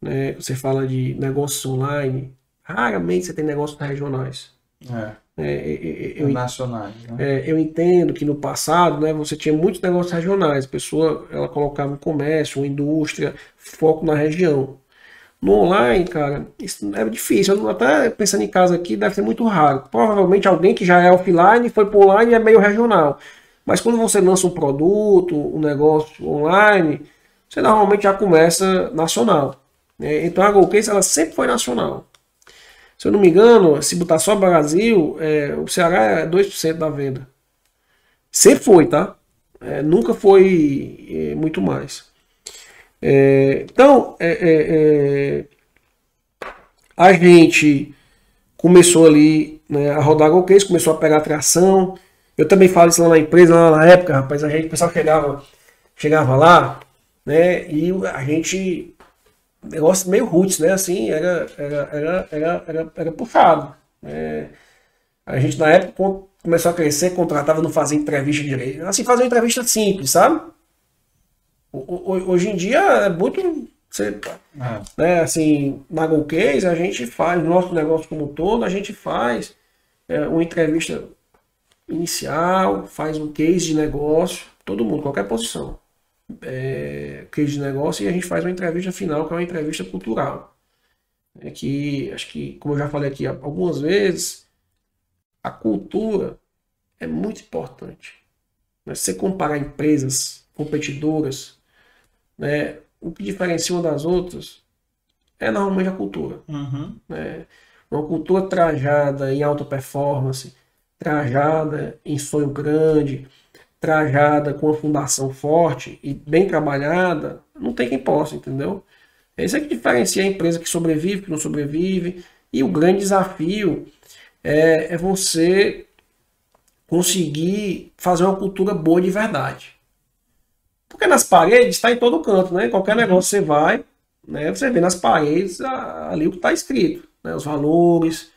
né, 0.00 0.32
você 0.32 0.54
fala 0.54 0.86
de 0.86 1.14
negócios 1.14 1.64
online, 1.64 2.34
raramente 2.62 3.26
você 3.26 3.32
tem 3.32 3.44
negócios 3.44 3.80
regionais. 3.80 4.52
É. 4.84 5.12
É, 5.38 6.14
eu, 6.16 6.28
nacionais. 6.28 6.92
Né? 7.08 7.16
É, 7.18 7.44
eu 7.46 7.56
entendo 7.56 8.12
que 8.12 8.24
no 8.24 8.34
passado 8.34 9.00
né, 9.00 9.12
você 9.12 9.36
tinha 9.36 9.54
muitos 9.56 9.80
negócios 9.80 10.12
regionais. 10.12 10.64
A 10.64 10.68
pessoa 10.68 11.26
ela 11.30 11.48
colocava 11.48 11.92
um 11.92 11.96
comércio, 11.96 12.60
uma 12.60 12.66
indústria, 12.66 13.34
foco 13.56 14.04
na 14.04 14.14
região. 14.14 14.76
No 15.40 15.52
online, 15.52 16.04
cara, 16.04 16.48
isso 16.58 16.90
é 16.96 17.04
difícil. 17.08 17.54
Eu 17.56 17.68
até 17.70 18.10
pensando 18.10 18.42
em 18.42 18.48
casa 18.48 18.74
aqui, 18.74 18.96
deve 18.96 19.14
ser 19.14 19.22
muito 19.22 19.44
raro. 19.46 19.84
Provavelmente 19.90 20.48
alguém 20.48 20.74
que 20.74 20.84
já 20.84 21.00
é 21.00 21.12
offline 21.12 21.68
foi 21.70 21.86
para 21.86 21.98
online 21.98 22.32
e 22.32 22.34
é 22.34 22.38
meio 22.40 22.58
regional. 22.58 23.18
Mas 23.64 23.80
quando 23.80 23.98
você 23.98 24.20
lança 24.20 24.46
um 24.46 24.50
produto, 24.50 25.36
um 25.36 25.60
negócio 25.60 26.28
online, 26.28 27.02
você 27.48 27.60
normalmente 27.60 28.02
já 28.02 28.12
começa 28.12 28.90
nacional. 28.90 29.54
Né? 29.98 30.26
Então 30.26 30.42
a 30.42 30.50
GoCase 30.50 30.90
ela 30.90 31.02
sempre 31.02 31.34
foi 31.34 31.46
nacional. 31.46 32.06
Se 32.98 33.06
eu 33.08 33.12
não 33.12 33.20
me 33.20 33.28
engano, 33.28 33.80
se 33.82 33.94
botar 33.96 34.18
só 34.18 34.34
Brasil, 34.34 35.16
é, 35.20 35.54
o 35.54 35.68
Ceará 35.68 36.20
é 36.20 36.26
2% 36.26 36.74
da 36.74 36.90
venda. 36.90 37.28
Sempre 38.30 38.64
foi, 38.64 38.86
tá? 38.86 39.16
É, 39.60 39.82
nunca 39.82 40.14
foi 40.14 41.06
é, 41.10 41.34
muito 41.36 41.60
mais. 41.60 42.06
É, 43.00 43.66
então, 43.70 44.16
é, 44.20 44.38
é, 44.40 45.44
a 46.96 47.12
gente 47.12 47.94
começou 48.56 49.06
ali 49.06 49.62
né, 49.68 49.90
a 49.90 50.00
rodar 50.00 50.30
GoCase, 50.30 50.66
começou 50.66 50.94
a 50.94 50.98
pegar 50.98 51.20
tração. 51.20 51.96
Eu 52.36 52.48
também 52.48 52.68
falo 52.68 52.90
isso 52.90 53.02
lá 53.02 53.10
na 53.10 53.18
empresa, 53.18 53.54
lá 53.54 53.78
na 53.78 53.86
época, 53.86 54.14
rapaz, 54.14 54.42
a 54.44 54.48
gente, 54.48 54.66
o 54.66 54.70
pessoal 54.70 54.92
chegava, 54.92 55.44
chegava 55.96 56.36
lá, 56.36 56.80
né, 57.24 57.68
e 57.70 57.92
a 58.12 58.24
gente 58.24 58.94
negócio 59.70 60.10
meio 60.10 60.24
roots, 60.24 60.58
né? 60.58 60.72
Assim, 60.72 61.10
era, 61.10 61.46
era, 61.56 61.88
era, 61.92 62.28
era, 62.30 62.64
era, 62.66 62.92
era 62.94 63.12
puxado. 63.12 63.74
É, 64.02 64.48
a 65.26 65.38
gente, 65.38 65.58
na 65.58 65.68
época, 65.70 66.26
começou 66.42 66.70
a 66.70 66.74
crescer, 66.74 67.10
contratava, 67.10 67.62
não 67.62 67.70
fazia 67.70 67.98
entrevista 67.98 68.42
direito. 68.44 68.84
Assim, 68.86 69.04
fazia 69.04 69.24
uma 69.24 69.26
entrevista 69.26 69.62
simples, 69.64 70.10
sabe? 70.10 70.40
Hoje 71.72 72.48
em 72.48 72.56
dia 72.56 72.80
é 72.80 73.08
muito. 73.10 73.68
Você, 73.90 74.08
é. 74.08 74.82
né, 74.98 75.20
assim, 75.20 75.82
na 75.90 76.06
Go 76.06 76.24
Case, 76.24 76.66
a 76.66 76.74
gente 76.74 77.06
faz, 77.06 77.42
nosso 77.42 77.74
negócio 77.74 78.08
como 78.08 78.28
todo, 78.28 78.64
a 78.64 78.68
gente 78.68 78.92
faz 78.92 79.54
é, 80.08 80.26
uma 80.26 80.42
entrevista 80.42 81.04
inicial, 81.88 82.86
faz 82.86 83.16
um 83.18 83.32
case 83.32 83.66
de 83.66 83.74
negócio, 83.74 84.46
todo 84.64 84.84
mundo, 84.84 85.02
qualquer 85.02 85.26
posição 85.26 85.78
é, 86.42 87.26
case 87.30 87.52
de 87.52 87.60
negócio 87.60 88.04
e 88.04 88.08
a 88.08 88.12
gente 88.12 88.26
faz 88.26 88.44
uma 88.44 88.50
entrevista 88.50 88.92
final, 88.92 89.26
que 89.26 89.32
é 89.32 89.36
uma 89.36 89.42
entrevista 89.42 89.84
cultural. 89.84 90.56
É 91.40 91.50
que, 91.50 92.10
acho 92.12 92.28
que, 92.30 92.54
como 92.54 92.74
eu 92.74 92.78
já 92.78 92.88
falei 92.88 93.10
aqui 93.10 93.26
algumas 93.26 93.80
vezes, 93.80 94.46
a 95.42 95.50
cultura 95.50 96.38
é 96.98 97.06
muito 97.06 97.42
importante. 97.42 98.14
Né? 98.84 98.94
Se 98.94 99.02
você 99.04 99.14
comparar 99.14 99.58
empresas 99.58 100.46
competidoras, 100.54 101.58
né, 102.36 102.78
o 103.00 103.12
que 103.12 103.22
diferencia 103.22 103.74
uma 103.74 103.82
das 103.82 104.04
outras 104.04 104.62
é 105.38 105.50
normalmente 105.50 105.88
a 105.88 105.92
cultura. 105.96 106.40
Uhum. 106.48 106.96
Né? 107.08 107.46
Uma 107.90 108.06
cultura 108.06 108.48
trajada 108.48 109.32
em 109.32 109.42
alta 109.42 109.64
performance, 109.64 110.54
trajada 110.98 111.98
em 112.04 112.18
sonho 112.18 112.50
grande, 112.50 113.28
trajada 113.80 114.52
com 114.54 114.70
a 114.70 114.74
fundação 114.74 115.32
forte 115.32 115.98
e 116.02 116.12
bem 116.12 116.46
trabalhada, 116.46 117.42
não 117.58 117.72
tem 117.72 117.88
quem 117.88 117.98
possa, 117.98 118.34
entendeu? 118.34 118.84
É 119.36 119.44
isso 119.44 119.60
que 119.60 119.68
diferencia 119.68 120.22
a 120.22 120.26
empresa 120.26 120.58
que 120.58 120.68
sobrevive, 120.68 121.22
que 121.22 121.30
não 121.30 121.38
sobrevive. 121.38 122.24
E 122.52 122.62
o 122.62 122.68
grande 122.68 122.98
desafio 122.98 123.86
é, 124.42 124.94
é 124.94 124.96
você 124.96 125.86
conseguir 126.88 127.92
fazer 127.96 128.24
uma 128.24 128.36
cultura 128.36 128.74
boa 128.74 129.00
de 129.00 129.10
verdade. 129.10 129.76
Porque 130.88 131.06
nas 131.06 131.22
paredes 131.22 131.76
está 131.76 131.92
em 131.92 131.96
todo 131.98 132.20
canto, 132.22 132.54
né? 132.54 132.68
Qualquer 132.68 132.92
uhum. 132.92 133.02
negócio 133.02 133.30
você 133.30 133.40
vai, 133.40 133.84
né? 134.26 134.52
Você 134.52 134.70
vê 134.70 134.80
nas 134.80 134.94
paredes 134.96 135.60
ali 135.60 136.26
o 136.26 136.30
que 136.30 136.38
está 136.38 136.52
escrito, 136.52 137.06
né? 137.22 137.34
Os 137.34 137.44
valores. 137.44 138.32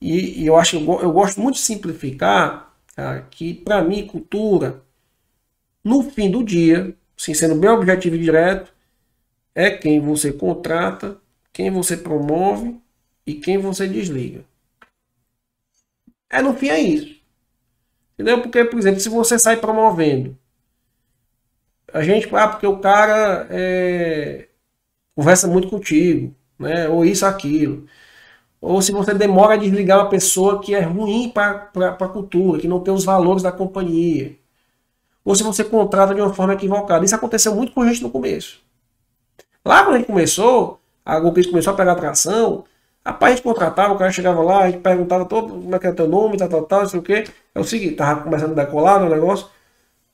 E, 0.00 0.42
e 0.42 0.46
eu 0.46 0.56
acho 0.56 0.76
eu, 0.76 1.00
eu 1.00 1.12
gosto 1.12 1.40
muito 1.40 1.54
de 1.54 1.62
simplificar 1.62 2.69
Cara, 2.94 3.22
que 3.30 3.54
para 3.54 3.82
mim, 3.82 4.06
cultura, 4.06 4.82
no 5.84 6.02
fim 6.10 6.30
do 6.30 6.44
dia, 6.44 6.94
assim, 7.18 7.34
sendo 7.34 7.54
bem 7.54 7.70
objetivo 7.70 8.16
e 8.16 8.20
direto, 8.20 8.72
é 9.54 9.70
quem 9.70 10.00
você 10.00 10.32
contrata, 10.32 11.18
quem 11.52 11.70
você 11.70 11.96
promove 11.96 12.78
e 13.26 13.34
quem 13.34 13.58
você 13.58 13.86
desliga. 13.86 14.44
É 16.28 16.40
no 16.42 16.54
fim 16.54 16.68
é 16.68 16.80
isso. 16.80 17.20
Entendeu? 18.14 18.42
Porque, 18.42 18.64
por 18.64 18.78
exemplo, 18.78 19.00
se 19.00 19.08
você 19.08 19.38
sai 19.38 19.56
promovendo, 19.56 20.36
a 21.92 22.02
gente, 22.02 22.28
ah, 22.34 22.48
porque 22.48 22.66
o 22.66 22.78
cara 22.78 23.46
é, 23.50 24.48
conversa 25.14 25.48
muito 25.48 25.68
contigo, 25.68 26.34
né? 26.58 26.88
Ou 26.88 27.04
isso, 27.04 27.26
aquilo 27.26 27.88
ou 28.60 28.82
se 28.82 28.92
você 28.92 29.14
demora 29.14 29.54
a 29.54 29.56
desligar 29.56 30.00
uma 30.00 30.08
pessoa 30.10 30.60
que 30.60 30.74
é 30.74 30.80
ruim 30.80 31.30
para 31.30 31.70
a 31.74 32.08
cultura, 32.08 32.60
que 32.60 32.68
não 32.68 32.80
tem 32.80 32.92
os 32.92 33.04
valores 33.04 33.42
da 33.42 33.50
companhia, 33.50 34.36
ou 35.24 35.34
se 35.34 35.42
você 35.42 35.64
contrata 35.64 36.14
de 36.14 36.20
uma 36.20 36.32
forma 36.32 36.54
equivocada. 36.54 37.04
Isso 37.04 37.14
aconteceu 37.14 37.54
muito 37.54 37.72
com 37.72 37.82
a 37.82 37.86
gente 37.86 38.02
no 38.02 38.10
começo. 38.10 38.60
Lá 39.64 39.84
quando 39.84 39.94
a 39.94 39.98
gente 39.98 40.06
começou, 40.06 40.80
a 41.04 41.18
Golpes 41.18 41.46
começou 41.46 41.72
a 41.72 41.76
pegar 41.76 41.92
atração, 41.92 42.64
a 43.04 43.30
gente 43.30 43.42
contratava, 43.42 43.94
o 43.94 43.98
cara 43.98 44.12
chegava 44.12 44.42
lá, 44.42 44.64
a 44.64 44.70
gente 44.70 44.80
perguntava 44.80 45.24
todo 45.24 45.48
como 45.48 45.74
é 45.74 45.78
que 45.78 45.86
é 45.86 45.92
teu 45.92 46.08
nome, 46.08 46.36
tal, 46.36 46.48
tal, 46.48 46.62
tal, 46.64 46.80
não 46.82 46.88
sei 46.88 47.00
o 47.00 47.02
quê. 47.02 47.24
É 47.54 47.60
o 47.60 47.64
seguinte, 47.64 47.96
tava 47.96 48.22
começando 48.22 48.52
a 48.52 48.64
decolar 48.64 49.00
no 49.00 49.08
negócio, 49.08 49.46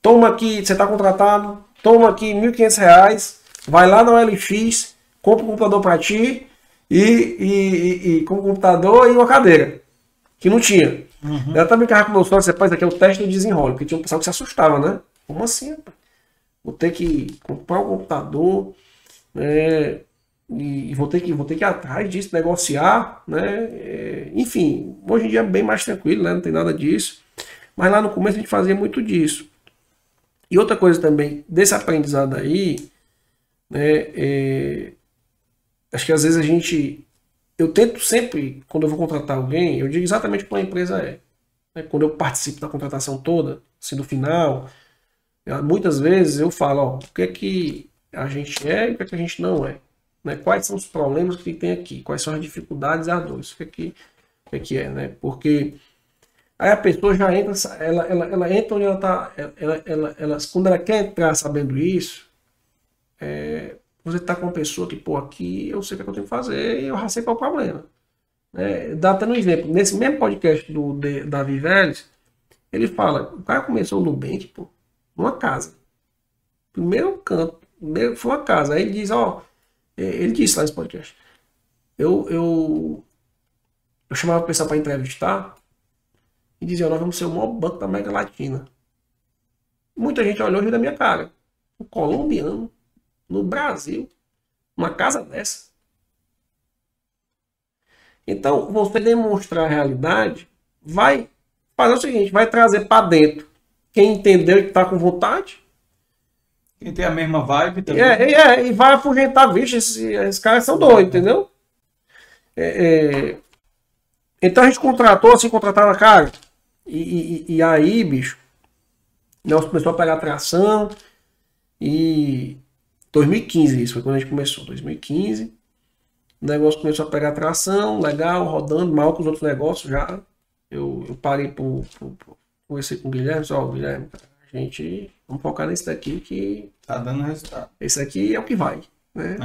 toma 0.00 0.28
aqui, 0.28 0.64
você 0.64 0.72
está 0.72 0.86
contratado, 0.86 1.58
toma 1.82 2.08
aqui 2.08 2.32
R$ 2.32 2.52
1.500, 2.52 3.36
vai 3.68 3.88
lá 3.88 4.04
na 4.04 4.12
OLX, 4.12 4.94
compra 5.20 5.44
um 5.44 5.48
computador 5.48 5.80
para 5.80 5.98
ti, 5.98 6.45
e, 6.90 7.00
e, 7.00 8.08
e, 8.08 8.24
com 8.24 8.36
um 8.36 8.42
computador 8.42 9.08
e 9.08 9.12
uma 9.12 9.26
cadeira, 9.26 9.80
que 10.38 10.48
não 10.48 10.60
tinha. 10.60 11.04
Uhum. 11.22 11.56
Ela 11.56 11.66
também 11.66 11.86
ficava 11.86 12.04
com 12.04 12.12
meus 12.12 12.28
sócio, 12.28 12.52
rapaz, 12.52 12.70
aqui 12.70 12.84
é 12.84 12.86
o 12.86 12.92
teste 12.92 13.22
do 13.22 13.28
desenrolo, 13.28 13.72
porque 13.72 13.84
tinha 13.84 13.98
um 13.98 14.02
pessoal 14.02 14.18
que 14.18 14.24
se 14.24 14.30
assustava, 14.30 14.78
né? 14.78 15.00
Como 15.26 15.42
assim? 15.42 15.70
Rapaz? 15.70 15.96
Vou 16.62 16.74
ter 16.74 16.90
que 16.90 17.38
comprar 17.44 17.80
um 17.80 17.88
computador, 17.88 18.74
né? 19.34 20.00
E, 20.48 20.94
vou 20.94 21.08
ter 21.08 21.20
que 21.20 21.32
vou 21.32 21.46
ter 21.46 21.56
que 21.56 21.62
ir 21.62 21.64
atrás 21.64 22.08
disso, 22.08 22.34
negociar, 22.34 23.22
né? 23.26 23.68
É, 23.72 24.30
enfim, 24.34 24.96
hoje 25.08 25.26
em 25.26 25.28
dia 25.28 25.40
é 25.40 25.44
bem 25.44 25.62
mais 25.62 25.84
tranquilo, 25.84 26.24
né? 26.24 26.34
Não 26.34 26.40
tem 26.40 26.52
nada 26.52 26.74
disso. 26.74 27.22
Mas 27.76 27.90
lá 27.90 28.00
no 28.02 28.10
começo 28.10 28.36
a 28.36 28.40
gente 28.40 28.48
fazia 28.48 28.74
muito 28.74 29.02
disso. 29.02 29.48
E 30.50 30.58
outra 30.58 30.76
coisa 30.76 31.00
também, 31.00 31.44
desse 31.48 31.74
aprendizado 31.74 32.36
aí, 32.36 32.90
né? 33.70 34.06
É, 34.14 34.92
Acho 35.92 36.06
que 36.06 36.12
às 36.12 36.22
vezes 36.22 36.38
a 36.38 36.42
gente. 36.42 37.06
Eu 37.58 37.72
tento 37.72 38.00
sempre, 38.00 38.62
quando 38.68 38.84
eu 38.84 38.90
vou 38.90 38.98
contratar 38.98 39.36
alguém, 39.38 39.80
eu 39.80 39.88
digo 39.88 40.04
exatamente 40.04 40.44
o 40.44 40.48
que 40.48 40.54
a 40.54 40.60
empresa 40.60 40.98
é. 40.98 41.20
Né? 41.74 41.82
Quando 41.82 42.02
eu 42.02 42.10
participo 42.10 42.60
da 42.60 42.68
contratação 42.68 43.18
toda, 43.18 43.62
assim, 43.80 43.96
no 43.96 44.04
final, 44.04 44.68
muitas 45.64 45.98
vezes 46.00 46.40
eu 46.40 46.50
falo, 46.50 46.80
ó, 46.80 46.96
o 46.96 47.14
que 47.14 47.22
é 47.22 47.26
que 47.26 47.90
a 48.12 48.26
gente 48.28 48.68
é 48.68 48.90
e 48.90 48.94
o 48.94 48.96
que 48.96 49.02
é 49.04 49.06
que 49.06 49.14
a 49.14 49.18
gente 49.18 49.40
não 49.40 49.66
é. 49.66 49.78
Né? 50.24 50.36
Quais 50.36 50.66
são 50.66 50.76
os 50.76 50.86
problemas 50.86 51.36
que 51.36 51.54
tem 51.54 51.72
aqui, 51.72 52.02
quais 52.02 52.22
são 52.22 52.34
as 52.34 52.40
dificuldades 52.40 53.08
as 53.08 53.24
dores, 53.26 53.52
o 53.52 53.56
que 53.56 53.62
é 53.62 53.66
que, 53.66 53.94
o 54.46 54.50
que, 54.50 54.56
é, 54.56 54.58
que 54.58 54.78
é, 54.78 54.88
né? 54.88 55.08
Porque 55.20 55.74
aí 56.58 56.70
a 56.70 56.76
pessoa 56.76 57.14
já 57.14 57.34
entra, 57.34 57.52
ela, 57.78 58.06
ela, 58.06 58.26
ela 58.26 58.52
entra 58.52 58.74
onde 58.74 58.84
ela 58.86 58.96
está, 58.96 59.32
ela, 59.36 59.82
ela, 59.86 60.16
ela, 60.18 60.38
quando 60.52 60.66
ela 60.66 60.78
quer 60.78 61.04
entrar 61.06 61.34
sabendo 61.34 61.78
isso, 61.78 62.28
é, 63.20 63.76
você 64.06 64.18
está 64.18 64.36
com 64.36 64.42
uma 64.42 64.52
pessoa 64.52 64.88
que, 64.88 64.96
pô, 64.96 65.16
aqui 65.16 65.68
eu 65.68 65.82
sei 65.82 65.96
o 65.96 65.98
que, 65.98 66.02
é 66.02 66.04
que 66.04 66.10
eu 66.10 66.14
tenho 66.14 66.24
que 66.24 66.30
fazer 66.30 66.80
e 66.80 66.86
eu 66.86 66.96
já 66.96 67.08
sei 67.08 67.22
qual 67.24 67.34
é 67.34 67.36
o 67.36 67.40
problema. 67.40 67.86
É, 68.54 68.94
dá 68.94 69.12
até 69.12 69.26
um 69.26 69.34
exemplo. 69.34 69.72
Nesse 69.72 69.96
mesmo 69.96 70.18
podcast 70.18 70.72
do 70.72 70.94
de, 70.94 71.24
Davi 71.24 71.58
Vélez, 71.58 72.08
ele 72.72 72.88
fala, 72.88 73.34
o 73.34 73.42
cara 73.42 73.62
começou 73.62 74.00
no 74.00 74.12
Nubank, 74.12 74.48
pô, 74.48 74.68
numa 75.16 75.36
casa. 75.36 75.74
Primeiro 76.72 77.18
canto, 77.18 77.60
primeiro 77.78 78.16
foi 78.16 78.32
uma 78.32 78.44
casa. 78.44 78.74
Aí 78.74 78.82
ele 78.82 78.92
diz, 78.92 79.10
ó, 79.10 79.42
Ele 79.96 80.32
disse 80.32 80.56
lá 80.56 80.62
nesse 80.62 80.74
podcast. 80.74 81.16
Eu, 81.98 82.28
eu, 82.30 83.04
eu 84.10 84.16
chamava 84.16 84.44
o 84.44 84.46
pessoal 84.46 84.68
para 84.68 84.76
entrevistar 84.76 85.56
e 86.60 86.66
dizia: 86.66 86.88
Nós 86.88 87.00
vamos 87.00 87.16
ser 87.16 87.24
o 87.26 87.30
maior 87.30 87.48
banco 87.48 87.78
da 87.78 87.86
América 87.86 88.12
Latina. 88.12 88.66
Muita 89.96 90.22
gente 90.24 90.42
olhou 90.42 90.60
e 90.60 90.64
riu 90.64 90.70
da 90.70 90.78
minha 90.78 90.96
cara. 90.96 91.32
Um 91.80 91.84
colombiano, 91.84 92.70
no 93.28 93.42
Brasil, 93.42 94.08
uma 94.76 94.90
casa 94.90 95.22
dessa. 95.22 95.66
Então, 98.26 98.72
você 98.72 98.98
demonstrar 98.98 99.66
a 99.66 99.68
realidade 99.68 100.48
vai 100.82 101.28
fazer 101.76 101.94
o 101.94 102.00
seguinte: 102.00 102.32
vai 102.32 102.48
trazer 102.48 102.86
para 102.86 103.06
dentro 103.06 103.48
quem 103.92 104.14
entendeu 104.14 104.58
e 104.58 104.66
está 104.66 104.84
com 104.84 104.98
vontade. 104.98 105.62
Quem 106.78 106.92
tem 106.92 107.04
a 107.04 107.10
mesma 107.10 107.44
vibe 107.44 107.82
também. 107.82 108.02
É, 108.02 108.32
é, 108.32 108.66
e 108.66 108.72
vai 108.72 108.92
afugentar, 108.92 109.52
vixe, 109.52 109.76
esses, 109.76 109.96
esses 109.96 110.38
caras 110.38 110.64
são 110.64 110.78
doidos, 110.78 111.14
entendeu? 111.14 111.50
É, 112.54 113.32
é... 113.32 113.38
Então 114.42 114.62
a 114.62 114.66
gente 114.66 114.80
contratou, 114.80 115.32
assim, 115.32 115.48
contratava 115.48 115.96
cara. 115.96 116.30
E, 116.86 117.44
e, 117.48 117.56
e 117.56 117.62
aí, 117.62 118.04
bicho, 118.04 118.36
nós 119.42 119.64
começou 119.64 119.92
a 119.92 119.96
pegar 119.96 120.18
tração. 120.18 120.90
E 121.80 122.56
2015 123.12 123.82
isso 123.82 123.94
foi 123.94 124.02
quando 124.02 124.16
a 124.16 124.18
gente 124.18 124.30
começou, 124.30 124.64
2015. 124.64 125.54
O 126.40 126.46
negócio 126.46 126.80
começou 126.80 127.06
a 127.06 127.10
pegar 127.10 127.32
tração, 127.32 128.00
legal, 128.00 128.44
rodando, 128.44 128.94
mal 128.94 129.14
com 129.14 129.20
os 129.20 129.26
outros 129.26 129.42
negócios 129.42 129.90
já. 129.90 130.20
Eu, 130.70 131.04
eu 131.08 131.14
parei 131.16 131.48
por, 131.48 131.84
por, 131.98 132.10
por 132.10 132.36
conversei 132.68 132.98
com 132.98 133.08
o 133.08 133.10
Guilherme, 133.10 133.44
só, 133.44 133.66
Guilherme, 133.66 134.08
a 134.52 134.56
gente 134.56 135.10
vamos 135.26 135.42
focar 135.42 135.66
nesse 135.66 135.86
daqui 135.86 136.20
que. 136.20 136.72
Tá 136.86 136.98
dando 136.98 137.22
resultado. 137.22 137.70
Esse 137.80 138.00
aqui 138.00 138.34
é 138.34 138.38
o 138.38 138.44
que 138.44 138.54
vai. 138.54 138.80
Né? 139.14 139.36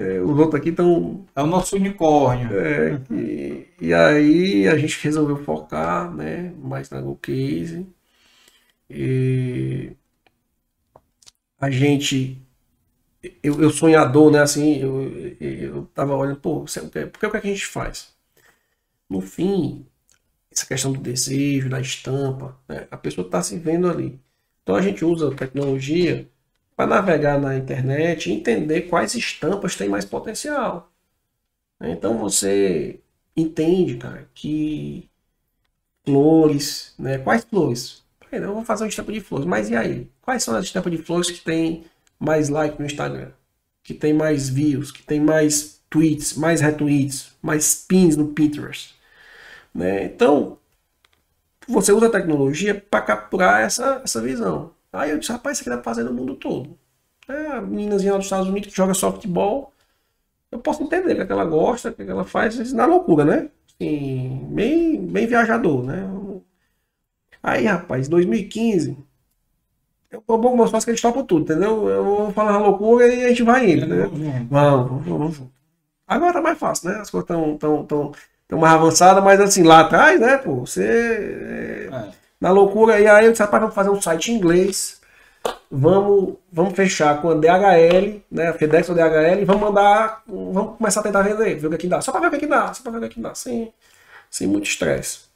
É, 0.00 0.20
os 0.20 0.38
outros 0.38 0.60
aqui 0.60 0.70
estão. 0.70 1.26
É 1.34 1.42
o 1.42 1.46
nosso 1.46 1.76
unicórnio. 1.76 2.48
É, 2.58 3.00
e, 3.10 3.66
e, 3.80 3.92
aí 3.92 4.68
a 4.68 4.78
gente 4.78 5.02
resolveu 5.02 5.42
focar 5.44 6.14
né, 6.14 6.52
mais 6.62 6.88
na 6.90 7.00
Go 7.00 7.16
Case. 7.16 7.86
E 8.88 9.92
a 11.60 11.70
gente. 11.70 12.40
Eu, 13.42 13.60
eu 13.62 13.70
sonhador, 13.70 14.30
né? 14.30 14.40
Assim, 14.40 14.78
eu, 14.80 15.10
eu 15.40 15.86
tava 15.94 16.14
olhando, 16.14 16.38
pô, 16.40 16.64
porque, 16.64 17.06
porque 17.06 17.26
o 17.26 17.30
que, 17.30 17.36
é 17.36 17.40
que 17.40 17.48
a 17.48 17.50
gente 17.50 17.66
faz? 17.66 18.14
No 19.08 19.20
fim, 19.20 19.86
essa 20.50 20.66
questão 20.66 20.92
do 20.92 21.00
desejo, 21.00 21.68
da 21.68 21.80
estampa, 21.80 22.56
né? 22.68 22.86
a 22.90 22.96
pessoa 22.96 23.26
está 23.26 23.42
se 23.42 23.58
vendo 23.58 23.88
ali. 23.90 24.20
Então 24.62 24.76
a 24.76 24.82
gente 24.82 25.04
usa 25.04 25.28
a 25.28 25.34
tecnologia 25.34 26.28
para 26.76 26.86
navegar 26.86 27.40
na 27.40 27.56
internet 27.56 28.30
e 28.30 28.34
entender 28.34 28.82
quais 28.82 29.14
estampas 29.14 29.76
têm 29.76 29.88
mais 29.88 30.04
potencial. 30.04 30.92
Então 31.80 32.18
você 32.18 33.00
entende, 33.36 33.96
cara, 33.96 34.28
que 34.34 35.08
flores, 36.04 36.94
né? 36.98 37.18
Quais 37.18 37.44
flores? 37.44 38.04
Eu 38.30 38.54
vou 38.54 38.64
fazer 38.64 38.84
uma 38.84 38.88
estampa 38.88 39.12
de 39.12 39.20
flores, 39.20 39.46
mas 39.46 39.70
e 39.70 39.76
aí? 39.76 40.10
Quais 40.20 40.42
são 40.42 40.54
as 40.54 40.64
estampas 40.66 40.92
de 40.92 40.98
flores 40.98 41.30
que 41.30 41.40
tem 41.40 41.84
mais 42.18 42.48
like 42.48 42.78
no 42.78 42.86
Instagram? 42.86 43.30
Que 43.82 43.94
tem 43.94 44.12
mais 44.12 44.48
views, 44.48 44.90
que 44.92 45.02
tem 45.02 45.20
mais 45.20 45.80
tweets, 45.88 46.34
mais 46.34 46.60
retweets, 46.60 47.32
mais 47.42 47.84
pins 47.86 48.16
no 48.16 48.28
Pinterest? 48.28 48.94
Né? 49.74 50.04
Então, 50.04 50.58
você 51.68 51.92
usa 51.92 52.06
a 52.06 52.10
tecnologia 52.10 52.74
para 52.74 53.02
capturar 53.02 53.60
essa, 53.60 54.00
essa 54.04 54.20
visão. 54.20 54.72
Aí 54.92 55.10
eu 55.10 55.18
disse, 55.18 55.32
rapaz, 55.32 55.56
isso 55.56 55.62
aqui 55.62 55.70
dá 55.70 55.76
pra 55.76 55.84
fazer 55.84 56.02
no 56.02 56.12
mundo 56.12 56.34
todo. 56.34 56.78
É, 57.28 57.46
a 57.48 57.60
meninazinha 57.60 58.12
lá 58.12 58.18
dos 58.18 58.26
Estados 58.26 58.48
Unidos 58.48 58.70
que 58.70 58.76
joga 58.76 58.94
softball, 58.94 59.72
eu 60.50 60.58
posso 60.58 60.82
entender 60.82 61.20
o 61.20 61.26
que, 61.26 61.32
ela 61.32 61.44
gosta, 61.44 61.90
o 61.90 61.94
que, 61.94 62.02
ela 62.02 62.24
faz, 62.24 62.72
na 62.72 62.86
loucura, 62.86 63.24
né? 63.24 63.50
Assim, 63.68 64.46
bem, 64.50 65.06
bem 65.06 65.26
viajador, 65.26 65.84
né? 65.84 66.08
Aí, 67.42 67.66
rapaz, 67.66 68.08
2015, 68.08 68.96
eu 70.10 70.22
vou 70.26 70.56
mostrar 70.56 70.80
que 70.80 70.90
a 70.90 70.92
gente 70.94 71.02
topa 71.02 71.22
tudo, 71.22 71.42
entendeu? 71.42 71.88
Eu 71.88 72.04
vou 72.04 72.32
falar 72.32 72.52
uma 72.52 72.68
loucura 72.68 73.06
e 73.06 73.24
a 73.26 73.28
gente 73.28 73.42
vai 73.42 73.70
indo, 73.70 73.86
né? 73.86 74.08
Vamos, 74.50 75.04
vamos, 75.04 75.06
vamos. 75.06 75.40
Agora 76.06 76.32
tá 76.32 76.40
mais 76.40 76.58
fácil, 76.58 76.88
né? 76.88 77.00
As 77.00 77.10
coisas 77.10 77.28
estão 77.28 77.58
tão, 77.58 77.84
tão, 77.84 78.12
tão 78.48 78.58
mais 78.58 78.72
avançadas, 78.72 79.22
mas 79.22 79.38
assim, 79.38 79.62
lá 79.62 79.80
atrás, 79.80 80.18
né, 80.18 80.38
pô, 80.38 80.60
você. 80.60 81.88
É. 81.92 82.08
Na 82.40 82.50
loucura, 82.50 82.98
e 82.98 83.06
aí 83.06 83.26
eu 83.26 83.32
disse, 83.32 83.42
rapaz, 83.42 83.60
vamos 83.60 83.74
fazer 83.74 83.90
um 83.90 84.00
site 84.00 84.32
em 84.32 84.36
inglês. 84.36 84.98
Vamos, 85.70 86.36
vamos 86.50 86.74
fechar 86.74 87.20
com 87.20 87.30
a 87.30 87.34
DHL, 87.34 88.22
né? 88.30 88.48
A 88.48 88.54
FedEx 88.54 88.88
ou 88.88 88.94
DHL, 88.94 89.42
e 89.42 89.44
vamos 89.44 89.62
mandar. 89.62 90.22
Vamos 90.26 90.78
começar 90.78 91.00
a 91.00 91.02
tentar 91.02 91.22
vender, 91.22 91.56
ver 91.56 91.66
o 91.66 91.70
que, 91.70 91.76
é 91.76 91.78
que 91.78 91.86
dá. 91.86 92.00
Só 92.00 92.12
pra 92.12 92.20
ver 92.22 92.28
o 92.28 92.30
que, 92.30 92.36
é 92.36 92.40
que 92.40 92.46
dá, 92.46 92.72
só 92.72 92.82
pra 92.82 92.92
ver 92.92 92.98
o 92.98 93.00
que, 93.00 93.06
é 93.06 93.10
que 93.10 93.20
dá, 93.20 93.34
sem, 93.34 93.72
sem 94.30 94.46
muito 94.46 94.66
estresse. 94.66 95.28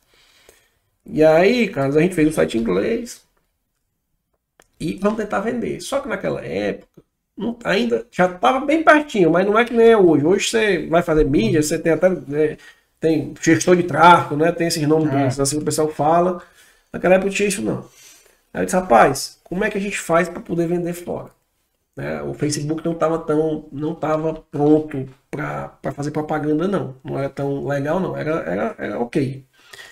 E 1.05 1.23
aí, 1.23 1.69
Carlos, 1.69 1.97
a 1.97 2.01
gente 2.01 2.15
fez 2.15 2.29
um 2.29 2.33
site 2.33 2.57
em 2.57 2.61
inglês 2.61 3.23
e 4.83 4.99
vamos 5.01 5.19
tentar 5.19 5.41
vender. 5.41 5.81
Só 5.81 6.01
que 6.01 6.09
naquela 6.09 6.45
época, 6.45 7.03
não, 7.37 7.59
ainda 7.65 8.07
já 8.11 8.27
estava 8.27 8.65
bem 8.65 8.83
pertinho, 8.83 9.31
mas 9.31 9.47
não 9.47 9.59
é 9.59 9.65
que 9.65 9.73
nem 9.73 9.91
é 9.91 9.97
hoje. 9.97 10.27
Hoje 10.27 10.49
você 10.49 10.87
vai 10.87 11.03
fazer 11.03 11.25
mídia, 11.25 11.63
você 11.63 11.79
tem 11.79 11.93
até 11.93 12.09
né, 12.11 12.57
tem 13.01 13.35
gestor 13.41 13.77
de 13.77 13.83
tráfego, 13.85 14.37
né? 14.37 14.53
Tem 14.53 14.69
esses 14.69 14.87
nomes 14.87 15.39
é. 15.39 15.43
assim 15.43 15.57
que 15.57 15.63
o 15.63 15.65
pessoal 15.65 15.89
fala. 15.89 16.43
Naquela 16.93 17.15
época 17.15 17.29
não 17.29 17.35
tinha 17.35 17.49
isso 17.49 17.63
não. 17.63 17.85
Aí 18.55 18.63
eu 18.63 18.65
disse, 18.65 18.77
rapaz, 18.77 19.41
como 19.45 19.65
é 19.65 19.71
que 19.71 19.79
a 19.79 19.81
gente 19.81 19.99
faz 19.99 20.29
para 20.29 20.41
poder 20.41 20.69
vender 20.69 20.93
fora? 20.93 21.31
Né? 21.97 22.23
O 22.23 22.35
Facebook 22.35 22.85
não 22.85 22.93
estava 22.93 23.19
tão, 23.19 23.67
não 23.73 23.93
estava 23.93 24.35
pronto 24.35 25.09
para 25.31 25.93
fazer 25.95 26.11
propaganda 26.11 26.69
não. 26.69 26.95
Não 27.05 27.19
era 27.19 27.29
tão 27.29 27.67
legal 27.67 27.99
não. 27.99 28.17
Era, 28.17 28.41
era, 28.41 28.75
era 28.79 29.01
ok. 29.01 29.45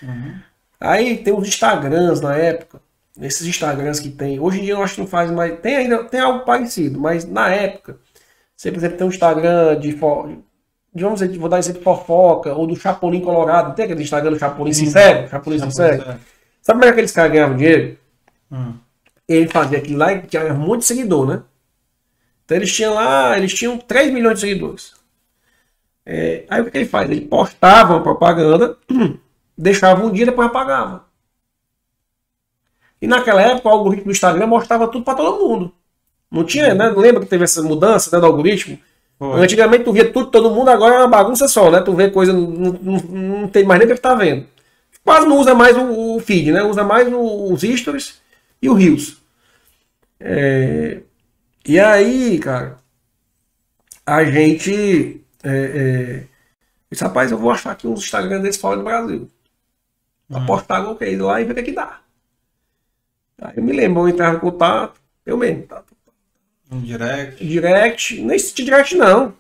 Uhum. 0.02 0.40
Aí 0.78 1.18
tem 1.18 1.34
os 1.34 1.48
Instagrams 1.48 2.20
na 2.20 2.36
época. 2.36 2.80
Esses 3.20 3.47
Instagrams 3.47 4.01
que 4.01 4.09
tem. 4.09 4.40
Hoje 4.40 4.60
em 4.60 4.62
dia 4.62 4.74
eu 4.74 4.82
acho 4.82 4.94
que 4.94 5.01
não 5.01 5.06
faz 5.06 5.30
mais. 5.30 5.59
Tem 5.60 5.76
ainda 5.76 6.05
tem 6.05 6.20
algo 6.20 6.44
parecido, 6.44 6.98
mas 6.98 7.24
na 7.26 7.48
época, 7.48 7.98
você, 8.56 8.70
por 8.70 8.78
exemplo, 8.78 8.97
tem 8.97 9.06
um 9.06 9.10
Instagram 9.10 9.78
de, 9.78 9.92
de 9.92 11.02
vamos 11.02 11.20
dizer, 11.20 11.38
vou 11.38 11.48
dar 11.48 11.59
exemplo 11.59 11.80
de 11.80 11.84
fofoca, 11.84 12.55
ou 12.55 12.66
do 12.66 12.76
Chapolin 12.76 13.20
Colorado. 13.20 13.74
Tem 13.74 13.84
aquele 13.84 14.02
Instagram 14.02 14.32
do 14.32 14.38
Chapolin 14.38 14.72
Sincero? 14.72 15.28
Chapolin 15.28 15.59
Sincero. 15.59 16.02
Sabe 16.62 16.78
como 16.78 16.84
é 16.84 16.86
que 16.86 16.92
aqueles 16.92 17.12
caras 17.12 17.32
ganhavam 17.32 17.56
dinheiro? 17.56 17.98
Hum. 18.51 18.74
Ele 19.28 19.48
fazia 19.48 19.78
aquilo 19.78 19.98
lá 19.98 20.12
e 20.12 20.22
tinha 20.22 20.52
muito 20.55 20.84
seguidor, 20.84 21.26
né? 21.26 21.42
Então 22.44 22.56
eles 22.56 22.74
tinham 22.74 22.94
lá, 22.94 23.38
eles 23.38 23.55
tinham 23.55 23.78
3 23.78 24.12
milhões 24.12 24.34
de 24.34 24.40
seguidores. 24.40 24.94
É, 26.05 26.44
aí 26.51 26.60
o 26.60 26.70
que 26.70 26.76
ele 26.76 26.86
faz? 26.86 27.09
Ele 27.09 27.20
postava 27.20 27.94
uma 27.94 28.02
propaganda 28.02 28.76
deixava 29.56 30.05
um 30.05 30.10
dia 30.10 30.24
e 30.24 30.26
depois 30.26 30.48
apagava. 30.48 31.05
E 33.01 33.06
naquela 33.06 33.43
época 33.43 33.68
o 33.68 33.72
algoritmo 33.72 34.06
do 34.06 34.12
Instagram 34.12 34.47
mostrava 34.47 34.89
tudo 34.89 35.05
para 35.05 35.14
todo 35.14 35.48
mundo. 35.48 35.72
Não 36.31 36.44
tinha, 36.44 36.74
né? 36.74 36.90
Lembra 36.90 37.20
que 37.20 37.27
teve 37.27 37.44
essa 37.44 37.62
mudança 37.62 38.14
né, 38.14 38.20
do 38.20 38.27
algoritmo? 38.27 38.78
Foi. 39.18 39.40
Antigamente 39.40 39.85
tu 39.85 39.93
via 39.93 40.10
tudo, 40.10 40.31
todo 40.31 40.51
mundo, 40.51 40.68
agora 40.68 40.94
é 40.94 40.98
uma 40.98 41.09
bagunça 41.09 41.48
só, 41.48 41.70
né? 41.70 41.81
Tu 41.81 41.93
vê 41.93 42.10
coisa, 42.10 42.32
não, 42.32 42.40
não, 42.40 42.97
não 42.98 43.48
tem 43.48 43.64
mais 43.64 43.81
nem 43.81 43.90
o 43.90 43.94
que 43.94 44.01
tá 44.01 44.14
vendo. 44.14 44.47
Quase 45.05 45.27
não 45.27 45.39
usa 45.39 45.55
mais 45.55 45.77
o, 45.77 46.16
o 46.16 46.20
feed, 46.20 46.52
né? 46.52 46.62
Usa 46.62 46.85
mais 46.85 47.12
o, 47.12 47.52
os 47.52 47.62
stories 47.62 48.20
e 48.62 48.68
o 48.68 48.74
Reels. 48.74 49.16
É... 50.18 51.01
E 51.66 51.78
aí, 51.78 52.39
cara, 52.39 52.78
a 54.06 54.24
gente. 54.24 55.22
É, 55.43 55.51
é... 55.51 56.24
Disse, 56.90 57.05
rapaz, 57.05 57.31
eu 57.31 57.39
vou 57.39 57.51
achar 57.51 57.72
aqui 57.72 57.86
uns 57.86 58.01
Instagram 58.01 58.40
desse 58.40 58.59
fora 58.59 58.77
do 58.77 58.85
Brasil. 58.85 59.31
Hum. 60.28 60.36
Apostar 60.36 60.82
qualquer 60.82 61.06
coisa 61.06 61.24
lá 61.24 61.40
e 61.40 61.44
ver 61.44 61.59
o 61.59 61.64
que, 61.64 61.72
dá. 61.72 61.99
Eu 63.56 63.62
me 63.62 63.72
lembro, 63.72 64.02
eu 64.02 64.08
entrava 64.08 64.36
em 64.36 64.40
contato, 64.40 65.00
eu 65.24 65.36
mesmo. 65.36 65.62
Tá, 65.62 65.82
Um 66.70 66.80
direct? 66.80 67.44
Direct, 67.44 68.20
nem 68.20 68.36
esse 68.36 68.54
direct 68.54 68.94
não. 68.96 69.32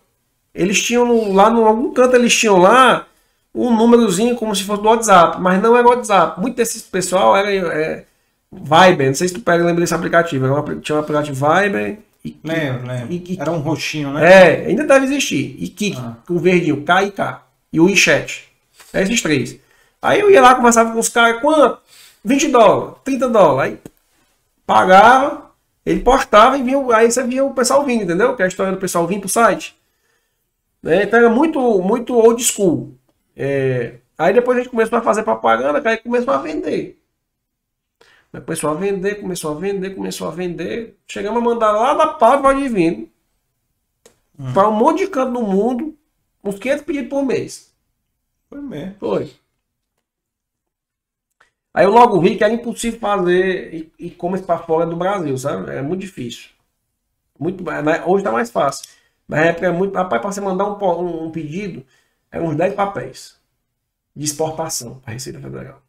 Eles 0.54 0.82
tinham 0.82 1.06
no, 1.06 1.32
lá 1.32 1.50
no 1.50 1.64
algum 1.64 1.92
canto, 1.92 2.16
eles 2.16 2.36
tinham 2.36 2.58
lá 2.58 3.06
um 3.54 3.74
númerozinho 3.74 4.36
como 4.36 4.54
se 4.54 4.64
fosse 4.64 4.82
do 4.82 4.88
WhatsApp, 4.88 5.40
mas 5.40 5.62
não 5.62 5.76
era 5.76 5.86
WhatsApp. 5.86 6.40
Muito 6.40 6.56
desse 6.56 6.80
pessoal 6.84 7.36
era 7.36 7.52
é, 7.52 8.04
Viber, 8.50 9.08
não 9.08 9.14
sei 9.14 9.28
se 9.28 9.34
tu 9.34 9.40
pega 9.40 9.64
lembra 9.64 9.80
desse 9.80 9.94
aplicativo. 9.94 10.44
Era 10.44 10.54
uma, 10.54 10.76
tinha 10.76 10.96
um 10.96 11.00
aplicativo 11.00 11.46
Viber. 11.46 11.98
E, 12.24 12.36
lembro, 12.44 12.86
lembro. 12.86 13.12
E, 13.12 13.34
e, 13.34 13.40
era 13.40 13.50
um 13.50 13.58
roxinho, 13.58 14.12
né? 14.12 14.24
É, 14.24 14.66
ainda 14.66 14.84
deve 14.84 15.06
existir. 15.06 15.56
E 15.58 15.68
Kik, 15.68 15.98
ah. 15.98 16.16
com 16.26 16.34
o 16.34 16.38
verdinho, 16.38 16.82
K 16.82 17.04
e 17.04 17.10
K. 17.10 17.42
E 17.72 17.80
o 17.80 17.84
WeChat. 17.84 18.48
É 18.92 19.02
esses 19.02 19.22
três. 19.22 19.56
Aí 20.02 20.20
eu 20.20 20.30
ia 20.30 20.40
lá, 20.40 20.54
conversava 20.54 20.92
com 20.92 20.98
os 20.98 21.08
caras, 21.08 21.40
quanto? 21.40 21.78
20 22.24 22.48
dólares, 22.48 22.94
30 23.04 23.28
dólares. 23.28 23.72
Aí 23.72 23.78
pagava, 24.70 25.50
ele 25.84 26.00
postava 26.00 26.56
e 26.56 26.62
vinha, 26.62 26.78
aí 26.94 27.10
você 27.10 27.24
via 27.24 27.44
o 27.44 27.52
pessoal 27.52 27.84
vindo, 27.84 28.04
entendeu? 28.04 28.36
Que 28.36 28.42
é 28.42 28.44
a 28.44 28.48
história 28.48 28.72
do 28.72 28.78
pessoal 28.78 29.04
vir 29.04 29.18
pro 29.18 29.28
site. 29.28 29.76
Né? 30.80 31.02
Então 31.02 31.18
era 31.18 31.28
muito, 31.28 31.60
muito 31.82 32.14
old 32.14 32.40
school. 32.40 32.94
É, 33.36 33.96
aí 34.16 34.32
depois 34.32 34.56
a 34.56 34.60
gente 34.60 34.70
começou 34.70 34.96
a 34.96 35.02
fazer 35.02 35.24
propaganda, 35.24 35.82
aí 35.84 35.96
começou 35.96 36.32
a 36.32 36.38
vender. 36.38 37.02
Começou 38.46 38.70
a 38.70 38.74
vender, 38.74 39.14
começou 39.16 39.50
a 39.50 39.58
vender, 39.58 39.90
começou 39.90 40.28
a 40.28 40.30
vender. 40.30 40.96
Chegamos 41.08 41.42
a 41.42 41.44
mandar 41.44 41.72
lá 41.72 41.94
da 41.94 42.06
Pávora 42.06 42.56
de 42.56 42.68
vindo. 42.68 43.08
Hum. 44.38 44.52
Para 44.54 44.68
um 44.68 44.72
monte 44.72 44.98
de 44.98 45.08
canto 45.08 45.32
no 45.32 45.42
mundo, 45.42 45.98
uns 46.44 46.60
500 46.60 46.84
pedidos 46.84 47.10
por 47.10 47.26
mês. 47.26 47.74
Foi 48.48 48.60
mesmo. 48.60 48.94
Foi. 49.00 49.32
Aí 51.72 51.84
eu 51.84 51.90
logo 51.90 52.20
vi 52.20 52.36
que 52.36 52.42
era 52.42 52.52
impossível 52.52 52.98
fazer 52.98 53.92
e-commerce 53.98 54.44
para 54.44 54.58
fora 54.58 54.84
do 54.84 54.96
Brasil, 54.96 55.36
sabe? 55.38 55.70
É 55.70 55.80
muito 55.80 56.00
difícil. 56.00 56.50
Muito, 57.38 57.62
né? 57.64 58.02
hoje 58.04 58.18
está 58.18 58.32
mais 58.32 58.50
fácil. 58.50 58.88
Na 59.26 59.38
época 59.38 59.66
é 59.66 59.70
muito. 59.70 59.94
Rapaz, 59.94 60.20
para 60.20 60.32
você 60.32 60.40
mandar 60.40 60.66
um, 60.66 61.24
um, 61.24 61.30
pedido, 61.30 61.84
é 62.30 62.40
uns 62.40 62.56
10 62.56 62.74
papéis 62.74 63.38
de 64.14 64.24
exportação 64.24 64.96
para 64.96 65.12
a 65.12 65.14
Receita 65.14 65.40
Federal. 65.40 65.80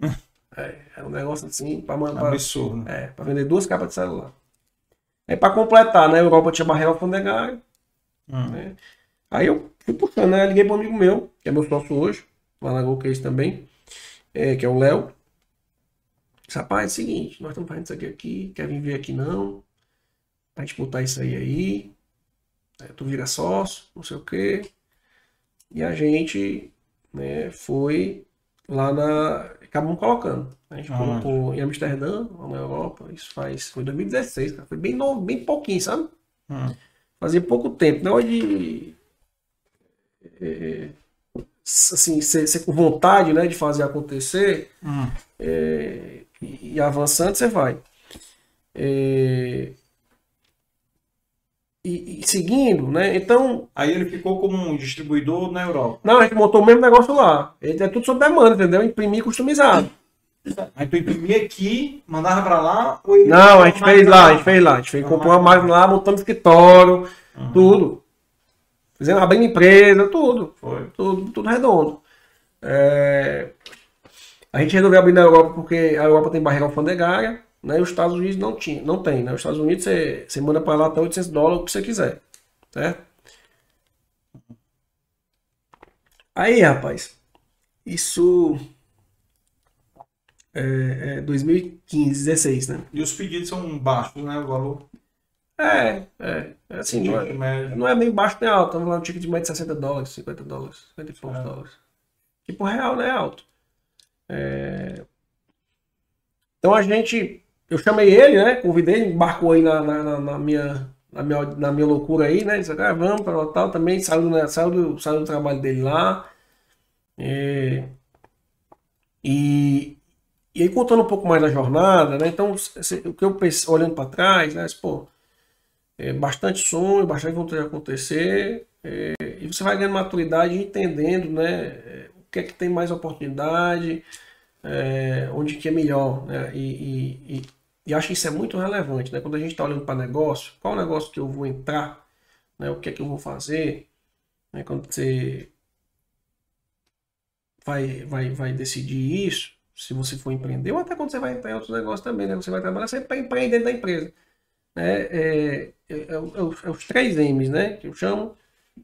é, 0.56 0.74
é 0.96 1.02
um 1.04 1.10
negócio 1.10 1.46
assim 1.46 1.80
para 1.82 1.96
mandar. 1.98 2.26
Absurdo. 2.26 2.88
É, 2.88 3.08
para 3.08 3.26
vender 3.26 3.44
duas 3.44 3.66
capas 3.66 3.88
de 3.88 3.94
celular. 3.94 4.32
Aí 5.28 5.36
para 5.36 5.52
completar, 5.52 6.08
né? 6.08 6.18
A 6.18 6.22
Europa 6.22 6.50
tinha 6.50 6.64
barreira 6.64 6.90
alfandegária. 6.90 7.60
Hum. 8.32 8.48
Né? 8.48 8.76
Aí 9.30 9.46
eu 9.46 9.70
fui 9.80 9.92
puxando, 9.92 10.30
né? 10.30 10.46
Liguei 10.46 10.64
para 10.64 10.74
um 10.74 10.78
amigo 10.80 10.96
meu, 10.96 11.30
que 11.42 11.50
é 11.50 11.52
meu 11.52 11.68
sócio 11.68 11.94
hoje, 11.94 12.24
o 12.60 12.66
Alagoa 12.66 12.98
Case 12.98 13.20
também, 13.20 13.68
é, 14.32 14.56
que 14.56 14.64
é 14.64 14.68
o 14.68 14.78
Léo. 14.78 15.12
Rapaz, 16.50 16.84
é 16.84 16.86
o 16.86 16.90
seguinte, 16.90 17.42
nós 17.42 17.50
estamos 17.50 17.68
fazendo 17.68 17.84
isso 17.84 17.92
aqui 17.92 18.06
aqui, 18.06 18.52
quer 18.54 18.66
vir 18.66 18.80
ver 18.80 18.94
aqui 18.94 19.12
não? 19.12 19.62
Gente 20.58 20.76
botar 20.76 21.02
isso 21.02 21.20
aí 21.20 21.36
aí. 21.36 21.92
tu 22.96 23.04
vira 23.04 23.26
sócio, 23.26 23.84
não 23.94 24.02
sei 24.02 24.16
o 24.16 24.24
quê. 24.24 24.70
E 25.70 25.82
a 25.82 25.94
gente 25.94 26.72
né, 27.12 27.50
foi 27.50 28.26
lá 28.68 28.92
na. 28.92 29.40
Acabamos 29.62 29.98
colocando. 29.98 30.56
A 30.70 30.76
gente 30.76 30.92
ah, 30.92 30.98
colocou 30.98 31.54
em 31.54 31.60
Amsterdã, 31.60 32.24
na 32.24 32.56
Europa. 32.56 33.08
Isso 33.12 33.32
faz. 33.32 33.68
Foi 33.68 33.84
2016, 33.84 34.52
cara. 34.52 34.66
Foi 34.66 34.78
bem 34.78 34.94
novo, 34.94 35.20
bem 35.20 35.44
pouquinho, 35.44 35.80
sabe? 35.80 36.08
Hum. 36.50 36.74
Fazia 37.20 37.40
pouco 37.40 37.70
tempo. 37.70 38.02
Não 38.02 38.18
é 38.18 38.22
de. 38.22 38.94
É, 40.40 40.88
assim, 41.64 42.20
ser, 42.20 42.46
ser, 42.46 42.60
com 42.60 42.72
vontade 42.72 43.32
né, 43.32 43.46
de 43.46 43.54
fazer 43.54 43.82
acontecer. 43.82 44.70
Hum. 44.82 45.10
É, 45.38 46.22
e, 46.40 46.80
avançando, 46.80 47.34
você 47.34 47.48
vai. 47.48 47.78
É, 48.74 49.70
e, 51.84 52.20
e, 52.20 52.26
seguindo, 52.26 52.88
né? 52.88 53.16
Então. 53.16 53.68
Aí 53.74 53.90
ele 53.90 54.06
ficou 54.06 54.40
como 54.40 54.56
um 54.56 54.76
distribuidor 54.76 55.50
na 55.50 55.62
Europa. 55.62 56.00
Não, 56.04 56.18
a 56.18 56.22
gente 56.22 56.34
montou 56.34 56.62
o 56.62 56.66
mesmo 56.66 56.80
negócio 56.80 57.14
lá. 57.14 57.54
Ele 57.62 57.82
é 57.82 57.88
tudo 57.88 58.04
sob 58.04 58.20
demanda, 58.20 58.54
entendeu? 58.54 58.82
Imprimir 58.82 59.24
customizado. 59.24 59.88
Aí 60.74 60.86
tu 60.86 60.96
imprimia 60.96 61.44
aqui, 61.44 62.02
mandava 62.06 62.42
pra 62.42 62.60
lá? 62.60 63.00
Não, 63.26 63.62
a 63.62 63.66
gente 63.66 63.82
fez 63.82 64.06
lá, 64.06 64.26
a 64.26 64.32
gente 64.32 64.44
fez 64.44 64.62
lá. 64.62 64.74
A 64.74 64.76
gente 64.76 64.90
fez, 64.90 65.06
comprou 65.06 65.32
uma 65.32 65.42
máquina 65.42 65.72
lá, 65.72 65.88
montamos 65.88 66.20
escritório, 66.20 67.08
uhum. 67.36 67.52
tudo. 67.52 68.02
Fizemos 68.96 69.22
abrindo 69.22 69.44
empresa, 69.44 70.08
tudo. 70.08 70.54
Foi. 70.56 70.86
Tudo, 70.96 71.30
tudo 71.30 71.48
redondo. 71.48 72.00
É... 72.60 73.50
A 74.52 74.60
gente 74.60 74.72
resolveu 74.72 74.98
abrir 74.98 75.12
na 75.12 75.20
Europa 75.20 75.54
porque 75.54 75.74
a 75.74 76.04
Europa 76.04 76.30
tem 76.30 76.42
barreira 76.42 76.66
alfandegária, 76.66 77.42
né? 77.62 77.78
E 77.78 77.82
os 77.82 77.90
Estados 77.90 78.14
Unidos 78.16 78.36
não 78.36 78.56
tinha, 78.56 78.82
não 78.82 79.02
tem, 79.02 79.22
né? 79.22 79.32
Os 79.32 79.40
Estados 79.40 79.58
Unidos 79.58 79.84
você, 79.84 80.24
você 80.28 80.40
manda 80.40 80.60
para 80.60 80.74
lá 80.76 80.86
até 80.86 81.00
800 81.00 81.30
dólares 81.30 81.60
o 81.60 81.64
que 81.64 81.72
você 81.72 81.82
quiser, 81.82 82.20
certo? 82.70 83.02
Aí, 86.34 86.60
rapaz, 86.60 87.18
isso 87.84 88.58
é, 90.54 91.18
é 91.18 91.20
2015, 91.20 92.24
16, 92.24 92.68
né? 92.68 92.80
E 92.92 93.02
os 93.02 93.12
pedidos 93.12 93.48
são 93.48 93.78
baixos, 93.78 94.22
né? 94.22 94.38
O 94.38 94.46
valor. 94.46 94.88
É, 95.58 96.04
é. 96.20 96.52
é 96.70 96.78
assim, 96.78 97.02
não 97.02 97.20
é, 97.20 97.74
não 97.74 97.88
é, 97.88 97.94
nem 97.94 98.10
baixo 98.10 98.38
nem 98.40 98.48
alto. 98.48 98.68
Estamos 98.68 98.88
lá 98.88 98.96
no 98.96 99.02
ticket 99.02 99.20
de 99.20 99.28
mais 99.28 99.42
de 99.42 99.48
60 99.48 99.74
dólares, 99.74 100.10
50 100.10 100.44
dólares, 100.44 100.86
50 100.90 101.10
e 101.10 101.14
poucos 101.14 101.38
é. 101.38 101.42
dólares. 101.42 101.72
Que 102.44 102.52
por 102.52 102.64
real 102.66 102.96
não 102.96 103.02
é 103.02 103.10
alto. 103.10 103.47
É... 104.28 105.04
Então 106.58 106.74
a 106.74 106.82
gente. 106.82 107.42
Eu 107.70 107.78
chamei 107.78 108.08
ele, 108.14 108.42
né? 108.42 108.56
Convidei, 108.56 109.04
embarcou 109.04 109.52
aí 109.52 109.62
na, 109.62 109.82
na, 109.82 110.20
na, 110.20 110.38
minha, 110.38 110.88
na, 111.12 111.22
minha, 111.22 111.42
na 111.44 111.72
minha 111.72 111.86
loucura 111.86 112.26
aí, 112.26 112.44
né? 112.44 112.58
Disse, 112.58 112.72
ah, 112.72 112.92
vamos 112.94 113.22
para 113.22 113.38
o 113.38 113.46
tal 113.52 113.70
também. 113.70 114.00
Saiu, 114.00 114.30
né? 114.30 114.46
saiu, 114.46 114.70
do, 114.70 114.98
saiu 114.98 115.20
do 115.20 115.26
trabalho 115.26 115.60
dele 115.60 115.82
lá. 115.82 116.30
É... 117.18 117.84
E, 119.22 119.98
e 120.54 120.62
aí 120.62 120.68
contando 120.70 121.02
um 121.02 121.06
pouco 121.06 121.28
mais 121.28 121.42
da 121.42 121.50
jornada, 121.50 122.18
né? 122.18 122.28
Então, 122.28 122.52
o 122.52 123.12
que 123.14 123.24
eu 123.24 123.34
pensei, 123.34 123.72
olhando 123.72 123.94
para 123.94 124.08
trás, 124.08 124.54
né? 124.54 124.66
Pô, 124.80 125.06
é 125.98 126.12
bastante 126.12 126.66
sonho, 126.66 127.06
bastante 127.06 127.34
vontade 127.34 127.62
de 127.62 127.68
acontecer. 127.68 128.66
É, 128.82 129.14
e 129.40 129.46
você 129.46 129.64
vai 129.64 129.76
ganhando 129.76 129.94
maturidade 129.94 130.56
entendendo, 130.56 131.30
né? 131.30 132.08
Que 132.42 132.50
é 132.50 132.52
que 132.52 132.54
tem 132.54 132.68
mais 132.68 132.90
oportunidade, 132.90 134.04
é, 134.62 135.30
onde 135.32 135.56
que 135.56 135.68
é 135.68 135.70
melhor. 135.70 136.26
Né? 136.26 136.54
E, 136.54 136.58
e, 136.58 137.38
e, 137.38 137.42
e, 137.86 137.94
acho 137.94 138.08
que 138.08 138.12
isso 138.14 138.28
é 138.28 138.30
muito 138.30 138.58
relevante. 138.58 139.12
Né? 139.12 139.20
Quando 139.20 139.36
a 139.36 139.38
gente 139.38 139.52
está 139.52 139.64
olhando 139.64 139.84
para 139.84 139.94
negócio, 139.94 140.54
qual 140.60 140.76
negócio 140.76 141.12
que 141.12 141.20
eu 141.20 141.28
vou 141.28 141.46
entrar, 141.46 142.06
né? 142.58 142.70
o 142.70 142.80
que 142.80 142.88
é 142.90 142.92
que 142.92 143.02
eu 143.02 143.08
vou 143.08 143.18
fazer, 143.18 143.88
né? 144.52 144.62
quando 144.64 144.86
você 144.86 145.50
vai, 147.64 148.04
vai, 148.04 148.30
vai 148.30 148.52
decidir 148.52 149.26
isso, 149.26 149.52
se 149.76 149.94
você 149.94 150.16
for 150.16 150.32
empreender, 150.32 150.72
ou 150.72 150.78
até 150.78 150.96
quando 150.96 151.10
você 151.10 151.18
vai 151.18 151.34
entrar 151.34 151.50
em 151.50 151.54
outros 151.54 151.72
negócios 151.76 152.00
também, 152.00 152.26
né? 152.26 152.34
você 152.34 152.50
vai 152.50 152.60
trabalhar 152.60 152.88
sempre 152.88 153.08
para 153.08 153.18
empreender 153.18 153.60
da 153.60 153.70
empresa. 153.70 154.12
Né? 154.74 155.02
É, 155.02 155.72
é, 155.88 155.94
é, 155.94 156.14
é, 156.14 156.70
os 156.70 156.86
três 156.86 157.16
M's 157.16 157.48
né? 157.50 157.76
que 157.76 157.86
eu 157.86 157.94
chamo. 157.94 158.36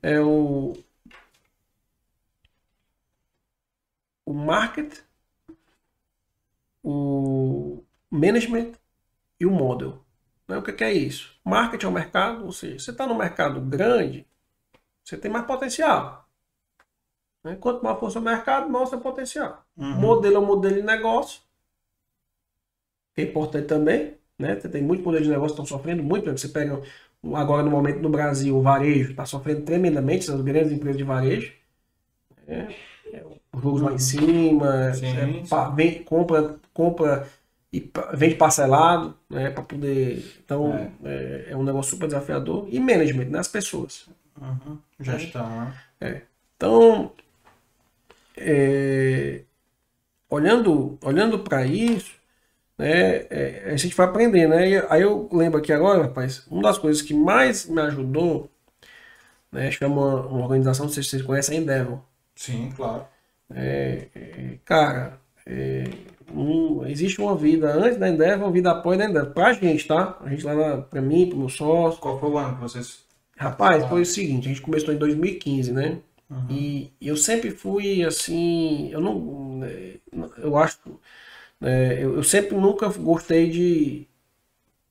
É 0.02 0.20
o 0.20 0.74
o 4.24 4.32
market, 4.32 5.00
o 6.82 7.82
management 8.10 8.72
e 9.38 9.46
o 9.46 9.50
model. 9.50 10.04
Né? 10.48 10.56
O 10.58 10.62
que 10.62 10.84
é 10.84 10.92
isso? 10.92 11.38
Market 11.44 11.82
é 11.82 11.88
o 11.88 11.92
mercado, 11.92 12.44
ou 12.44 12.52
seja, 12.52 12.78
você 12.78 12.90
está 12.90 13.06
no 13.06 13.14
mercado 13.14 13.60
grande, 13.60 14.26
você 15.02 15.16
tem 15.16 15.30
mais 15.30 15.46
potencial. 15.46 16.28
Né? 17.42 17.56
Quanto 17.56 17.84
mais 17.84 17.98
for 17.98 18.16
o 18.16 18.20
mercado, 18.20 18.70
maior 18.70 18.84
o 18.84 18.88
seu 18.88 19.00
potencial. 19.00 19.64
Uhum. 19.76 19.94
Modelo 19.94 20.36
é 20.36 20.38
um 20.38 20.46
modelo 20.46 20.76
de 20.76 20.82
negócio, 20.82 21.42
que 23.14 23.20
é 23.20 23.24
importante 23.24 23.66
também. 23.66 24.16
Né? 24.38 24.58
Você 24.58 24.68
tem 24.68 24.82
muitos 24.82 25.04
modelos 25.04 25.26
de 25.26 25.32
negócio 25.32 25.54
que 25.54 25.62
estão 25.62 25.78
sofrendo 25.78 26.02
muito. 26.02 26.30
Você 26.30 26.48
pega 26.48 26.82
agora 27.34 27.62
no 27.62 27.70
momento 27.70 28.00
no 28.00 28.08
Brasil, 28.08 28.56
o 28.56 28.62
varejo 28.62 29.10
está 29.10 29.24
sofrendo 29.24 29.62
tremendamente, 29.62 30.30
as 30.30 30.40
grandes 30.40 30.72
empresas 30.72 30.96
de 30.96 31.04
varejo. 31.04 31.52
Né? 32.46 32.74
Juros 33.60 33.80
lá 33.80 33.92
em 33.92 33.98
cima, 33.98 34.92
é, 34.92 35.74
vem, 35.74 36.02
compra, 36.02 36.56
compra 36.72 37.26
e 37.72 37.90
vende 38.14 38.36
parcelado, 38.36 39.16
né, 39.28 39.50
para 39.50 39.64
poder. 39.64 40.40
Então 40.44 40.72
é. 40.72 40.90
É, 41.04 41.46
é. 41.50 41.56
um 41.56 41.64
negócio 41.64 41.90
super 41.90 42.06
desafiador. 42.06 42.68
E 42.70 42.78
management, 42.78 43.26
né, 43.26 43.38
as 43.40 43.48
pessoas. 43.48 44.06
Uhum. 44.40 44.78
Gestão, 45.00 45.48
né? 45.48 45.74
É. 46.00 46.20
Então, 46.56 47.12
é, 48.36 49.40
olhando, 50.30 50.96
olhando 51.02 51.40
para 51.40 51.66
isso, 51.66 52.12
né, 52.78 53.26
é, 53.28 53.70
a 53.72 53.76
gente 53.76 53.94
vai 53.96 54.06
aprender, 54.06 54.48
né? 54.48 54.68
E 54.68 54.76
aí 54.88 55.02
eu 55.02 55.28
lembro 55.32 55.58
aqui 55.58 55.72
agora, 55.72 56.02
rapaz, 56.02 56.46
uma 56.48 56.62
das 56.62 56.78
coisas 56.78 57.02
que 57.02 57.12
mais 57.12 57.66
me 57.66 57.80
ajudou, 57.80 58.48
né, 59.50 59.70
chama 59.72 60.00
uma, 60.00 60.26
uma 60.26 60.42
organização, 60.42 60.86
não 60.86 60.92
sei 60.92 61.02
se 61.02 61.10
vocês 61.10 61.22
conhecem, 61.22 61.58
a 61.58 61.60
Endeavor. 61.60 62.00
Sim, 62.34 62.72
claro. 62.74 63.06
É, 63.54 64.08
é, 64.14 64.58
cara, 64.64 65.20
é, 65.46 65.84
um, 66.32 66.84
existe 66.86 67.20
uma 67.20 67.36
vida 67.36 67.72
antes 67.72 67.98
da 67.98 68.08
Endeavor, 68.08 68.46
uma 68.46 68.52
vida 68.52 68.70
após 68.70 68.98
da 68.98 69.04
Endeavor. 69.04 69.32
Pra 69.32 69.52
gente, 69.52 69.86
tá? 69.86 70.18
A 70.20 70.28
gente 70.30 70.44
lá, 70.44 70.54
na, 70.54 70.78
pra 70.78 71.00
mim, 71.00 71.28
pro 71.28 71.38
meu 71.38 71.48
sócio. 71.48 72.00
Qual 72.00 72.18
foi 72.18 72.30
o 72.30 72.38
ano 72.38 72.56
que 72.56 72.62
vocês. 72.62 73.04
Rapaz, 73.36 73.84
foi 73.86 74.02
o 74.02 74.06
seguinte: 74.06 74.46
a 74.46 74.48
gente 74.48 74.62
começou 74.62 74.94
em 74.94 74.98
2015, 74.98 75.72
né? 75.72 75.98
Uhum. 76.30 76.46
E 76.50 76.92
eu 77.00 77.16
sempre 77.16 77.50
fui 77.50 78.02
assim. 78.02 78.90
Eu 78.90 79.00
não. 79.00 79.60
Eu 80.38 80.56
acho. 80.56 80.78
É, 81.60 81.98
eu, 82.02 82.16
eu, 82.16 82.22
sempre 82.22 82.56
nunca 82.56 82.88
gostei 82.88 83.48
de 83.48 84.06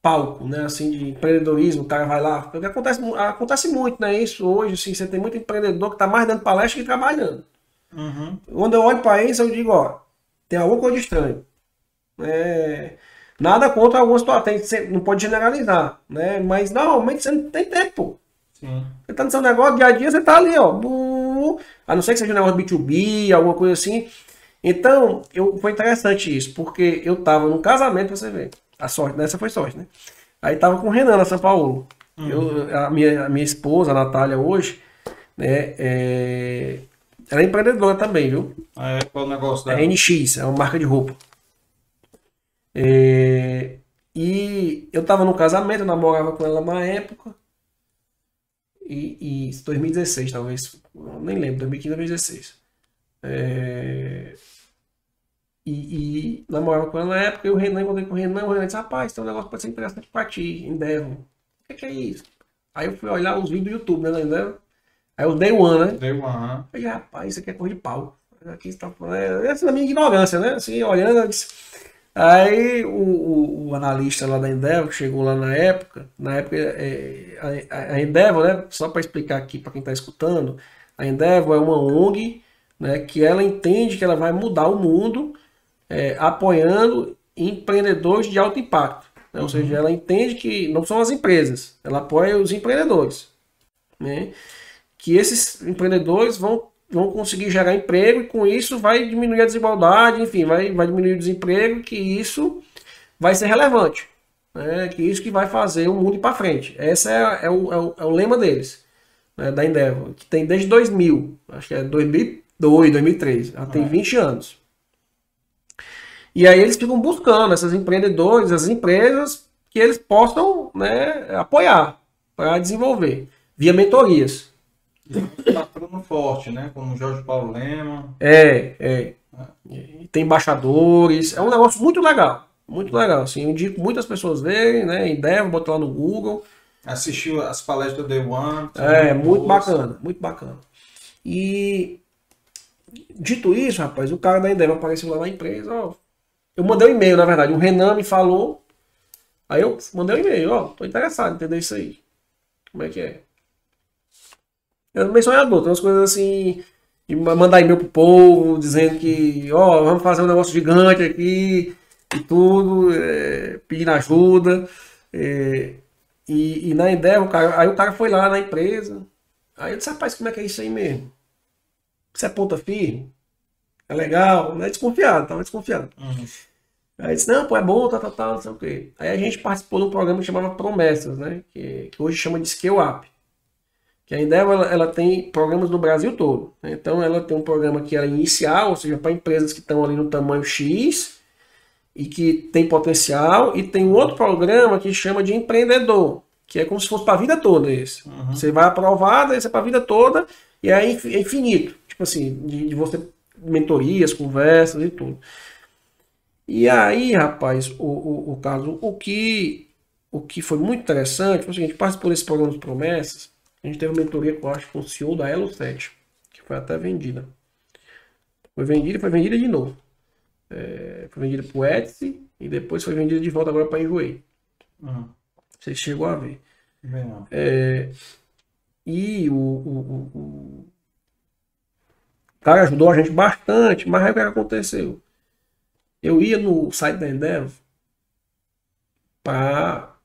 palco, 0.04 0.46
né? 0.46 0.66
Assim, 0.66 0.92
de 0.92 1.10
empreendedorismo, 1.12 1.84
o 1.84 1.88
cara 1.88 2.06
vai 2.06 2.22
lá. 2.22 2.42
Porque 2.42 2.68
acontece, 2.68 3.02
acontece 3.16 3.70
muito, 3.70 4.00
né? 4.02 4.22
Isso 4.22 4.46
hoje, 4.46 4.74
assim, 4.74 4.94
você 4.94 5.08
tem 5.08 5.20
muito 5.20 5.38
empreendedor 5.38 5.92
que 5.92 5.98
tá 5.98 6.06
mais 6.06 6.28
dando 6.28 6.42
palestra 6.42 6.82
que 6.82 6.86
trabalhando. 6.86 7.46
Uhum. 7.96 8.38
Quando 8.54 8.74
eu 8.74 8.84
olho 8.84 9.00
para 9.00 9.24
isso, 9.24 9.42
eu 9.42 9.50
digo, 9.50 9.72
ó, 9.72 10.00
tem 10.50 10.60
alguma 10.60 10.82
coisa 10.82 10.98
estranha. 10.98 11.38
É, 12.20 12.96
nada 13.40 13.70
contra 13.70 14.00
algumas 14.00 14.22
situações, 14.22 14.70
não 14.90 15.00
pode 15.00 15.22
generalizar, 15.22 16.02
né? 16.10 16.40
Mas 16.42 16.70
normalmente 16.70 17.24
você 17.24 17.32
não 17.32 17.50
tem 17.50 17.66
tempo. 17.66 18.20
Sim. 18.54 18.86
Você 19.06 19.14
tá 19.14 19.24
no 19.24 19.32
seu 19.32 19.42
negócio, 19.42 19.78
dia 19.78 19.88
a 19.88 19.92
dia 19.92 20.12
você 20.12 20.22
tá 20.22 20.38
ali, 20.38 20.58
ó. 20.58 20.82
A 21.88 21.96
não 21.96 22.02
ser 22.02 22.14
que 22.14 22.20
seja 22.20 22.34
um 22.34 22.36
negócio 22.36 22.58
B2B, 22.58 23.32
alguma 23.32 23.54
coisa 23.54 23.74
assim. 23.74 24.10
Então, 24.62 25.22
eu, 25.34 25.58
foi 25.58 25.72
interessante 25.72 26.36
isso, 26.36 26.54
porque 26.54 27.02
eu 27.06 27.18
tava 27.24 27.48
num 27.48 27.62
casamento, 27.62 28.16
você 28.16 28.30
vê. 28.30 28.50
A 28.80 28.88
sorte, 28.88 29.18
nessa 29.18 29.38
foi 29.38 29.50
sorte, 29.50 29.78
né? 29.78 29.88
Aí 30.42 30.58
tava 30.58 30.80
com 30.80 30.88
o 30.88 30.92
Renan 30.92 31.18
na 31.18 31.26
São 31.26 31.40
Paulo. 31.40 31.88
Uhum. 32.18 32.30
Eu, 32.30 32.78
a, 32.78 32.90
minha, 32.90 33.26
a 33.26 33.30
minha 33.30 33.44
esposa, 33.44 33.92
a 33.92 33.94
Natália, 33.94 34.38
hoje, 34.38 34.82
né, 35.38 35.74
é, 35.78 36.80
ela 37.30 37.42
é 37.42 37.46
empreendedora 37.46 37.98
também, 37.98 38.30
viu? 38.30 38.56
Ah, 38.76 38.98
é, 38.98 39.06
qual 39.06 39.26
o 39.26 39.30
negócio 39.30 39.66
dela? 39.66 39.80
É 39.80 39.86
NX, 39.86 40.38
é 40.38 40.46
uma 40.46 40.58
marca 40.58 40.78
de 40.78 40.86
roupa. 40.86 41.16
É, 42.76 43.78
e 44.16 44.90
eu 44.92 45.04
tava 45.04 45.26
no 45.26 45.34
casamento, 45.34 45.82
eu 45.82 45.86
namorava 45.86 46.34
com 46.34 46.46
ela 46.46 46.62
na 46.62 46.84
época. 46.84 47.34
E, 48.86 49.50
e 49.50 49.64
2016, 49.64 50.32
talvez. 50.32 50.76
Nem 51.22 51.40
lembro, 51.40 51.60
2015, 51.60 51.96
2016. 51.96 52.54
É, 53.24 54.36
e, 55.66 55.72
e 55.72 56.46
namorava 56.50 56.88
com 56.88 57.00
ela 57.00 57.16
na 57.16 57.22
época, 57.22 57.48
e 57.48 57.52
o 57.52 57.56
Renan, 57.56 57.82
encontrei 57.82 58.06
com 58.06 58.14
o 58.14 58.18
Renan, 58.18 58.44
o 58.46 58.54
Renan 58.54 58.66
disse, 58.66 58.78
rapaz, 58.78 59.14
tem 59.14 59.24
um 59.24 59.28
negócio 59.28 59.46
que 59.46 59.52
pode 59.52 59.62
ser 59.62 59.70
interessante 59.70 60.10
pra 60.12 60.26
ti, 60.26 60.66
Endeavor. 60.66 61.14
O 61.14 61.26
que, 61.68 61.74
que, 61.76 61.86
é 61.86 61.92
isso? 61.92 62.24
Aí 62.76 62.88
eu 62.88 62.98
fui 62.98 63.10
olhar 63.10 63.38
os 63.38 63.50
vídeos 63.50 63.66
do 63.66 63.80
YouTube, 63.80 64.10
né, 64.10 64.22
Endeavor. 64.22 64.58
Aí 65.18 65.26
o 65.26 65.36
Day 65.36 65.52
One, 65.52 65.86
né? 65.86 65.92
Day 65.94 66.12
One. 66.12 66.66
Aí, 66.74 66.86
rapaz, 66.86 67.30
isso 67.30 67.40
aqui 67.40 67.52
é 67.52 67.54
cor 67.54 67.70
de 67.70 67.76
pau. 67.76 68.20
Aqui 68.46 68.70
está 68.70 68.92
é, 69.14 69.48
essa 69.48 69.66
é 69.66 69.70
a 69.70 69.72
minha 69.72 69.86
ignorância, 69.86 70.40
né? 70.40 70.56
Assim, 70.56 70.84
olhando, 70.84 71.28
disse... 71.28 71.48
Aí 72.16 72.86
o, 72.86 72.92
o, 72.92 73.70
o, 73.70 73.76
analista 73.76 74.28
lá 74.28 74.38
da 74.38 74.48
Endeavor, 74.48 74.90
que 74.90 74.96
chegou 74.96 75.24
lá 75.24 75.36
na 75.36 75.56
época, 75.56 76.08
na 76.18 76.36
época 76.36 76.56
é, 76.58 77.66
a, 77.72 77.94
a 77.96 78.02
Endeavor, 78.02 78.44
né, 78.44 78.66
só 78.70 78.88
para 78.90 79.00
explicar 79.02 79.38
aqui 79.38 79.58
para 79.58 79.72
quem 79.72 79.80
está 79.80 79.92
escutando, 79.92 80.58
a 80.96 81.08
Endeavor 81.08 81.56
é 81.56 81.60
uma 81.60 81.76
ONG 81.76 82.44
né, 82.80 83.00
que 83.00 83.24
ela 83.26 83.42
entende 83.42 83.98
que 83.98 84.04
ela 84.04 84.16
vai 84.16 84.32
mudar 84.32 84.68
o 84.68 84.78
mundo 84.78 85.34
é, 85.94 86.16
apoiando 86.18 87.16
empreendedores 87.38 88.28
de 88.28 88.40
alto 88.40 88.58
impacto. 88.58 89.06
Né? 89.32 89.42
Ou 89.42 89.48
seja, 89.48 89.78
ela 89.78 89.92
entende 89.92 90.36
que 90.36 90.68
não 90.70 90.84
são 90.84 91.00
as 91.00 91.12
empresas, 91.12 91.78
ela 91.84 92.00
apoia 92.00 92.38
os 92.38 92.52
empreendedores. 92.52 93.30
Né? 94.00 94.34
Que 94.98 95.16
esses 95.18 95.62
empreendedores 95.62 96.38
vão, 96.38 96.68
vão 96.90 97.12
conseguir 97.12 97.52
gerar 97.52 97.76
emprego 97.76 98.22
e 98.22 98.28
com 98.28 98.48
isso 98.48 98.80
vai 98.80 99.08
diminuir 99.08 99.42
a 99.42 99.46
desigualdade, 99.46 100.22
enfim, 100.22 100.46
vai, 100.46 100.72
vai 100.72 100.88
diminuir 100.88 101.14
o 101.14 101.20
desemprego, 101.20 101.84
que 101.84 101.96
isso 101.96 102.64
vai 103.20 103.36
ser 103.36 103.46
relevante. 103.46 104.08
Né? 104.54 104.88
Que 104.88 105.04
isso 105.04 105.22
que 105.22 105.32
vai 105.32 105.48
fazer 105.48 105.88
o 105.88 105.94
mundo 105.94 106.16
ir 106.16 106.20
para 106.20 106.36
frente. 106.36 106.76
Esse 106.80 107.10
é, 107.10 107.40
é, 107.44 107.50
o, 107.50 107.72
é, 107.72 107.78
o, 107.78 107.96
é 108.00 108.06
o 108.06 108.10
lema 108.10 108.38
deles, 108.38 108.84
né? 109.38 109.52
da 109.52 109.64
Endeavor, 109.64 110.14
que 110.16 110.26
tem 110.26 110.46
desde 110.46 110.68
2000, 110.68 111.38
acho 111.50 111.68
que 111.68 111.76
é 111.76 111.84
2002, 111.84 112.92
2003, 112.92 113.54
ela 113.56 113.66
tem 113.68 113.88
20 113.88 114.18
anos. 114.18 114.63
E 116.36 116.48
aí 116.48 116.60
eles 116.60 116.76
ficam 116.76 117.00
buscando 117.00 117.54
esses 117.54 117.74
empreendedores, 117.74 118.52
essas 118.52 118.70
empresas 118.70 119.46
que 119.70 119.80
eles 119.80 119.98
possam 119.98 120.72
né, 120.74 121.28
apoiar 121.36 122.00
para 122.36 122.60
desenvolver, 122.60 123.28
via 123.58 123.74
mentorias. 123.74 124.52
Patrono 125.54 126.02
forte, 126.02 126.50
né? 126.50 126.72
Como 126.74 126.98
Jorge 126.98 127.24
Paulo 127.24 127.52
Lema. 127.52 128.16
É, 128.20 128.76
é. 128.80 129.14
é. 129.70 130.06
Tem 130.12 130.24
embaixadores. 130.24 131.36
É 131.36 131.42
um 131.42 131.50
negócio 131.50 131.82
muito 131.82 132.02
legal. 132.02 132.48
Muito 132.68 132.96
legal. 132.96 133.24
Assim, 133.24 133.44
eu 133.44 133.50
indico 133.50 133.82
muitas 133.82 134.06
pessoas 134.06 134.42
verem, 134.42 134.86
né? 134.86 135.08
Em 135.08 135.20
Dev, 135.20 135.50
botar 135.50 135.74
lá 135.74 135.80
no 135.80 135.94
Google. 135.94 136.44
Assistiu 136.86 137.42
as 137.42 137.62
palestras 137.62 137.98
do 137.98 138.08
Day 138.08 138.20
One. 138.20 138.70
É, 138.76 139.14
muito 139.14 139.46
bacana, 139.46 140.00
muito 140.02 140.20
bacana. 140.20 140.58
E 141.26 142.00
dito 143.16 143.54
isso, 143.54 143.82
rapaz, 143.82 144.12
o 144.12 144.18
cara 144.18 144.40
da 144.40 144.52
Endeavor 144.52 144.78
apareceu 144.78 145.10
lá 145.10 145.18
na 145.18 145.30
empresa, 145.30 145.74
ó, 145.74 145.94
eu 146.56 146.64
mandei 146.64 146.90
um 146.90 146.96
e-mail, 146.96 147.18
na 147.18 147.26
verdade. 147.26 147.54
O 147.54 147.58
Renan 147.58 147.96
me 147.96 148.04
falou. 148.04 148.64
Aí 149.50 149.62
eu 149.62 149.78
mandei 149.94 150.16
um 150.16 150.20
e-mail, 150.20 150.52
ó, 150.52 150.64
tô 150.70 150.86
interessado 150.86 151.34
em 151.34 151.36
entender 151.36 151.58
isso 151.58 151.76
aí. 151.76 152.00
Como 152.72 152.84
é 152.84 152.90
que 152.90 153.00
é? 153.02 153.22
Eu 154.94 155.12
meio 155.12 155.24
sonhador, 155.24 155.62
tem 155.62 155.70
umas 155.70 155.80
coisas 155.80 156.12
assim. 156.12 156.64
De 157.08 157.16
mandar 157.16 157.62
e-mail 157.62 157.78
pro 157.78 157.88
povo, 157.90 158.58
dizendo 158.60 159.00
que, 159.00 159.52
ó, 159.52 159.84
vamos 159.84 160.04
fazer 160.04 160.22
um 160.22 160.28
negócio 160.28 160.54
gigante 160.54 161.04
aqui 161.04 161.76
e 162.16 162.20
tudo, 162.22 162.94
é, 162.94 163.60
pedindo 163.68 163.92
ajuda. 163.92 164.70
É, 165.12 165.76
e, 166.28 166.70
e, 166.72 166.74
na 166.74 166.92
ideia, 166.92 167.22
o 167.22 167.30
cara, 167.30 167.60
aí 167.60 167.68
o 167.68 167.76
cara 167.76 167.92
foi 167.94 168.10
lá 168.10 168.30
na 168.30 168.40
empresa. 168.40 169.06
Aí 169.58 169.74
eu 169.74 169.78
disse, 169.78 169.90
rapaz, 169.90 170.16
como 170.16 170.30
é 170.30 170.32
que 170.32 170.40
é 170.40 170.46
isso 170.46 170.62
aí 170.62 170.70
mesmo? 170.70 171.12
Você 172.14 172.26
é 172.28 172.30
ponta 172.30 172.58
firme? 172.58 173.12
É 173.88 173.94
legal, 173.94 174.56
não 174.56 174.66
é 174.66 174.70
desconfiado, 174.70 175.28
tava 175.28 175.42
desconfiado. 175.42 175.90
Uhum. 176.00 176.26
Aí 176.98 177.16
disse, 177.16 177.28
não, 177.28 177.46
pô, 177.46 177.58
é 177.58 177.62
bom, 177.62 177.88
tá, 177.90 178.00
tá, 178.00 178.12
tá, 178.12 178.34
não 178.34 178.42
sei 178.42 178.52
o 178.52 178.56
quê. 178.56 178.92
Aí 179.00 179.10
a 179.10 179.18
gente 179.18 179.40
participou 179.40 179.80
de 179.80 179.86
um 179.88 179.90
programa 179.90 180.20
que 180.20 180.26
chamava 180.26 180.52
Promessas, 180.52 181.18
né? 181.18 181.44
Que, 181.52 181.90
que 181.92 182.02
hoje 182.02 182.18
chama 182.18 182.40
de 182.40 182.48
Scale 182.48 182.80
Up. 182.80 183.08
Que 184.06 184.14
a 184.14 184.22
Endeavor, 184.22 184.54
ela, 184.54 184.66
ela 184.66 184.88
tem 184.88 185.32
programas 185.32 185.70
no 185.70 185.78
Brasil 185.78 186.16
todo. 186.16 186.54
Né? 186.62 186.72
Então 186.74 187.02
ela 187.02 187.22
tem 187.22 187.36
um 187.36 187.42
programa 187.42 187.82
que 187.82 187.96
era 187.96 188.06
inicial, 188.06 188.70
ou 188.70 188.76
seja, 188.76 188.98
para 188.98 189.12
empresas 189.12 189.54
que 189.54 189.60
estão 189.60 189.84
ali 189.84 189.96
no 189.96 190.10
tamanho 190.10 190.44
X 190.44 191.18
e 191.96 192.06
que 192.06 192.34
tem 192.34 192.68
potencial, 192.68 193.56
e 193.56 193.64
tem 193.64 193.86
um 193.86 193.94
outro 193.94 194.16
programa 194.16 194.80
que 194.80 194.94
chama 194.94 195.22
de 195.22 195.34
empreendedor, 195.34 196.24
que 196.48 196.60
é 196.60 196.66
como 196.66 196.80
se 196.80 196.88
fosse 196.88 197.06
para 197.06 197.14
a 197.14 197.18
vida 197.18 197.38
toda 197.38 197.72
esse. 197.72 198.08
Uhum. 198.08 198.36
Você 198.36 198.52
vai 198.52 198.66
aprovado, 198.66 199.34
esse 199.34 199.46
é 199.46 199.50
para 199.50 199.60
a 199.60 199.64
vida 199.64 199.80
toda, 199.80 200.26
e 200.62 200.72
é 200.72 200.90
infinito. 200.90 201.76
Tipo 201.88 202.04
assim, 202.04 202.34
de, 202.48 202.70
de 202.70 202.76
você 202.76 203.00
mentorias, 203.44 204.14
conversas 204.14 204.84
e 204.84 204.90
tudo. 204.90 205.20
E 206.48 206.68
aí, 206.70 207.14
rapaz, 207.14 207.70
o, 207.80 207.84
o, 207.84 208.34
o 208.34 208.38
Carlos, 208.42 208.78
o 208.82 208.94
que, 208.98 209.70
o 210.12 210.22
que 210.22 210.42
foi 210.42 210.58
muito 210.58 210.82
interessante 210.82 211.44
foi 211.44 211.52
o 211.52 211.54
seguinte, 211.54 211.74
participou 211.76 212.10
desse 212.12 212.26
programa 212.26 212.52
de 212.52 212.60
promessas, 212.60 213.32
a 213.64 213.68
gente 213.68 213.80
teve 213.80 213.94
uma 213.94 214.04
mentoria 214.04 214.36
com, 214.40 214.50
acho, 214.50 214.70
com 214.72 214.80
o 214.80 214.88
CEO 214.88 215.16
da 215.16 215.30
Elo 215.30 215.52
7, 215.54 215.92
que 216.32 216.42
foi 216.42 216.58
até 216.58 216.78
vendida. 216.78 217.28
Foi 218.56 218.66
vendida 218.66 218.98
e 218.98 219.02
foi 219.02 219.10
vendida 219.10 219.38
de 219.38 219.48
novo. 219.48 219.76
É, 220.50 221.08
foi 221.12 221.24
vendida 221.24 221.44
para 221.44 221.60
o 221.60 221.66
Etsy 221.66 222.22
e 222.40 222.50
depois 222.50 222.84
foi 222.84 222.94
vendida 222.94 223.20
de 223.20 223.30
volta 223.30 223.50
agora 223.50 223.68
para 223.68 223.80
a 223.80 223.82
Enjoei. 223.82 224.22
Uhum. 224.82 225.10
Você 225.60 225.74
chegou 225.76 226.06
a 226.08 226.16
ver. 226.16 226.42
É, 227.32 227.92
e 228.86 229.30
o, 229.30 229.36
o, 229.36 230.12
o, 230.14 230.63
cara 232.44 232.64
ajudou 232.64 232.92
a 232.92 232.96
gente 232.96 233.10
bastante, 233.12 233.88
mas 233.90 234.04
aí 234.04 234.12
o 234.12 234.14
que 234.14 234.20
aconteceu? 234.20 235.02
Eu 236.04 236.22
ia 236.22 236.38
no 236.38 236.72
site 236.72 236.98
da 237.00 237.10
Endeavor 237.10 237.52
para 239.24 239.98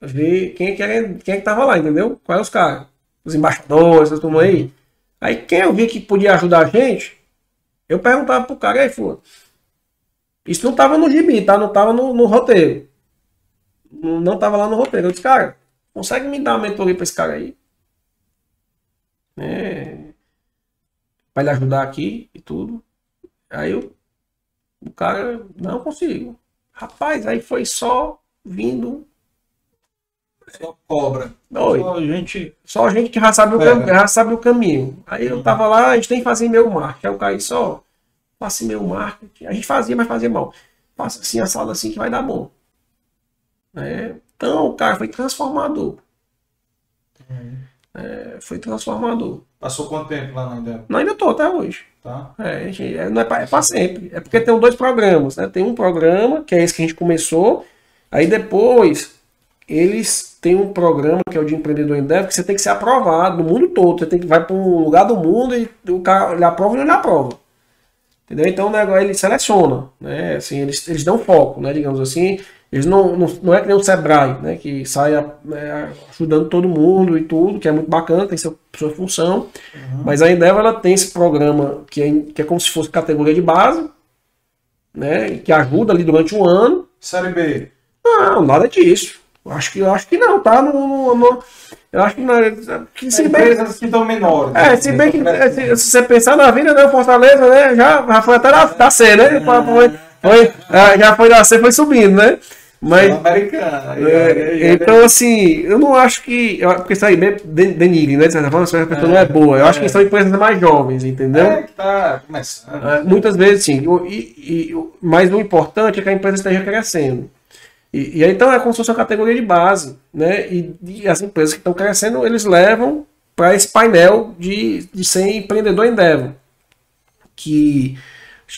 ver 0.00 0.50
quem 0.54 0.68
é 0.68 0.74
que 0.76 0.82
era, 0.82 1.14
quem 1.14 1.34
é 1.34 1.36
que 1.38 1.44
tava 1.44 1.64
lá, 1.64 1.78
entendeu? 1.78 2.20
Quais 2.24 2.42
os 2.42 2.48
caras? 2.48 2.86
Os 3.24 3.34
embaixadores, 3.34 4.10
essa 4.12 4.20
turma 4.20 4.42
aí. 4.42 4.72
Aí 5.20 5.36
quem 5.36 5.60
eu 5.60 5.72
vi 5.72 5.86
que 5.86 6.00
podia 6.00 6.34
ajudar 6.34 6.60
a 6.60 6.64
gente, 6.66 7.16
eu 7.88 7.98
perguntava 8.00 8.46
pro 8.46 8.56
cara, 8.56 8.82
aí 8.82 8.90
fulano. 8.90 9.22
Isso 10.46 10.64
não 10.66 10.74
tava 10.74 10.96
no 10.98 11.10
gibi, 11.10 11.44
tá? 11.44 11.58
Não 11.58 11.72
tava 11.72 11.92
no, 11.92 12.12
no 12.14 12.26
roteiro. 12.26 12.88
Não, 13.90 14.20
não 14.20 14.38
tava 14.38 14.56
lá 14.56 14.68
no 14.68 14.76
roteiro. 14.76 15.06
Eu 15.08 15.10
disse, 15.12 15.22
cara, 15.22 15.56
consegue 15.94 16.26
me 16.28 16.40
dar 16.40 16.56
uma 16.56 16.68
mentoria 16.68 16.94
pra 16.94 17.04
esse 17.04 17.14
cara 17.14 17.34
aí? 17.34 17.56
É, 19.36 20.01
para 21.32 21.44
lhe 21.44 21.50
ajudar 21.50 21.82
aqui 21.82 22.30
e 22.34 22.40
tudo. 22.40 22.82
Aí 23.50 23.72
eu, 23.72 23.94
o 24.80 24.90
cara, 24.90 25.44
não 25.56 25.80
consigo. 25.80 26.38
Rapaz, 26.72 27.26
aí 27.26 27.40
foi 27.40 27.64
só 27.64 28.20
vindo. 28.44 29.06
Só 30.48 30.76
cobra. 30.86 31.32
Oi. 31.54 31.80
Só 31.80 32.00
gente. 32.00 32.56
Só 32.64 32.90
gente 32.90 33.10
que 33.10 33.20
já 33.20 33.32
sabe, 33.32 33.54
o 33.54 33.58
cam... 33.58 33.86
já 33.86 34.06
sabe 34.06 34.34
o 34.34 34.38
caminho. 34.38 35.02
Aí 35.06 35.26
eu 35.26 35.42
tava 35.42 35.66
lá, 35.66 35.90
a 35.90 35.94
gente 35.96 36.08
tem 36.08 36.18
que 36.18 36.24
fazer 36.24 36.48
meu 36.48 36.68
marketing. 36.70 37.06
Aí 37.06 37.14
o 37.14 37.18
cara 37.18 37.40
só, 37.40 37.82
faça 38.38 38.64
meu 38.64 38.82
marketing. 38.82 39.46
A 39.46 39.52
gente 39.52 39.66
fazia, 39.66 39.96
mas 39.96 40.08
fazia 40.08 40.28
mal. 40.28 40.52
Faça 40.96 41.20
assim 41.20 41.40
a 41.40 41.46
sala 41.46 41.72
assim 41.72 41.90
que 41.90 41.98
vai 41.98 42.10
dar 42.10 42.22
bom. 42.22 42.50
É, 43.74 44.14
então 44.36 44.66
o 44.66 44.74
cara 44.74 44.96
foi 44.96 45.08
transformador. 45.08 45.98
Uhum. 47.30 47.58
É, 47.94 48.38
foi 48.40 48.58
transformador. 48.58 49.42
Passou 49.62 49.86
quanto 49.86 50.08
tempo 50.08 50.34
lá 50.34 50.50
na 50.50 50.56
Endeavor? 50.56 50.82
Não, 50.88 50.98
ainda 50.98 51.12
estou 51.12 51.30
até 51.30 51.48
hoje. 51.48 51.84
Tá. 52.02 52.32
É, 52.36 52.64
gente, 52.72 52.98
é, 52.98 53.08
não 53.08 53.22
é 53.22 53.24
para 53.24 53.44
é 53.44 53.62
sempre. 53.62 54.10
É 54.12 54.18
porque 54.18 54.40
tem 54.40 54.58
dois 54.58 54.74
programas, 54.74 55.36
né? 55.36 55.46
Tem 55.46 55.62
um 55.62 55.72
programa, 55.72 56.42
que 56.42 56.52
é 56.52 56.64
esse 56.64 56.74
que 56.74 56.82
a 56.82 56.84
gente 56.84 56.96
começou, 56.96 57.64
aí 58.10 58.26
depois 58.26 59.14
eles 59.68 60.36
têm 60.40 60.56
um 60.56 60.72
programa 60.72 61.20
que 61.30 61.38
é 61.38 61.40
o 61.40 61.44
de 61.44 61.54
empreendedor 61.54 61.96
Endeavor, 61.96 62.26
que 62.26 62.34
você 62.34 62.42
tem 62.42 62.56
que 62.56 62.60
ser 62.60 62.70
aprovado 62.70 63.40
no 63.40 63.48
mundo 63.48 63.68
todo. 63.68 64.00
Você 64.00 64.06
tem 64.06 64.18
que 64.18 64.26
vai 64.26 64.44
para 64.44 64.56
um 64.56 64.80
lugar 64.80 65.04
do 65.04 65.16
mundo 65.16 65.54
e 65.54 65.70
o 65.88 66.00
cara 66.00 66.34
ele 66.34 66.42
aprova 66.42 66.76
ou 66.76 66.84
não 66.84 66.94
aprova. 66.94 67.38
Entendeu? 68.24 68.46
Então 68.48 68.66
o 68.66 68.70
negócio 68.70 69.00
ele 69.00 69.14
seleciona, 69.14 69.84
né? 70.00 70.34
Assim, 70.34 70.58
eles, 70.58 70.88
eles 70.88 71.04
dão 71.04 71.20
foco, 71.20 71.60
né? 71.60 71.72
Digamos 71.72 72.00
assim. 72.00 72.40
Eles 72.72 72.86
não, 72.86 73.14
não, 73.14 73.26
não 73.42 73.52
é 73.52 73.60
que 73.60 73.66
nem 73.66 73.76
o 73.76 73.82
Sebrae, 73.82 74.40
né? 74.40 74.56
Que 74.56 74.86
sai 74.86 75.14
é, 75.14 75.88
ajudando 76.08 76.48
todo 76.48 76.66
mundo 76.66 77.18
e 77.18 77.24
tudo, 77.24 77.60
que 77.60 77.68
é 77.68 77.72
muito 77.72 77.90
bacana, 77.90 78.26
tem 78.26 78.38
sua, 78.38 78.54
sua 78.74 78.88
função. 78.88 79.48
Uhum. 79.74 80.02
Mas 80.06 80.22
a 80.22 80.30
Endeavor 80.30 80.60
ela 80.60 80.80
tem 80.80 80.94
esse 80.94 81.12
programa 81.12 81.84
que 81.90 82.02
é, 82.02 82.10
que 82.34 82.40
é 82.40 82.44
como 82.46 82.58
se 82.58 82.70
fosse 82.70 82.88
categoria 82.88 83.34
de 83.34 83.42
base, 83.42 83.90
né? 84.94 85.36
Que 85.36 85.52
ajuda 85.52 85.92
ali 85.92 86.02
durante 86.02 86.34
um 86.34 86.46
ano. 86.46 86.88
Série 86.98 87.28
B. 87.28 87.68
Não, 88.02 88.40
nada 88.42 88.66
disso. 88.66 89.20
Acho 89.44 89.72
que, 89.72 89.84
acho 89.84 90.08
que 90.08 90.16
não, 90.16 90.40
tá? 90.40 90.62
No, 90.62 90.72
no, 90.72 91.14
no 91.14 91.44
eu 91.92 92.02
acho 92.02 92.14
que 92.14 92.22
não. 92.22 92.36
Que 92.94 93.10
se 93.10 93.24
Empresas 93.24 93.68
bem, 93.68 93.78
que 93.78 93.84
estão 93.84 94.02
menores. 94.02 94.54
É, 94.54 94.76
se 94.76 94.92
bem 94.92 95.10
que 95.10 95.18
se, 95.18 95.76
se, 95.76 95.90
você 95.90 96.02
pensar 96.02 96.38
na 96.38 96.50
vida, 96.50 96.72
né? 96.72 96.88
Fortaleza, 96.88 97.46
né? 97.50 97.76
Já, 97.76 98.06
já 98.06 98.22
foi 98.22 98.36
até 98.36 98.50
na, 98.50 98.64
da 98.64 98.90
C, 98.90 99.14
né? 99.14 99.40
Foi, 99.40 99.90
foi, 100.22 100.52
já 100.98 101.14
foi 101.14 101.28
da 101.28 101.44
C, 101.44 101.58
foi 101.58 101.70
subindo, 101.70 102.16
né? 102.16 102.38
Mas, 102.84 103.12
americana. 103.12 103.94
É, 103.96 104.72
então, 104.72 105.04
assim, 105.04 105.60
eu 105.60 105.78
não 105.78 105.94
acho 105.94 106.24
que. 106.24 106.58
Porque 106.78 106.94
isso 106.94 107.06
aí 107.06 107.14
é 107.14 107.36
denigre, 107.44 108.16
né? 108.16 108.26
De 108.26 108.32
certa 108.32 108.50
forma, 108.50 108.64
a 108.64 108.86
pessoa 108.86 109.08
não 109.08 109.16
é 109.16 109.24
boa. 109.24 109.58
Eu 109.58 109.66
acho 109.66 109.80
que 109.80 109.88
são 109.88 110.02
empresas 110.02 110.32
mais 110.32 110.60
jovens, 110.60 111.04
entendeu? 111.04 111.46
É, 111.46 111.62
que 111.62 111.72
tá 111.74 112.20
começando. 112.26 112.88
É, 112.88 113.04
muitas 113.04 113.36
vezes, 113.36 113.64
sim. 113.64 113.84
E, 114.08 114.16
e, 114.72 114.76
mas 115.00 115.32
o 115.32 115.38
importante 115.38 116.00
é 116.00 116.02
que 116.02 116.08
a 116.08 116.12
empresa 116.12 116.38
esteja 116.38 116.60
crescendo. 116.62 117.30
E, 117.92 118.18
e 118.18 118.24
aí, 118.24 118.32
então, 118.32 118.52
é 118.52 118.58
como 118.58 118.72
se 118.72 118.78
fosse 118.78 118.90
uma 118.90 118.96
categoria 118.96 119.36
de 119.36 119.42
base, 119.42 119.96
né? 120.12 120.48
E, 120.48 120.74
e 120.84 121.08
as 121.08 121.22
empresas 121.22 121.54
que 121.54 121.60
estão 121.60 121.72
crescendo, 121.72 122.26
eles 122.26 122.44
levam 122.44 123.06
para 123.36 123.54
esse 123.54 123.68
painel 123.68 124.34
de, 124.36 124.88
de 124.92 125.04
ser 125.04 125.28
empreendedor 125.28 125.86
Endeavor. 125.86 126.32
Que 127.36 127.96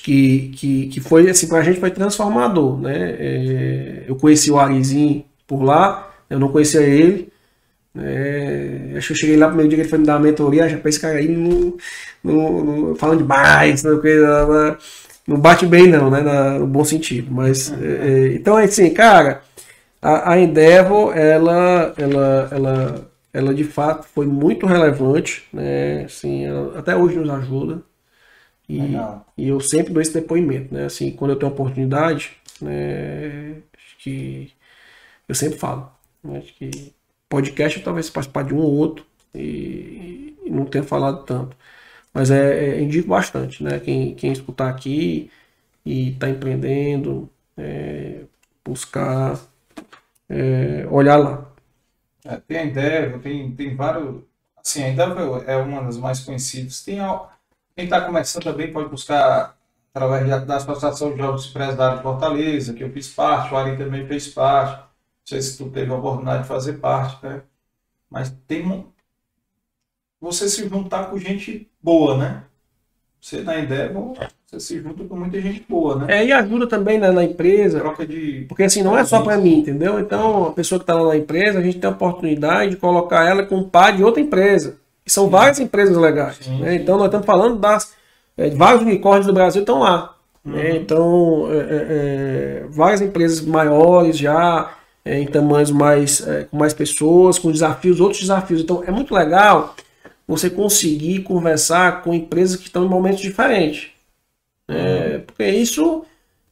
que, 0.02 0.48
que, 0.56 0.86
que 0.88 1.00
foi 1.00 1.28
assim, 1.28 1.46
para 1.46 1.58
a 1.58 1.62
gente 1.62 1.80
foi 1.80 1.90
transformador. 1.90 2.80
Né? 2.80 3.16
É, 3.18 4.04
eu 4.08 4.16
conheci 4.16 4.50
o 4.50 4.58
Arizinho 4.58 5.24
por 5.46 5.62
lá, 5.62 6.12
eu 6.28 6.38
não 6.38 6.48
conhecia 6.48 6.82
ele. 6.82 7.32
É, 7.96 8.94
acho 8.96 9.08
que 9.08 9.12
eu 9.12 9.16
cheguei 9.16 9.36
lá 9.36 9.46
primeiro 9.46 9.68
dia 9.68 9.78
que 9.78 9.82
ele 9.82 9.88
foi 9.88 9.98
me 10.00 10.06
dar 10.06 10.14
uma 10.14 10.20
mentoria, 10.20 10.68
já 10.68 10.76
pensei, 10.78 11.00
cara 11.00 11.18
aí 11.18 11.28
no, 11.28 11.76
no, 12.24 12.64
no, 12.64 12.96
falando 12.96 13.18
demais, 13.18 13.84
não, 13.84 14.00
não 15.28 15.38
bate 15.38 15.64
bem 15.64 15.86
não, 15.86 16.10
né? 16.10 16.20
No 16.58 16.66
bom 16.66 16.84
sentido. 16.84 17.32
Mas 17.32 17.72
é, 17.72 18.32
é, 18.32 18.34
então 18.34 18.56
assim, 18.56 18.90
cara, 18.92 19.42
a, 20.02 20.32
a 20.32 20.38
Endeavor, 20.38 21.16
ela, 21.16 21.94
ela, 21.96 22.48
ela, 22.50 23.10
ela 23.32 23.54
de 23.54 23.64
fato 23.64 24.06
foi 24.14 24.26
muito 24.26 24.66
relevante, 24.66 25.44
né? 25.52 26.04
Assim, 26.04 26.44
ela, 26.46 26.78
até 26.78 26.96
hoje 26.96 27.16
nos 27.16 27.30
ajuda. 27.30 27.82
E, 28.68 28.78
e, 29.36 29.48
eu 29.48 29.60
sempre 29.60 29.92
dou 29.92 30.00
esse 30.00 30.14
depoimento, 30.14 30.72
né? 30.72 30.86
Assim, 30.86 31.10
quando 31.10 31.32
eu 31.32 31.38
tenho 31.38 31.52
oportunidade, 31.52 32.32
né? 32.60 33.56
Acho 33.76 33.98
que 33.98 34.52
eu 35.28 35.34
sempre 35.34 35.58
falo. 35.58 35.90
Né? 36.22 36.38
Acho 36.38 36.54
que 36.54 36.94
podcast 37.28 37.78
eu 37.78 37.84
talvez 37.84 38.08
participar 38.10 38.44
de 38.44 38.54
um 38.54 38.58
ou 38.58 38.72
outro 38.74 39.04
e, 39.34 40.36
e 40.44 40.50
não 40.50 40.64
tenha 40.64 40.84
falado 40.84 41.24
tanto. 41.24 41.56
Mas 42.12 42.30
é, 42.30 42.76
é, 42.76 42.80
indico 42.80 43.08
bastante, 43.08 43.62
né? 43.62 43.80
Quem, 43.80 44.14
quem 44.14 44.32
escutar 44.32 44.68
aqui 44.70 45.30
e 45.84 46.10
está 46.10 46.30
empreendendo, 46.30 47.28
é, 47.56 48.20
buscar 48.64 49.38
é, 50.28 50.86
olhar 50.90 51.16
lá. 51.16 51.50
É, 52.24 52.36
tem 52.36 52.58
a 52.58 52.64
Endeavor, 52.64 53.20
tem, 53.20 53.50
tem 53.52 53.76
vários. 53.76 54.22
Assim, 54.56 54.82
a 54.82 54.88
Endeavor 54.88 55.44
é 55.46 55.56
uma 55.56 55.82
das 55.82 55.98
mais 55.98 56.20
conhecidas. 56.20 56.82
Tem 56.82 57.00
quem 57.76 57.84
está 57.84 58.00
começando 58.00 58.44
também 58.44 58.72
pode 58.72 58.88
buscar 58.88 59.56
através 59.92 60.46
da 60.46 60.56
Associação 60.56 61.12
de 61.12 61.18
Jovens 61.18 61.46
Empresários 61.46 61.98
de 61.98 62.02
Fortaleza, 62.02 62.74
que 62.74 62.82
eu 62.82 62.90
fiz 62.90 63.08
parte, 63.08 63.52
o 63.52 63.56
Ari 63.56 63.76
também 63.76 64.06
fez 64.06 64.28
parte. 64.28 64.78
Não 64.78 64.86
sei 65.24 65.40
se 65.40 65.56
tu 65.56 65.70
teve 65.70 65.90
a 65.90 65.96
oportunidade 65.96 66.42
de 66.42 66.48
fazer 66.48 66.74
parte, 66.74 67.24
né? 67.24 67.42
Mas 68.10 68.30
tem 68.46 68.66
um... 68.66 68.84
você 70.20 70.48
se 70.48 70.68
juntar 70.68 71.10
com 71.10 71.18
gente 71.18 71.68
boa, 71.82 72.16
né? 72.18 72.44
Você 73.20 73.40
na 73.40 73.56
ideia, 73.56 73.90
você 74.46 74.60
se 74.60 74.82
junta 74.82 75.02
com 75.04 75.16
muita 75.16 75.40
gente 75.40 75.64
boa, 75.68 75.96
né? 75.96 76.20
É, 76.20 76.26
e 76.26 76.32
ajuda 76.32 76.66
também 76.66 76.98
né, 76.98 77.10
na 77.10 77.24
empresa. 77.24 77.80
Troca 77.80 78.06
de. 78.06 78.44
Porque 78.48 78.64
assim, 78.64 78.82
não 78.82 78.98
é 78.98 79.04
só 79.04 79.22
para 79.22 79.38
mim, 79.38 79.60
entendeu? 79.60 79.98
Então, 79.98 80.48
a 80.48 80.52
pessoa 80.52 80.78
que 80.78 80.82
está 80.82 80.94
lá 80.94 81.08
na 81.08 81.16
empresa, 81.16 81.58
a 81.58 81.62
gente 81.62 81.78
tem 81.78 81.88
a 81.88 81.92
oportunidade 81.92 82.72
de 82.72 82.76
colocar 82.76 83.26
ela 83.26 83.46
com 83.46 83.56
um 83.56 83.68
par 83.68 83.96
de 83.96 84.04
outra 84.04 84.20
empresa. 84.20 84.76
E 85.06 85.10
são 85.10 85.28
várias 85.28 85.58
empresas 85.58 85.96
legais. 85.96 86.36
Sim, 86.40 86.60
né? 86.60 86.76
Então 86.76 86.96
nós 86.96 87.06
estamos 87.06 87.26
falando 87.26 87.58
das. 87.58 87.92
É, 88.36 88.50
vários 88.50 88.82
unicórnios 88.82 89.26
do 89.26 89.32
Brasil 89.32 89.60
estão 89.60 89.80
lá. 89.80 90.16
Né? 90.44 90.52
Uhum. 90.52 90.62
Né? 90.62 90.76
Então, 90.76 91.48
é, 91.50 91.56
é, 91.56 91.62
é, 91.62 92.66
várias 92.68 93.00
empresas 93.00 93.40
maiores 93.42 94.18
já, 94.18 94.74
é, 95.04 95.20
em 95.20 95.26
tamanhos 95.26 95.70
mais. 95.70 96.26
Com 96.50 96.56
mais 96.56 96.72
pessoas, 96.72 97.38
com 97.38 97.52
desafios, 97.52 98.00
outros 98.00 98.20
desafios. 98.20 98.60
Então 98.60 98.82
é 98.86 98.90
muito 98.90 99.14
legal 99.14 99.74
você 100.26 100.48
conseguir 100.48 101.22
conversar 101.22 102.02
com 102.02 102.14
empresas 102.14 102.56
que 102.56 102.66
estão 102.66 102.84
em 102.84 102.88
momentos 102.88 103.20
diferentes. 103.20 103.88
Né? 104.66 105.16
Uhum. 105.16 105.20
Porque 105.20 105.46
isso 105.48 106.04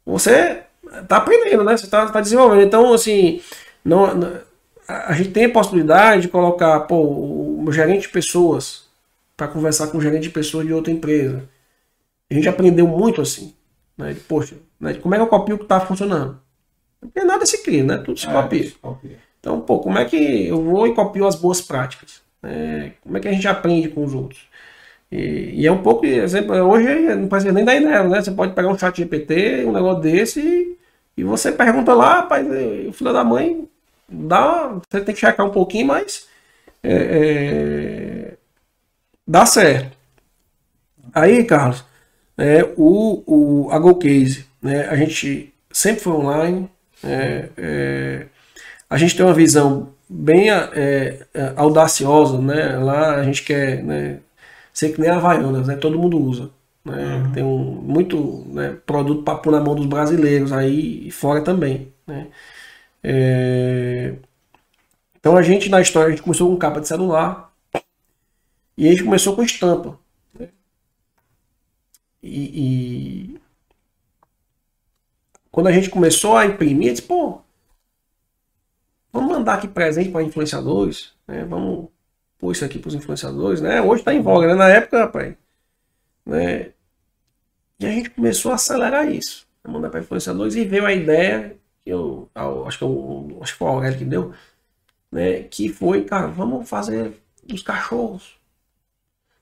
você 0.04 0.62
está 1.00 1.16
aprendendo, 1.16 1.64
né? 1.64 1.76
Você 1.76 1.84
está 1.84 2.06
tá 2.06 2.20
desenvolvendo. 2.20 2.62
Então, 2.62 2.92
assim, 2.92 3.40
não, 3.84 4.14
não 4.14 4.51
a 5.06 5.12
gente 5.12 5.30
tem 5.30 5.46
a 5.46 5.50
possibilidade 5.50 6.22
de 6.22 6.28
colocar 6.28 6.80
pô, 6.80 6.96
o 6.96 7.72
gerente 7.72 8.02
de 8.02 8.08
pessoas 8.08 8.88
para 9.36 9.48
conversar 9.48 9.88
com 9.88 9.98
o 9.98 10.00
gerente 10.00 10.24
de 10.24 10.30
pessoas 10.30 10.66
de 10.66 10.72
outra 10.72 10.92
empresa. 10.92 11.48
A 12.30 12.34
gente 12.34 12.48
aprendeu 12.48 12.86
muito 12.86 13.20
assim. 13.20 13.54
Né? 13.96 14.16
Poxa, 14.28 14.56
né? 14.78 14.94
como 14.94 15.14
é 15.14 15.18
que 15.18 15.22
eu 15.22 15.28
copio 15.28 15.54
o 15.54 15.58
que 15.58 15.64
está 15.64 15.80
funcionando? 15.80 16.40
Porque 17.00 17.24
nada 17.24 17.44
se 17.44 17.62
cria, 17.62 17.82
né? 17.82 17.98
Tudo 17.98 18.18
se 18.18 18.26
é, 18.26 18.32
copia. 18.32 18.64
Se 18.64 18.74
copia. 18.76 19.18
Então, 19.40 19.60
pô, 19.60 19.80
como 19.80 19.98
é 19.98 20.04
que 20.04 20.46
eu 20.46 20.62
vou 20.62 20.86
e 20.86 20.94
copio 20.94 21.26
as 21.26 21.34
boas 21.34 21.60
práticas? 21.60 22.22
É, 22.42 22.92
como 23.02 23.16
é 23.16 23.20
que 23.20 23.28
a 23.28 23.32
gente 23.32 23.48
aprende 23.48 23.88
com 23.88 24.04
os 24.04 24.14
outros? 24.14 24.40
E, 25.10 25.60
e 25.60 25.66
é 25.66 25.72
um 25.72 25.82
pouco, 25.82 26.06
exemplo, 26.06 26.54
hoje 26.54 26.88
não 27.16 27.28
precisa 27.28 27.52
nem 27.52 27.64
dar 27.64 27.74
ideia, 27.74 28.04
né? 28.04 28.22
Você 28.22 28.30
pode 28.30 28.54
pegar 28.54 28.68
um 28.68 28.78
chat 28.78 28.96
GPT, 28.96 29.64
um 29.66 29.72
negócio 29.72 30.00
desse, 30.00 30.40
e, 30.40 30.78
e 31.16 31.24
você 31.24 31.50
pergunta 31.50 31.92
lá, 31.92 32.20
rapaz, 32.20 32.46
o 32.88 32.92
filho 32.92 33.12
da 33.12 33.24
mãe 33.24 33.68
dá, 34.08 34.78
você 34.90 35.00
tem 35.00 35.14
que 35.14 35.20
checar 35.20 35.46
um 35.46 35.50
pouquinho, 35.50 35.86
mas 35.86 36.26
é, 36.82 36.94
é, 36.94 38.34
dá 39.26 39.46
certo. 39.46 39.96
Aí, 41.14 41.44
Carlos, 41.44 41.84
é, 42.36 42.64
o, 42.76 43.22
o, 43.26 43.70
a 43.70 43.78
GoCase, 43.78 44.46
né, 44.60 44.88
a 44.88 44.96
gente 44.96 45.52
sempre 45.70 46.02
foi 46.02 46.12
online, 46.12 46.70
é, 47.04 47.48
é, 47.56 48.26
a 48.88 48.96
gente 48.96 49.16
tem 49.16 49.24
uma 49.24 49.34
visão 49.34 49.90
bem 50.08 50.50
é, 50.50 51.26
audaciosa, 51.56 52.38
né, 52.38 52.76
lá 52.78 53.16
a 53.16 53.24
gente 53.24 53.42
quer 53.42 53.82
né, 53.82 54.18
ser 54.72 54.92
que 54.92 55.00
nem 55.00 55.10
a 55.10 55.16
Havaianas, 55.16 55.66
né, 55.66 55.76
todo 55.76 55.98
mundo 55.98 56.18
usa. 56.18 56.50
Né, 56.84 56.94
uhum. 56.94 57.32
Tem 57.32 57.42
um, 57.44 57.58
muito 57.58 58.44
né, 58.48 58.76
produto 58.84 59.22
para 59.22 59.38
pôr 59.38 59.52
na 59.52 59.60
mão 59.60 59.74
dos 59.74 59.86
brasileiros 59.86 60.52
aí 60.52 61.06
e 61.06 61.10
fora 61.10 61.40
também. 61.42 61.92
Né. 62.06 62.26
É... 63.02 64.14
Então 65.18 65.36
a 65.36 65.42
gente 65.42 65.68
na 65.68 65.80
história 65.80 66.08
a 66.08 66.10
gente 66.10 66.22
começou 66.22 66.50
com 66.50 66.56
capa 66.56 66.80
de 66.80 66.88
celular 66.88 67.52
e 68.76 68.88
a 68.88 68.90
gente 68.90 69.04
começou 69.04 69.34
com 69.36 69.42
estampa. 69.42 69.98
Né? 70.38 70.48
E, 72.22 73.34
e, 73.34 73.40
quando 75.50 75.66
a 75.66 75.72
gente 75.72 75.90
começou 75.90 76.36
a 76.36 76.46
imprimir, 76.46 76.88
eu 76.88 76.94
disse, 76.94 77.06
pô, 77.06 77.40
vamos 79.12 79.30
mandar 79.30 79.54
aqui 79.54 79.68
presente 79.68 80.10
para 80.10 80.22
influenciadores, 80.22 81.12
né? 81.28 81.44
Vamos 81.44 81.88
pôr 82.38 82.52
isso 82.52 82.64
aqui 82.64 82.78
para 82.78 82.88
os 82.88 82.94
influenciadores, 82.94 83.60
né? 83.60 83.80
Hoje 83.82 84.00
está 84.00 84.14
em 84.14 84.22
voga, 84.22 84.48
né? 84.48 84.54
Na 84.54 84.68
época, 84.68 85.00
rapaz, 85.00 85.36
né? 86.24 86.72
E 87.78 87.86
a 87.86 87.90
gente 87.90 88.10
começou 88.10 88.52
a 88.52 88.54
acelerar 88.54 89.08
isso, 89.10 89.46
mandar 89.68 89.90
para 89.90 90.00
influenciadores 90.00 90.54
e 90.54 90.64
veio 90.64 90.86
a 90.86 90.92
ideia 90.92 91.56
eu, 91.84 92.30
acho 92.66 92.78
que 92.78 92.84
eu, 92.84 93.38
acho 93.42 93.52
que 93.52 93.58
foi 93.58 93.68
o 93.68 93.70
Aurélio 93.70 93.98
que 93.98 94.04
deu, 94.04 94.34
né, 95.10 95.42
que 95.44 95.68
foi, 95.68 96.04
cara, 96.04 96.26
vamos 96.28 96.68
fazer 96.68 97.20
os 97.52 97.62
cachorros. 97.62 98.36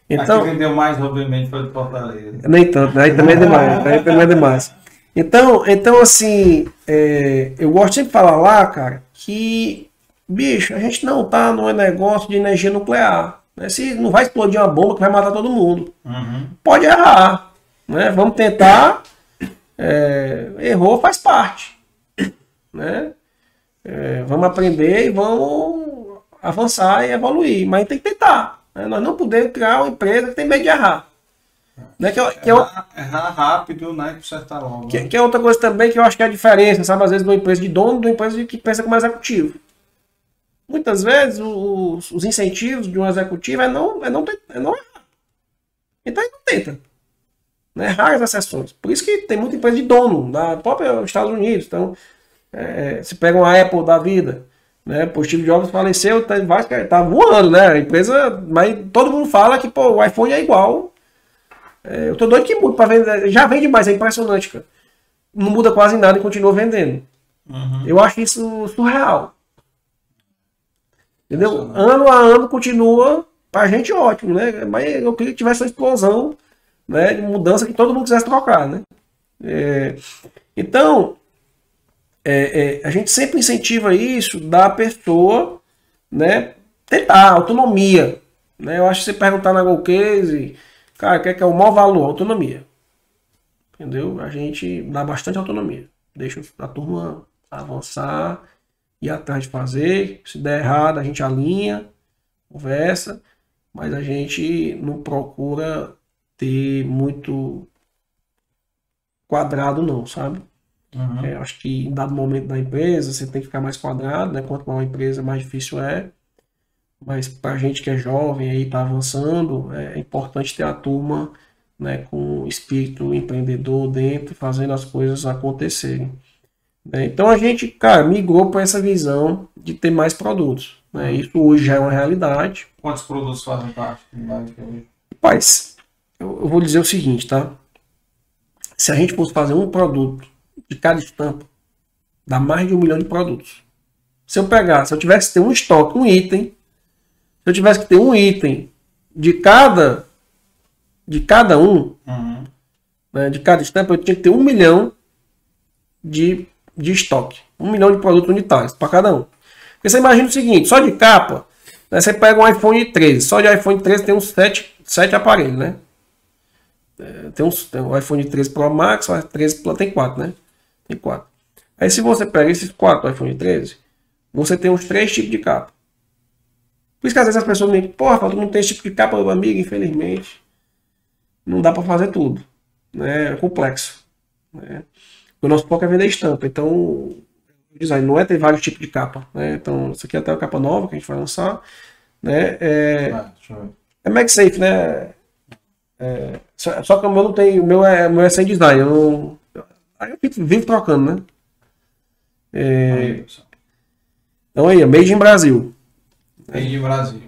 Então, 0.08 0.40
Aqui 0.40 0.50
vendeu 0.50 0.74
mais, 0.74 1.00
obviamente, 1.00 1.50
foi 1.50 1.64
do 1.64 1.72
Fortaleza. 1.72 2.48
Nem 2.48 2.70
tanto, 2.70 2.98
aí 2.98 3.14
também 3.14 3.36
é 3.36 3.38
demais. 3.40 3.86
Aí 3.86 4.02
também 4.02 4.22
é 4.22 4.26
demais. 4.26 4.74
Então, 5.14 5.66
então 5.66 6.00
assim, 6.00 6.68
é, 6.86 7.52
eu 7.58 7.70
gosto 7.70 7.94
sempre 7.94 8.06
de 8.08 8.12
falar 8.12 8.36
lá, 8.36 8.64
cara, 8.66 9.02
que, 9.12 9.90
bicho, 10.28 10.74
a 10.74 10.78
gente 10.78 11.04
não 11.04 11.24
tá 11.24 11.52
num 11.52 11.72
negócio 11.72 12.28
de 12.28 12.36
energia 12.36 12.70
nuclear. 12.70 13.40
Né? 13.56 13.68
Se 13.68 13.94
não 13.94 14.10
vai 14.10 14.22
explodir 14.22 14.60
uma 14.60 14.68
bomba 14.68 14.94
que 14.94 15.00
vai 15.00 15.10
matar 15.10 15.32
todo 15.32 15.50
mundo. 15.50 15.92
Uhum. 16.04 16.46
Pode 16.62 16.86
errar. 16.86 17.52
Né? 17.86 18.10
Vamos 18.10 18.36
tentar. 18.36 19.02
É, 19.76 20.50
errou, 20.60 21.00
faz 21.00 21.18
parte. 21.18 21.76
Né? 22.72 23.12
É, 23.90 24.22
vamos 24.24 24.46
aprender 24.46 25.06
e 25.06 25.10
vamos 25.10 26.18
avançar 26.42 27.08
e 27.08 27.10
evoluir, 27.10 27.66
mas 27.66 27.88
tem 27.88 27.96
que 27.96 28.04
tentar. 28.04 28.62
Né? 28.74 28.84
Nós 28.86 29.02
não 29.02 29.16
podemos 29.16 29.50
criar 29.50 29.80
uma 29.80 29.88
empresa 29.88 30.28
que 30.28 30.34
tem 30.34 30.46
medo 30.46 30.62
de 30.62 30.68
errar. 30.68 31.08
Né? 31.98 32.12
Que, 32.12 32.20
que 32.40 32.50
errar, 32.50 32.86
errar 32.94 33.30
rápido, 33.30 33.94
né? 33.94 34.12
Consertar 34.12 34.60
logo. 34.60 34.88
Que, 34.88 35.08
que, 35.08 35.16
é 35.16 35.22
outra 35.22 35.40
coisa 35.40 35.58
também 35.58 35.90
que 35.90 35.98
eu 35.98 36.02
acho 36.02 36.18
que 36.18 36.22
é 36.22 36.26
a 36.26 36.30
diferença, 36.30 36.84
sabe? 36.84 37.02
Às 37.02 37.10
vezes, 37.10 37.24
de 37.24 37.30
uma 37.30 37.36
empresa 37.36 37.62
de 37.62 37.68
dono, 37.68 37.98
de 37.98 38.08
uma 38.08 38.12
empresa 38.12 38.44
que 38.44 38.58
pensa 38.58 38.82
como 38.82 38.94
executivo. 38.94 39.58
Muitas 40.68 41.02
vezes, 41.02 41.40
os, 41.40 42.10
os 42.10 42.24
incentivos 42.24 42.86
de 42.86 42.98
um 42.98 43.06
executivo 43.06 43.62
é 43.62 43.68
não, 43.68 44.04
é 44.04 44.10
não, 44.10 44.22
é 44.50 44.60
não 44.60 44.74
errar. 44.74 45.02
Então, 46.04 46.22
ele 46.22 46.32
não 46.32 46.40
tenta. 46.44 46.78
Né? 47.74 47.86
Raras 47.86 48.20
exceções. 48.20 48.70
Por 48.70 48.90
isso 48.90 49.02
que 49.02 49.22
tem 49.22 49.38
muita 49.38 49.56
empresa 49.56 49.76
de 49.76 49.82
dono, 49.84 50.30
da 50.30 50.58
própria 50.58 51.02
Estados 51.04 51.32
Unidos. 51.32 51.64
Então, 51.66 51.96
é, 52.52 53.02
se 53.02 53.14
pega 53.14 53.38
uma 53.38 53.60
Apple 53.60 53.84
da 53.84 53.98
vida, 53.98 54.46
né? 54.84 55.06
Pô, 55.06 55.22
Steve 55.22 55.44
Jobs 55.44 55.70
faleceu, 55.70 56.24
tá, 56.26 56.36
tá 56.88 57.02
voando, 57.02 57.50
né? 57.50 57.68
A 57.68 57.78
empresa, 57.78 58.42
mas 58.48 58.76
todo 58.92 59.10
mundo 59.10 59.28
fala 59.28 59.58
que 59.58 59.68
pô, 59.68 59.96
o 59.96 60.04
iPhone 60.04 60.32
é 60.32 60.42
igual. 60.42 60.92
É, 61.84 62.08
eu 62.08 62.16
tô 62.16 62.26
doido 62.26 62.44
que 62.44 62.54
muda 62.56 62.76
para 62.76 62.86
vender. 62.86 63.30
Já 63.30 63.46
vende 63.46 63.68
mais, 63.68 63.88
é 63.88 63.92
impressionante, 63.92 64.48
cara. 64.48 64.64
Não 65.34 65.50
muda 65.50 65.72
quase 65.72 65.96
nada 65.96 66.18
e 66.18 66.22
continua 66.22 66.52
vendendo. 66.52 67.02
Uhum. 67.48 67.86
Eu 67.86 68.00
acho 68.00 68.20
isso 68.20 68.68
surreal. 68.68 69.34
Entendeu? 71.30 71.70
Ano 71.74 72.08
a 72.08 72.16
ano 72.16 72.48
continua, 72.48 73.26
pra 73.52 73.68
gente 73.68 73.92
ótimo, 73.92 74.34
né? 74.34 74.64
Mas 74.64 75.02
eu 75.02 75.12
queria 75.12 75.32
que 75.32 75.38
tivesse 75.38 75.62
uma 75.62 75.66
explosão 75.66 76.36
né, 76.86 77.12
de 77.12 77.22
mudança 77.22 77.66
que 77.66 77.74
todo 77.74 77.92
mundo 77.92 78.04
quisesse 78.04 78.24
trocar, 78.24 78.66
né? 78.66 78.82
É, 79.44 79.96
então, 80.56 81.16
é, 82.30 82.80
é, 82.82 82.86
a 82.86 82.90
gente 82.90 83.10
sempre 83.10 83.38
incentiva 83.38 83.94
isso 83.94 84.38
da 84.38 84.68
pessoa 84.68 85.62
né, 86.10 86.56
tentar 86.84 87.32
autonomia. 87.32 88.20
Né? 88.58 88.78
Eu 88.78 88.86
acho 88.86 89.00
que 89.00 89.06
você 89.06 89.14
perguntar 89.14 89.54
na 89.54 89.62
Golcase, 89.62 90.54
cara, 90.98 91.18
o 91.18 91.22
que 91.22 91.30
é, 91.30 91.34
que 91.34 91.42
é 91.42 91.46
o 91.46 91.54
maior 91.54 91.70
valor? 91.70 92.04
Autonomia. 92.04 92.66
Entendeu? 93.72 94.20
A 94.20 94.28
gente 94.28 94.82
dá 94.82 95.02
bastante 95.02 95.38
autonomia. 95.38 95.88
Deixa 96.14 96.42
a 96.58 96.68
turma 96.68 97.26
avançar, 97.50 98.42
ir 99.00 99.08
atrás 99.08 99.44
de 99.44 99.48
fazer. 99.48 100.20
Se 100.26 100.36
der 100.36 100.60
errado, 100.60 100.98
a 100.98 101.04
gente 101.04 101.22
alinha, 101.22 101.88
conversa, 102.50 103.22
mas 103.72 103.94
a 103.94 104.02
gente 104.02 104.74
não 104.82 105.02
procura 105.02 105.96
ter 106.36 106.84
muito 106.84 107.66
quadrado, 109.26 109.82
não, 109.82 110.04
sabe? 110.04 110.42
Uhum. 110.94 111.24
É, 111.24 111.36
acho 111.36 111.58
que 111.60 111.86
em 111.86 111.92
dado 111.92 112.14
momento 112.14 112.46
da 112.46 112.58
empresa 112.58 113.12
você 113.12 113.26
tem 113.26 113.40
que 113.40 113.46
ficar 113.46 113.60
mais 113.60 113.76
quadrado, 113.76 114.32
né? 114.32 114.42
Quanto 114.42 114.66
maior 114.66 114.80
a 114.80 114.84
empresa, 114.84 115.22
mais 115.22 115.42
difícil 115.42 115.80
é. 115.80 116.10
Mas 117.04 117.28
para 117.28 117.56
gente 117.58 117.82
que 117.82 117.90
é 117.90 117.96
jovem 117.96 118.50
aí 118.50 118.62
está 118.62 118.80
avançando, 118.80 119.72
é 119.74 119.98
importante 119.98 120.56
ter 120.56 120.64
a 120.64 120.72
turma 120.72 121.32
né, 121.78 121.98
com 122.10 122.46
espírito 122.46 123.14
empreendedor 123.14 123.88
dentro, 123.88 124.34
fazendo 124.34 124.72
as 124.72 124.84
coisas 124.84 125.24
acontecerem. 125.24 126.12
Né? 126.84 127.06
Então 127.06 127.28
a 127.28 127.38
gente, 127.38 127.68
cara, 127.68 128.02
migrou 128.02 128.50
para 128.50 128.62
essa 128.62 128.80
visão 128.80 129.48
de 129.56 129.74
ter 129.74 129.90
mais 129.90 130.12
produtos. 130.12 130.82
Né? 130.92 131.12
Isso 131.12 131.38
hoje 131.38 131.66
já 131.66 131.76
é 131.76 131.78
uma 131.78 131.92
realidade. 131.92 132.66
Quantos 132.82 133.02
produtos 133.02 133.44
fazem 133.44 133.70
parte? 133.72 134.02
Rapaz, 135.14 135.76
eu, 136.18 136.40
eu 136.42 136.48
vou 136.48 136.60
dizer 136.60 136.80
o 136.80 136.84
seguinte, 136.84 137.28
tá? 137.28 137.52
Se 138.76 138.90
a 138.90 138.94
gente 138.94 139.14
fosse 139.14 139.32
fazer 139.32 139.54
um 139.54 139.70
produto 139.70 140.26
de 140.68 140.76
cada 140.76 140.98
estampa 140.98 141.46
dá 142.26 142.38
mais 142.38 142.68
de 142.68 142.74
um 142.74 142.78
milhão 142.78 142.98
de 142.98 143.06
produtos. 143.06 143.62
Se 144.26 144.38
eu 144.38 144.46
pegar, 144.46 144.84
se 144.84 144.92
eu 144.92 144.98
tivesse 144.98 145.28
que 145.28 145.34
ter 145.34 145.40
um 145.40 145.50
estoque, 145.50 145.96
um 145.96 146.04
item, 146.04 146.44
se 146.44 147.46
eu 147.46 147.52
tivesse 147.54 147.80
que 147.80 147.86
ter 147.86 147.96
um 147.96 148.14
item 148.14 148.70
de 149.16 149.32
cada 149.32 150.06
de 151.06 151.20
cada 151.20 151.58
um, 151.58 151.96
uhum. 152.06 152.44
né, 153.10 153.30
de 153.30 153.38
cada 153.38 153.62
estampa, 153.62 153.94
eu 153.94 153.96
tinha 153.96 154.14
que 154.14 154.20
ter 154.20 154.28
um 154.28 154.44
milhão 154.44 154.92
de, 156.04 156.46
de 156.76 156.92
estoque. 156.92 157.40
Um 157.58 157.70
milhão 157.70 157.90
de 157.90 157.98
produtos 157.98 158.28
unitários 158.28 158.72
para 158.72 158.88
cada 158.88 159.14
um. 159.14 159.24
Porque 159.76 159.88
você 159.88 159.98
imagina 159.98 160.28
o 160.28 160.32
seguinte, 160.32 160.68
só 160.68 160.78
de 160.80 160.92
capa, 160.92 161.46
né, 161.90 161.98
você 161.98 162.12
pega 162.12 162.38
um 162.38 162.46
iPhone 162.46 162.84
13, 162.84 163.22
só 163.22 163.40
de 163.40 163.50
iPhone 163.50 163.80
13 163.80 164.04
tem 164.04 164.14
uns 164.14 164.28
7, 164.28 164.76
7 164.84 165.14
aparelhos, 165.14 165.56
né? 165.56 165.76
É, 166.98 167.30
tem, 167.34 167.46
uns, 167.46 167.64
tem 167.64 167.80
um 167.80 167.96
iPhone 167.96 168.22
13 168.22 168.50
Pro 168.50 168.68
Max, 168.68 169.08
o 169.08 169.22
13 169.22 169.62
Pro 169.62 169.74
tem 169.74 169.90
4, 169.90 170.22
né? 170.22 170.34
Tem 170.88 170.96
quatro. 170.96 171.28
Aí 171.76 171.90
se 171.90 172.00
você 172.00 172.26
pega 172.26 172.50
esses 172.50 172.72
quatro 172.72 173.08
iPhone 173.08 173.34
13, 173.34 173.76
você 174.32 174.56
tem 174.56 174.70
uns 174.70 174.84
três 174.84 175.12
tipos 175.12 175.30
de 175.30 175.38
capa. 175.38 175.72
Por 177.00 177.06
isso 177.06 177.14
que 177.14 177.20
às 177.20 177.26
vezes 177.26 177.36
as 177.36 177.44
pessoas 177.44 177.70
me 177.70 177.80
dizem, 177.80 177.94
porra, 177.94 178.28
tu 178.30 178.34
não 178.34 178.48
tem 178.48 178.60
esse 178.60 178.74
tipo 178.74 178.88
de 178.88 178.94
capa, 178.94 179.16
meu 179.16 179.30
amigo, 179.30 179.60
infelizmente. 179.60 180.42
Não 181.46 181.62
dá 181.62 181.72
para 181.72 181.82
fazer 181.82 182.08
tudo. 182.08 182.42
Né? 182.92 183.32
É 183.32 183.36
complexo. 183.36 184.04
Né? 184.52 184.82
O 185.40 185.46
nosso 185.46 185.66
foco 185.68 185.84
é 185.84 185.88
vender 185.88 186.06
estampa. 186.06 186.46
Então, 186.46 186.66
o 186.66 187.24
design 187.78 188.04
não 188.04 188.18
é 188.18 188.24
ter 188.24 188.38
vários 188.38 188.60
tipos 188.60 188.80
de 188.80 188.88
capa. 188.88 189.28
Né? 189.32 189.54
Então, 189.54 189.92
isso 189.92 190.06
aqui 190.06 190.16
é 190.16 190.20
até 190.20 190.32
a 190.32 190.36
capa 190.36 190.58
nova 190.58 190.88
que 190.88 190.96
a 190.96 190.98
gente 190.98 191.06
vai 191.06 191.18
lançar. 191.18 191.62
Né? 192.20 192.56
É, 192.60 193.12
ah, 193.12 193.32
é 194.04 194.10
MagSafe, 194.10 194.58
né? 194.58 195.10
É, 196.00 196.40
só, 196.56 196.82
só, 196.82 196.98
que 196.98 197.06
o 197.06 197.10
meu 197.10 197.24
não 197.24 197.32
tem. 197.32 197.60
O 197.60 197.66
meu 197.66 197.84
é, 197.84 198.08
o 198.08 198.12
meu 198.12 198.22
é 198.24 198.28
sem 198.28 198.44
design. 198.44 198.80
Eu 198.80 198.86
não, 198.90 199.37
aí 199.98 200.10
eu 200.10 200.18
vivo 200.44 200.66
trocando, 200.66 201.12
né? 201.12 201.22
É, 202.52 203.24
então 204.50 204.66
aí, 204.66 204.84
Made 204.84 205.12
in 205.12 205.18
Brasil. 205.18 205.72
Made 206.52 206.76
in 206.76 206.80
Brasil. 206.80 207.22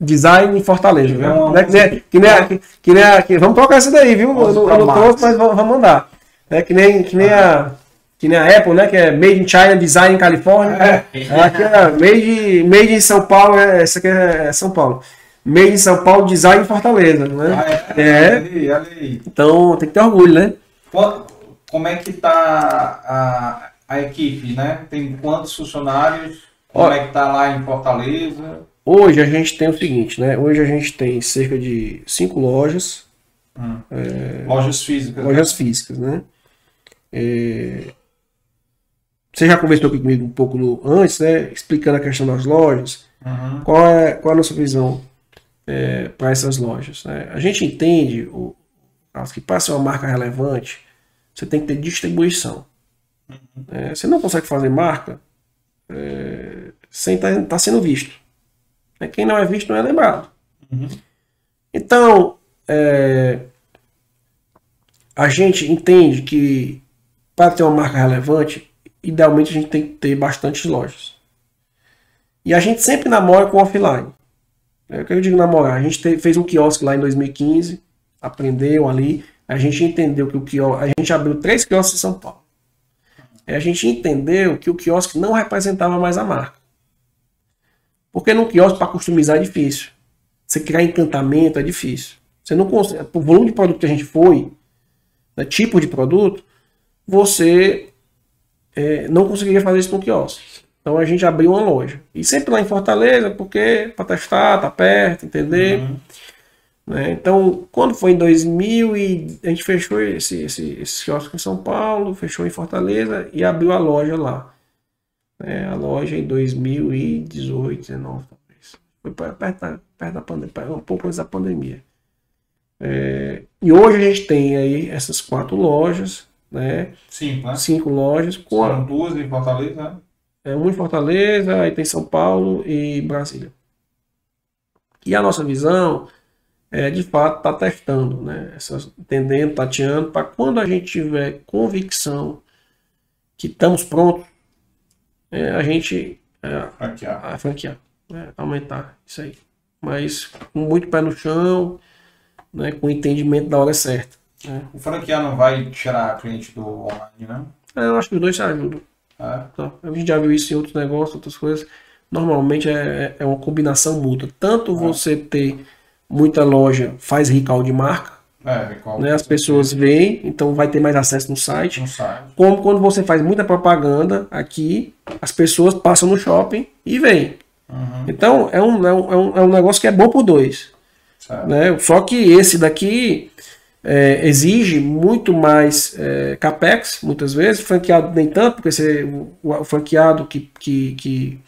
Design 0.00 0.58
em 0.58 0.62
Fortaleza, 0.62 1.14
viu? 1.14 1.28
Uma... 1.28 1.58
É 1.58 1.64
que 1.64 1.72
nem, 1.72 2.02
que 2.10 2.18
nem, 2.20 2.60
que 2.82 2.94
nem, 2.94 3.22
que, 3.26 3.38
vamos 3.38 3.54
trocar 3.54 3.78
isso 3.78 3.90
daí, 3.90 4.14
viu? 4.14 4.28
eu, 4.30 4.52
não, 4.52 4.70
eu 4.70 4.86
não 4.86 4.94
trouxe, 4.94 5.22
mas 5.22 5.36
vamos 5.36 5.66
mandar. 5.66 6.08
É 6.50 6.62
que 6.62 6.74
nem, 6.74 7.02
que 7.02 7.16
nem 7.16 7.28
a. 7.28 7.72
Que 8.16 8.28
nem 8.28 8.38
a 8.38 8.56
Apple, 8.56 8.74
né? 8.74 8.86
Que 8.86 8.96
é 8.96 9.10
Made 9.10 9.40
in 9.40 9.48
China, 9.48 9.76
Design 9.76 10.14
em 10.14 10.18
Califórnia. 10.18 10.76
É. 10.76 11.40
Aqui 11.40 11.62
é 11.62 11.90
Made, 11.90 12.64
made 12.64 12.94
in 12.94 13.00
São 13.00 13.22
Paulo, 13.22 13.58
é, 13.58 13.82
essa 13.82 13.98
aqui 13.98 14.08
é 14.08 14.52
São 14.52 14.70
Paulo. 14.70 15.02
Made 15.44 15.72
in 15.72 15.76
São 15.76 16.04
Paulo, 16.04 16.26
Design 16.26 16.62
em 16.62 16.66
Fortaleza, 16.66 17.26
né? 17.26 17.64
Ah, 17.66 17.94
é. 17.96 18.02
é. 18.02 18.36
Ali, 18.36 18.70
ali. 18.70 19.22
Então 19.26 19.76
tem 19.76 19.88
que 19.88 19.94
ter 19.94 20.00
orgulho, 20.00 20.34
né? 20.34 20.52
Como 21.74 21.88
é 21.88 21.96
que 21.96 22.12
tá 22.12 23.00
a, 23.04 23.94
a 23.96 24.00
equipe, 24.00 24.52
né? 24.52 24.86
Tem 24.88 25.16
quantos 25.16 25.56
funcionários? 25.56 26.44
Como 26.68 26.84
Olha, 26.84 27.00
é 27.00 27.06
que 27.08 27.12
tá 27.12 27.32
lá 27.32 27.56
em 27.56 27.64
Fortaleza? 27.64 28.60
Hoje 28.84 29.20
a 29.20 29.24
gente 29.24 29.58
tem 29.58 29.68
o 29.68 29.76
seguinte, 29.76 30.20
né? 30.20 30.38
Hoje 30.38 30.60
a 30.60 30.64
gente 30.64 30.92
tem 30.92 31.20
cerca 31.20 31.58
de 31.58 32.00
cinco 32.06 32.38
lojas. 32.38 33.06
Hum. 33.58 33.80
É, 33.90 34.44
lojas 34.46 34.84
físicas. 34.84 35.16
Né? 35.16 35.22
Lojas 35.24 35.50
né? 35.50 35.56
físicas, 35.56 35.98
né? 35.98 36.22
É, 37.12 37.92
você 39.34 39.48
já 39.48 39.56
conversou 39.58 39.90
comigo 39.90 40.24
um 40.24 40.30
pouco 40.30 40.56
no, 40.56 40.80
antes, 40.84 41.18
né? 41.18 41.50
Explicando 41.52 41.96
a 41.96 42.00
questão 42.00 42.24
das 42.24 42.44
lojas. 42.44 43.04
Uhum. 43.26 43.60
Qual, 43.64 43.84
é, 43.84 44.12
qual 44.12 44.30
é 44.30 44.34
a 44.34 44.36
nossa 44.36 44.54
visão 44.54 45.02
é, 45.66 46.06
para 46.06 46.30
essas 46.30 46.56
lojas? 46.56 47.02
Né? 47.02 47.30
A 47.32 47.40
gente 47.40 47.64
entende 47.64 48.28
o, 48.30 48.54
que 49.34 49.40
para 49.40 49.58
ser 49.58 49.72
uma 49.72 49.80
marca 49.82 50.06
relevante, 50.06 50.83
você 51.34 51.46
tem 51.46 51.60
que 51.60 51.66
ter 51.66 51.76
distribuição. 51.76 52.64
Uhum. 53.28 53.64
É, 53.68 53.94
você 53.94 54.06
não 54.06 54.20
consegue 54.20 54.46
fazer 54.46 54.68
marca 54.68 55.20
é, 55.88 56.72
sem 56.90 57.16
estar 57.16 57.34
tá, 57.34 57.42
tá 57.42 57.58
sendo 57.58 57.80
visto. 57.80 58.12
É, 59.00 59.08
quem 59.08 59.26
não 59.26 59.36
é 59.36 59.44
visto 59.44 59.68
não 59.68 59.76
é 59.76 59.82
lembrado. 59.82 60.30
Uhum. 60.70 60.88
Então, 61.72 62.38
é, 62.68 63.40
a 65.16 65.28
gente 65.28 65.70
entende 65.70 66.22
que 66.22 66.82
para 67.34 67.50
ter 67.50 67.62
uma 67.62 67.82
marca 67.82 67.98
relevante, 67.98 68.70
idealmente 69.02 69.50
a 69.50 69.54
gente 69.54 69.68
tem 69.68 69.82
que 69.82 69.94
ter 69.94 70.14
bastantes 70.14 70.64
lojas. 70.64 71.14
E 72.44 72.54
a 72.54 72.60
gente 72.60 72.82
sempre 72.82 73.08
namora 73.08 73.46
com 73.46 73.58
offline. 73.58 74.12
É 74.88 75.00
o 75.00 75.04
que 75.04 75.12
eu 75.12 75.20
digo 75.20 75.36
namorar. 75.36 75.74
A 75.74 75.82
gente 75.82 76.00
te, 76.00 76.18
fez 76.18 76.36
um 76.36 76.42
quiosque 76.42 76.84
lá 76.84 76.94
em 76.94 77.00
2015, 77.00 77.82
aprendeu 78.20 78.88
ali, 78.88 79.24
a 79.46 79.56
gente 79.58 79.84
entendeu 79.84 80.26
que 80.26 80.36
o 80.36 80.40
quiosque. 80.40 80.84
A 80.84 81.00
gente 81.00 81.12
abriu 81.12 81.40
três 81.40 81.64
quiosques 81.64 81.98
em 81.98 82.00
São 82.00 82.14
Paulo. 82.14 82.42
A 83.46 83.58
gente 83.58 83.86
entendeu 83.86 84.56
que 84.56 84.70
o 84.70 84.74
quiosque 84.74 85.18
não 85.18 85.32
representava 85.32 85.98
mais 85.98 86.16
a 86.16 86.24
marca. 86.24 86.58
Porque 88.10 88.32
no 88.32 88.46
quiosque, 88.46 88.78
para 88.78 88.86
customizar, 88.86 89.36
é 89.36 89.40
difícil. 89.40 89.90
Você 90.46 90.60
criar 90.60 90.82
encantamento 90.82 91.58
é 91.58 91.62
difícil. 91.62 92.16
Você 92.42 92.54
não 92.54 92.68
consegue. 92.68 93.06
O 93.12 93.20
volume 93.20 93.46
de 93.46 93.52
produto 93.52 93.80
que 93.80 93.86
a 93.86 93.88
gente 93.88 94.04
foi, 94.04 94.50
né, 95.36 95.44
tipo 95.44 95.80
de 95.80 95.88
produto, 95.88 96.42
você 97.06 97.88
é, 98.74 99.08
não 99.08 99.28
conseguiria 99.28 99.60
fazer 99.60 99.78
isso 99.78 99.92
no 99.92 100.00
quiosque. 100.00 100.64
Então 100.80 100.96
a 100.96 101.04
gente 101.04 101.24
abriu 101.24 101.50
uma 101.52 101.62
loja. 101.62 102.00
E 102.14 102.22
sempre 102.22 102.52
lá 102.52 102.60
em 102.60 102.66
Fortaleza, 102.66 103.30
porque 103.30 103.92
para 103.96 104.04
testar, 104.04 104.58
tá 104.58 104.70
perto, 104.70 105.26
entender. 105.26 105.80
Uhum. 105.80 105.96
Né? 106.86 107.12
Então, 107.12 107.66
quando 107.72 107.94
foi 107.94 108.12
em 108.12 108.18
2000 108.18 108.96
e 108.96 109.40
a 109.42 109.48
gente 109.48 109.64
fechou 109.64 110.00
esse, 110.00 110.42
esse, 110.42 110.72
esse 110.80 111.04
quiosque 111.04 111.36
em 111.36 111.38
São 111.38 111.56
Paulo, 111.56 112.14
fechou 112.14 112.46
em 112.46 112.50
Fortaleza 112.50 113.28
e 113.32 113.42
abriu 113.42 113.72
a 113.72 113.78
loja 113.78 114.16
lá. 114.16 114.54
É, 115.42 115.64
a 115.64 115.74
loja 115.74 116.16
em 116.16 116.26
2018, 116.26 117.80
19 117.88 118.26
talvez. 118.28 118.76
Foi 119.02 119.10
perto 119.10 119.60
da, 119.60 119.80
perto 119.98 120.14
da 120.14 120.20
pandemia, 120.20 120.74
um 120.74 120.80
pouco 120.80 121.06
antes 121.06 121.16
da 121.16 121.24
pandemia. 121.24 121.82
É, 122.78 123.42
e 123.62 123.72
hoje 123.72 123.96
a 123.96 124.00
gente 124.00 124.26
tem 124.26 124.56
aí 124.56 124.90
essas 124.90 125.20
quatro 125.20 125.56
lojas, 125.56 126.28
né? 126.50 126.92
Cinco, 127.08 127.46
né? 127.46 127.56
Cinco 127.56 127.90
lojas. 127.90 128.36
Com 128.36 128.56
São 128.56 128.64
a, 128.64 128.80
duas 128.80 129.16
em 129.16 129.28
Fortaleza, 129.28 129.74
né? 129.74 129.96
É, 130.44 130.54
uma 130.54 130.70
em 130.70 130.74
Fortaleza, 130.74 131.62
aí 131.62 131.70
tem 131.70 131.84
São 131.84 132.04
Paulo 132.04 132.62
e 132.66 133.00
Brasília. 133.00 133.50
E 135.06 135.14
a 135.14 135.22
nossa 135.22 135.42
visão 135.42 136.08
é 136.74 136.90
de 136.90 137.02
fato 137.02 137.38
estar 137.38 137.52
tá 137.52 137.58
testando, 137.58 138.20
né? 138.22 138.52
Essas, 138.56 138.90
entendendo, 138.98 139.54
tateando, 139.54 140.10
para 140.10 140.24
quando 140.24 140.58
a 140.60 140.66
gente 140.66 140.86
tiver 140.86 141.40
convicção 141.46 142.42
que 143.36 143.46
estamos 143.46 143.84
prontos 143.84 144.26
é, 145.30 145.50
a 145.50 145.62
gente 145.64 146.20
é, 146.40 146.68
franquear, 146.78 147.24
a 147.24 147.36
franquear 147.36 147.76
é, 148.12 148.28
aumentar 148.36 148.96
isso 149.04 149.20
aí. 149.20 149.36
Mas 149.80 150.26
com 150.52 150.60
muito 150.60 150.86
pé 150.86 151.00
no 151.00 151.10
chão, 151.10 151.80
né, 152.52 152.70
com 152.70 152.88
entendimento 152.88 153.48
da 153.48 153.58
hora 153.58 153.74
certa. 153.74 154.16
Né? 154.44 154.62
O 154.72 154.78
franquear 154.78 155.22
não 155.22 155.36
vai 155.36 155.68
tirar 155.70 156.20
cliente 156.20 156.52
do 156.52 156.84
online, 156.84 157.26
não? 157.28 157.48
É, 157.74 157.86
eu 157.86 157.96
acho 157.96 158.08
que 158.08 158.14
os 158.14 158.20
dois 158.20 158.36
se 158.36 158.42
ajudam. 158.42 158.80
É. 159.18 159.44
Tá. 159.56 159.72
A 159.82 159.90
gente 159.90 160.06
já 160.06 160.18
viu 160.18 160.30
isso 160.30 160.52
em 160.52 160.56
outros 160.56 160.74
negócios, 160.74 161.16
outras 161.16 161.36
coisas. 161.36 161.66
Normalmente 162.10 162.68
é, 162.68 163.16
é 163.18 163.24
uma 163.24 163.38
combinação 163.38 164.00
mútua. 164.00 164.28
Tanto 164.38 164.72
é. 164.72 164.74
você 164.74 165.16
ter 165.16 165.66
muita 166.08 166.44
loja 166.44 166.94
faz 166.98 167.28
recall 167.28 167.62
de 167.62 167.72
marca, 167.72 168.12
é, 168.44 168.76
né? 168.98 169.12
As 169.12 169.22
pessoas 169.22 169.72
veem, 169.72 170.20
então 170.22 170.54
vai 170.54 170.68
ter 170.68 170.78
mais 170.78 170.94
acesso 170.94 171.30
no 171.30 171.36
site. 171.36 171.80
no 171.80 171.88
site. 171.88 172.24
Como 172.36 172.62
quando 172.62 172.78
você 172.78 173.02
faz 173.02 173.22
muita 173.22 173.42
propaganda 173.42 174.26
aqui, 174.30 174.94
as 175.20 175.32
pessoas 175.32 175.72
passam 175.72 176.10
no 176.10 176.18
shopping 176.18 176.66
e 176.84 176.98
veem. 176.98 177.36
Uhum. 177.68 178.04
Então 178.06 178.50
é 178.52 178.62
um, 178.62 178.86
é, 178.86 178.92
um, 178.92 179.38
é 179.38 179.40
um 179.40 179.48
negócio 179.48 179.80
que 179.80 179.86
é 179.86 179.92
bom 179.92 180.10
por 180.10 180.22
dois. 180.22 180.68
Né? 181.46 181.78
Só 181.78 182.02
que 182.02 182.32
esse 182.32 182.58
daqui 182.58 183.30
é, 183.82 184.26
exige 184.26 184.78
muito 184.78 185.32
mais 185.32 185.94
é, 185.98 186.36
capex, 186.36 186.98
muitas 187.02 187.32
vezes, 187.32 187.62
franqueado 187.62 188.14
nem 188.14 188.28
tanto, 188.28 188.56
porque 188.56 188.70
você, 188.70 189.04
o, 189.04 189.32
o 189.42 189.64
franqueado 189.64 190.26
que, 190.26 190.50
que, 190.58 190.92
que, 190.92 191.40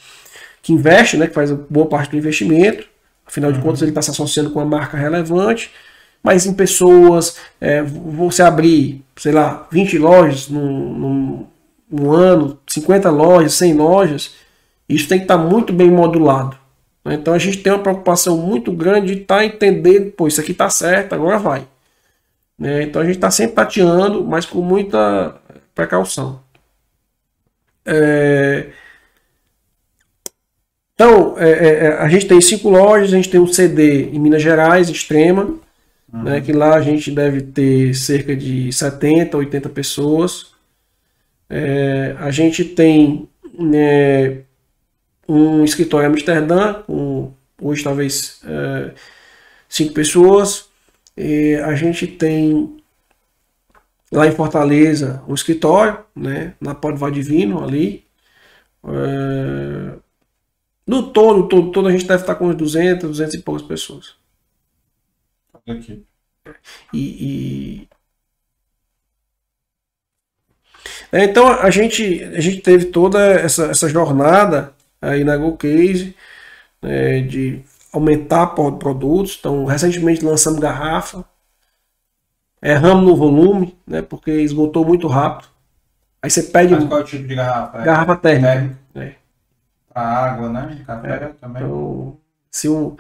que, 0.62 0.72
investe, 0.72 1.16
né, 1.16 1.26
que 1.26 1.34
faz 1.34 1.50
boa 1.50 1.86
parte 1.86 2.10
do 2.10 2.16
investimento, 2.16 2.86
afinal 3.26 3.52
de 3.52 3.60
contas 3.60 3.82
ele 3.82 3.90
está 3.90 4.00
se 4.00 4.10
associando 4.10 4.50
com 4.50 4.60
uma 4.60 4.78
marca 4.78 4.96
relevante 4.96 5.70
mas 6.26 6.44
em 6.44 6.52
pessoas, 6.52 7.36
é, 7.60 7.84
você 7.84 8.42
abrir, 8.42 9.04
sei 9.14 9.30
lá, 9.30 9.68
20 9.70 9.96
lojas 9.96 10.48
num, 10.48 11.46
num, 11.88 12.10
ano, 12.10 12.58
50 12.66 13.08
lojas, 13.10 13.54
100 13.54 13.74
lojas, 13.74 14.34
isso 14.88 15.08
tem 15.08 15.18
que 15.18 15.24
estar 15.24 15.38
muito 15.38 15.72
bem 15.72 15.88
modulado. 15.88 16.56
Né? 17.04 17.14
Então 17.14 17.32
a 17.32 17.38
gente 17.38 17.58
tem 17.58 17.72
uma 17.72 17.78
preocupação 17.78 18.36
muito 18.38 18.72
grande 18.72 19.14
de 19.14 19.22
estar 19.22 19.36
tá 19.36 19.44
entendendo, 19.44 20.10
pô, 20.10 20.26
isso 20.26 20.40
aqui 20.40 20.50
está 20.50 20.68
certo, 20.68 21.14
agora 21.14 21.38
vai. 21.38 21.64
Né? 22.58 22.82
Então 22.82 23.00
a 23.00 23.04
gente 23.04 23.18
está 23.18 23.30
sempre 23.30 23.54
tateando, 23.54 24.24
mas 24.24 24.44
com 24.44 24.60
muita 24.60 25.36
precaução. 25.76 26.40
É... 27.84 28.66
Então, 30.96 31.38
é, 31.38 31.50
é, 31.50 31.74
é 31.84 31.88
a 31.98 32.08
gente 32.08 32.26
tem 32.26 32.40
cinco 32.40 32.70
lojas, 32.70 33.12
a 33.12 33.16
gente 33.16 33.28
tem 33.28 33.38
um 33.38 33.46
CD 33.46 34.04
em 34.04 34.18
Minas 34.18 34.42
Gerais, 34.42 34.88
Extrema, 34.88 35.54
uhum. 36.10 36.22
né, 36.22 36.40
que 36.40 36.54
lá 36.54 36.74
a 36.74 36.80
gente 36.80 37.10
deve 37.10 37.42
ter 37.42 37.94
cerca 37.94 38.34
de 38.34 38.72
70, 38.72 39.36
80 39.36 39.68
pessoas. 39.68 40.54
É, 41.50 42.16
a 42.18 42.30
gente 42.30 42.64
tem 42.64 43.28
né, 43.58 44.38
um 45.28 45.62
escritório 45.64 46.06
em 46.06 46.10
Amsterdã, 46.10 46.82
com 46.86 47.30
hoje 47.60 47.84
talvez 47.84 48.40
é, 48.46 48.92
cinco 49.68 49.92
pessoas. 49.92 50.70
E 51.14 51.56
a 51.56 51.74
gente 51.74 52.06
tem 52.06 52.74
lá 54.10 54.26
em 54.26 54.32
Fortaleza 54.32 55.22
um 55.28 55.34
escritório, 55.34 55.98
né, 56.14 56.54
na 56.58 56.74
Pode 56.74 57.12
Divino 57.12 57.62
ali. 57.62 58.02
É, 58.82 60.05
no 60.86 61.10
todo, 61.12 61.48
todo, 61.48 61.72
todo 61.72 61.88
a 61.88 61.92
gente 61.92 62.06
deve 62.06 62.22
estar 62.22 62.34
com 62.34 62.48
uns 62.48 62.56
200, 62.56 63.08
200 63.08 63.34
e 63.34 63.42
poucas 63.42 63.66
pessoas 63.66 64.14
aqui. 65.72 66.04
E, 66.92 66.98
e... 67.00 67.88
É, 71.10 71.24
então 71.24 71.48
a 71.48 71.70
gente, 71.70 72.22
a 72.24 72.40
gente 72.40 72.60
teve 72.60 72.86
toda 72.86 73.18
essa, 73.20 73.66
essa 73.66 73.88
jornada 73.88 74.74
aí 75.00 75.24
na 75.24 75.36
Go 75.36 75.56
Case, 75.56 76.14
é, 76.82 77.20
de 77.20 77.62
aumentar 77.92 78.48
produtos. 78.48 79.36
Então, 79.38 79.64
recentemente 79.64 80.24
lançamos 80.24 80.60
garrafa, 80.60 81.24
erramos 82.62 83.04
no 83.04 83.16
volume, 83.16 83.76
né, 83.86 84.02
porque 84.02 84.30
esgotou 84.30 84.84
muito 84.84 85.06
rápido. 85.06 85.48
Aí 86.22 86.30
você 86.30 86.44
pede. 86.44 86.74
Mas 86.74 86.84
qual 86.84 87.00
é 87.00 87.02
o 87.02 87.06
tipo 87.06 87.26
de 87.26 87.34
garrafa? 87.34 87.78
Garrafa 87.82 88.16
térmica. 88.16 88.78
térmica. 88.92 89.25
Pra 89.96 90.02
água, 90.02 90.50
né? 90.50 90.82
Café 90.86 91.08
é, 91.08 91.30
também. 91.40 91.62
Então, 91.62 92.18
se 92.50 92.68
o, 92.68 92.98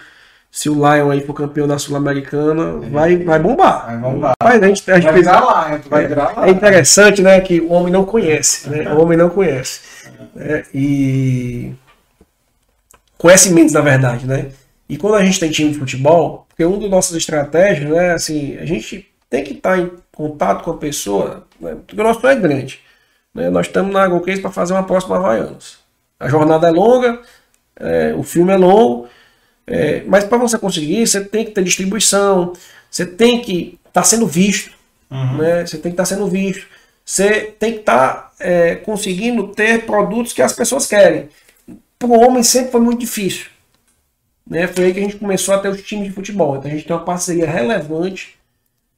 se 0.50 0.70
o 0.70 0.72
Lion 0.72 1.10
aí 1.10 1.20
for 1.20 1.34
campeão 1.34 1.68
da 1.68 1.78
Sul-Americana, 1.78 2.86
é. 2.86 2.88
vai, 2.88 3.16
vai 3.18 3.38
bombar. 3.38 3.84
Vai 3.84 3.98
bombar. 3.98 4.32
Mas 4.42 4.62
a 4.62 4.66
gente, 4.66 4.90
a 4.90 4.94
gente 4.94 5.04
vai 5.04 5.12
fez... 5.12 5.26
virar 5.26 5.68
Lion, 5.68 5.80
vai 5.90 6.04
é, 6.04 6.08
virar 6.08 6.48
É 6.48 6.50
interessante, 6.50 7.20
né? 7.20 7.38
Que 7.42 7.60
o 7.60 7.70
homem 7.70 7.92
não 7.92 8.06
conhece. 8.06 8.70
Né? 8.70 8.90
O 8.94 9.02
homem 9.02 9.18
não 9.18 9.28
conhece. 9.28 10.08
É, 10.38 10.64
e. 10.72 11.74
Conhece 13.18 13.52
menos, 13.52 13.74
na 13.74 13.82
verdade, 13.82 14.26
né? 14.26 14.52
E 14.88 14.96
quando 14.96 15.16
a 15.16 15.24
gente 15.24 15.38
tem 15.38 15.50
time 15.50 15.72
de 15.72 15.78
futebol, 15.78 16.46
porque 16.48 16.64
uma 16.64 16.78
das 16.78 16.88
nossas 16.88 17.14
estratégias, 17.14 17.90
né, 17.90 18.12
assim, 18.12 18.56
a 18.56 18.64
gente 18.64 19.06
tem 19.28 19.44
que 19.44 19.52
estar 19.52 19.78
em 19.78 19.92
contato 20.14 20.64
com 20.64 20.70
a 20.70 20.78
pessoa, 20.78 21.46
né, 21.60 21.74
porque 21.74 22.00
o 22.00 22.02
nosso 22.02 22.26
é 22.26 22.34
grande. 22.36 22.80
Né, 23.34 23.50
nós 23.50 23.66
estamos 23.66 23.92
na 23.92 24.08
Case 24.20 24.40
para 24.40 24.50
fazer 24.50 24.72
uma 24.72 24.84
próxima 24.84 25.16
Havaianas. 25.16 25.84
A 26.18 26.28
jornada 26.28 26.68
é 26.68 26.70
longa, 26.70 27.20
é, 27.78 28.14
o 28.14 28.22
filme 28.22 28.52
é 28.52 28.56
longo, 28.56 29.08
é, 29.66 30.02
mas 30.06 30.24
para 30.24 30.38
você 30.38 30.58
conseguir, 30.58 31.06
você 31.06 31.24
tem 31.24 31.44
que 31.44 31.50
ter 31.50 31.64
distribuição, 31.64 32.52
você 32.90 33.04
tem 33.04 33.42
que 33.42 33.78
estar 33.86 34.00
tá 34.00 34.04
sendo 34.04 34.26
visto, 34.26 34.72
uhum. 35.10 35.38
né, 35.38 35.66
você 35.66 35.76
tem 35.76 35.92
que 35.92 36.00
estar 36.00 36.04
tá 36.04 36.06
sendo 36.06 36.26
visto, 36.28 36.66
você 37.04 37.54
tem 37.58 37.72
que 37.72 37.80
estar 37.80 38.14
tá, 38.14 38.32
é, 38.40 38.76
conseguindo 38.76 39.48
ter 39.48 39.84
produtos 39.84 40.32
que 40.32 40.42
as 40.42 40.52
pessoas 40.52 40.86
querem. 40.86 41.28
Para 41.98 42.08
o 42.08 42.18
homem 42.18 42.42
sempre 42.42 42.72
foi 42.72 42.80
muito 42.80 43.00
difícil. 43.00 43.46
Né? 44.46 44.66
Foi 44.66 44.84
aí 44.84 44.94
que 44.94 45.00
a 45.00 45.02
gente 45.02 45.16
começou 45.16 45.54
a 45.54 45.58
ter 45.58 45.68
os 45.68 45.82
times 45.82 46.08
de 46.08 46.14
futebol. 46.14 46.56
Então 46.56 46.70
a 46.70 46.74
gente 46.74 46.86
tem 46.86 46.94
uma 46.94 47.04
parceria 47.04 47.50
relevante 47.50 48.36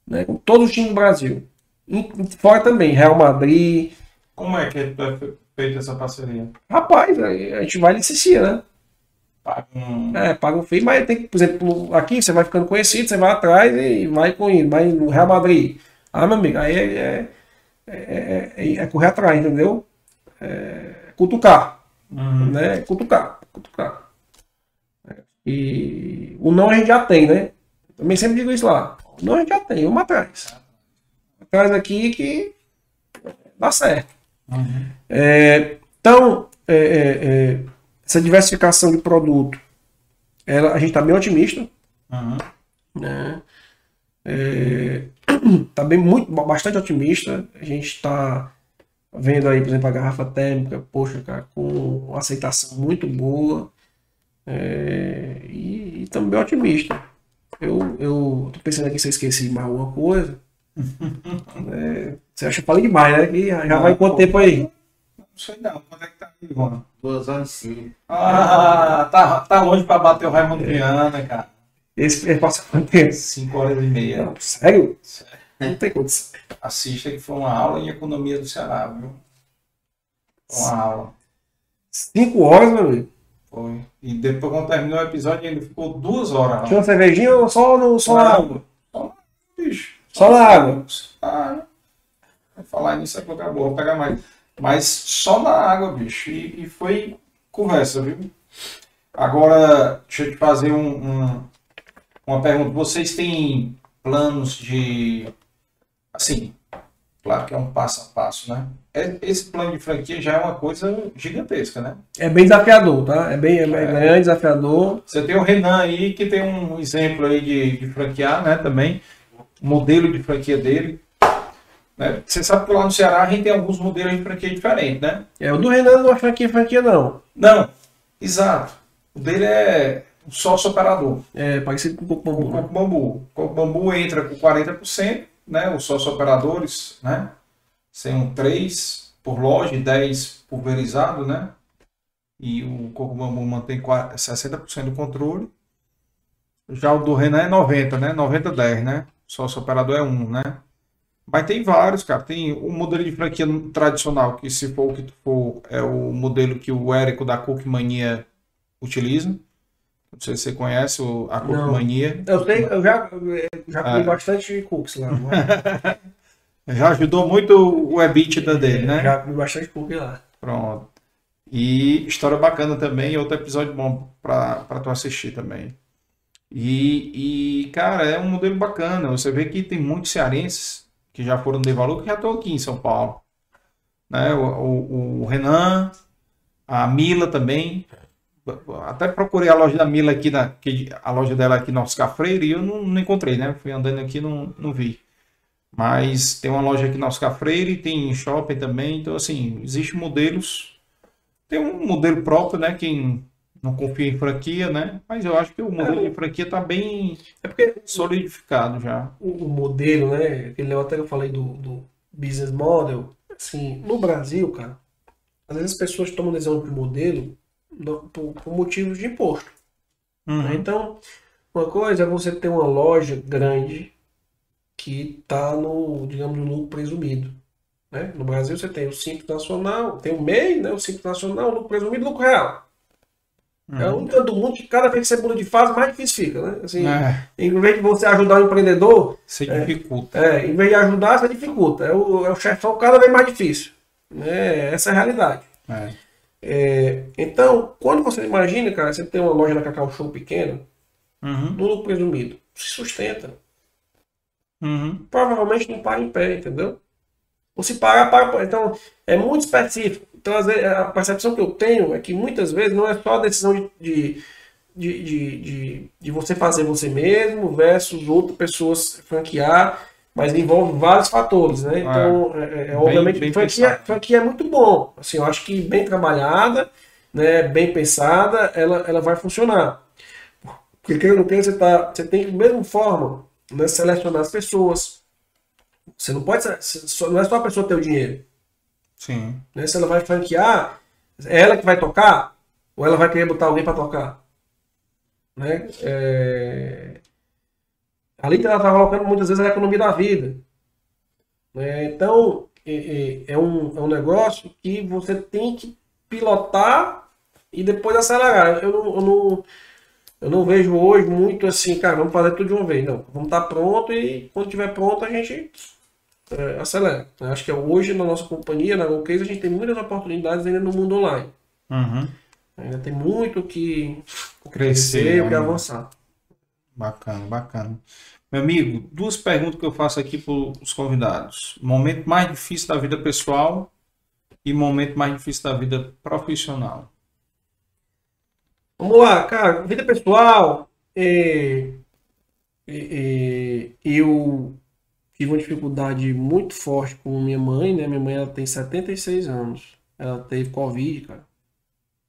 né, 0.07 0.25
com 0.25 0.35
todos 0.35 0.67
os 0.67 0.73
times 0.73 0.89
do 0.89 0.95
Brasil. 0.95 1.43
E 1.87 2.09
fora 2.37 2.61
também, 2.61 2.93
Real 2.93 3.15
Madrid. 3.15 3.93
Como 4.35 4.57
é 4.57 4.69
que 4.69 4.79
é 4.79 4.93
feita 5.59 5.79
essa 5.79 5.95
parceria? 5.95 6.47
Rapaz, 6.71 7.19
a 7.19 7.61
gente 7.61 7.77
vai 7.77 7.93
licenciar, 7.93 8.43
né? 8.43 8.63
Paga 9.43 9.67
um... 9.75 10.17
É, 10.17 10.33
paga 10.33 10.57
um 10.57 10.63
FII, 10.63 10.81
mas 10.81 11.05
tem 11.05 11.17
que, 11.17 11.27
por 11.27 11.37
exemplo, 11.37 11.93
aqui 11.93 12.21
você 12.21 12.31
vai 12.31 12.45
ficando 12.45 12.65
conhecido, 12.65 13.09
você 13.09 13.17
vai 13.17 13.31
atrás 13.31 13.75
e 13.75 14.07
vai 14.07 14.31
com 14.31 14.49
ele, 14.49 14.69
vai 14.69 14.85
no 14.85 15.09
Real 15.09 15.27
Madrid. 15.27 15.77
Ah, 16.13 16.25
meu 16.25 16.37
amigo, 16.37 16.57
aí 16.57 16.77
é, 16.77 17.27
é, 17.85 17.93
é, 17.93 18.53
é, 18.55 18.75
é 18.77 18.87
correr 18.87 19.07
atrás, 19.07 19.37
entendeu? 19.37 19.85
É 20.39 21.11
cutucar. 21.17 21.83
Uhum. 22.09 22.51
Né? 22.51 22.81
Cutucar, 22.81 23.39
cutucar. 23.51 24.09
E 25.45 26.37
o 26.39 26.51
não 26.51 26.69
a 26.69 26.75
gente 26.75 26.87
já 26.87 27.03
tem, 27.05 27.27
né? 27.27 27.51
Também 27.97 28.15
sempre 28.15 28.37
digo 28.37 28.51
isso 28.51 28.65
lá. 28.65 28.97
O 29.21 29.25
não 29.25 29.35
a 29.35 29.39
gente 29.39 29.49
já 29.49 29.59
tem, 29.59 29.85
uma 29.85 30.01
atrás. 30.01 30.55
Atrás 31.41 31.71
aqui 31.71 32.11
que 32.11 32.53
dá 33.59 33.71
certo. 33.71 34.18
Uhum. 34.51 34.85
É, 35.09 35.77
então, 35.99 36.49
é, 36.67 36.75
é, 36.75 37.25
é, 37.25 37.59
essa 38.05 38.21
diversificação 38.21 38.91
de 38.91 38.99
produto, 38.99 39.59
ela, 40.45 40.73
a 40.73 40.79
gente 40.79 40.89
está 40.89 41.01
bem 41.01 41.15
otimista. 41.15 41.67
Uhum. 42.11 42.37
Né? 42.99 43.41
É, 44.25 45.03
tá 45.75 45.83
bem 45.83 45.97
muito, 45.97 46.31
bastante 46.31 46.77
otimista. 46.77 47.47
A 47.55 47.63
gente 47.65 47.87
está 47.87 48.51
vendo 49.13 49.47
aí, 49.47 49.59
por 49.61 49.69
exemplo, 49.69 49.87
a 49.87 49.91
garrafa 49.91 50.25
térmica, 50.25 50.79
poxa, 50.91 51.21
cara, 51.21 51.47
com 51.53 52.15
aceitação 52.15 52.77
muito 52.79 53.07
boa. 53.07 53.71
É, 54.45 55.41
e, 55.47 56.03
e 56.03 56.07
também 56.09 56.39
otimista. 56.39 57.01
Eu, 57.61 57.95
eu 57.99 58.49
tô 58.53 58.59
pensando 58.61 58.87
aqui 58.87 58.97
se 58.97 59.07
eu 59.07 59.11
esqueci 59.11 59.49
mais 59.49 59.67
alguma 59.67 59.91
coisa. 59.91 60.39
É, 61.71 62.15
você 62.33 62.45
acha 62.45 62.61
que 62.61 62.65
falei 62.65 62.83
demais, 62.83 63.17
né? 63.17 63.27
Que 63.27 63.47
já, 63.47 63.65
não, 63.65 63.81
vai 63.81 63.95
quanto 63.95 64.15
tempo 64.15 64.37
aí? 64.37 64.69
Não 65.17 65.25
sei 65.35 65.57
não. 65.61 65.81
Quando 65.89 66.03
é 66.03 66.07
que 66.07 66.17
tá 66.17 66.31
aí, 66.41 66.49
Juan? 66.53 66.83
Duas 67.01 67.27
horas 67.27 67.49
e 67.49 67.53
cinco. 67.53 67.95
Ah, 68.07 69.07
tá, 69.11 69.41
tá 69.41 69.61
longe 69.61 69.83
pra 69.83 69.99
bater 69.99 70.27
o 70.27 70.31
Raimundo 70.31 70.63
é. 70.63 70.67
Viana, 70.67 71.21
cara. 71.23 71.49
Esse 71.95 72.35
passa 72.35 72.63
quanto 72.69 72.89
tempo? 72.89 73.11
Cinco 73.11 73.57
horas 73.57 73.77
e 73.77 73.87
meia. 73.87 74.25
Não, 74.25 74.35
sério? 74.39 74.97
sério? 75.01 75.39
Não 75.59 75.75
tem 75.75 75.91
condição. 75.91 76.39
Assista 76.61 77.11
que 77.11 77.19
foi 77.19 77.37
uma 77.37 77.51
aula 77.51 77.79
em 77.79 77.89
economia 77.89 78.39
do 78.39 78.45
Ceará, 78.45 78.87
viu? 78.87 79.11
Uma 80.51 80.81
aula. 80.81 81.13
Cinco 81.91 82.41
horas, 82.41 82.71
meu 82.71 82.87
amigo? 82.87 83.09
Foi. 83.49 83.81
E 84.01 84.13
depois, 84.13 84.53
quando 84.53 84.67
terminou 84.67 84.99
o 84.99 85.03
episódio, 85.03 85.45
ele 85.45 85.61
ficou 85.61 85.93
duas 85.93 86.31
horas. 86.31 86.67
Tinha 86.67 86.79
uma 86.79 86.85
cervejinha 86.85 87.35
ou 87.35 87.49
só, 87.49 87.77
no, 87.77 87.99
só 87.99 88.15
na 88.15 88.29
água? 88.29 88.63
Só, 88.91 89.13
bicho, 89.57 89.98
só, 90.19 90.31
na 90.31 90.45
água. 90.45 90.85
Ah, 91.21 91.59
vou 92.55 92.65
falar 92.65 92.95
nisso 92.97 93.17
é 93.17 93.21
acabou, 93.21 93.69
vou 93.69 93.75
pegar 93.75 93.95
mais. 93.95 94.19
Mas 94.59 94.85
só 94.85 95.41
na 95.41 95.51
água, 95.51 95.93
bicho. 95.93 96.29
E, 96.29 96.63
e 96.63 96.69
foi 96.69 97.17
conversa, 97.51 98.01
viu? 98.01 98.29
Agora, 99.13 100.01
deixa 100.07 100.23
eu 100.23 100.31
te 100.31 100.37
fazer 100.37 100.71
um, 100.71 100.87
um, 100.87 101.43
uma 102.27 102.41
pergunta. 102.41 102.69
Vocês 102.69 103.15
têm 103.15 103.75
planos 104.03 104.55
de. 104.55 105.27
Assim, 106.13 106.53
claro 107.23 107.45
que 107.45 107.53
é 107.53 107.57
um 107.57 107.71
passo 107.71 108.09
a 108.09 108.13
passo, 108.13 108.53
né? 108.53 108.67
É, 108.93 109.17
esse 109.21 109.45
plano 109.45 109.71
de 109.71 109.79
franquia 109.79 110.21
já 110.21 110.33
é 110.33 110.43
uma 110.43 110.55
coisa 110.55 111.11
gigantesca, 111.15 111.79
né? 111.79 111.95
É 112.17 112.27
bem 112.27 112.43
desafiador, 112.43 113.05
tá? 113.05 113.31
É 113.31 113.37
bem, 113.37 113.59
é 113.59 113.67
bem 113.67 113.75
é. 113.75 113.85
grande, 113.85 114.19
desafiador. 114.21 115.01
Você 115.05 115.21
tem 115.21 115.35
o 115.35 115.43
Renan 115.43 115.77
aí, 115.77 116.13
que 116.13 116.25
tem 116.25 116.41
um 116.41 116.79
exemplo 116.79 117.25
aí 117.25 117.39
de, 117.39 117.77
de 117.77 117.87
franquear, 117.87 118.43
né? 118.43 118.57
Também. 118.57 119.01
Modelo 119.61 120.11
de 120.11 120.23
franquia 120.23 120.57
dele. 120.57 120.99
Né? 121.97 122.23
Você 122.25 122.43
sabe 122.43 122.65
que 122.65 122.71
lá 122.71 122.85
no 122.85 122.91
Ceará 122.91 123.23
a 123.23 123.29
gente 123.29 123.43
tem 123.43 123.51
alguns 123.51 123.77
modelos 123.77 124.15
de 124.15 124.23
franquia 124.23 124.49
diferentes, 124.49 125.01
né? 125.01 125.25
É, 125.39 125.51
o 125.51 125.57
do 125.57 125.67
Renan 125.67 126.01
não 126.01 126.11
é 126.11 126.15
franquia, 126.15 126.47
franquia 126.47 126.81
não. 126.81 127.21
Não, 127.35 127.69
exato. 128.21 128.73
O 129.13 129.19
dele 129.19 129.43
é 129.43 130.05
sócio 130.31 130.69
operador. 130.69 131.21
É, 131.33 131.59
parecido 131.59 131.97
com 131.97 132.05
o 132.05 132.07
Coco 132.07 132.23
Bambu. 132.23 132.47
O 132.47 132.51
Coco 132.51 132.73
Bambu. 132.73 132.97
O 132.97 133.27
Coco 133.33 133.53
Bambu 133.53 133.93
entra 133.93 134.23
com 134.23 134.35
40%, 134.35 135.25
né? 135.47 135.75
Os 135.75 135.83
sócio 135.83 136.11
operadores, 136.13 136.99
né? 137.03 137.29
São 137.91 138.33
3 138.33 139.13
por 139.23 139.39
loja 139.39 139.75
e 139.75 139.81
10 139.81 140.45
pulverizado, 140.49 141.25
né? 141.25 141.49
E 142.39 142.63
o 142.63 142.91
Coco 142.93 143.15
Bambu 143.15 143.41
mantém 143.41 143.81
60% 143.81 144.85
do 144.85 144.91
controle. 144.93 145.49
Já 146.69 146.93
o 146.93 147.03
do 147.03 147.15
Renan 147.15 147.41
é 147.41 147.49
90, 147.49 147.97
né? 147.97 148.13
90-10, 148.13 148.83
né? 148.83 149.07
Sócio 149.29 149.61
operador 149.61 149.95
é 149.95 150.01
1, 150.01 150.29
né? 150.31 150.57
Mas 151.31 151.45
tem 151.45 151.61
vários, 151.61 152.03
cara. 152.03 152.23
Tem 152.23 152.51
o 152.51 152.71
modelo 152.71 153.03
de 153.03 153.11
franquia 153.11 153.45
tradicional, 153.71 154.35
que 154.37 154.49
se 154.49 154.73
for 154.73 154.91
o 154.91 154.95
que 154.95 155.03
tu 155.03 155.13
for, 155.23 155.61
é 155.69 155.79
o 155.83 156.11
modelo 156.11 156.57
que 156.57 156.71
o 156.71 156.91
Érico 156.91 157.23
da 157.23 157.37
Cook 157.37 157.63
Mania 157.63 158.25
utiliza. 158.81 159.29
Não 159.29 160.19
sei 160.19 160.35
se 160.35 160.43
você 160.43 160.51
conhece 160.53 161.03
a 161.29 161.39
Cook 161.41 161.71
Mania. 161.71 162.23
Eu 162.25 162.43
sei, 162.43 162.65
eu 162.65 162.81
já, 162.81 163.07
já 163.67 163.83
comi 163.83 163.99
é. 163.99 164.03
bastante 164.03 164.61
cookies 164.63 164.95
lá. 164.95 165.09
Já 166.71 166.89
ajudou 166.89 167.27
muito 167.27 167.55
o 167.55 167.99
EBITDA 167.99 168.53
dele, 168.53 168.85
né? 168.85 169.01
Já 169.01 169.17
comi 169.17 169.35
bastante 169.35 169.69
cookie 169.69 169.95
lá. 169.95 170.21
Pronto. 170.39 170.87
E 171.51 172.05
história 172.05 172.37
bacana 172.37 172.75
também, 172.75 173.17
outro 173.17 173.33
episódio 173.33 173.73
bom 173.73 174.13
para 174.21 174.79
tu 174.83 174.91
assistir 174.91 175.31
também. 175.31 175.75
E, 176.51 177.65
e, 177.65 177.69
cara, 177.71 178.05
é 178.05 178.19
um 178.19 178.29
modelo 178.29 178.55
bacana. 178.55 179.09
Você 179.09 179.31
vê 179.31 179.45
que 179.45 179.61
tem 179.63 179.79
muitos 179.79 180.11
cearenses 180.11 180.87
que 181.13 181.23
já 181.23 181.37
foram 181.37 181.61
de 181.61 181.71
valor 181.73 182.01
que 182.01 182.07
já 182.07 182.15
estão 182.15 182.31
aqui 182.33 182.51
em 182.51 182.57
São 182.59 182.77
Paulo. 182.77 183.21
Né? 184.09 184.33
O, 184.33 184.43
o, 184.45 185.21
o, 185.23 185.25
Renan, 185.25 185.91
a 186.67 186.87
Mila 186.87 187.27
também. 187.27 187.85
Até 188.85 189.07
procurei 189.07 189.49
a 189.49 189.53
loja 189.53 189.77
da 189.77 189.85
Mila 189.85 190.11
aqui, 190.11 190.31
na, 190.31 190.55
a 191.03 191.11
loja 191.11 191.35
dela 191.35 191.55
aqui 191.55 191.71
no 191.71 191.81
Oscar 191.81 192.15
Freire 192.15 192.47
e 192.47 192.51
eu 192.51 192.61
não, 192.61 192.83
não 192.83 192.99
encontrei, 192.99 193.37
né? 193.37 193.53
Fui 193.61 193.71
andando 193.71 193.99
aqui 193.99 194.19
não, 194.19 194.53
não 194.57 194.73
vi. 194.73 194.99
Mas 195.75 196.39
tem 196.39 196.49
uma 196.49 196.61
loja 196.61 196.87
aqui 196.87 196.97
no 196.97 197.05
Oscar 197.05 197.37
Freire, 197.37 197.77
tem 197.77 198.13
shopping 198.15 198.57
também. 198.57 198.99
Então, 199.01 199.15
assim, 199.15 199.61
existem 199.63 199.99
modelos. 199.99 200.79
Tem 201.47 201.59
um 201.59 201.85
modelo 201.85 202.23
próprio, 202.23 202.59
né? 202.59 202.73
Quem 202.73 203.23
não 203.61 203.75
confia 203.75 204.07
em 204.07 204.17
franquia, 204.17 204.69
né? 204.69 205.01
Mas 205.07 205.25
eu 205.25 205.37
acho 205.37 205.53
que 205.53 205.61
o 205.61 205.71
modelo 205.71 206.05
é, 206.05 206.09
de 206.09 206.15
franquia 206.15 206.45
está 206.45 206.61
bem 206.61 207.17
é 207.43 207.47
porque 207.47 207.81
solidificado 207.85 208.79
já. 208.79 209.11
O, 209.19 209.45
o 209.45 209.49
modelo, 209.49 210.11
né? 210.11 210.49
Aquele 210.49 210.73
até 210.73 210.97
eu 210.97 211.07
falei 211.07 211.29
do, 211.29 211.55
do 211.55 211.83
business 212.11 212.51
model. 212.51 213.13
Assim, 213.29 213.77
no 213.85 213.97
Brasil, 213.97 214.51
cara, 214.51 214.77
às 215.47 215.55
vezes 215.55 215.71
as 215.73 215.77
pessoas 215.77 216.11
tomam 216.11 216.31
decisão 216.31 216.61
de 216.61 216.69
modelo 216.69 217.37
por, 218.13 218.33
por 218.33 218.53
motivos 218.53 218.97
de 218.97 219.07
imposto. 219.07 219.51
Uhum. 220.27 220.43
Né? 220.43 220.55
Então, 220.55 220.99
uma 221.53 221.69
coisa 221.69 222.03
é 222.03 222.05
você 222.05 222.31
ter 222.31 222.49
uma 222.49 222.65
loja 222.65 223.15
grande 223.15 223.93
que 224.77 225.19
está 225.19 225.55
no, 225.55 226.07
digamos, 226.07 226.37
no 226.37 226.45
lucro 226.45 226.67
presumido. 226.67 227.33
Né? 227.91 228.13
No 228.15 228.23
Brasil 228.23 228.57
você 228.57 228.69
tem 228.69 228.87
o 228.87 228.93
Simples 228.93 229.27
Nacional, 229.27 229.97
tem 229.97 230.13
o 230.13 230.21
MEI, 230.21 230.61
né? 230.61 230.71
o 230.71 230.79
Simples 230.79 231.03
Nacional, 231.03 231.49
o 231.49 231.53
lucro 231.53 231.69
presumido 231.69 232.03
e 232.03 232.07
lucro 232.07 232.23
real. 232.23 232.68
Uhum. 233.71 233.81
É 233.81 233.89
um 233.91 234.07
canto 234.07 234.23
do 234.23 234.35
mundo 234.35 234.53
que 234.53 234.63
cada 234.63 234.87
vez 234.87 235.07
que 235.07 235.15
você 235.15 235.21
muda 235.21 235.35
de 235.35 235.45
fase, 235.45 235.73
mais 235.73 235.91
difícil 235.91 236.25
fica, 236.25 236.41
né? 236.41 236.59
Assim, 236.63 236.87
é. 236.87 237.27
Em 237.37 237.59
vez 237.59 237.75
de 237.75 237.81
você 237.81 238.05
ajudar 238.07 238.41
o 238.41 238.45
empreendedor... 238.45 239.19
Você 239.27 239.49
é, 239.49 239.59
dificulta. 239.59 240.17
É, 240.17 240.47
em 240.47 240.55
vez 240.55 240.69
de 240.69 240.75
ajudar, 240.75 241.19
você 241.19 241.29
dificulta. 241.29 241.85
É 241.85 241.93
o, 241.93 242.25
é 242.25 242.31
o 242.31 242.35
chefão 242.35 242.77
cada 242.77 242.97
vez 242.97 243.11
mais 243.11 243.27
difícil. 243.27 243.71
É, 244.21 244.71
essa 244.73 244.89
é 244.89 244.93
a 244.93 244.95
realidade. 244.95 245.43
É. 245.69 245.93
É, 246.41 247.03
então, 247.17 247.75
quando 247.79 248.01
você 248.01 248.25
imagina, 248.25 248.71
cara, 248.71 248.91
você 248.91 249.05
tem 249.05 249.21
uma 249.21 249.33
loja 249.33 249.53
na 249.53 249.61
Cacau 249.61 249.91
Show 249.91 250.09
pequena, 250.09 250.59
uhum. 251.21 251.51
no 251.51 251.67
lucro 251.67 251.83
presumido, 251.83 252.39
se 252.55 252.71
sustenta. 252.71 253.33
Uhum. 254.61 255.05
Provavelmente 255.11 255.69
não 255.69 255.79
para 255.79 256.01
em 256.01 256.09
pé, 256.09 256.37
entendeu? 256.37 256.79
Ou 257.55 257.63
se 257.63 257.75
parar, 257.75 258.09
para. 258.09 258.43
Então, 258.43 258.77
é 259.05 259.17
muito 259.17 259.45
específico. 259.45 260.07
Então, 260.29 260.81
a 260.81 260.85
percepção 260.85 261.33
que 261.35 261.41
eu 261.41 261.51
tenho 261.51 261.93
é 261.93 261.99
que 261.99 262.13
muitas 262.13 262.51
vezes 262.51 262.75
não 262.75 262.87
é 262.87 262.95
só 262.95 263.15
a 263.15 263.21
decisão 263.21 263.69
de, 263.79 264.23
de, 264.75 265.03
de, 265.03 265.41
de, 265.41 265.91
de 265.99 266.11
você 266.11 266.35
fazer 266.35 266.63
você 266.63 266.89
mesmo 266.89 267.55
versus 267.55 268.07
outras 268.07 268.37
pessoas 268.37 269.01
franquear, 269.07 269.89
mas 270.13 270.33
envolve 270.35 270.77
vários 270.77 271.09
fatores, 271.09 271.63
né? 271.63 271.79
Então, 271.79 272.33
é, 272.35 272.69
é, 272.69 272.71
é 272.73 272.77
obviamente, 272.77 273.19
bem 273.19 273.33
franquia, 273.33 273.79
franquia 273.83 274.17
é 274.17 274.23
muito 274.23 274.43
bom. 274.43 274.93
Assim, 274.97 275.17
eu 275.17 275.25
acho 275.25 275.45
que 275.45 275.61
bem 275.61 275.85
trabalhada, 275.85 276.69
né, 277.13 277.43
bem 277.43 277.73
pensada, 277.73 278.51
ela, 278.55 278.83
ela 278.87 279.01
vai 279.01 279.15
funcionar. 279.15 279.81
Porque 280.81 280.99
querendo 280.99 281.17
não 281.19 281.25
você, 281.25 281.57
tá, 281.57 281.91
você 281.93 282.05
tem 282.05 282.25
que, 282.25 282.31
da 282.31 282.37
mesma 282.37 282.63
forma, 282.63 283.25
né, 283.51 283.67
selecionar 283.67 284.21
as 284.21 284.31
pessoas. 284.31 285.01
Você 285.97 286.13
não 286.13 286.23
pode. 286.23 286.45
Não 287.11 287.19
é 287.19 287.23
só 287.25 287.35
a 287.37 287.41
pessoa 287.41 287.67
ter 287.67 287.75
o 287.75 287.81
dinheiro. 287.81 288.23
Sim. 288.99 289.41
Né? 289.55 289.65
Se 289.65 289.77
ela 289.77 289.87
vai 289.87 290.01
franquear, 290.01 290.79
é 291.25 291.41
ela 291.41 291.57
que 291.57 291.65
vai 291.65 291.79
tocar? 291.79 292.37
Ou 292.75 292.85
ela 292.85 292.97
vai 292.97 293.09
querer 293.09 293.25
botar 293.25 293.47
alguém 293.47 293.63
para 293.63 293.73
tocar? 293.73 294.23
Né? 295.35 295.69
É... 295.81 297.01
Ali 298.21 298.45
ela 298.45 298.57
está 298.57 298.71
colocando 298.71 299.05
muitas 299.05 299.29
vezes 299.29 299.43
a 299.43 299.47
economia 299.47 299.79
da 299.79 299.91
vida. 299.93 300.35
Né? 301.53 301.85
Então, 301.85 302.49
é, 302.65 303.23
é, 303.29 303.37
um, 303.37 303.77
é 303.77 303.81
um 303.81 303.87
negócio 303.87 304.53
que 304.61 304.81
você 304.81 305.15
tem 305.15 305.55
que 305.55 305.77
pilotar 306.09 307.09
e 307.53 307.63
depois 307.63 307.95
acelerar. 307.95 308.61
Eu 308.61 308.71
não, 308.71 308.95
eu 308.95 309.01
não, 309.01 309.43
eu 310.21 310.29
não 310.29 310.45
vejo 310.45 310.75
hoje 310.75 311.07
muito 311.07 311.47
assim, 311.47 311.79
cara, 311.79 311.95
vamos 311.95 312.11
fazer 312.13 312.31
tudo 312.31 312.47
de 312.47 312.53
uma 312.53 312.65
vez. 312.65 312.85
Não, 312.85 313.05
vamos 313.13 313.27
estar 313.27 313.41
tá 313.41 313.47
pronto 313.47 313.93
e 313.93 314.29
quando 314.33 314.47
estiver 314.47 314.73
pronto 314.73 315.05
a 315.05 315.09
gente 315.09 315.51
é, 316.31 316.59
acelera. 316.59 317.07
Eu 317.19 317.27
acho 317.27 317.43
que 317.43 317.51
hoje 317.51 317.93
na 317.93 318.03
nossa 318.03 318.23
companhia, 318.23 318.77
na 318.77 318.85
GoCase, 318.85 319.23
a 319.23 319.25
gente 319.25 319.41
tem 319.41 319.49
muitas 319.49 319.77
oportunidades 319.77 320.45
ainda 320.45 320.59
no 320.59 320.71
mundo 320.71 320.95
online. 320.95 321.29
Uhum. 321.69 322.07
Ainda 322.57 322.77
tem 322.79 322.93
muito 322.93 323.41
que 323.43 324.03
crescer, 324.51 325.23
o 325.23 325.29
que 325.29 325.33
avançar. 325.33 325.89
Bacana, 326.75 327.25
bacana. 327.25 327.79
Meu 328.31 328.41
amigo, 328.41 328.87
duas 328.91 329.17
perguntas 329.17 329.59
que 329.59 329.65
eu 329.65 329.71
faço 329.71 329.99
aqui 329.99 330.17
para 330.17 330.33
os 330.33 330.73
convidados. 330.73 331.57
Momento 331.61 332.07
mais 332.07 332.29
difícil 332.29 332.67
da 332.67 332.77
vida 332.77 332.97
pessoal 332.97 333.71
e 334.45 334.53
momento 334.53 334.97
mais 334.97 335.13
difícil 335.15 335.43
da 335.43 335.57
vida 335.57 335.93
profissional. 336.03 336.91
Vamos 338.77 338.99
lá, 338.99 339.23
cara. 339.23 339.63
Vida 339.63 339.83
pessoal, 339.83 340.69
é, 340.95 341.73
é, 342.67 342.77
é, 342.77 343.71
eu 343.83 344.58
tive 345.19 345.33
uma 345.33 345.37
dificuldade 345.37 346.13
muito 346.13 346.53
forte 346.53 346.95
com 346.95 347.21
minha 347.21 347.37
mãe, 347.37 347.75
né? 347.75 347.85
Minha 347.87 347.99
mãe 347.99 348.15
ela 348.15 348.27
tem 348.27 348.45
76 348.45 349.27
anos. 349.27 349.77
Ela 349.97 350.23
teve 350.23 350.49
Covid, 350.49 351.01
cara. 351.01 351.27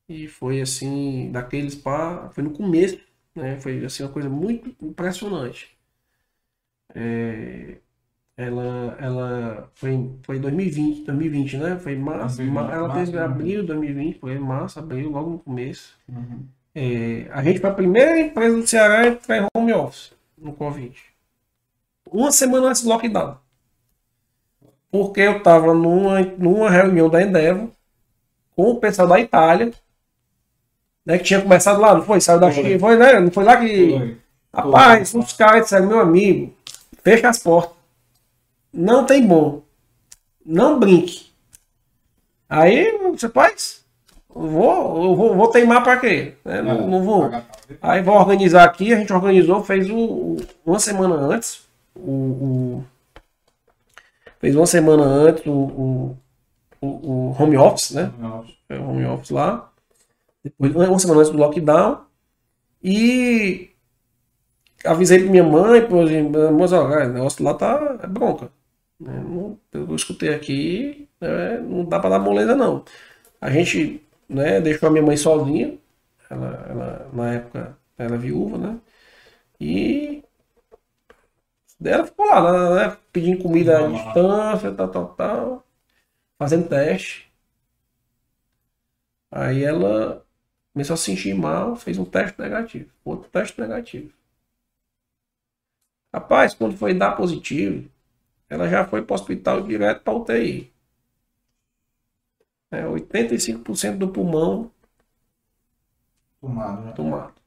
E 0.08 0.28
foi 0.28 0.60
assim, 0.60 1.30
daqueles 1.32 1.74
pá, 1.74 2.30
foi 2.32 2.44
no 2.44 2.50
começo, 2.50 3.00
né? 3.34 3.58
Foi 3.58 3.84
assim 3.84 4.04
uma 4.04 4.12
coisa 4.12 4.28
muito 4.28 4.74
impressionante. 4.80 5.76
É, 6.94 7.78
ela, 8.36 8.96
ela 9.00 9.70
foi, 9.74 10.10
foi 10.22 10.38
2020, 10.38 11.04
2020, 11.04 11.56
né? 11.56 11.78
Foi 11.78 11.96
março, 11.96 12.36
2020, 12.36 12.72
ela 12.72 12.94
teve 12.94 13.16
março, 13.16 13.32
abril 13.32 13.60
de 13.62 13.66
2020, 13.66 14.18
foi 14.20 14.38
março, 14.38 14.78
abril, 14.78 15.10
logo 15.10 15.30
no 15.30 15.38
começo. 15.40 15.98
Uhum. 16.08 16.46
É, 16.72 17.28
a 17.32 17.42
gente 17.42 17.58
foi 17.58 17.70
a 17.70 17.74
primeira 17.74 18.20
empresa 18.20 18.56
do 18.56 18.66
Ceará 18.66 19.00
a 19.00 19.08
entrar 19.08 19.38
em 19.38 19.46
home 19.52 19.72
office 19.72 20.12
no 20.38 20.52
Covid. 20.52 21.09
Uma 22.12 22.32
semana 22.32 22.68
antes 22.68 22.82
do 22.82 22.88
lockdown. 22.88 23.36
Porque 24.90 25.20
eu 25.20 25.38
estava 25.38 25.72
numa, 25.72 26.20
numa 26.20 26.68
reunião 26.68 27.08
da 27.08 27.22
Endeavor 27.22 27.68
com 28.56 28.72
o 28.72 28.80
pessoal 28.80 29.08
da 29.08 29.20
Itália, 29.20 29.72
né, 31.06 31.16
que 31.18 31.24
tinha 31.24 31.40
começado 31.40 31.80
lá, 31.80 31.94
não 31.94 32.02
foi? 32.02 32.20
Saiu 32.20 32.40
da 32.40 32.50
China, 32.50 32.78
foi, 32.78 32.96
né? 32.96 33.18
Não 33.20 33.30
foi 33.30 33.44
lá 33.44 33.56
que. 33.56 33.90
Foi. 33.90 34.16
Rapaz, 34.52 35.14
os 35.14 35.32
caras 35.32 35.62
disseram, 35.62 35.86
meu 35.86 36.00
amigo, 36.00 36.52
fecha 37.02 37.28
as 37.28 37.38
portas. 37.38 37.76
Não 38.72 39.04
tem 39.04 39.26
bom. 39.26 39.62
Não 40.44 40.78
brinque. 40.78 41.30
Aí 42.48 42.98
você 43.12 43.28
faz? 43.28 43.84
Vou, 44.28 45.04
eu 45.04 45.14
vou, 45.16 45.36
vou 45.36 45.48
teimar 45.48 45.82
para 45.82 45.98
quê? 45.98 46.34
Né? 46.44 46.62
Não, 46.62 46.86
não, 46.86 47.04
vou. 47.04 47.30
Aí 47.80 48.02
vou 48.02 48.16
organizar 48.16 48.64
aqui. 48.64 48.92
A 48.92 48.96
gente 48.96 49.12
organizou, 49.12 49.62
fez 49.64 49.88
o 49.90 50.36
uma 50.64 50.78
semana 50.78 51.14
antes. 51.16 51.62
O, 52.02 52.10
o, 52.10 52.84
fez 54.38 54.56
uma 54.56 54.66
semana 54.66 55.04
antes 55.04 55.44
o, 55.46 55.52
o, 55.52 56.16
o 56.82 57.36
home 57.38 57.56
office, 57.56 57.92
né? 57.92 58.12
Home 58.18 58.32
office. 58.32 58.58
É, 58.68 58.78
home 58.78 59.04
office 59.06 59.30
lá. 59.30 59.72
Depois, 60.42 60.74
uma 60.74 60.98
semana 60.98 61.20
antes 61.20 61.32
do 61.32 61.38
lockdown. 61.38 62.00
E 62.82 63.70
avisei 64.84 65.20
pra 65.20 65.30
minha 65.30 65.44
mãe, 65.44 65.86
pô, 65.86 65.96
mas 66.58 66.72
ó, 66.72 66.86
o 66.86 67.08
negócio 67.08 67.44
lá 67.44 67.54
tá 67.54 67.98
é 68.02 68.06
bronca. 68.06 68.50
Né? 68.98 69.22
Eu 69.72 69.94
escutei 69.94 70.34
aqui, 70.34 71.08
né? 71.20 71.58
não 71.58 71.84
dá 71.84 72.00
para 72.00 72.10
dar 72.10 72.18
moleza 72.18 72.54
não. 72.54 72.84
A 73.40 73.50
gente 73.50 74.02
né, 74.28 74.60
deixou 74.60 74.88
a 74.88 74.92
minha 74.92 75.04
mãe 75.04 75.16
sozinha, 75.16 75.78
ela, 76.30 76.66
ela 76.68 77.10
na 77.12 77.34
época 77.34 77.78
ela 77.98 78.14
é 78.14 78.18
viúva, 78.18 78.58
né? 78.58 78.78
E 79.60 80.22
ela 81.84 82.06
ficou 82.06 82.26
lá, 82.26 82.88
né, 82.88 82.96
pedindo 83.12 83.42
comida 83.42 83.78
à 83.86 83.88
distância, 83.88 84.72
tal, 84.74 84.88
tal, 84.90 85.14
tal, 85.14 85.66
fazendo 86.38 86.68
teste. 86.68 87.30
Aí 89.30 89.64
ela 89.64 90.24
começou 90.72 90.94
a 90.94 90.96
se 90.96 91.04
sentir 91.04 91.34
mal, 91.34 91.76
fez 91.76 91.98
um 91.98 92.04
teste 92.04 92.40
negativo, 92.40 92.90
outro 93.04 93.28
teste 93.30 93.60
negativo. 93.60 94.12
Rapaz, 96.14 96.54
quando 96.54 96.76
foi 96.76 96.94
dar 96.94 97.16
positivo, 97.16 97.90
ela 98.48 98.68
já 98.68 98.86
foi 98.86 99.02
para 99.02 99.14
o 99.14 99.16
hospital 99.16 99.62
direto 99.62 100.02
para 100.02 100.14
UTI. 100.14 100.72
É, 102.70 102.86
85% 102.86 103.98
do 103.98 104.12
pulmão 104.12 104.70
tomado. 106.40 106.84
Né? 106.84 106.92
tomado. 106.92 107.39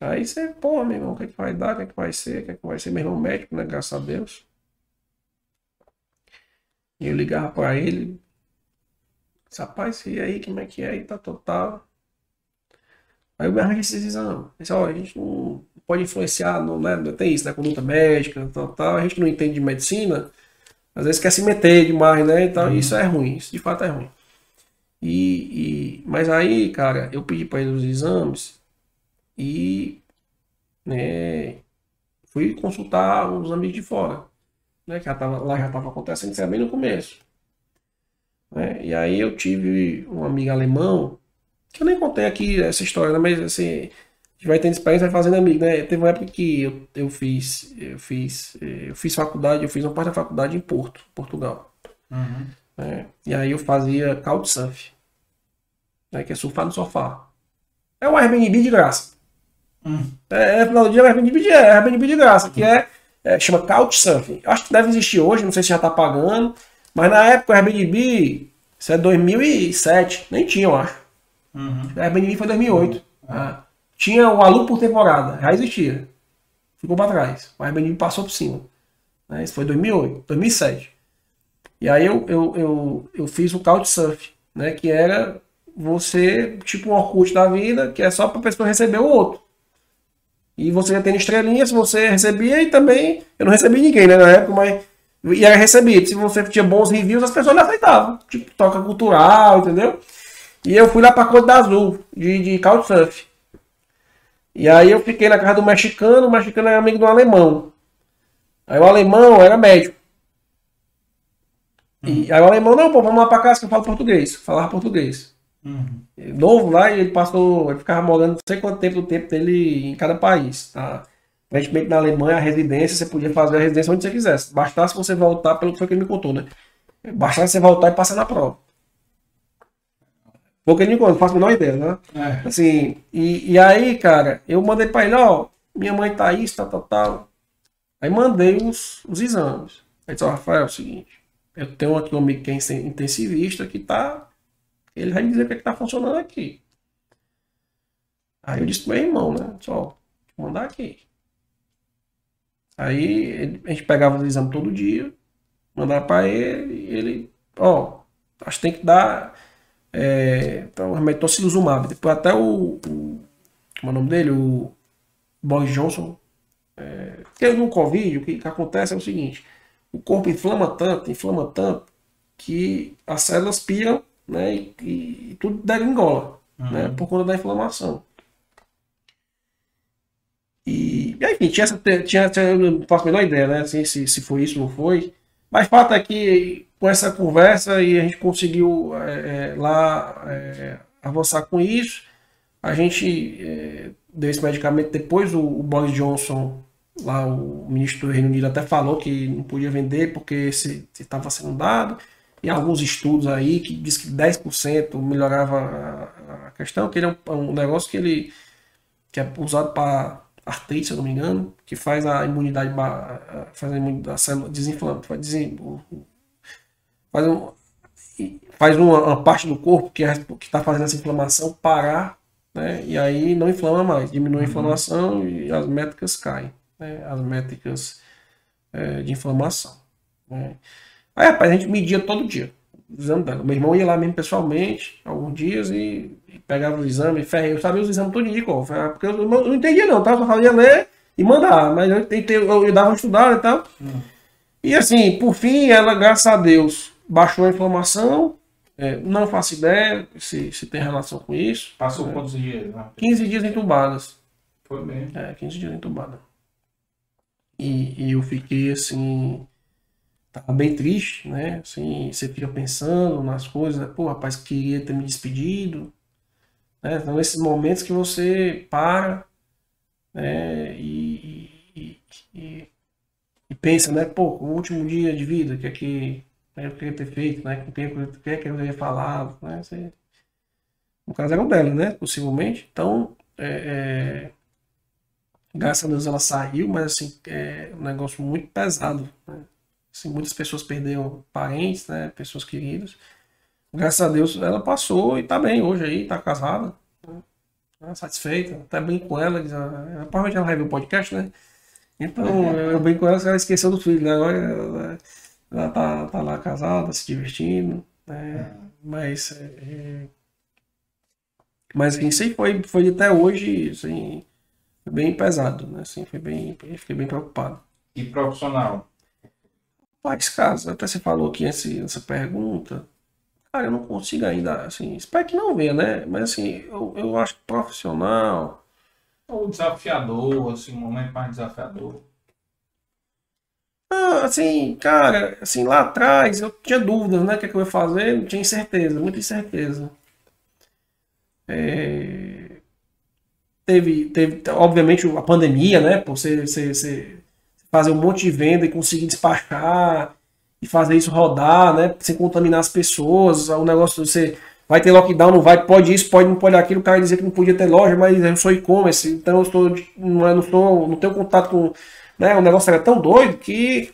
Aí 0.00 0.24
você, 0.26 0.48
pô, 0.54 0.84
meu 0.84 0.96
irmão, 0.98 1.12
o 1.14 1.16
que, 1.16 1.24
é 1.24 1.26
que 1.26 1.36
vai 1.36 1.54
dar? 1.54 1.74
O 1.74 1.76
que, 1.78 1.82
é 1.84 1.86
que 1.86 1.96
vai 1.96 2.12
ser? 2.12 2.42
O 2.42 2.44
que, 2.46 2.50
é 2.52 2.56
que 2.56 2.66
vai 2.66 2.78
ser? 2.78 2.90
Meu 2.90 3.04
irmão 3.04 3.18
médico, 3.20 3.56
né? 3.56 3.64
Graças 3.64 3.92
a 3.92 4.04
Deus. 4.04 4.46
E 7.00 7.06
eu 7.06 7.14
ligava 7.16 7.50
para 7.52 7.76
ele. 7.76 8.20
Rapaz, 9.58 10.04
e 10.06 10.20
aí, 10.20 10.42
como 10.44 10.60
é 10.60 10.66
que 10.66 10.82
é? 10.82 10.90
Aí 10.90 11.04
tá 11.04 11.16
total. 11.16 11.88
Aí 13.38 13.48
eu 13.48 13.52
me 13.52 13.80
esses 13.80 14.04
exames. 14.04 14.46
Disse, 14.58 14.72
ó, 14.72 14.86
a 14.86 14.92
gente 14.92 15.18
não 15.18 15.64
pode 15.86 16.02
influenciar, 16.02 16.60
não, 16.64 16.80
né? 16.80 16.96
Tem 17.12 17.32
isso, 17.34 17.44
né? 17.44 17.52
Conduta 17.52 17.80
médica, 17.82 18.48
tal, 18.52 18.68
tal. 18.74 18.96
A 18.96 19.02
gente 19.02 19.20
não 19.20 19.26
entende 19.26 19.54
de 19.54 19.60
medicina, 19.60 20.30
às 20.94 21.06
vezes 21.06 21.20
quer 21.20 21.30
se 21.32 21.42
meter 21.42 21.86
demais, 21.86 22.26
né? 22.26 22.44
Então 22.44 22.68
uhum. 22.68 22.76
isso 22.78 22.94
é 22.96 23.04
ruim, 23.04 23.36
isso 23.36 23.52
de 23.52 23.58
fato 23.58 23.84
é 23.84 23.88
ruim. 23.88 24.10
E, 25.02 26.00
e 26.00 26.04
mas 26.06 26.28
aí, 26.28 26.70
cara, 26.72 27.10
eu 27.12 27.22
pedi 27.22 27.44
para 27.44 27.60
ele 27.62 27.70
os 27.72 27.84
exames 27.84 28.60
e 29.36 30.02
né, 30.84 31.56
fui 32.26 32.54
consultar 32.54 33.30
os 33.32 33.50
amigos 33.52 33.74
de 33.74 33.82
fora, 33.82 34.24
né? 34.86 34.98
Que 34.98 35.06
já 35.06 35.14
tava, 35.14 35.38
lá 35.38 35.58
já 35.58 35.66
estava 35.66 35.88
acontecendo, 35.88 36.32
isso 36.32 36.46
bem 36.46 36.60
no 36.60 36.68
começo. 36.68 37.20
Né? 38.50 38.84
E 38.84 38.94
aí 38.94 39.18
eu 39.18 39.36
tive 39.36 40.06
um 40.10 40.24
amigo 40.24 40.50
alemão, 40.50 41.18
que 41.72 41.82
eu 41.82 41.86
nem 41.86 41.98
contei 41.98 42.26
aqui 42.26 42.62
essa 42.62 42.82
história, 42.82 43.12
né? 43.12 43.18
mas 43.18 43.40
assim, 43.40 43.90
gente 44.44 44.48
vai 44.48 44.58
tendo 44.58 44.72
experiência, 44.72 45.08
vai 45.08 45.22
fazendo 45.22 45.36
amigo, 45.36 45.58
né? 45.64 45.82
Teve 45.82 45.96
uma 45.96 46.10
época 46.10 46.26
que 46.26 46.62
eu, 46.62 46.88
eu 46.94 47.08
fiz, 47.08 47.74
eu 47.78 47.98
fiz, 47.98 48.56
eh, 48.60 48.90
eu 48.90 48.94
fiz 48.94 49.14
faculdade, 49.14 49.62
eu 49.62 49.68
fiz 49.68 49.84
uma 49.84 49.94
parte 49.94 50.08
da 50.08 50.14
faculdade 50.14 50.56
em 50.56 50.60
Porto, 50.60 51.02
Portugal. 51.14 51.74
Uhum. 52.10 52.46
Né? 52.76 53.06
E 53.26 53.34
aí 53.34 53.50
eu 53.50 53.58
fazia 53.58 54.14
couchsurf, 54.16 54.92
né? 56.12 56.22
que 56.22 56.32
é 56.32 56.36
surfar 56.36 56.66
no 56.66 56.72
sofá. 56.72 57.26
É 58.00 58.08
um 58.08 58.16
Airbnb 58.16 58.62
de 58.62 58.70
graça. 58.70 59.13
Uhum. 59.84 60.10
É, 60.30 60.60
é, 60.60 60.66
final 60.66 60.84
do 60.84 60.90
dia 60.90 61.02
é 61.02 61.06
Airbnb 61.06 61.40
de, 61.40 61.48
é 61.48 61.72
Airbnb 61.72 62.06
de 62.06 62.16
graça, 62.16 62.50
que 62.50 62.62
é, 62.62 62.86
é 63.22 63.38
chama 63.38 63.60
couchsurfing. 63.60 64.40
Acho 64.44 64.66
que 64.66 64.72
deve 64.72 64.88
existir 64.88 65.20
hoje, 65.20 65.44
não 65.44 65.52
sei 65.52 65.62
se 65.62 65.68
já 65.68 65.78
tá 65.78 65.90
pagando, 65.90 66.54
mas 66.94 67.10
na 67.10 67.24
época 67.24 67.52
o 67.52 67.56
Airbnb, 67.56 68.50
isso 68.78 68.92
é 68.92 68.98
2007, 68.98 70.26
nem 70.30 70.46
tinha, 70.46 70.64
eu 70.64 70.74
acho. 70.74 70.96
Uhum. 71.54 71.92
A 71.96 72.02
Airbnb 72.02 72.36
foi 72.36 72.46
2008. 72.46 72.94
Uhum. 72.94 73.02
Ah. 73.28 73.64
Tinha 73.96 74.28
o 74.28 74.42
aluno 74.42 74.66
por 74.66 74.78
temporada, 74.78 75.40
já 75.40 75.52
existia. 75.52 76.08
Ficou 76.78 76.96
para 76.96 77.10
trás. 77.10 77.54
O 77.58 77.62
Airbnb 77.62 77.94
passou 77.94 78.24
por 78.24 78.30
cima. 78.30 78.60
Né? 79.28 79.44
Isso 79.44 79.54
foi 79.54 79.64
2008, 79.64 80.24
2007. 80.26 80.90
E 81.80 81.88
aí 81.88 82.06
eu, 82.06 82.24
eu, 82.28 82.56
eu, 82.56 83.10
eu 83.14 83.26
fiz 83.26 83.52
o 83.54 83.60
Couchsurf, 83.60 84.30
né? 84.54 84.72
que 84.72 84.90
era 84.90 85.40
você, 85.76 86.58
tipo 86.64 86.90
um 86.90 86.92
Orkut 86.92 87.32
da 87.34 87.46
vida, 87.46 87.92
que 87.92 88.02
é 88.02 88.10
só 88.10 88.28
para 88.28 88.40
pessoa 88.40 88.68
receber 88.68 88.98
o 88.98 89.06
outro. 89.06 89.43
E 90.56 90.70
você 90.70 90.92
já 90.92 91.16
estrelinhas, 91.16 91.70
você 91.70 92.08
recebia 92.08 92.62
e 92.62 92.70
também. 92.70 93.22
Eu 93.38 93.46
não 93.46 93.52
recebi 93.52 93.80
ninguém, 93.80 94.06
né, 94.06 94.16
na 94.16 94.30
época, 94.30 94.52
mas. 94.52 94.84
E 95.24 95.44
era 95.44 95.56
recebido. 95.56 96.06
Se 96.06 96.14
você 96.14 96.42
tinha 96.44 96.62
bons 96.64 96.90
reviews, 96.90 97.22
as 97.24 97.30
pessoas 97.30 97.56
aceitavam. 97.56 98.18
Tipo, 98.28 98.50
toca 98.56 98.80
cultural, 98.82 99.60
entendeu? 99.60 100.00
E 100.64 100.76
eu 100.76 100.88
fui 100.88 101.02
lá 101.02 101.12
pra 101.12 101.24
Côte 101.26 101.46
d'Azul, 101.46 101.98
de, 102.16 102.38
de 102.42 102.58
Couchsurf. 102.58 103.26
E 104.54 104.68
aí 104.68 104.90
eu 104.90 105.00
fiquei 105.00 105.28
na 105.28 105.38
casa 105.38 105.54
do 105.54 105.62
mexicano, 105.62 106.28
o 106.28 106.30
mexicano 106.30 106.68
era 106.68 106.78
amigo 106.78 106.98
do 106.98 107.06
alemão. 107.06 107.72
Aí 108.66 108.78
o 108.78 108.84
alemão 108.84 109.42
era 109.42 109.56
médico. 109.56 109.96
E 112.02 112.30
aí 112.32 112.40
o 112.40 112.44
alemão, 112.44 112.76
não, 112.76 112.92
pô, 112.92 113.02
vamos 113.02 113.18
lá 113.18 113.28
pra 113.28 113.40
casa 113.40 113.60
que 113.60 113.66
eu 113.66 113.70
falo 113.70 113.82
português. 113.82 114.36
Falava 114.36 114.68
português. 114.68 115.33
Uhum. 115.64 116.02
Novo 116.34 116.70
lá, 116.70 116.90
e 116.90 117.00
ele 117.00 117.10
passou, 117.10 117.70
ele 117.70 117.78
ficava 117.78 118.02
morando 118.02 118.32
não 118.32 118.38
sei 118.46 118.60
quanto 118.60 118.78
tempo 118.78 119.00
do 119.00 119.06
tempo 119.06 119.30
dele 119.30 119.90
em 119.90 119.94
cada 119.96 120.14
país. 120.14 120.70
Tá? 120.72 121.04
Aparentemente 121.48 121.88
na 121.88 121.96
Alemanha, 121.96 122.36
a 122.36 122.40
residência, 122.40 122.96
você 122.96 123.06
podia 123.06 123.30
fazer 123.30 123.56
a 123.56 123.60
residência 123.60 123.92
onde 123.92 124.02
você 124.02 124.10
quisesse. 124.10 124.52
Bastasse 124.52 124.94
você 124.94 125.14
voltar, 125.14 125.54
pelo 125.56 125.72
que 125.72 125.78
foi 125.78 125.86
que 125.86 125.94
ele 125.94 126.02
me 126.02 126.08
contou, 126.08 126.32
né? 126.32 126.46
Bastasse 127.14 127.52
você 127.52 127.60
voltar 127.60 127.88
e 127.88 127.94
passar 127.94 128.14
na 128.14 128.24
prova. 128.26 128.58
Porque 130.64 130.86
de 130.86 130.96
não 130.96 131.14
faço 131.16 131.32
a 131.32 131.34
menor 131.34 131.52
ideia, 131.52 131.76
né? 131.76 131.98
É. 132.14 132.48
Assim, 132.48 132.96
e, 133.12 133.52
e 133.52 133.58
aí, 133.58 133.98
cara, 133.98 134.42
eu 134.48 134.62
mandei 134.62 134.86
pra 134.86 135.04
ele, 135.04 135.14
ó, 135.14 135.46
minha 135.74 135.92
mãe 135.92 136.14
tá 136.14 136.32
isso, 136.32 136.56
tal, 136.56 136.68
tal, 136.68 136.82
tal. 136.82 137.28
Aí 138.00 138.08
mandei 138.08 138.56
os, 138.56 139.04
os 139.06 139.20
exames. 139.20 139.82
Aí 140.06 140.14
disse, 140.14 140.24
ó, 140.24 140.30
Rafael, 140.30 140.62
é 140.62 140.64
o 140.64 140.68
seguinte, 140.68 141.20
eu 141.54 141.74
tenho 141.76 141.96
aqui 141.96 142.14
um 142.14 142.18
amigo 142.18 142.42
que 142.42 142.50
é 142.50 142.54
intensivista 142.54 143.66
que 143.66 143.78
tá 143.78 144.28
ele 144.94 145.12
vai 145.12 145.22
me 145.22 145.30
dizer 145.30 145.44
o 145.44 145.48
que 145.48 145.54
é 145.54 145.56
está 145.56 145.74
funcionando 145.74 146.16
aqui. 146.16 146.62
Aí 148.42 148.60
eu 148.60 148.66
disse 148.66 148.80
pro 148.84 148.94
meu 148.94 149.02
irmão, 149.04 149.32
né? 149.32 149.56
Só, 149.60 149.96
vou 150.36 150.46
mandar 150.48 150.64
aqui. 150.64 150.98
Aí 152.76 153.60
a 153.64 153.70
gente 153.70 153.84
pegava 153.84 154.18
o 154.18 154.26
exame 154.26 154.50
todo 154.50 154.72
dia, 154.72 155.12
mandava 155.74 156.06
para 156.06 156.28
ele, 156.28 156.86
ele, 156.86 157.32
ó, 157.56 158.00
acho 158.40 158.58
que 158.58 158.62
tem 158.62 158.72
que 158.72 158.84
dar 158.84 159.34
é, 159.92 160.68
o 160.78 160.94
remédio 160.94 161.20
tocilizumab. 161.20 161.88
Depois 161.88 162.16
até 162.18 162.34
o, 162.34 162.80
o, 162.86 163.20
como 163.80 163.86
é 163.86 163.88
o 163.90 163.92
nome 163.92 164.08
dele? 164.10 164.30
O 164.30 164.72
Boris 165.42 165.72
Johnson. 165.72 166.18
É, 166.76 167.22
porque 167.24 167.52
no 167.52 167.68
Covid, 167.68 168.18
o 168.18 168.24
que, 168.24 168.38
que 168.38 168.48
acontece 168.48 168.94
é 168.94 168.96
o 168.96 169.00
seguinte, 169.00 169.44
o 169.92 170.00
corpo 170.00 170.28
inflama 170.28 170.76
tanto, 170.76 171.10
inflama 171.10 171.46
tanto, 171.48 171.92
que 172.36 172.96
as 173.06 173.22
células 173.22 173.60
piram 173.60 174.02
né? 174.26 174.54
E, 174.54 175.30
e 175.32 175.36
tudo 175.40 175.60
degringola, 175.62 176.40
uhum. 176.58 176.70
né? 176.70 176.94
Por 176.96 177.08
conta 177.08 177.24
da 177.24 177.34
inflamação. 177.34 178.02
E, 180.66 181.16
enfim, 181.20 181.48
tinha 181.48 181.64
essa, 181.64 181.78
tinha, 182.04 182.28
tinha, 182.30 182.44
eu 182.46 182.58
não 182.58 182.86
faço 182.86 183.04
a 183.04 183.06
menor 183.06 183.22
ideia, 183.22 183.46
né? 183.46 183.60
Assim, 183.60 183.84
se, 183.84 184.06
se 184.06 184.20
foi 184.20 184.42
isso 184.42 184.60
ou 184.60 184.66
não 184.66 184.74
foi. 184.74 185.12
Mas 185.50 185.68
fato 185.68 185.94
é 185.94 186.00
que 186.00 186.66
com 186.80 186.88
essa 186.88 187.12
conversa 187.12 187.82
e 187.82 187.98
a 187.98 188.02
gente 188.02 188.16
conseguiu 188.18 188.92
é, 188.96 189.54
lá 189.56 190.24
é, 190.26 190.78
avançar 191.02 191.42
com 191.42 191.60
isso. 191.60 192.02
A 192.62 192.74
gente 192.74 193.38
é, 193.40 193.90
deu 194.12 194.30
esse 194.30 194.42
medicamento. 194.42 194.90
Depois 194.90 195.34
o, 195.34 195.40
o, 195.40 195.62
Boris 195.62 195.92
Johnson, 195.92 196.62
lá 197.02 197.26
o 197.26 197.66
ministro 197.68 198.08
do 198.08 198.12
Reino 198.12 198.28
Unido, 198.28 198.46
até 198.46 198.62
falou 198.62 198.96
que 198.96 199.28
não 199.28 199.42
podia 199.42 199.70
vender 199.70 200.12
porque 200.12 200.50
se 200.50 200.88
estava 200.98 201.30
sendo 201.30 201.56
dado 201.56 201.98
e 202.44 202.50
alguns 202.50 202.82
estudos 202.82 203.26
aí 203.26 203.58
que 203.58 203.74
diz 203.74 203.96
que 203.96 204.08
10% 204.08 204.94
melhorava 205.00 206.12
a, 206.46 206.50
questão, 206.50 206.90
que 206.90 206.98
ele 206.98 207.06
é 207.06 207.16
um, 207.30 207.32
um, 207.32 207.52
negócio 207.54 207.90
que 207.90 207.96
ele 207.96 208.32
que 209.10 209.18
é 209.18 209.32
usado 209.38 209.72
para 209.72 210.22
artrite, 210.44 210.88
se 210.88 210.92
eu 210.92 210.98
não 210.98 211.04
me 211.04 211.10
engano, 211.10 211.54
que 211.64 211.74
faz 211.74 212.04
a 212.04 212.24
imunidade 212.26 212.74
faz 213.54 213.72
a 213.72 213.76
imunidade 213.76 214.20
desinflama, 214.50 215.02
faz, 215.02 215.32
faz, 217.10 217.26
um, 217.26 217.52
faz 218.58 218.76
uma, 218.76 219.04
uma, 219.04 219.24
parte 219.24 219.46
do 219.46 219.56
corpo 219.56 219.88
que 219.88 220.04
é, 220.04 220.12
está 220.42 220.62
fazendo 220.62 220.84
essa 220.84 220.96
inflamação 220.96 221.52
parar, 221.54 222.18
né? 222.54 222.84
E 222.84 222.98
aí 222.98 223.34
não 223.34 223.48
inflama 223.48 223.82
mais, 223.82 224.10
diminui 224.10 224.40
a 224.40 224.44
uhum. 224.44 224.50
inflamação 224.50 225.26
e 225.26 225.50
as 225.50 225.66
métricas 225.66 226.14
caem, 226.16 226.52
né? 226.78 227.04
As 227.06 227.20
métricas 227.22 228.02
é, 228.70 229.02
de 229.02 229.12
inflamação. 229.12 229.76
Né? 230.28 230.56
Aí, 231.16 231.28
rapaz, 231.28 231.50
a 231.50 231.54
gente 231.54 231.68
media 231.68 232.00
todo 232.00 232.26
dia 232.26 232.52
o 232.96 233.00
exame 233.00 233.22
dela. 233.24 233.42
Meu 233.42 233.56
irmão 233.56 233.74
ia 233.74 233.86
lá 233.86 233.96
mesmo 233.96 234.14
pessoalmente, 234.14 235.00
alguns 235.04 235.34
dias, 235.34 235.70
e, 235.70 236.16
pegava 236.46 236.80
o 236.80 236.86
exame, 236.86 237.24
ferrei, 237.24 237.52
eu 237.52 237.60
sabia 237.60 237.82
os 237.82 237.88
exames 237.88 238.12
todo 238.12 238.30
dia, 238.30 238.44
porque 238.44 239.06
eu, 239.06 239.22
eu, 239.22 239.28
não 239.28 239.54
entendia 239.54 239.86
não, 239.86 240.02
tá? 240.02 240.16
Só 240.16 240.26
fazia 240.26 240.52
ler 240.52 240.88
e 241.16 241.24
mandar, 241.24 241.74
mas 241.74 241.90
eu, 241.90 242.06
eu, 242.28 242.66
eu 242.66 242.72
dava 242.72 242.90
uma 242.90 242.96
estudada 242.96 243.36
e 243.36 243.40
tal. 243.40 243.64
Hum. 243.80 244.00
E 244.62 244.74
assim, 244.74 245.18
por 245.18 245.34
fim, 245.34 245.68
ela, 245.68 245.94
graças 245.94 246.26
a 246.26 246.36
Deus, 246.36 246.92
baixou 247.08 247.44
a 247.44 247.50
inflamação. 247.50 248.36
É, 248.76 248.96
não 248.96 249.26
faço 249.28 249.54
ideia 249.54 250.08
se, 250.18 250.50
se 250.50 250.66
tem 250.66 250.82
relação 250.82 251.20
com 251.20 251.32
isso. 251.32 251.74
Passou 251.78 252.08
é, 252.08 252.12
quantos 252.12 252.32
dias? 252.32 252.74
Né? 252.74 252.84
15 252.96 253.28
dias 253.28 253.44
entubadas. 253.44 254.16
Foi 254.64 254.84
bem. 254.84 255.10
É, 255.14 255.32
15 255.34 255.58
dias 255.58 255.72
entubada. 255.72 256.18
E, 257.56 258.06
e 258.06 258.12
eu 258.12 258.22
fiquei 258.22 258.72
assim 258.72 259.46
tava 260.34 260.52
bem 260.52 260.74
triste, 260.74 261.28
né? 261.28 261.60
Assim, 261.60 262.12
você 262.12 262.28
fica 262.28 262.48
pensando 262.48 263.22
nas 263.22 263.46
coisas, 263.46 263.80
né? 263.80 263.86
pô, 263.86 264.08
rapaz, 264.08 264.36
queria 264.36 264.84
ter 264.84 264.92
me 264.92 265.04
despedido. 265.04 265.92
Né? 266.82 266.96
Então, 266.96 267.20
esses 267.20 267.40
momentos 267.40 267.82
que 267.84 267.92
você 267.92 268.66
para 268.70 269.24
né? 270.12 270.76
e, 270.76 271.50
e, 271.76 272.00
e, 272.34 272.68
e 273.50 273.54
pensa, 273.54 273.92
né? 273.92 274.04
Pô, 274.04 274.24
o 274.38 274.54
último 274.54 274.86
dia 274.86 275.14
de 275.16 275.24
vida, 275.24 275.56
que 275.56 275.66
aqui 275.66 276.24
né, 276.56 276.66
eu 276.66 276.72
queria 276.72 276.94
ter 276.94 277.06
feito, 277.06 277.44
né? 277.44 277.56
Com 277.64 277.72
quem 277.72 277.84
eu 277.84 278.12
queria 278.12 278.38
que 278.42 278.48
eu 278.48 278.56
teria 278.56 278.72
falado, 278.74 279.38
né? 279.42 279.62
Você... 279.62 279.92
No 281.06 281.14
caso 281.14 281.34
era 281.34 281.42
o 281.42 281.48
dela, 281.48 281.74
né? 281.74 281.92
Possivelmente. 281.92 282.68
Então, 282.72 283.16
é, 283.38 284.30
é... 284.30 284.32
graças 285.54 285.84
a 285.84 285.88
Deus 285.88 286.06
ela 286.06 286.18
saiu, 286.18 286.68
mas 286.68 286.86
assim, 286.86 287.20
é 287.28 287.72
um 287.78 287.82
negócio 287.84 288.22
muito 288.24 288.48
pesado, 288.48 289.08
né? 289.26 289.44
Assim, 289.94 290.10
muitas 290.10 290.32
pessoas 290.32 290.62
perderam 290.64 291.24
parentes, 291.32 291.86
né? 291.86 292.10
Pessoas 292.16 292.44
queridas. 292.44 292.96
Graças 293.72 294.00
a 294.00 294.08
Deus 294.08 294.36
ela 294.36 294.60
passou 294.62 295.18
e 295.18 295.22
tá 295.22 295.38
bem 295.38 295.62
hoje 295.62 295.84
aí, 295.84 296.06
tá 296.06 296.18
casada. 296.18 296.74
Né? 297.06 297.22
Tá 297.78 297.94
satisfeita. 297.94 298.56
Até 298.56 298.80
bem 298.80 298.98
com 298.98 299.20
ela. 299.20 299.42
Diz, 299.42 299.52
ah, 299.52 300.06
provavelmente 300.10 300.36
ela 300.36 300.46
vai 300.46 300.56
ver 300.56 300.62
o 300.62 300.68
podcast, 300.68 301.14
né? 301.14 301.32
Então 302.00 302.26
eu 302.72 302.80
bem 302.80 302.98
com 302.98 303.06
ela, 303.06 303.18
ela 303.22 303.36
esqueceu 303.36 303.70
do 303.70 303.80
filho, 303.80 304.02
né? 304.02 304.14
Agora 304.14 304.36
ela, 304.38 304.98
ela 305.50 305.70
tá, 305.70 306.06
tá 306.08 306.22
lá 306.22 306.38
casada, 306.38 306.92
se 306.92 307.06
divertindo. 307.06 307.84
Né? 308.06 308.52
Mas. 308.82 309.32
É... 309.32 310.08
Mas 311.74 311.96
assim, 311.96 312.08
isso 312.08 312.22
aí 312.22 312.34
foi, 312.34 312.62
foi 312.62 312.88
até 312.88 313.10
hoje, 313.10 313.70
assim, 313.70 314.24
bem 314.88 315.16
pesado, 315.16 315.66
né? 315.66 315.82
Assim, 315.82 316.04
foi 316.04 316.18
bem, 316.20 316.56
fiquei 316.76 316.94
bem 316.96 317.06
preocupado. 317.06 317.60
E 317.96 318.04
profissional? 318.04 318.88
Mas, 320.04 320.28
caso, 320.28 320.70
até 320.70 320.86
você 320.86 321.00
falou 321.00 321.30
aqui 321.30 321.46
essa 321.46 322.00
pergunta, 322.00 322.86
cara, 323.52 323.66
eu 323.66 323.70
não 323.72 323.86
consigo 323.86 324.26
ainda, 324.26 324.66
assim, 324.66 324.94
espero 324.96 325.26
que 325.26 325.36
não 325.36 325.56
venha, 325.56 325.74
né? 325.74 326.06
Mas, 326.06 326.24
assim, 326.32 326.64
eu, 326.68 326.94
eu 326.96 327.16
acho 327.18 327.36
profissional... 327.46 328.64
Ou 329.28 329.48
desafiador, 329.48 330.52
assim, 330.52 330.74
um 330.74 330.80
momento 330.80 331.12
mais 331.12 331.30
desafiador. 331.30 332.02
Ah, 333.90 334.24
assim, 334.24 334.76
cara, 334.76 335.38
assim, 335.40 335.64
lá 335.64 335.80
atrás 335.80 336.40
eu 336.40 336.50
tinha 336.50 336.78
dúvidas, 336.78 337.22
né? 337.24 337.34
O 337.36 337.38
que, 337.38 337.46
é 337.46 337.48
que 337.48 337.54
eu 337.54 337.60
ia 337.60 337.66
fazer, 337.66 338.16
não 338.18 338.26
tinha 338.26 338.40
incerteza, 338.42 339.00
muita 339.00 339.18
incerteza. 339.18 339.90
É... 341.48 342.60
Teve, 343.66 344.10
teve, 344.10 344.42
obviamente, 344.50 345.06
a 345.16 345.22
pandemia, 345.22 345.80
né? 345.80 345.98
Por 345.98 346.16
você, 346.16 346.46
você, 346.46 346.74
você 346.74 347.23
fazer 347.74 347.90
um 347.90 347.96
monte 347.96 348.20
de 348.22 348.30
venda 348.30 348.64
e 348.64 348.68
conseguir 348.68 349.06
despachar 349.06 350.14
e 350.62 350.66
fazer 350.66 350.94
isso 350.94 351.10
rodar, 351.10 351.74
né? 351.74 351.92
Sem 351.98 352.14
contaminar 352.14 352.60
as 352.60 352.68
pessoas. 352.68 353.48
O 353.48 353.64
negócio 353.64 354.06
você 354.06 354.36
vai 354.68 354.80
ter 354.80 354.92
lockdown, 354.92 355.32
não 355.32 355.40
vai, 355.40 355.66
pode 355.66 355.92
isso, 355.92 356.08
pode 356.08 356.28
não 356.28 356.36
pode 356.36 356.54
aquilo. 356.54 356.78
O 356.78 356.84
cara 356.84 357.00
dizer 357.00 357.16
que 357.16 357.24
não 357.24 357.32
podia 357.32 357.52
ter 357.52 357.66
loja, 357.66 357.96
mas 357.96 358.22
eu 358.22 358.36
sou 358.36 358.52
e-commerce, 358.52 359.10
então 359.10 359.38
eu 359.38 359.42
estou, 359.42 359.76
não, 359.96 360.28
é, 360.28 360.32
não, 360.32 360.40
estou, 360.40 360.86
não 360.86 360.94
tenho 360.94 361.14
contato 361.14 361.50
com. 361.50 361.72
Né? 362.16 362.36
O 362.36 362.40
negócio 362.40 362.70
era 362.70 362.80
tão 362.80 363.00
doido 363.00 363.38
que 363.38 363.92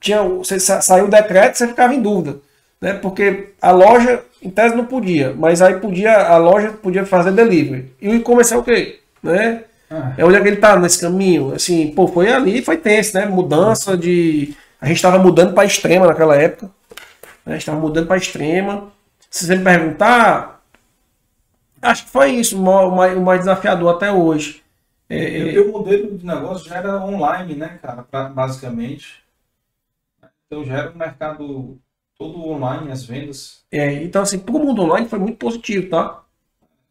tinha, 0.00 0.20
você 0.24 0.58
saiu 0.58 1.04
o 1.04 1.10
decreto 1.10 1.56
você 1.56 1.68
ficava 1.68 1.94
em 1.94 2.02
dúvida. 2.02 2.38
Né? 2.80 2.94
Porque 2.94 3.50
a 3.62 3.70
loja 3.70 4.24
em 4.42 4.50
tese 4.50 4.74
não 4.74 4.86
podia, 4.86 5.32
mas 5.38 5.62
aí 5.62 5.74
podia, 5.74 6.16
a 6.16 6.36
loja 6.36 6.72
podia 6.72 7.06
fazer 7.06 7.30
delivery. 7.30 7.92
E 8.02 8.08
o 8.08 8.14
e-commerce 8.16 8.52
é 8.52 8.56
o 8.56 8.64
quê? 8.64 8.98
Né? 9.22 9.62
Ah. 9.90 10.14
É 10.16 10.24
onde 10.24 10.36
é 10.36 10.40
que 10.40 10.48
ele 10.48 10.56
tá 10.56 10.78
nesse 10.78 11.00
caminho. 11.00 11.54
Assim, 11.54 11.92
pô, 11.94 12.08
foi 12.08 12.32
ali, 12.32 12.62
foi 12.62 12.76
tenso, 12.76 13.16
né? 13.16 13.26
Mudança 13.26 13.96
de. 13.96 14.54
A 14.80 14.86
gente 14.86 14.96
estava 14.96 15.18
mudando 15.18 15.54
para 15.54 15.64
extrema 15.64 16.06
naquela 16.06 16.36
época. 16.36 16.66
Né? 16.66 16.72
A 17.46 17.50
gente 17.52 17.60
estava 17.60 17.80
mudando 17.80 18.06
para 18.06 18.16
extrema. 18.16 18.92
Se 19.30 19.46
você 19.46 19.56
me 19.56 19.64
perguntar, 19.64 20.62
acho 21.82 22.04
que 22.04 22.10
foi 22.10 22.30
isso 22.32 22.60
o 22.60 22.96
mais, 22.96 23.16
o 23.16 23.20
mais 23.20 23.40
desafiador 23.40 23.94
até 23.94 24.12
hoje. 24.12 24.62
É, 25.08 25.44
o 25.44 25.52
teu 25.52 25.72
modelo 25.72 26.16
de 26.16 26.26
negócio 26.26 26.68
já 26.68 26.76
era 26.76 27.04
online, 27.04 27.54
né, 27.54 27.78
cara, 27.82 28.02
pra, 28.02 28.28
basicamente. 28.28 29.22
Então 30.46 30.64
já 30.64 30.78
era 30.78 30.90
um 30.90 30.96
mercado 30.96 31.78
todo 32.16 32.48
online, 32.48 32.90
as 32.90 33.04
vendas. 33.04 33.64
É, 33.70 33.92
então 34.02 34.22
assim, 34.22 34.38
para 34.38 34.54
o 34.54 34.58
mundo 34.58 34.82
online 34.82 35.08
foi 35.08 35.18
muito 35.18 35.36
positivo, 35.36 35.90
tá? 35.90 36.22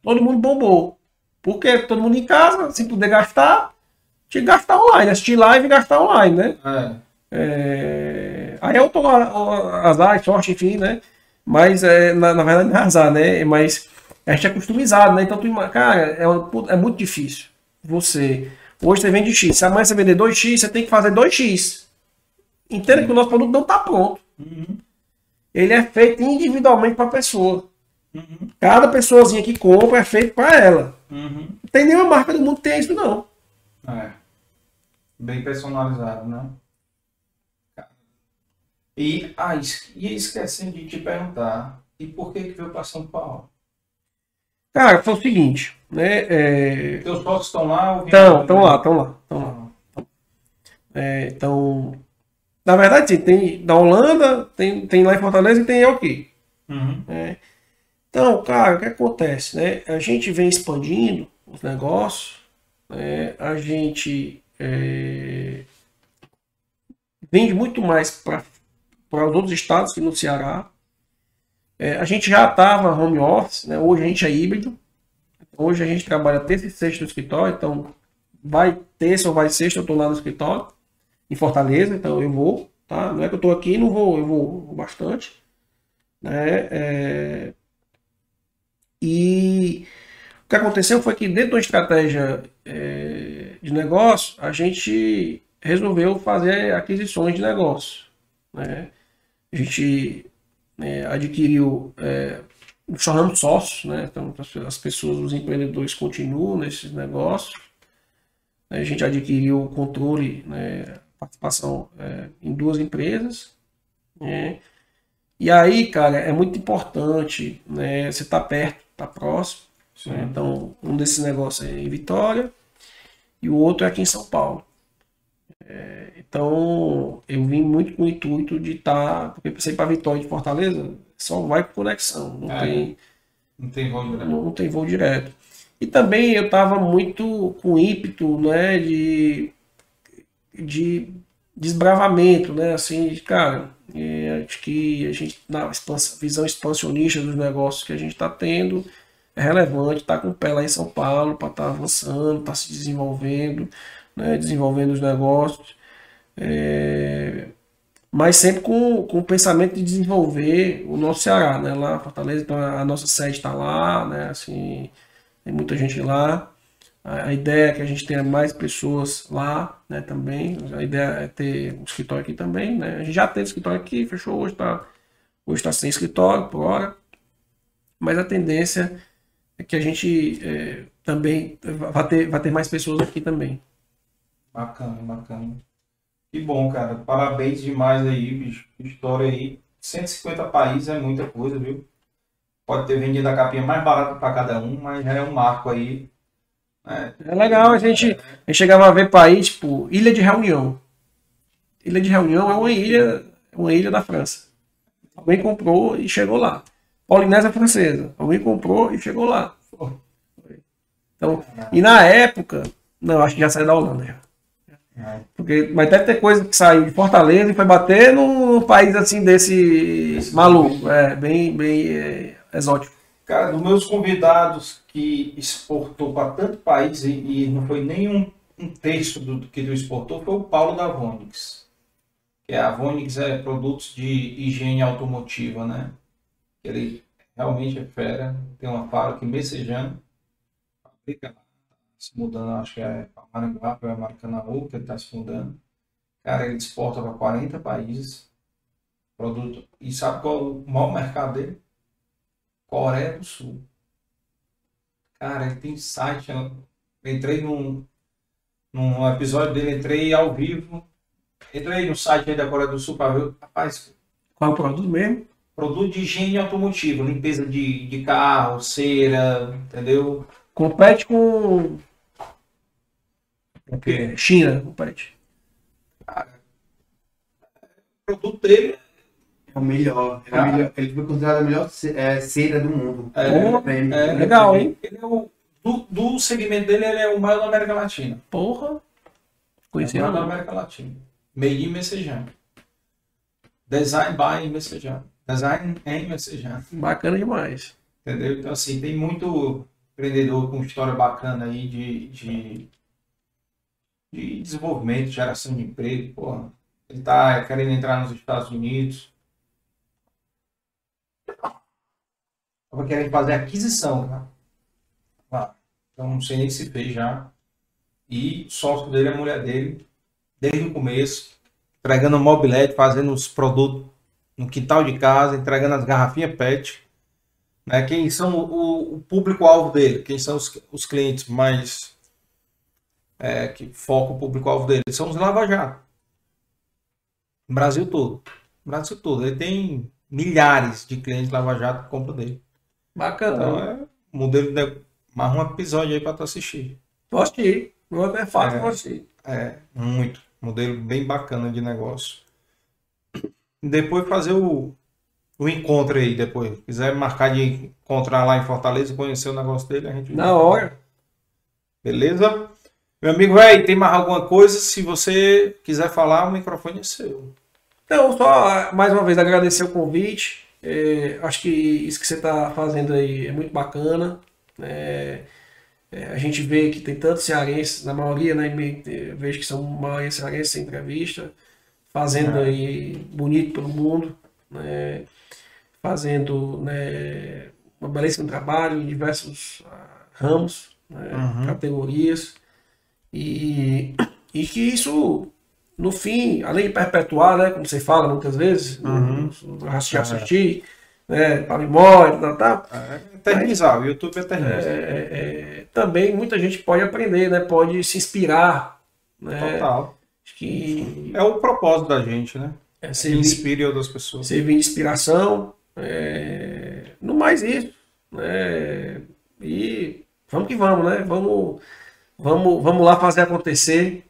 Todo 0.01 0.21
mundo 0.21 0.39
bombou. 0.39 0.99
Porque 1.43 1.79
todo 1.79 2.01
mundo 2.01 2.17
em 2.17 2.25
casa, 2.25 2.71
sem 2.71 2.87
poder 2.87 3.09
gastar, 3.09 3.73
tinha 4.29 4.41
que 4.41 4.47
gastar 4.47 4.79
online, 4.81 5.11
assistir 5.11 5.35
live 5.35 5.65
e 5.65 5.69
gastar 5.69 6.01
online, 6.01 6.35
né? 6.35 6.55
É. 6.65 6.91
É... 7.35 8.57
Aí 8.61 8.77
eu 8.77 8.89
tô 8.89 9.05
azar, 9.05 10.23
sorte, 10.23 10.53
enfim, 10.53 10.77
né? 10.77 11.01
Mas 11.45 11.83
é, 11.83 12.13
na, 12.13 12.33
na 12.33 12.43
verdade 12.43 12.69
não 12.69 12.79
é 12.79 12.83
azar, 12.83 13.11
né? 13.11 13.43
Mas 13.43 13.89
a 14.25 14.31
gente 14.33 14.47
é 14.47 14.49
customizado, 14.51 15.13
né? 15.13 15.23
Então, 15.23 15.37
tu, 15.37 15.53
cara, 15.69 16.01
é, 16.01 16.23
é 16.69 16.75
muito 16.77 16.97
difícil. 16.97 17.47
Você. 17.83 18.49
Hoje 18.81 19.01
você 19.01 19.11
vende 19.11 19.35
X. 19.35 19.57
Se 19.57 19.65
amanhã 19.65 19.83
você 19.83 19.93
vender 19.93 20.15
2X, 20.15 20.57
você 20.57 20.69
tem 20.69 20.83
que 20.83 20.89
fazer 20.89 21.11
2X. 21.11 21.83
Entenda 22.69 23.03
que 23.05 23.11
o 23.11 23.15
nosso 23.15 23.29
produto 23.29 23.51
não 23.51 23.61
está 23.61 23.79
pronto. 23.79 24.21
Uhum. 24.39 24.77
Ele 25.53 25.73
é 25.73 25.83
feito 25.83 26.23
individualmente 26.23 26.95
para 26.95 27.05
a 27.05 27.09
pessoa. 27.09 27.69
Uhum. 28.13 28.49
Cada 28.59 28.87
pessoazinha 28.87 29.41
que 29.41 29.57
compra 29.57 29.99
é 29.99 30.03
feito 30.03 30.35
para 30.35 30.55
ela. 30.55 30.99
Uhum. 31.09 31.47
Não 31.63 31.69
tem 31.71 31.85
nenhuma 31.85 32.05
marca 32.05 32.33
do 32.33 32.39
mundo 32.39 32.57
que 32.57 32.63
tenha 32.63 32.77
isso, 32.77 32.93
não. 32.93 33.27
É. 33.87 34.11
Bem 35.17 35.43
personalizado, 35.43 36.27
né? 36.27 36.49
E, 38.95 39.33
ah, 39.35 39.55
e 39.55 40.15
esquecendo 40.15 40.73
de 40.73 40.85
te 40.85 40.99
perguntar, 40.99 41.81
e 41.99 42.05
por 42.05 42.31
que 42.31 42.43
que 42.43 42.51
veio 42.51 42.69
para 42.69 42.83
São 42.83 43.07
Paulo? 43.07 43.49
Cara, 44.71 45.01
foi 45.01 45.13
o 45.13 45.21
seguinte, 45.21 45.75
né? 45.89 46.25
É... 46.29 46.97
Teus 46.99 47.23
sócios 47.23 47.47
estão 47.47 47.65
lá? 47.65 48.03
Estão, 48.05 48.41
estão 48.41 48.61
lá, 48.61 48.75
estão 48.75 48.97
lá, 48.97 49.15
estão 49.23 49.39
lá. 49.95 50.05
É, 50.95 51.27
então, 51.27 51.99
na 52.63 52.75
verdade, 52.75 53.17
tem 53.17 53.65
da 53.65 53.75
Holanda, 53.75 54.45
tem, 54.55 54.85
tem 54.85 55.03
lá 55.03 55.15
em 55.15 55.19
Fortaleza 55.19 55.61
e 55.61 55.65
tem 55.65 55.79
eu 55.79 55.91
aqui. 55.91 56.29
Uhum. 56.69 57.03
É. 57.07 57.37
Então, 58.13 58.43
cara, 58.43 58.75
o 58.75 58.79
que 58.79 58.85
acontece, 58.85 59.55
né? 59.55 59.81
A 59.87 59.97
gente 59.97 60.31
vem 60.31 60.47
expandindo 60.47 61.27
os 61.47 61.63
negócios, 61.63 62.35
né? 62.87 63.33
a 63.39 63.55
gente 63.55 64.39
é, 64.59 65.63
vende 67.31 67.55
muito 67.55 67.81
mais 67.81 68.11
para 68.11 68.45
os 69.11 69.35
outros 69.35 69.51
estados 69.51 69.95
que 69.95 69.99
no 69.99 70.15
Ceará. 70.15 70.69
É, 71.79 71.95
a 71.97 72.05
gente 72.05 72.29
já 72.29 72.47
estava 72.47 72.93
home 72.93 73.17
office, 73.17 73.65
né? 73.65 73.79
hoje 73.79 74.03
a 74.03 74.05
gente 74.05 74.25
é 74.27 74.29
híbrido. 74.29 74.77
Hoje 75.57 75.83
a 75.83 75.87
gente 75.87 76.05
trabalha 76.05 76.39
terça 76.39 76.67
e 76.67 76.69
sexta 76.69 77.03
no 77.03 77.07
escritório, 77.07 77.55
então 77.55 77.95
vai 78.43 78.77
terça 78.99 79.27
ou 79.27 79.33
vai 79.33 79.49
sexta, 79.49 79.79
eu 79.79 79.81
estou 79.81 79.97
lá 79.97 80.07
no 80.07 80.13
escritório, 80.13 80.67
em 81.31 81.35
Fortaleza, 81.35 81.95
então 81.95 82.21
eu 82.21 82.31
vou, 82.31 82.69
tá? 82.87 83.11
Não 83.11 83.23
é 83.23 83.27
que 83.27 83.33
eu 83.33 83.37
estou 83.37 83.51
aqui 83.51 83.75
não 83.75 83.89
vou, 83.89 84.19
eu 84.19 84.25
vou, 84.27 84.61
vou 84.61 84.75
bastante. 84.75 85.33
Né? 86.21 86.67
É... 86.69 87.53
E 89.03 89.85
o 90.45 90.49
que 90.49 90.55
aconteceu 90.55 91.01
foi 91.01 91.13
que 91.15 91.27
dentro 91.27 91.51
da 91.51 91.59
estratégia 91.59 92.43
é, 92.65 93.55
de 93.61 93.73
negócio, 93.73 94.35
a 94.37 94.51
gente 94.51 95.41
resolveu 95.61 96.17
fazer 96.17 96.73
aquisições 96.73 97.35
de 97.35 97.41
negócio. 97.41 98.05
Né? 98.53 98.89
a 99.53 99.55
gente 99.55 100.25
né, 100.77 101.05
adquiriu, 101.05 101.93
é, 101.97 102.41
tornamos 103.03 103.39
sócios, 103.39 103.85
né? 103.85 104.09
Então 104.11 104.33
as 104.65 104.77
pessoas, 104.77 105.19
os 105.19 105.33
empreendedores 105.33 105.93
continuam 105.93 106.57
nesses 106.57 106.91
negócios. 106.91 107.61
A 108.69 108.83
gente 108.83 109.03
adquiriu 109.03 109.63
o 109.63 109.69
controle, 109.69 110.43
né, 110.47 110.99
participação 111.19 111.89
é, 111.99 112.29
em 112.41 112.53
duas 112.53 112.79
empresas. 112.79 113.53
Né? 114.19 114.59
E 115.39 115.51
aí, 115.51 115.91
cara, 115.91 116.17
é 116.17 116.31
muito 116.31 116.57
importante 116.57 117.61
né, 117.67 118.11
você 118.11 118.23
estar 118.23 118.39
tá 118.39 118.45
perto, 118.47 118.83
tá 119.07 119.13
próximo. 119.13 119.61
Né? 120.05 120.27
Então, 120.29 120.75
um 120.81 120.97
desses 120.97 121.19
negócios 121.19 121.67
é 121.67 121.79
em 121.79 121.89
Vitória 121.89 122.51
e 123.41 123.49
o 123.49 123.55
outro 123.55 123.85
é 123.85 123.89
aqui 123.89 124.01
em 124.01 124.05
São 124.05 124.25
Paulo. 124.25 124.65
É, 125.67 126.11
então, 126.17 127.21
eu 127.27 127.45
vim 127.45 127.61
muito 127.61 127.93
com 127.93 128.03
o 128.03 128.07
intuito 128.07 128.59
de 128.59 128.73
estar. 128.73 129.29
Tá, 129.29 129.29
porque 129.29 129.69
ir 129.69 129.75
para 129.75 129.85
Vitória 129.85 130.21
de 130.21 130.27
Fortaleza, 130.27 130.93
só 131.17 131.41
vai 131.41 131.63
com 131.63 131.73
conexão. 131.73 132.37
Não, 132.37 132.51
é, 132.51 132.59
tem, 132.59 132.97
não 133.57 133.69
tem 133.69 133.91
voo 133.91 134.03
direto. 134.03 134.29
Não, 134.29 134.43
não 134.43 134.51
tem 134.51 134.69
voo 134.69 134.85
direto. 134.85 135.31
E 135.79 135.87
também 135.87 136.33
eu 136.33 136.45
estava 136.45 136.79
muito 136.79 137.55
com 137.61 137.77
ímpeto 137.77 138.39
né, 138.39 138.79
de, 138.79 139.51
de 140.53 141.13
desbravamento, 141.55 142.53
né? 142.53 142.73
Assim, 142.73 143.13
cara, 143.17 143.72
é, 143.93 144.43
acho 144.47 144.61
que 144.61 145.07
a 145.07 145.11
gente, 145.11 145.39
na 145.47 145.69
visão 146.19 146.45
expansionista 146.45 147.21
dos 147.21 147.35
negócios 147.35 147.83
que 147.83 147.93
a 147.93 147.97
gente 147.97 148.13
está 148.13 148.29
tendo, 148.29 148.85
é 149.35 149.41
relevante 149.41 150.01
estar 150.01 150.17
tá 150.17 150.21
com 150.21 150.29
o 150.29 150.33
pé 150.33 150.53
lá 150.53 150.63
em 150.63 150.67
São 150.67 150.89
Paulo 150.89 151.35
para 151.35 151.49
estar 151.49 151.63
tá 151.65 151.69
avançando, 151.69 152.39
estar 152.39 152.51
tá 152.51 152.55
se 152.55 152.71
desenvolvendo 152.71 153.69
né, 154.15 154.37
desenvolvendo 154.37 154.91
os 154.91 155.01
negócios, 155.01 155.75
é, 156.37 157.47
mas 158.11 158.35
sempre 158.37 158.61
com, 158.61 159.03
com 159.07 159.19
o 159.19 159.23
pensamento 159.23 159.75
de 159.75 159.83
desenvolver 159.83 160.85
o 160.87 160.97
nosso 160.97 161.21
Ceará, 161.21 161.59
né, 161.59 161.73
lá 161.73 161.99
Fortaleza, 161.99 162.43
então 162.43 162.57
a 162.57 162.85
nossa 162.85 163.07
sede 163.07 163.37
está 163.37 163.53
lá, 163.53 164.07
né, 164.07 164.29
assim, 164.29 164.89
tem 165.43 165.53
muita 165.53 165.77
gente 165.77 165.99
lá, 166.01 166.52
a, 167.03 167.33
ideia 167.33 167.69
é 167.69 167.73
que 167.73 167.81
a 167.81 167.85
gente 167.85 168.05
tenha 168.05 168.23
mais 168.23 168.53
pessoas 168.53 169.29
lá, 169.29 169.81
né, 169.89 170.01
também, 170.01 170.57
a 170.73 170.81
ideia 170.81 171.09
é 171.23 171.27
ter 171.27 171.73
um 171.73 171.83
escritório 171.83 172.23
aqui 172.23 172.33
também, 172.33 172.77
né, 172.77 172.97
a 172.97 173.03
gente 173.03 173.13
já 173.13 173.27
teve 173.27 173.47
escritório 173.47 173.79
aqui, 173.79 174.05
fechou 174.05 174.39
hoje, 174.39 174.53
está 174.53 174.85
hoje 175.45 175.63
tá 175.63 175.71
sem 175.71 175.89
escritório 175.89 176.47
por 176.47 176.61
hora, 176.61 176.95
mas 177.99 178.17
a 178.17 178.23
tendência 178.23 179.01
é 179.57 179.63
que 179.63 179.75
a 179.75 179.81
gente 179.81 180.39
é, 180.45 180.85
também 181.03 181.59
vai 181.61 182.07
ter, 182.07 182.29
vai 182.29 182.39
ter 182.39 182.51
mais 182.51 182.67
pessoas 182.67 183.01
aqui 183.01 183.21
também. 183.21 183.61
Bacana, 184.53 185.01
bacana. 185.01 185.55
Que 186.31 186.41
bom, 186.41 186.71
cara. 186.71 186.95
Parabéns 186.95 187.61
demais 187.61 188.05
aí, 188.05 188.33
bicho. 188.33 188.67
História 188.79 189.29
aí. 189.29 189.59
150 189.79 190.49
países 190.49 190.89
é 190.89 190.99
muita 190.99 191.27
coisa, 191.27 191.59
viu? 191.59 191.87
Pode 192.65 192.87
ter 192.87 192.99
vendido 192.99 193.27
a 193.29 193.35
capinha 193.35 193.63
mais 193.63 193.83
barata 193.83 194.15
para 194.19 194.33
cada 194.33 194.59
um, 194.59 194.79
mas 194.81 195.05
é 195.05 195.21
um 195.21 195.33
marco 195.33 195.69
aí. 195.69 196.09
Né? 196.85 197.13
É 197.25 197.35
legal, 197.35 197.71
a 197.71 197.77
gente, 197.77 198.11
a 198.11 198.51
gente 198.51 198.57
chegava 198.57 198.87
a 198.87 198.91
ver 198.91 199.09
país, 199.09 199.47
tipo, 199.47 199.87
Ilha 199.91 200.13
de 200.13 200.21
Reunião. 200.21 200.79
Ilha 201.85 202.01
de 202.01 202.09
Reunião 202.09 202.49
é 202.49 202.53
uma 202.53 202.71
ilha, 202.71 203.23
uma 203.55 203.73
ilha 203.73 203.91
da 203.91 204.01
França. 204.01 204.47
Alguém 205.15 205.41
comprou 205.41 205.95
e 205.95 206.07
chegou 206.09 206.37
lá. 206.37 206.63
Polinésia 207.07 207.51
Francesa. 207.51 208.13
Alguém 208.17 208.39
comprou 208.39 208.93
e 208.93 208.99
chegou 208.99 209.25
lá. 209.25 209.55
Então, 211.15 211.43
e 211.71 211.81
na 211.81 212.03
época, 212.03 212.63
não, 212.99 213.21
acho 213.21 213.35
que 213.35 213.41
já 213.41 213.49
saiu 213.49 213.67
da 213.67 213.75
Holanda 213.75 214.05
já. 214.05 214.15
Porque, 215.35 215.71
mas 215.73 215.89
deve 215.89 216.03
ter 216.05 216.15
coisa 216.19 216.45
que 216.45 216.55
saiu 216.55 216.85
de 216.85 216.91
Fortaleza 216.91 217.51
e 217.51 217.55
foi 217.55 217.65
bater 217.65 218.13
num 218.13 218.61
país 218.61 218.95
assim 218.95 219.23
desse 219.23 220.15
Esse 220.17 220.35
maluco. 220.35 220.89
É, 220.89 221.15
bem, 221.15 221.55
bem 221.55 221.87
é, 221.87 222.35
exótico. 222.53 222.93
Cara, 223.25 223.51
dos 223.51 223.61
meus 223.61 223.85
convidados 223.85 224.81
que 224.87 225.33
exportou 225.37 226.13
para 226.13 226.31
tanto 226.31 226.57
país 226.57 227.03
e, 227.03 227.11
e, 227.11 227.47
não 227.49 227.65
foi 227.65 227.83
nenhum 227.83 228.31
um 228.57 228.69
terço 228.69 229.19
do 229.19 229.47
que 229.47 229.61
ele 229.61 229.73
exportou 229.73 230.23
foi 230.23 230.35
o 230.35 230.43
Paulo 230.43 230.75
da 230.75 230.87
Vonix. 230.87 231.69
Que 232.45 232.53
é, 232.53 232.59
a 232.59 232.71
Vonix 232.71 233.17
é 233.17 233.41
produtos 233.41 233.95
de 233.95 234.03
higiene 234.03 234.81
automotiva, 234.81 235.65
né? 235.65 235.93
Ele 236.63 237.03
realmente 237.35 237.79
é 237.79 237.85
fera, 237.85 238.35
tem 238.59 238.69
uma 238.69 238.87
fábrica 238.89 239.25
em 239.25 239.29
Messejano, 239.29 240.01
fabrica 240.83 241.35
se 241.97 242.17
mudando, 242.19 242.51
acho 242.59 242.75
que 242.75 242.81
é 242.81 243.09
Maranguá, 243.33 243.75
para 243.75 243.95
Maracanaú, 243.95 244.67
que 244.67 244.75
ele 244.75 244.83
está 244.83 244.97
se 244.97 245.07
fundando. 245.09 245.59
Cara, 246.23 246.45
ele 246.45 246.57
exporta 246.57 247.01
para 247.01 247.13
40 247.13 247.59
países 247.59 248.29
produto. 249.17 249.67
E 249.79 249.91
sabe 249.91 250.21
qual 250.21 250.37
é 250.37 250.41
o 250.41 250.65
maior 250.67 250.93
mercado 250.93 251.33
dele? 251.35 251.62
Coreia 252.73 253.19
do 253.19 253.23
Sul. 253.23 253.63
Cara, 255.19 255.45
ele 255.45 255.57
tem 255.57 255.77
site. 255.77 256.31
Eu 256.31 256.51
entrei 257.05 257.39
num, 257.39 257.85
num 258.73 259.07
episódio 259.07 259.53
dele, 259.53 259.77
entrei 259.77 260.11
ao 260.11 260.33
vivo. 260.33 260.83
Entrei 261.53 261.87
no 261.87 261.95
site 261.95 262.33
da 262.33 262.49
Coreia 262.49 262.71
do 262.71 262.79
Sul 262.79 262.97
para 262.97 263.13
ver. 263.13 263.35
Rapaz. 263.39 263.93
Qual 264.33 264.49
é 264.49 264.53
o 264.53 264.57
produto 264.57 264.89
mesmo? 264.89 265.27
produto 265.55 265.93
de 265.93 265.99
higiene 265.99 266.39
automotiva, 266.39 267.03
limpeza 267.03 267.45
de, 267.45 267.87
de 267.87 268.03
carro, 268.03 268.59
cera, 268.59 269.55
entendeu? 269.67 270.25
Compete 270.51 271.05
com. 271.05 271.77
O 273.69 273.77
quê? 273.79 274.17
China, 274.17 274.61
compete. 274.61 275.15
Cara, 276.07 276.41
o 278.01 278.17
produto 278.17 278.41
dele 278.41 278.79
é 279.55 279.59
o 279.59 279.61
melhor. 279.61 280.21
É 280.25 280.41
o 280.41 280.51
melhor. 280.51 280.71
Ele 280.75 280.93
foi 280.93 281.05
considerado 281.05 281.37
a 281.37 281.41
melhor 281.41 281.69
é, 281.95 282.21
cera 282.21 282.59
do 282.59 282.69
mundo. 282.69 283.11
É, 283.15 283.27
é, 283.27 284.09
é 284.09 284.13
legal, 284.13 284.55
hein? 284.55 284.77
Ele 284.81 284.97
é 285.01 285.05
o, 285.05 285.29
do, 285.63 285.87
do 285.89 286.19
segmento 286.19 286.67
dele, 286.67 286.85
ele 286.85 286.99
é 286.99 287.07
o 287.15 287.19
maior 287.19 287.39
da 287.39 287.45
América 287.47 287.73
Latina. 287.73 288.19
Porra! 288.29 288.81
Conheci 289.71 289.97
é 289.97 290.01
o 290.01 290.03
maior 290.03 290.19
da 290.19 290.23
América 290.23 290.53
Latina. 290.53 290.95
Made 291.35 291.65
in 291.65 291.69
Messejana. 291.69 292.27
Design 293.67 294.17
by 294.17 294.49
Messejana. 294.49 295.05
Design 295.27 295.75
em 295.85 296.07
Messejana. 296.07 296.65
Bacana 296.71 297.17
demais. 297.17 297.75
Entendeu? 298.05 298.39
Então, 298.39 298.51
assim, 298.51 298.81
tem 298.81 298.95
muito 298.95 299.65
empreendedor 299.93 300.51
com 300.51 300.63
história 300.63 300.93
bacana 300.93 301.45
aí 301.45 301.67
de, 301.67 302.07
de, 302.09 302.69
de 304.11 304.41
desenvolvimento, 304.41 305.09
geração 305.09 305.55
de 305.55 305.63
emprego. 305.63 306.13
Porra. 306.13 306.51
Ele 306.89 307.01
tá 307.01 307.43
querendo 307.45 307.71
entrar 307.71 308.01
nos 308.01 308.11
Estados 308.11 308.51
Unidos. 308.51 309.12
Tava 312.73 312.87
querendo 312.87 313.11
fazer 313.11 313.33
aquisição. 313.33 314.27
Ah, 315.31 315.53
então 315.93 316.09
não 316.09 316.19
sei 316.19 316.37
nem 316.37 316.49
se 316.49 316.71
fez 316.71 316.91
já. 316.91 317.29
E 318.09 318.47
sócio 318.49 318.89
dele, 318.89 319.09
a 319.09 319.15
mulher 319.15 319.43
dele, 319.43 319.87
desde 320.41 320.61
o 320.69 320.73
começo, 320.73 321.37
entregando 321.79 322.19
mobilete, 322.19 322.73
fazendo 322.73 323.13
os 323.13 323.27
produtos 323.27 323.85
no 324.35 324.49
quintal 324.49 324.83
de 324.83 324.97
casa, 324.97 325.37
entregando 325.37 325.75
as 325.75 325.85
garrafinhas 325.85 326.35
PET. 326.35 326.81
Né? 327.63 327.83
Quem 327.85 328.09
são 328.09 328.39
o, 328.39 328.95
o 328.95 329.01
público-alvo 329.01 329.71
dele? 329.71 330.01
Quem 330.01 330.17
são 330.17 330.35
os, 330.35 330.59
os 330.71 330.87
clientes 330.87 331.27
mais 331.27 331.95
é, 333.19 333.49
que 333.49 333.71
foca 333.71 334.13
o 334.13 334.19
público-alvo 334.19 334.65
dele? 334.65 334.81
São 334.89 335.11
os 335.11 335.15
lava-jato. 335.15 335.79
Brasil 337.47 337.85
todo. 337.85 338.23
Brasil 338.65 338.99
todo. 338.99 339.27
Ele 339.27 339.35
tem 339.35 339.91
milhares 340.09 340.87
de 340.87 340.97
clientes 340.97 341.31
lava-jato 341.31 341.83
que 341.83 341.89
compram 341.91 342.15
dele. 342.15 342.43
Bacana. 342.95 343.35
Então 343.35 343.59
é 343.59 343.79
modelo 344.11 344.53
de 344.53 344.77
mais 345.15 345.35
um 345.35 345.41
episódio 345.41 345.93
aí 345.93 345.99
para 345.99 346.13
tu 346.13 346.23
assistir. 346.23 346.77
Vou 347.09 347.21
assistir. 347.21 347.73
Não 347.89 348.15
é 348.15 348.25
fácil, 348.25 348.57
é, 348.57 348.59
vou 348.59 348.69
assistir. 348.69 349.09
É, 349.25 349.55
muito. 349.73 350.21
Modelo 350.41 350.79
bem 350.79 351.05
bacana 351.05 351.51
de 351.51 351.61
negócio. 351.61 352.19
Depois 353.61 354.07
fazer 354.07 354.33
o, 354.33 354.75
o 355.39 355.49
encontro 355.49 355.97
aí, 355.97 356.15
depois. 356.15 356.55
Se 356.55 356.61
quiser 356.61 356.95
marcar 356.95 357.33
de 357.33 357.71
encontrar 357.83 358.25
lá 358.25 358.37
em 358.37 358.45
Fortaleza 358.45 358.93
e 358.93 358.95
conhecer 358.95 359.29
o 359.29 359.33
negócio 359.33 359.67
dele, 359.69 359.87
a 359.87 359.91
gente. 359.93 360.13
Na 360.13 360.35
hora. 360.35 360.77
Beleza? 361.83 362.49
Meu 363.01 363.11
amigo, 363.11 363.33
velho, 363.33 363.65
tem 363.65 363.75
mais 363.75 363.93
alguma 363.93 364.25
coisa? 364.27 364.57
Se 364.59 364.81
você 364.81 365.57
quiser 365.63 365.89
falar, 365.89 366.27
o 366.27 366.31
microfone 366.31 366.79
é 366.79 366.83
seu. 366.83 367.33
Então, 367.85 368.17
só 368.17 368.71
mais 368.73 368.93
uma 368.93 369.03
vez 369.03 369.17
agradecer 369.17 369.63
o 369.63 369.71
convite. 369.71 370.42
É, 370.63 371.19
acho 371.21 371.41
que 371.41 371.49
isso 371.49 371.99
que 371.99 372.07
você 372.07 372.15
está 372.15 372.49
fazendo 372.51 372.93
aí 372.93 373.27
é 373.27 373.31
muito 373.33 373.51
bacana. 373.51 374.21
É, 374.61 375.23
é, 375.91 376.05
a 376.07 376.17
gente 376.17 376.41
vê 376.41 376.69
que 376.71 376.79
tem 376.79 376.95
tantos 376.95 377.23
cearenses, 377.23 377.83
na 377.83 377.93
maioria, 377.93 378.33
né, 378.33 378.49
vejo 379.17 379.39
que 379.39 379.45
são 379.45 379.61
maioria 379.61 380.09
cearenses 380.09 380.55
em 380.55 380.61
entrevista, 380.61 381.31
fazendo 381.91 382.37
é. 382.39 382.45
aí 382.45 382.95
bonito 383.11 383.53
pelo 383.53 383.67
mundo, 383.67 384.17
né, 384.49 385.03
fazendo 385.81 386.57
né, 386.59 387.49
um 387.81 387.89
belíssimo 387.89 388.27
trabalho 388.27 388.81
em 388.81 388.87
diversos 388.87 389.59
uh, 389.61 389.65
ramos, 390.13 390.77
né, 390.89 391.13
uhum. 391.13 391.45
categorias, 391.47 392.35
e, 393.11 393.93
e 394.33 394.47
que 394.47 394.61
isso 394.61 395.31
no 395.83 395.91
fim, 395.91 396.43
além 396.43 396.67
de 396.67 396.73
perpetuar, 396.73 397.37
né, 397.37 397.51
como 397.51 397.65
você 397.65 397.77
fala 397.77 398.07
muitas 398.07 398.37
vezes, 398.37 398.79
uhum. 398.79 399.29
Rastrear 399.65 400.05
é. 400.05 400.15
Assistir, 400.15 400.63
né, 401.05 401.41
para 401.41 401.57
memória, 401.57 402.17
tal, 402.19 402.37
tal. 402.37 402.67
É, 402.71 403.01
eternizar, 403.15 403.81
o 403.81 403.85
YouTube 403.85 404.17
eterniza. 404.17 404.69
É, 404.69 404.71
é, 404.71 405.59
é, 405.59 405.65
também 405.73 406.15
muita 406.15 406.39
gente 406.39 406.59
pode 406.59 406.81
aprender, 406.81 407.29
né, 407.29 407.41
pode 407.41 407.83
se 407.83 407.97
inspirar. 407.97 408.81
Né, 409.21 409.55
Total. 409.55 409.97
Que... 410.37 411.11
É 411.13 411.21
o 411.21 411.39
propósito 411.39 411.89
da 411.89 412.01
gente, 412.01 412.39
né? 412.39 412.51
É 412.81 412.93
servir, 412.93 413.19
inspire 413.19 413.65
outras 413.65 413.89
pessoas. 413.89 414.27
Servir 414.27 414.53
de 414.53 414.59
inspiração. 414.59 415.53
É, 415.75 416.83
no 417.01 417.13
mais 417.13 417.43
isso. 417.43 417.73
Né, 418.09 419.01
e 419.41 420.05
vamos 420.31 420.47
que 420.47 420.55
vamos, 420.55 420.85
né? 420.85 421.03
Vamos, 421.05 421.61
vamos, 422.17 422.63
vamos 422.63 422.85
lá 422.85 422.95
fazer 422.95 423.19
acontecer. 423.19 424.05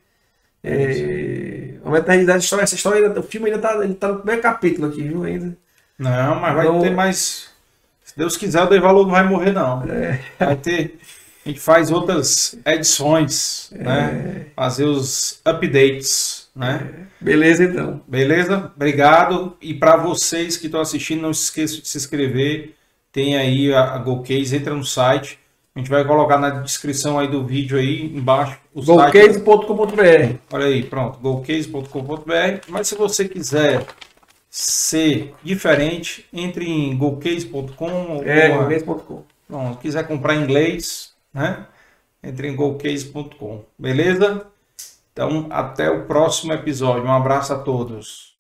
É, 0.64 1.74
uma 1.84 1.98
eternidade 1.98 2.44
história. 2.44 2.64
Essa 2.64 2.76
história, 2.76 3.20
o 3.20 3.24
filme 3.24 3.52
ainda 3.52 3.58
está 3.58 4.08
tá 4.08 4.08
no 4.14 4.18
primeiro 4.18 4.42
capítulo 4.42 4.88
aqui, 4.88 5.02
viu? 5.02 5.24
Ainda. 5.24 5.58
Não, 6.00 6.40
mas 6.40 6.56
vai 6.56 6.68
então, 6.68 6.82
ter 6.82 6.92
mais. 6.92 7.50
Se 8.04 8.18
Deus 8.18 8.38
quiser, 8.38 8.64
o 8.64 8.68
Devalor 8.68 9.04
não 9.04 9.12
vai 9.12 9.24
morrer, 9.28 9.52
não. 9.52 9.84
É. 9.84 10.20
Vai 10.40 10.56
ter. 10.56 11.00
A 11.46 11.50
gente 11.50 11.60
faz 11.60 11.92
outras 11.92 12.58
edições, 12.66 13.70
é. 13.74 13.84
né? 13.84 14.46
Fazer 14.56 14.86
os 14.86 15.42
updates, 15.44 16.48
né? 16.56 16.90
É. 17.22 17.24
Beleza, 17.24 17.66
então. 17.66 18.02
Beleza? 18.08 18.72
Obrigado. 18.76 19.58
E 19.62 19.74
para 19.74 19.98
vocês 19.98 20.56
que 20.56 20.68
estão 20.68 20.80
assistindo, 20.80 21.22
não 21.22 21.34
se 21.34 21.44
esqueçam 21.44 21.80
de 21.82 21.88
se 21.88 21.98
inscrever. 21.98 22.76
Tem 23.12 23.38
aí 23.38 23.74
a, 23.74 23.96
a 23.96 23.98
GoCase, 23.98 24.56
entra 24.56 24.74
no 24.74 24.86
site 24.86 25.38
a 25.76 25.80
gente 25.80 25.90
vai 25.90 26.06
colocar 26.06 26.38
na 26.38 26.50
descrição 26.52 27.18
aí 27.18 27.28
do 27.28 27.46
vídeo 27.46 27.78
aí 27.78 28.16
embaixo. 28.16 28.60
Golcase.com.br 28.76 30.38
Olha 30.52 30.66
aí, 30.66 30.84
pronto, 30.84 31.20
golcase.com.br. 31.20 32.62
Mas 32.68 32.88
se 32.88 32.96
você 32.96 33.28
quiser 33.28 33.84
ser 34.50 35.34
diferente, 35.44 36.28
entre 36.32 36.70
em 36.70 36.96
golcase.com 36.96 38.22
É, 38.24 38.50
golcase.com. 38.50 39.24
Pronto, 39.48 39.80
quiser 39.80 40.08
comprar 40.08 40.36
em 40.36 40.44
inglês, 40.44 41.14
né? 41.34 41.66
Entre 42.24 42.48
em 42.48 42.56
golcase.com. 42.56 43.64
Beleza? 43.78 44.46
Então, 45.12 45.48
até 45.50 45.90
o 45.90 46.06
próximo 46.06 46.54
episódio. 46.54 47.06
Um 47.06 47.12
abraço 47.12 47.52
a 47.54 47.60
todos. 47.60 48.36